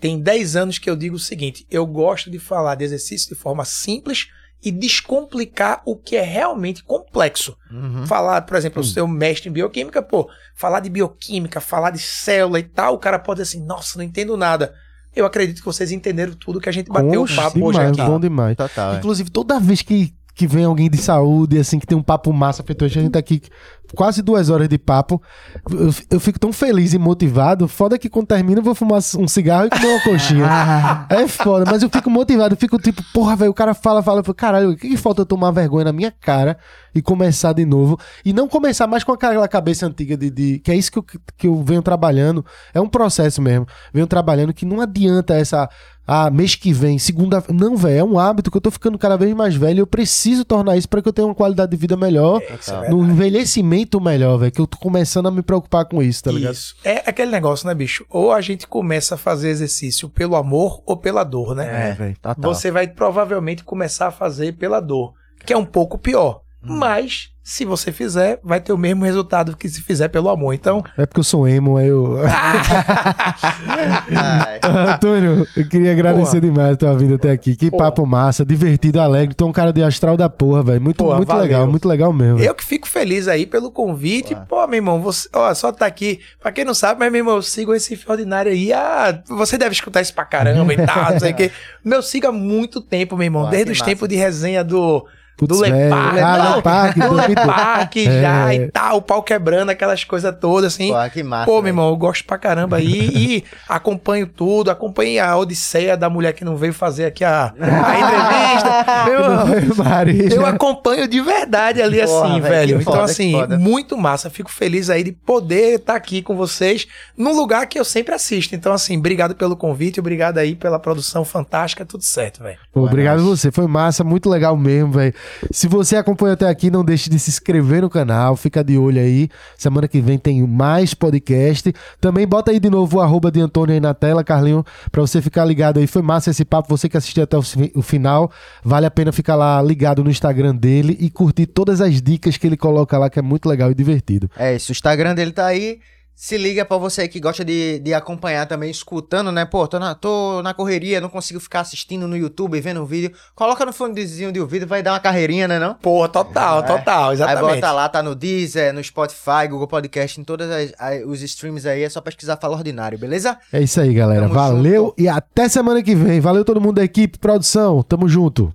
Tem 0.01 0.21
10 0.21 0.57
anos 0.57 0.79
que 0.79 0.89
eu 0.89 0.97
digo 0.97 1.17
o 1.17 1.21
seguinte: 1.21 1.67
eu 1.71 1.87
gosto 1.87 2.31
de 2.31 2.39
falar 2.39 2.77
de 2.77 2.85
exercício 2.85 3.29
de 3.29 3.35
forma 3.35 3.65
simples 3.65 4.29
e 4.65 4.73
descomplicar 4.73 5.83
o 5.85 5.97
que 5.97 6.17
é 6.17 6.23
realmente 6.23 6.83
complexo. 6.83 7.57
Uhum. 7.71 8.07
Falar, 8.07 8.43
por 8.43 8.57
exemplo, 8.57 8.81
eu 8.81 8.85
sou 8.85 9.07
mestre 9.07 9.49
em 9.49 9.53
bioquímica, 9.53 10.03
pô, 10.03 10.29
falar 10.55 10.81
de 10.81 10.91
bioquímica, 10.91 11.61
falar 11.61 11.91
de 11.91 11.99
célula 11.99 12.59
e 12.59 12.65
tal, 12.65 12.95
o 12.95 12.99
cara 12.99 13.19
pode 13.19 13.41
dizer 13.41 13.57
assim, 13.57 13.65
nossa, 13.65 13.99
não 13.99 14.05
entendo 14.05 14.37
nada. 14.37 14.75
Eu 15.15 15.25
acredito 15.25 15.61
que 15.61 15.67
vocês 15.67 15.93
entenderam 15.93 16.33
tudo 16.35 16.61
que 16.61 16.69
a 16.69 16.73
gente 16.73 16.91
bateu 16.91 17.23
Oxe, 17.23 17.33
o 17.33 17.37
papo 17.37 17.65
hoje 17.65 17.79
demais, 17.79 17.99
aqui. 17.99 18.11
bom 18.11 18.21
demais. 18.21 18.57
Total, 18.57 18.95
é. 18.95 18.99
Inclusive, 18.99 19.31
toda 19.31 19.59
vez 19.59 19.83
que, 19.83 20.13
que 20.35 20.47
vem 20.47 20.65
alguém 20.65 20.91
de 20.91 20.99
saúde, 20.99 21.59
assim, 21.59 21.79
que 21.79 21.87
tem 21.87 21.97
um 21.97 22.03
papo 22.03 22.33
massa 22.33 22.63
feito 22.63 22.85
hoje, 22.85 22.99
a 22.99 23.03
gente 23.03 23.13
tá 23.13 23.19
aqui 23.19 23.43
quase 23.95 24.23
duas 24.23 24.51
horas 24.51 24.69
de 24.69 24.79
papo. 24.79 25.21
Eu, 25.71 25.95
eu 26.11 26.21
fico 26.21 26.39
tão 26.39 26.53
feliz 26.53 26.93
e 26.93 26.99
motivado. 26.99 27.67
Foda 27.69 27.99
que 27.99 28.09
quando 28.09 28.27
termina 28.27 28.61
eu 28.61 28.65
vou 28.65 28.75
fumar 28.75 29.01
um 29.19 29.29
cigarro 29.29 29.67
e 29.67 29.71
comer 29.71 29.87
uma 29.87 30.01
coxinha. 30.03 30.47
é 31.11 31.27
foda, 31.29 31.65
mas 31.71 31.83
eu 31.83 31.89
fico 31.91 32.11
motivado. 32.11 32.55
Eu 32.55 32.59
fico 32.59 32.79
tipo, 32.79 33.03
porra, 33.13 33.37
velho, 33.37 33.51
o 33.51 33.55
cara 33.55 33.75
fala, 33.75 34.03
fala. 34.03 34.21
Eu 34.21 34.25
falo, 34.25 34.35
caralho, 34.35 34.71
o 34.71 34.77
que, 34.77 34.89
que 34.89 34.97
falta 34.97 35.23
eu 35.23 35.27
tomar 35.27 35.51
vergonha 35.51 35.85
na 35.87 35.93
minha 35.93 36.11
cara 36.11 36.59
e 36.95 37.03
começar 37.03 37.53
de 37.53 37.65
novo? 37.65 37.99
E 38.25 38.33
não 38.33 38.49
começar 38.49 38.87
mais 38.87 39.05
com 39.05 39.13
aquela 39.13 39.47
cabeça 39.49 39.87
antiga 39.87 40.17
de. 40.17 40.31
de- 40.31 40.59
que 40.59 40.71
é 40.71 40.75
isso 40.77 40.91
que 40.93 40.99
eu, 40.99 41.05
que 41.37 41.47
eu 41.47 41.63
venho 41.63 41.83
trabalhando. 41.83 42.45
É 42.75 42.81
um 42.81 42.89
processo 42.89 43.41
mesmo. 43.43 43.67
Venho 43.93 44.07
trabalhando 44.07 44.53
que 44.53 44.65
não 44.67 44.81
adianta 44.81 45.35
essa. 45.35 45.69
Ah, 46.11 46.31
mês 46.31 46.55
que 46.55 46.73
vem, 46.73 46.99
segunda. 46.99 47.45
Não, 47.53 47.77
velho, 47.77 47.99
é 47.99 48.03
um 48.05 48.19
hábito 48.19 48.51
que 48.51 48.57
eu 48.57 48.63
tô 48.63 48.71
ficando 48.71 48.97
cada 48.99 49.15
vez 49.19 49.35
mais 49.35 49.55
velho. 49.55 49.77
e 49.77 49.81
Eu 49.81 49.87
preciso 49.87 50.43
tornar 50.43 50.75
isso 50.79 50.89
para 50.89 51.03
que 51.03 51.09
eu 51.09 51.13
tenha 51.13 51.29
uma 51.29 51.35
qualidade 51.35 51.71
de 51.71 51.77
vida 51.77 51.99
melhor. 51.99 52.41
Isso 52.59 52.71
é 52.73 52.89
no 52.89 53.01
verdade. 53.01 53.13
envelhecimento 53.13 53.78
melhor, 54.01 54.39
velho. 54.39 54.53
Que 54.53 54.61
eu 54.61 54.67
tô 54.67 54.79
começando 54.79 55.27
a 55.27 55.31
me 55.31 55.43
preocupar 55.43 55.85
com 55.85 56.03
isso, 56.03 56.25
tá 56.25 56.33
ligado? 56.33 56.55
Isso. 56.55 56.75
É 56.85 57.03
aquele 57.07 57.31
negócio, 57.31 57.67
né, 57.67 57.75
bicho? 57.75 58.05
Ou 58.11 58.33
a 58.33 58.41
gente 58.41 58.67
começa 58.67 59.15
a 59.15 59.19
fazer 59.19 59.49
exercício 59.49 60.09
pelo 60.09 60.37
amor 60.37 60.83
ou 60.87 60.97
pela 60.97 61.25
dor, 61.25 61.55
né? 61.55 61.91
É, 61.91 61.95
velho. 61.95 62.17
total. 62.21 62.55
Você 62.55 62.71
vai 62.71 62.89
provavelmente 62.89 63.65
começar 63.65 64.09
a 64.09 64.13
fazer 64.13 64.57
pela 64.57 64.81
dor, 64.81 65.15
que 65.45 65.53
é 65.53 65.57
um 65.57 65.67
pouco 65.67 65.99
pior. 65.99 66.43
Mas, 66.61 67.31
se 67.51 67.65
você 67.65 67.91
fizer, 67.91 68.39
vai 68.45 68.61
ter 68.61 68.75
o 68.75 68.79
mesmo 68.79 69.07
resultado 69.07 69.57
que 69.57 69.67
se 69.71 69.81
fizer 69.81 70.09
pelo 70.09 70.29
amor. 70.29 70.53
Então, 70.53 70.85
É 70.99 71.07
porque 71.07 71.21
eu 71.21 71.25
sou 71.25 71.49
emo, 71.49 71.79
aí 71.79 71.89
eu. 71.89 72.19
Antônio, 74.93 75.47
eu 75.57 75.69
queria 75.69 75.93
agradecer 75.93 76.41
demais 76.41 76.75
a 76.75 76.77
tua 76.77 76.97
vida 76.97 77.15
até 77.15 77.31
aqui. 77.31 77.57
Que 77.57 77.71
Porra. 77.71 77.85
papo 77.85 78.07
massa, 78.07 78.45
divertido, 78.45 79.01
alegre. 79.01 79.35
Tu 79.35 79.45
é 79.45 79.47
um 79.47 79.53
cara 79.53 79.73
de 79.73 79.83
astral 79.83 80.17
da 80.17 80.29
porra, 80.29 80.63
velho. 80.63 80.81
Muito, 80.81 80.97
Porra, 80.99 81.17
muito 81.17 81.29
valeu. 81.29 81.43
legal, 81.43 81.67
muito 81.67 81.89
legal 81.89 82.13
mesmo. 82.13 82.39
eu 82.39 82.55
que 82.55 82.65
fico 82.65 82.89
feliz 82.89 83.29
aí 83.29 83.47
pelo 83.47 83.71
convite. 83.71 84.37
Pô, 84.49 84.67
meu 84.67 84.77
irmão, 84.77 85.01
você, 85.01 85.29
ó, 85.33 85.53
só 85.55 85.73
tá 85.73 85.87
aqui. 85.87 86.21
Pra 86.43 86.53
quem 86.53 86.65
não 86.65 86.75
sabe, 86.75 87.01
mas, 87.01 87.11
meu 87.11 87.21
irmão, 87.21 87.37
eu 87.37 87.43
sigo 87.43 87.75
esse 87.75 87.99
Ordinário 88.07 88.51
aí. 88.53 88.73
Ah, 88.73 89.21
você 89.29 89.59
deve 89.59 89.73
escutar 89.73 90.01
isso 90.01 90.15
pra 90.15 90.25
caramba 90.25 90.73
e 90.73 90.77
tal, 90.87 91.13
não 91.13 91.21
sei 91.21 91.33
o 91.33 91.35
quê. 91.37 91.51
Meu, 91.85 92.03
sigo 92.03 92.27
há 92.27 92.33
muito 92.33 92.81
tempo, 92.81 93.17
meu 93.17 93.25
irmão. 93.25 93.51
Desde 93.51 93.73
os 93.73 93.79
massa. 93.79 93.91
tempos 93.91 94.09
de 94.09 94.17
resenha 94.17 94.65
do. 94.65 95.07
Putz, 95.39 95.57
do 95.57 95.63
velho. 95.63 95.75
Leparque, 95.75 96.21
Ah, 96.21 96.55
Leparque, 96.57 97.01
do 97.01 97.09
2002. 97.09 97.29
Leparque 97.47 98.05
já 98.05 98.53
É. 98.53 98.57
e 98.57 98.71
tal, 98.71 98.97
o 98.99 99.03
pau 99.03 99.23
quebrando, 99.23 99.71
aquelas 99.71 100.03
coisas 100.05 100.35
todas, 100.41 100.75
assim. 100.75 100.93
pô, 100.93 101.11
que 101.11 101.23
massa. 101.23 101.47
Pô, 101.47 101.63
meu 101.63 101.69
irmão, 101.69 101.89
eu 101.89 101.97
gosto 101.97 102.25
pra 102.25 102.37
caramba 102.37 102.77
aí 102.79 103.09
e 103.15 103.45
acompanho 103.69 104.27
tudo, 104.27 104.71
acompanho 104.71 105.25
a 105.25 105.37
odisseia 105.37 105.97
da 105.97 106.11
mulher 106.11 106.33
que 106.33 106.45
não 106.45 106.57
veio 106.57 106.75
fazer 106.75 107.07
aqui 107.07 107.25
a, 107.25 107.55
a 107.59 107.99
entrevista. 107.99 108.69
Meu 110.29 110.41
eu 110.43 110.47
acompanho 110.47 111.07
de 111.07 111.21
verdade 111.21 111.81
ali 111.81 112.05
Porra, 112.05 112.27
assim, 112.29 112.41
velho, 112.41 112.81
Então, 112.81 112.93
foda, 112.93 113.05
assim, 113.05 113.35
muito 113.59 113.97
massa. 113.97 114.29
Fico 114.29 114.51
feliz 114.51 114.91
aí 114.91 115.05
de 115.05 115.13
poder 115.13 115.77
estar 115.77 115.95
aqui 115.95 116.21
com 116.23 116.37
vocês 116.37 116.87
num 117.17 117.33
lugar 117.35 117.67
que 117.67 117.79
eu 117.79 117.85
sempre 117.85 118.15
assisto. 118.15 118.55
Então, 118.55 118.73
assim, 118.73 118.97
obrigado 118.99 119.35
pelo 119.35 119.57
convite, 119.57 120.01
obrigado 120.01 120.39
aí 120.39 120.55
pela 120.55 120.79
produção 120.79 121.25
fantástica, 121.25 121.85
tudo 121.85 122.03
certo, 122.03 122.43
velho. 122.43 122.59
Obrigado 122.75 123.21
nóis. 123.23 123.41
você, 123.41 123.51
foi 123.51 123.67
massa, 123.67 124.03
muito 124.03 124.29
legal 124.29 124.57
mesmo, 124.57 124.93
velho. 124.93 125.15
Se 125.51 125.67
você 125.67 125.97
acompanhou 125.97 126.35
até 126.35 126.49
aqui, 126.49 126.71
não 126.71 126.85
deixe 126.85 127.09
de 127.11 127.19
se 127.19 127.31
inscrever 127.31 127.83
no 127.83 127.91
canal, 127.91 128.37
fica 128.37 128.63
de 128.63 128.77
olho 128.79 129.01
aí. 129.01 129.29
Semana 129.57 129.89
que 129.89 130.01
vem 130.01 130.19
tem 130.19 130.47
mais 130.47 130.95
podcast. 130.95 131.73
Também 132.01 132.27
bota 132.27 132.51
aí 132.51 132.61
de 132.61 132.71
novo 132.71 132.99
o 132.99 133.01
arroba 133.01 133.31
de 133.31 133.41
Antônio 133.41 133.75
aí 133.75 133.81
na 133.81 133.95
tela, 133.95 134.23
Carlinho, 134.25 134.65
pra 134.91 135.01
você 135.01 135.21
ficar 135.23 135.45
ligado 135.45 135.79
aí. 135.79 135.87
Foi 135.87 136.03
massa 136.03 136.31
esse 136.31 136.45
papo, 136.45 136.69
você 136.69 136.89
que 136.89 136.97
assistiu 136.97 137.23
até 137.23 137.37
o 137.37 137.83
final, 137.83 138.31
vale 138.65 138.87
a 138.87 138.91
pena 138.91 139.13
ficar 139.13 139.37
lá 139.37 139.61
ligado 139.63 140.03
no 140.05 140.11
Instagram 140.11 140.55
dele 140.55 140.97
e 141.01 141.11
curtir 141.11 141.47
todas 141.47 141.81
as 141.81 142.01
dicas 142.01 142.37
que 142.37 142.47
ele 142.47 142.57
coloca 142.57 142.97
lá, 142.99 143.09
que 143.11 143.19
é 143.19 143.23
muito 143.23 143.49
legal 143.49 143.71
e 143.71 143.75
divertido. 143.75 144.31
É 144.37 144.55
isso, 144.55 144.71
o 144.71 144.73
Instagram 144.73 145.15
dele 145.15 145.33
tá 145.33 145.47
aí. 145.47 145.81
Se 146.21 146.37
liga 146.37 146.65
pra 146.65 146.77
você 146.77 147.03
aí 147.03 147.09
que 147.09 147.21
gosta 147.21 147.45
de, 147.45 147.79
de 147.79 147.95
acompanhar 147.95 148.45
também, 148.45 148.69
escutando, 148.73 149.31
né? 149.31 149.45
Pô, 149.45 149.69
tô 149.69 149.79
na, 149.79 149.95
tô 149.95 150.43
na 150.43 150.53
correria, 150.53 151.01
não 151.01 151.09
consigo 151.09 151.39
ficar 151.39 151.61
assistindo 151.61 152.09
no 152.09 152.17
YouTube, 152.17 152.61
vendo 152.61 152.83
um 152.83 152.85
vídeo. 152.85 153.13
Coloca 153.37 153.65
no 153.65 153.73
fonezinho 153.73 154.33
de 154.33 154.41
ouvido, 154.41 154.67
vai 154.67 154.83
dar 154.83 154.95
uma 154.95 154.99
carreirinha, 154.99 155.47
né 155.47 155.61
não? 155.61 155.75
Porra, 155.75 156.09
total, 156.09 156.59
É. 156.59 156.63
total, 156.67 157.11
Aí 157.11 157.15
exatamente. 157.15 157.55
bota 157.61 157.71
lá, 157.71 157.89
tá 157.89 158.03
no 158.03 158.17
Deezer, 158.17 158.75
no 158.75 158.83
Spotify, 158.83 159.47
Google 159.49 159.69
Podcast, 159.69 160.21
em 160.21 160.25
todos 160.25 160.45
os 161.07 161.23
streams 161.23 161.69
aí, 161.69 161.85
é 161.85 161.89
só 161.89 162.01
pesquisar 162.01 162.37
Fala 162.37 162.57
Ordinário, 162.57 162.99
beleza? 162.99 163.39
É 163.53 163.63
isso 163.63 163.81
aí, 163.81 163.95
galera. 163.95 164.23
Tamo 164.23 164.35
Valeu 164.35 164.85
junto. 164.87 164.95
e 165.01 165.09
até 165.09 165.49
semana 165.49 165.81
que 165.85 165.95
vem. 165.95 166.19
Valeu 166.19 166.45
todo 166.45 166.61
mundo 166.61 166.75
da 166.75 166.85
equipe, 166.85 167.17
produção. 167.17 167.81
Tamo 167.85 168.09
junto. 168.09 168.53